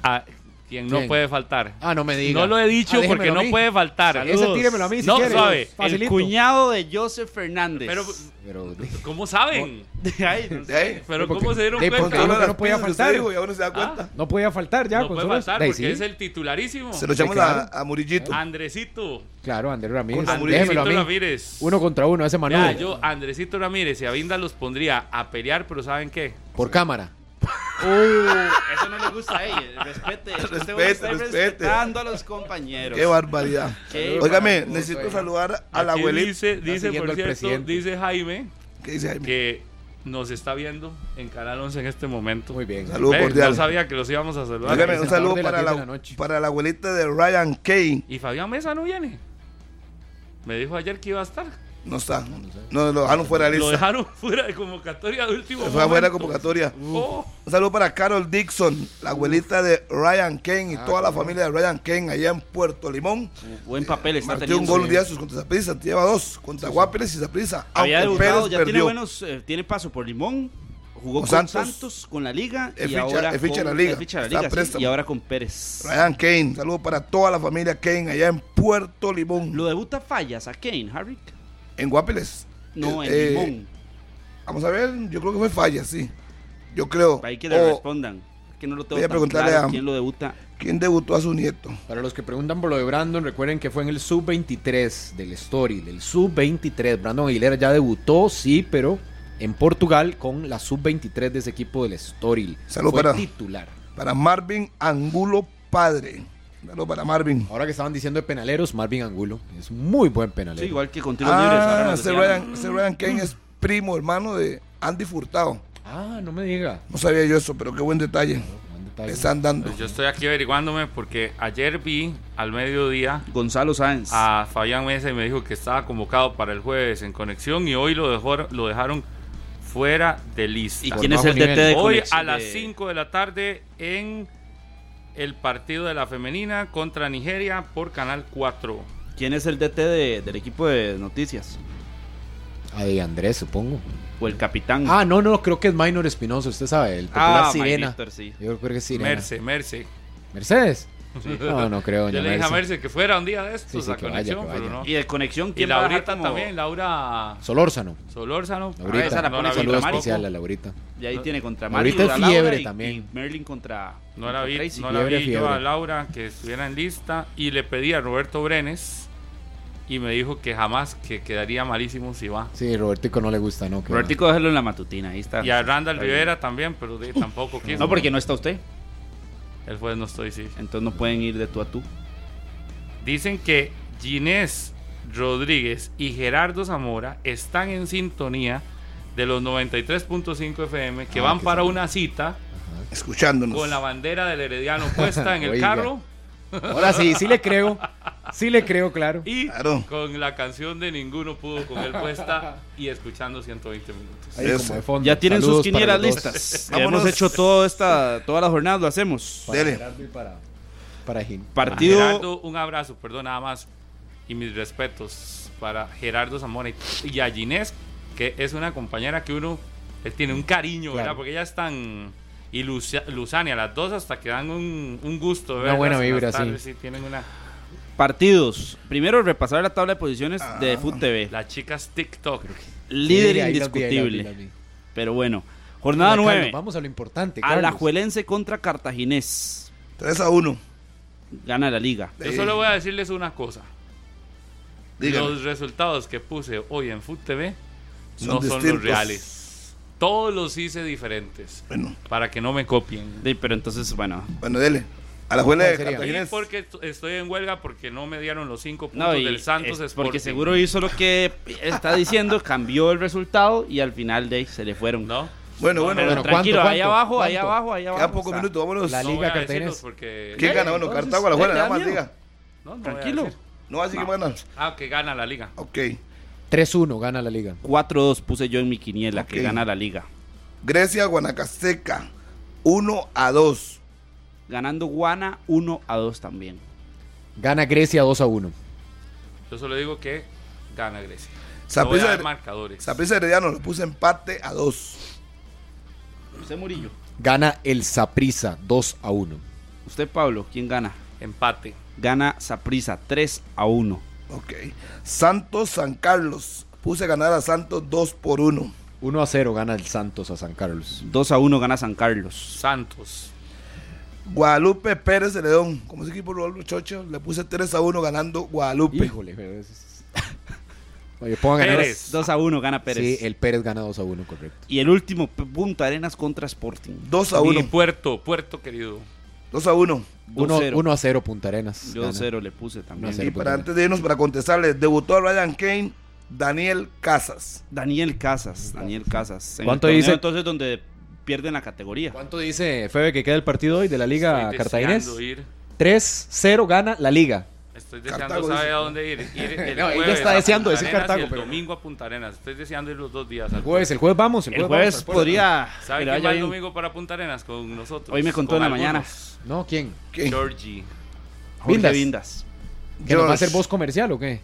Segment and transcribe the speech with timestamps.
[0.02, 0.24] a
[0.70, 1.74] quien no puede faltar.
[1.80, 2.40] Ah, no me diga.
[2.40, 4.14] No lo he dicho Ah, porque no puede faltar.
[4.14, 4.40] Saludos.
[4.40, 5.32] Ese tíremelo a mí si No, quiere.
[5.32, 5.68] suave.
[5.80, 7.88] El cuñado de Joseph Fernández.
[7.88, 8.04] Pero
[8.46, 9.82] Pero, ¿cómo saben?
[10.26, 10.72] Ay, no sé.
[10.72, 11.02] De ahí.
[11.06, 12.08] Pero porque- ¿cómo se dieron de cuenta?
[12.08, 13.12] porque uno no podía faltar.
[13.12, 14.08] dijo, y ahora se da cuenta.
[14.16, 15.00] no podía faltar ya.
[15.00, 16.92] no con puede faltar porque es el titularísimo.
[16.94, 17.68] Se lo echamos claro.
[17.72, 18.32] a, a Murillito.
[18.32, 19.22] Andresito.
[19.42, 20.28] Claro, Andrés Ramírez.
[20.28, 20.84] Andresito.
[20.84, 21.56] Ramírez.
[21.60, 22.78] Uno contra uno, ese Manuel.
[22.78, 26.32] yo, Andresito Ramírez y Avinda los pondría a pelear, pero ¿saben qué?
[26.56, 27.10] Por cámara.
[27.42, 29.84] Uh, eso no le gusta a ella.
[29.84, 30.32] Respete.
[30.34, 32.98] Usted Respete, respetando a los compañeros.
[32.98, 33.70] Qué barbaridad.
[33.90, 34.66] Qué Óigame, barbaridad.
[34.66, 36.28] necesito saludar a la abuelita.
[36.28, 38.48] Dice, dice por cierto, dice Jaime
[38.84, 39.24] ¿Qué dice Jaime?
[39.26, 39.62] que
[40.04, 42.52] nos está viendo en Canal 11 en este momento.
[42.52, 42.88] Muy bien.
[42.88, 43.50] Saludos cordiales.
[43.50, 44.72] No sabía que los íbamos a saludar.
[44.72, 48.04] Óigame, un saludo para 10 de la, para la abuelita de Ryan Kane.
[48.08, 49.18] Y Fabián Mesa no viene.
[50.44, 51.46] Me dijo ayer que iba a estar.
[51.84, 52.24] No está.
[52.70, 53.72] No, lo dejaron fuera de Lo lista.
[53.72, 56.18] dejaron fuera de convocatoria de último Fue afuera de momento.
[56.18, 56.72] convocatoria.
[56.92, 61.10] Oh, Un saludo para Carol Dixon, la abuelita de Ryan Kane y Ah, toda la
[61.12, 63.30] familia de Ryan Kane allá en Puerto Limón.
[63.64, 64.72] Buen papel está Martió un teniendo.
[64.72, 67.66] gol un día sus contra Zaprisa, lleva dos contra Guapiles y Zaprisa.
[67.72, 68.84] Había debutado, Pérez ya tiene perdió.
[68.84, 70.50] buenos, eh, tiene paso por Limón,
[70.94, 71.52] jugó Con con Santos.
[71.70, 73.92] Santos, con la Liga Es y ficha- ahora ficha de la Liga.
[73.92, 75.80] es ficha de la Está Liga, sí, y ahora con Pérez.
[75.84, 79.56] Ryan Kane, saludo para toda la familia Kane allá en Puerto Limón.
[79.56, 81.16] ¿Lo debuta fallas a Kane, Harry?
[81.80, 82.46] En Guapiles.
[82.74, 83.66] No, en Eh, Limón.
[84.46, 86.10] Vamos a ver, yo creo que fue falla, sí.
[86.74, 87.20] Yo creo.
[87.24, 88.22] Ahí que le O, respondan.
[88.58, 90.34] Que no lo tengo voy a preguntarle claro a- quién lo debuta.
[90.58, 91.70] ¿Quién debutó a su nieto?
[91.88, 95.32] Para los que preguntan por lo de Brandon, recuerden que fue en el sub-23 del
[95.32, 97.00] Story, del sub-23.
[97.00, 98.98] Brandon Aguilera ya debutó, sí, pero
[99.38, 102.58] en Portugal con la sub-23 de ese equipo del Story.
[102.66, 103.68] Salud fue para- titular.
[103.96, 106.22] Para Marvin Angulo Padre.
[106.66, 107.46] Saludo para Marvin.
[107.50, 110.62] Ahora que estaban diciendo de penaleros, Marvin Angulo es muy buen penalero.
[110.62, 111.58] Sí, igual que con tiros libres.
[111.60, 112.16] Ah, decían.
[112.16, 115.60] Ryan, Ryan Kane es primo, hermano de Andy Furtado.
[115.84, 116.80] Ah, no me diga.
[116.88, 118.42] No sabía yo eso, pero qué buen detalle.
[118.70, 119.08] Buen detalle.
[119.08, 119.66] Le están dando.
[119.66, 124.10] pues yo estoy aquí averiguándome porque ayer vi al mediodía Gonzalo Sáenz.
[124.12, 127.74] a Fabián Mesa y me dijo que estaba convocado para el jueves en conexión y
[127.74, 129.02] hoy lo, dejó, lo dejaron
[129.66, 130.86] fuera de lista.
[130.86, 133.62] ¿Y quién es el DT de Hoy conexión a las de- 5 de la tarde
[133.78, 134.28] en
[135.16, 138.80] el partido de la femenina contra Nigeria por Canal 4.
[139.16, 141.58] ¿Quién es el DT de- del equipo de noticias?
[142.74, 143.80] Ay, Andrés, supongo.
[144.20, 144.84] O el capitán.
[144.88, 147.86] Ah, no, no, creo que es Minor Espinoso, usted sabe, el popular Ah, Sirena.
[147.88, 148.32] Víctor, sí.
[148.38, 149.08] Yo creo que es Sirena.
[149.08, 149.86] Merce, Merce.
[150.32, 150.86] ¿Mercedes?
[151.40, 152.78] No, no creo, Yo le dije a Merce.
[152.80, 154.76] Que fuera un día de estos Sí, sí, a que vaya, conexión, que pero vaya.
[154.80, 154.86] no.
[154.86, 157.96] Y de conexión, Y ¿quién dejar Laurita como- también, Laura Solórzano.
[158.12, 158.74] Solórzano.
[158.78, 159.06] Laurita.
[159.06, 160.72] esa la no saludo especial a Laurita.
[161.00, 162.90] Y ahí tiene contra Mario, es la Laura fiebre y- también.
[162.92, 163.94] Y Merlin contra.
[164.16, 164.80] No la vi, Tracy.
[164.80, 168.00] no la Fiebre, vi yo a Laura que estuviera en lista y le pedí a
[168.00, 169.08] Roberto Brenes
[169.88, 172.46] y me dijo que jamás que quedaría malísimo si va.
[172.52, 173.82] Sí, Robertico no le gusta, ¿no?
[173.82, 175.10] Que Robertico, déjalo en la matutina.
[175.10, 175.44] Ahí está.
[175.44, 176.14] Y a Randall Está bien.
[176.16, 177.78] Rivera también, pero de- tampoco quiso.
[177.78, 178.58] No, porque no está usted.
[179.66, 180.48] El jueves no estoy, sí.
[180.58, 181.82] Entonces no pueden ir de tú a tú.
[183.04, 184.72] Dicen que Ginés
[185.14, 188.62] Rodríguez y Gerardo Zamora están en sintonía
[189.16, 192.36] de los 93.5 FM que Ah, van que para una cita
[192.90, 193.56] Escuchándonos.
[193.58, 195.68] con la bandera del Herediano puesta en el Oiga.
[195.74, 196.00] carro
[196.52, 197.78] Ahora sí, sí le creo.
[198.32, 199.22] Sí le creo, claro.
[199.24, 199.84] y Claro.
[199.88, 204.38] con la canción de Ninguno Pudo con él puesta y escuchando 120 minutos.
[204.38, 205.06] Ahí como de fondo.
[205.06, 206.68] Ya tienen Saludos sus quinielas listas.
[206.70, 209.44] Ya hemos hecho todo esta, todas las jornadas, lo hacemos.
[209.46, 209.72] Para Dele.
[209.76, 210.36] Gerardo y para,
[211.04, 211.24] para.
[211.54, 211.98] Partido.
[211.98, 213.66] Gerardo, un abrazo, perdón, nada más.
[214.28, 216.70] Y mis respetos para Gerardo Zamora
[217.02, 217.74] y- a Ginés,
[218.16, 219.58] que es una compañera que uno
[220.04, 221.16] le tiene un cariño, ¿verdad?
[221.16, 222.12] Porque ellas están.
[222.52, 225.56] Y Lucia- Luzania, las dos hasta que dan un, un gusto.
[225.58, 226.38] de Una buena vibra, sí.
[226.38, 226.74] tardes, sí.
[226.74, 227.22] Tienen una.
[227.96, 228.76] Partidos.
[228.88, 231.28] Primero, repasar la tabla de posiciones de Foot TV.
[231.30, 232.44] Las chicas TikTok.
[232.88, 234.22] Líder Sí, vi, vi, indiscutible.
[234.34, 234.48] vi.
[234.94, 235.44] Pero bueno.
[235.80, 236.50] Jornada Carlos, 9.
[236.52, 237.40] Vamos a lo importante.
[237.40, 237.58] Carlos.
[237.58, 239.70] Alajuelense contra Cartaginés.
[239.98, 240.58] 3 a 1.
[241.46, 242.10] Gana la liga.
[242.18, 243.60] Yo solo voy a decirles una cosa.
[244.98, 245.28] Dígame.
[245.28, 247.54] Los resultados que puse hoy en Food TV
[248.16, 249.39] Son no son los reales.
[250.00, 251.62] Todos los hice diferentes.
[251.68, 253.20] Bueno, Para que no me copien.
[253.22, 254.24] Sí, pero entonces, bueno.
[254.40, 254.82] bueno, dele.
[255.28, 256.28] A la juela de Cartaginés.
[256.28, 259.78] porque est- estoy en huelga porque no me dieron los cinco puntos No, del Santos
[259.78, 260.08] es Sporting.
[260.08, 261.30] porque seguro hizo lo que
[261.62, 265.06] está diciendo, cambió el resultado y al final de ahí se le fueron.
[265.06, 265.28] ¿No?
[265.60, 267.98] Bueno, bueno, Pero Bueno, tranquilo, ¿cuánto, ahí cuánto, abajo, ahí abajo, ahí abajo.
[268.00, 268.90] Quedan pocos minutos, vámonos.
[268.90, 269.48] La No Liga voy a Cartaginés.
[269.66, 270.34] decirlos porque...
[270.38, 270.70] ¿Quién gana?
[270.72, 272.12] Bueno, Cartago a la juela, dele, nada más diga.
[272.64, 273.28] No, no Tranquilo.
[273.68, 274.34] No va a decir que ganar.
[274.56, 275.50] Ah, que gana la liga.
[275.56, 275.78] Ok.
[276.50, 277.54] 3-1 gana la liga.
[277.62, 280.04] 4-2 puse yo en mi quiniela, que gana la liga.
[280.64, 282.08] Grecia, Guanacasteca.
[282.64, 283.78] 1 a 2.
[284.48, 286.58] Ganando Guana 1-2 también.
[287.36, 288.50] Gana Grecia 2-1.
[289.50, 290.24] Yo solo digo que
[290.76, 291.30] gana Grecia.
[291.30, 292.82] No voy a Saprissa dar de- marcadores.
[292.82, 294.96] Saprissa Herediano le puse empate a 2.
[296.42, 296.90] Usted Murillo.
[297.18, 299.36] Gana el Saprisa 2-1.
[299.86, 300.92] Usted Pablo, ¿quién gana?
[301.20, 301.74] Empate.
[301.96, 303.98] Gana Saprisa 3-1.
[304.32, 304.52] Ok.
[305.02, 306.66] Santos, San Carlos.
[306.82, 308.72] Puse ganar a Santos 2 por 1.
[309.02, 311.04] 1-0 gana el Santos a San Carlos.
[311.10, 312.34] 2-1 gana San Carlos.
[312.58, 313.30] Santos.
[314.32, 315.80] Guadalupe Pérez de León.
[315.86, 319.04] Como ese equipo lo chocho, le puse 3 a 1 ganando Guadalupe.
[319.04, 320.04] Híjole, pero es-
[321.20, 322.10] Oye, pongan Pérez.
[322.10, 323.18] 2 a 1 gana Pérez.
[323.18, 324.56] Sí, el Pérez gana 2 a 1, correcto.
[324.68, 326.92] Y el último, Punta Arenas contra Sporting.
[327.10, 327.66] 2 a Mi 1.
[327.68, 328.98] puerto, puerto querido.
[329.52, 330.04] 2 a 1.
[330.34, 330.92] 1 2-0.
[330.92, 331.92] a 0 Punta Arenas.
[331.92, 332.12] Yo gana.
[332.12, 333.14] 0 le puse Uno a también.
[333.14, 333.28] cero.
[333.28, 335.92] Y para antes de irnos, para contestarles, debutó Ryan Kane,
[336.28, 337.64] Daniel Casas.
[337.70, 339.58] Daniel Casas, Daniel Casas.
[339.58, 340.12] En ¿Cuánto dice?
[340.12, 340.80] entonces donde
[341.24, 342.12] pierden la categoría?
[342.12, 345.06] ¿Cuánto dice Febe que queda el partido hoy de la Liga Cartaginés?
[345.06, 345.44] deseando ir.
[345.78, 347.46] 3-0 gana la Liga.
[347.90, 348.72] Estoy deseando Cartago saber dice.
[348.72, 349.20] a dónde ir.
[349.34, 352.34] ir el No, ella está deseando decir Cartago, el pero- domingo a Punta Arenas.
[352.34, 353.52] Estoy deseando ir los dos días.
[353.52, 354.46] El jueves, el jueves vamos.
[354.46, 357.74] El El jueves, vamos, podría ¿Sabe quién vaya va el domingo para Punta Arenas con
[357.74, 358.14] nosotros?
[358.14, 359.02] Hoy me contó Con en la mañana.
[359.44, 359.92] No, ¿quién?
[360.12, 360.28] ¿Qué?
[360.28, 360.84] Georgie.
[361.58, 361.92] Jorge Vindas.
[361.92, 362.44] Vindas.
[363.06, 364.40] ¿Que nos va a hacer voz comercial o qué?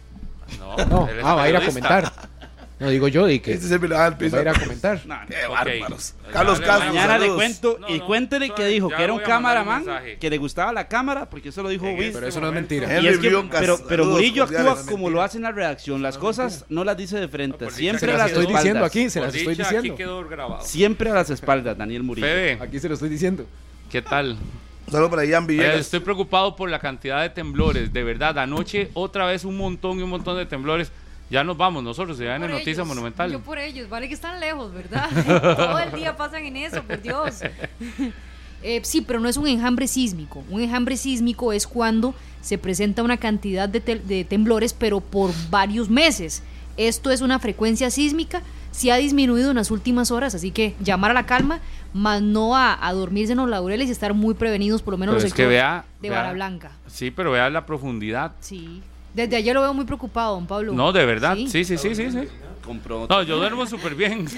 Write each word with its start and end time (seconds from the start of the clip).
No, 0.59 0.75
No, 0.85 1.09
ah, 1.23 1.33
va 1.35 1.43
a 1.43 1.49
ir 1.49 1.55
a 1.55 1.65
comentar. 1.65 2.11
No, 2.79 2.89
digo 2.91 3.07
yo, 3.07 3.27
y 3.27 3.39
que 3.39 3.53
Este 3.53 3.67
siempre 3.67 3.89
le 3.89 3.95
va 3.95 4.05
al 4.05 4.13
va 4.13 4.17
piso. 4.19 4.37
a 4.37 4.41
ir 4.41 4.49
a 4.49 4.53
comentar. 4.53 5.01
No, 5.07 5.15
no. 5.15 5.27
Qué 5.27 5.35
Ok. 5.47 5.51
bárbaros. 5.51 6.13
Ya 6.27 6.31
Carlos 6.31 6.59
le- 6.59 6.65
Castro. 6.67 6.85
Mañana 6.89 7.13
le 7.15 7.19
saludos. 7.21 7.35
cuento 7.35 7.77
No, 7.79 7.89
y 7.89 7.97
no, 7.97 8.05
cuéntele 8.05 8.49
que 8.51 8.65
dijo 8.67 8.89
que 8.89 9.03
era 9.03 9.13
un 9.13 9.21
mensaje. 9.85 10.17
que 10.19 10.29
le 10.29 10.37
gustaba 10.37 10.71
la 10.73 10.87
cámara 10.87 11.27
porque 11.27 11.49
eso 11.49 11.63
lo 11.63 11.69
dijo 11.69 11.85
Wiz. 11.89 12.11
Pero 12.13 12.27
eso 12.27 12.39
no 12.39 12.49
es 12.49 12.53
mentira. 12.53 13.01
Y 13.01 13.07
es 13.07 13.17
pero, 13.17 13.79
pero 13.87 14.03
saludos 14.03 14.07
Murillo 14.13 14.43
actúa 14.43 14.85
como 14.85 15.09
lo 15.09 15.23
hace 15.23 15.37
en 15.37 15.43
la 15.43 15.51
redacción. 15.51 16.03
Las 16.03 16.19
cosas 16.19 16.65
no 16.69 16.83
las 16.83 16.95
dice 16.97 17.19
de 17.19 17.27
frente, 17.27 17.69
siempre 17.71 18.11
las 18.11 18.19
las 18.19 18.27
estoy 18.31 18.45
diciendo 18.45 18.85
aquí, 18.85 19.09
se 19.09 19.21
las 19.21 19.33
estoy 19.33 19.55
diciendo. 19.55 19.95
Siempre 20.61 21.09
a 21.09 21.13
las 21.15 21.29
espaldas, 21.31 21.75
Daniel 21.77 22.03
Murillo. 22.03 22.27
Aquí 22.61 22.79
se 22.79 22.87
lo 22.87 22.93
estoy 22.93 23.09
diciendo. 23.09 23.45
¿qué 23.91 24.01
tal? 24.03 24.37
Saludo 24.91 25.09
para 25.09 25.25
Ian 25.25 25.43
Eh, 25.43 25.47
Villegas. 25.47 25.79
estoy 25.79 25.99
preocupado 26.01 26.55
por 26.55 26.69
la 26.69 26.79
cantidad 26.79 27.21
de 27.21 27.29
temblores. 27.29 27.91
De 27.91 28.03
verdad, 28.03 28.37
anoche 28.37 28.89
otra 28.93 29.25
vez 29.25 29.43
un 29.45 29.57
montón 29.57 29.99
y 29.99 30.03
un 30.03 30.09
montón 30.09 30.37
de 30.37 30.45
temblores. 30.45 30.91
Ya 31.29 31.43
nos 31.43 31.57
vamos 31.57 31.83
nosotros, 31.83 32.17
ya 32.17 32.35
en 32.35 32.41
Por 32.41 32.49
el 32.49 32.55
Noticia 32.55 32.71
ellos, 32.73 32.87
Monumental. 32.87 33.31
Yo 33.31 33.39
por 33.41 33.57
ellos, 33.59 33.89
vale 33.89 34.07
que 34.07 34.13
están 34.13 34.39
lejos, 34.39 34.73
¿verdad? 34.73 35.09
Todo 35.57 35.79
el 35.79 35.91
día 35.91 36.15
pasan 36.15 36.45
en 36.45 36.55
eso, 36.57 36.81
por 36.83 37.01
Dios. 37.01 37.41
Eh, 38.63 38.81
sí, 38.83 39.01
pero 39.01 39.19
no 39.19 39.29
es 39.29 39.37
un 39.37 39.47
enjambre 39.47 39.87
sísmico. 39.87 40.43
Un 40.49 40.61
enjambre 40.61 40.97
sísmico 40.97 41.53
es 41.53 41.67
cuando 41.67 42.15
se 42.41 42.57
presenta 42.57 43.03
una 43.03 43.17
cantidad 43.17 43.69
de, 43.69 43.81
te- 43.81 43.99
de 43.99 44.25
temblores, 44.25 44.73
pero 44.73 44.99
por 44.99 45.29
varios 45.51 45.89
meses. 45.91 46.41
Esto 46.75 47.11
es 47.11 47.21
una 47.21 47.37
frecuencia 47.37 47.91
sísmica, 47.91 48.41
sí 48.71 48.89
ha 48.89 48.95
disminuido 48.95 49.51
en 49.51 49.57
las 49.57 49.69
últimas 49.69 50.09
horas, 50.09 50.33
así 50.33 50.49
que 50.49 50.73
llamar 50.79 51.11
a 51.11 51.13
la 51.13 51.27
calma, 51.27 51.59
más 51.93 52.23
no 52.23 52.55
a, 52.57 52.85
a 52.85 52.93
dormirse 52.93 53.33
en 53.33 53.37
los 53.37 53.47
laureles 53.49 53.89
y 53.89 53.91
estar 53.91 54.15
muy 54.15 54.33
prevenidos, 54.33 54.81
por 54.81 54.93
lo 54.93 54.97
menos 54.97 55.13
Pero 55.13 55.23
los 55.23 55.31
es 55.31 55.35
que 55.35 55.45
vea, 55.45 55.85
de 56.01 56.09
vea- 56.09 56.17
Vara 56.21 56.33
Blanca. 56.33 56.71
Sí, 56.87 57.11
pero 57.11 57.31
vea 57.31 57.49
la 57.51 57.65
profundidad. 57.67 58.31
Sí. 58.39 58.81
Desde 59.13 59.35
ayer 59.35 59.53
lo 59.55 59.61
veo 59.61 59.73
muy 59.73 59.85
preocupado, 59.85 60.35
don 60.35 60.45
Pablo. 60.47 60.73
No, 60.73 60.91
de 60.91 61.05
verdad. 61.05 61.35
Sí, 61.35 61.63
sí, 61.63 61.77
sí, 61.77 61.95
sí. 61.95 62.11
sí. 62.11 62.19
Compró 62.63 63.07
No, 63.09 63.23
yo 63.23 63.37
duermo 63.37 63.65
súper 63.65 63.95
bien. 63.95 64.27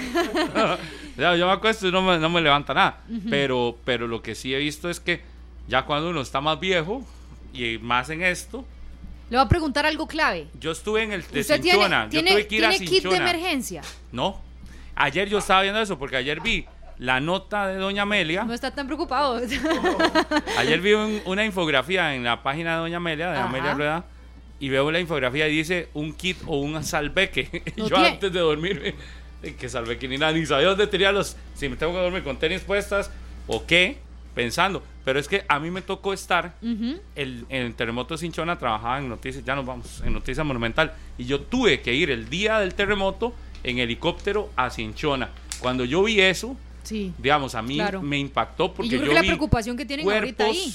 Ya, 1.16 1.36
yo 1.36 1.46
me 1.46 1.52
acuesto 1.52 1.86
y 1.88 1.92
no 1.92 2.00
me, 2.00 2.18
no 2.18 2.30
me 2.30 2.40
levanta 2.40 2.72
nada. 2.72 3.00
pero, 3.28 3.76
pero 3.84 4.06
lo 4.06 4.22
que 4.22 4.34
sí 4.34 4.54
he 4.54 4.58
visto 4.58 4.88
es 4.88 5.00
que 5.00 5.20
ya 5.68 5.84
cuando 5.84 6.08
uno 6.08 6.22
está 6.22 6.40
más 6.40 6.58
viejo 6.58 7.04
y 7.52 7.76
más 7.78 8.08
en 8.08 8.22
esto, 8.22 8.64
Le 9.28 9.36
voy 9.36 9.44
a 9.44 9.48
preguntar 9.48 9.84
algo 9.84 10.06
clave. 10.06 10.46
yo 10.58 10.70
estuve 10.70 11.02
en 11.02 11.12
el 11.12 11.22
de 11.28 11.40
¿Usted 11.40 11.60
Cinchona. 11.60 12.08
tiene, 12.08 12.10
yo 12.10 12.10
tiene, 12.10 12.30
tuve 12.30 12.46
que 12.46 12.56
ir 12.56 12.64
a 12.64 12.70
tiene 12.70 12.86
kit 12.86 13.04
de 13.04 13.16
emergencia? 13.16 13.82
No. 14.12 14.40
Ayer 14.94 15.28
yo 15.28 15.38
estaba 15.38 15.60
viendo 15.62 15.80
eso 15.80 15.98
porque 15.98 16.16
ayer 16.16 16.40
vi 16.40 16.64
la 16.98 17.20
nota 17.20 17.66
de 17.66 17.76
Doña 17.76 18.02
Amelia. 18.02 18.44
No 18.44 18.54
está 18.54 18.70
tan 18.70 18.86
preocupado. 18.86 19.40
Ayer 20.58 20.80
vi 20.80 20.92
un- 20.94 21.20
una 21.26 21.44
infografía 21.44 22.14
en 22.14 22.24
la 22.24 22.42
página 22.42 22.74
de 22.76 22.80
Doña 22.80 22.96
Amelia, 22.98 23.30
de 23.30 23.36
Ajá. 23.38 23.48
Amelia 23.48 23.74
Rueda, 23.74 24.04
y 24.60 24.68
veo 24.68 24.90
la 24.90 25.00
infografía 25.00 25.48
y 25.48 25.56
dice 25.56 25.88
un 25.94 26.12
kit 26.12 26.36
o 26.46 26.58
un 26.60 26.82
salveque. 26.84 27.62
Y 27.76 27.80
No 27.80 27.88
yo 27.88 27.96
tiene- 27.96 28.08
antes 28.10 28.32
de 28.32 28.38
dormirme, 28.40 28.94
que 29.58 29.68
salveque 29.68 30.06
ni 30.06 30.18
nada, 30.18 30.32
ni 30.32 30.44
sabía 30.46 30.68
dónde 30.68 30.86
tenía 30.86 31.10
los. 31.12 31.36
Si 31.54 31.68
me 31.68 31.76
tengo 31.76 31.92
que 31.92 31.98
dormir 31.98 32.22
con 32.22 32.38
tenis 32.38 32.60
puestas 32.60 33.10
o 33.46 33.64
qué, 33.66 33.98
pensando. 34.34 34.82
Pero 35.04 35.18
es 35.18 35.26
que 35.28 35.44
a 35.48 35.58
mí 35.58 35.70
me 35.70 35.80
tocó 35.82 36.12
estar. 36.12 36.54
Ujú. 36.62 37.00
El, 37.16 37.46
en 37.48 37.62
el 37.66 37.74
terremoto 37.74 38.14
de 38.14 38.18
Cinchona 38.18 38.58
trabajaba 38.58 38.98
en 38.98 39.08
Noticias, 39.08 39.42
ya 39.44 39.56
nos 39.56 39.64
vamos, 39.66 40.02
en 40.04 40.12
Noticias 40.12 40.46
Monumental. 40.46 40.92
Y 41.18 41.24
yo 41.24 41.40
tuve 41.40 41.80
que 41.80 41.94
ir 41.94 42.10
el 42.10 42.28
día 42.28 42.58
del 42.60 42.74
terremoto 42.74 43.34
en 43.64 43.78
helicóptero 43.78 44.50
a 44.56 44.68
Cinchona. 44.70 45.30
Cuando 45.60 45.84
yo 45.86 46.02
vi 46.04 46.20
eso, 46.20 46.54
Sí. 46.82 47.12
digamos, 47.18 47.54
a 47.54 47.62
mí 47.62 47.74
Claro. 47.76 48.02
me 48.02 48.18
impactó 48.18 48.66
Y 48.66 48.68
porque 48.68 48.88
yo 48.90 48.98
creo 48.98 49.02
yo 49.04 49.08
que 49.10 49.14
la 49.14 49.20
vi 49.22 49.26
preocupación 49.28 49.76
que 49.76 49.84
tienen 49.86 50.08
ahorita 50.10 50.44
ahí. 50.44 50.74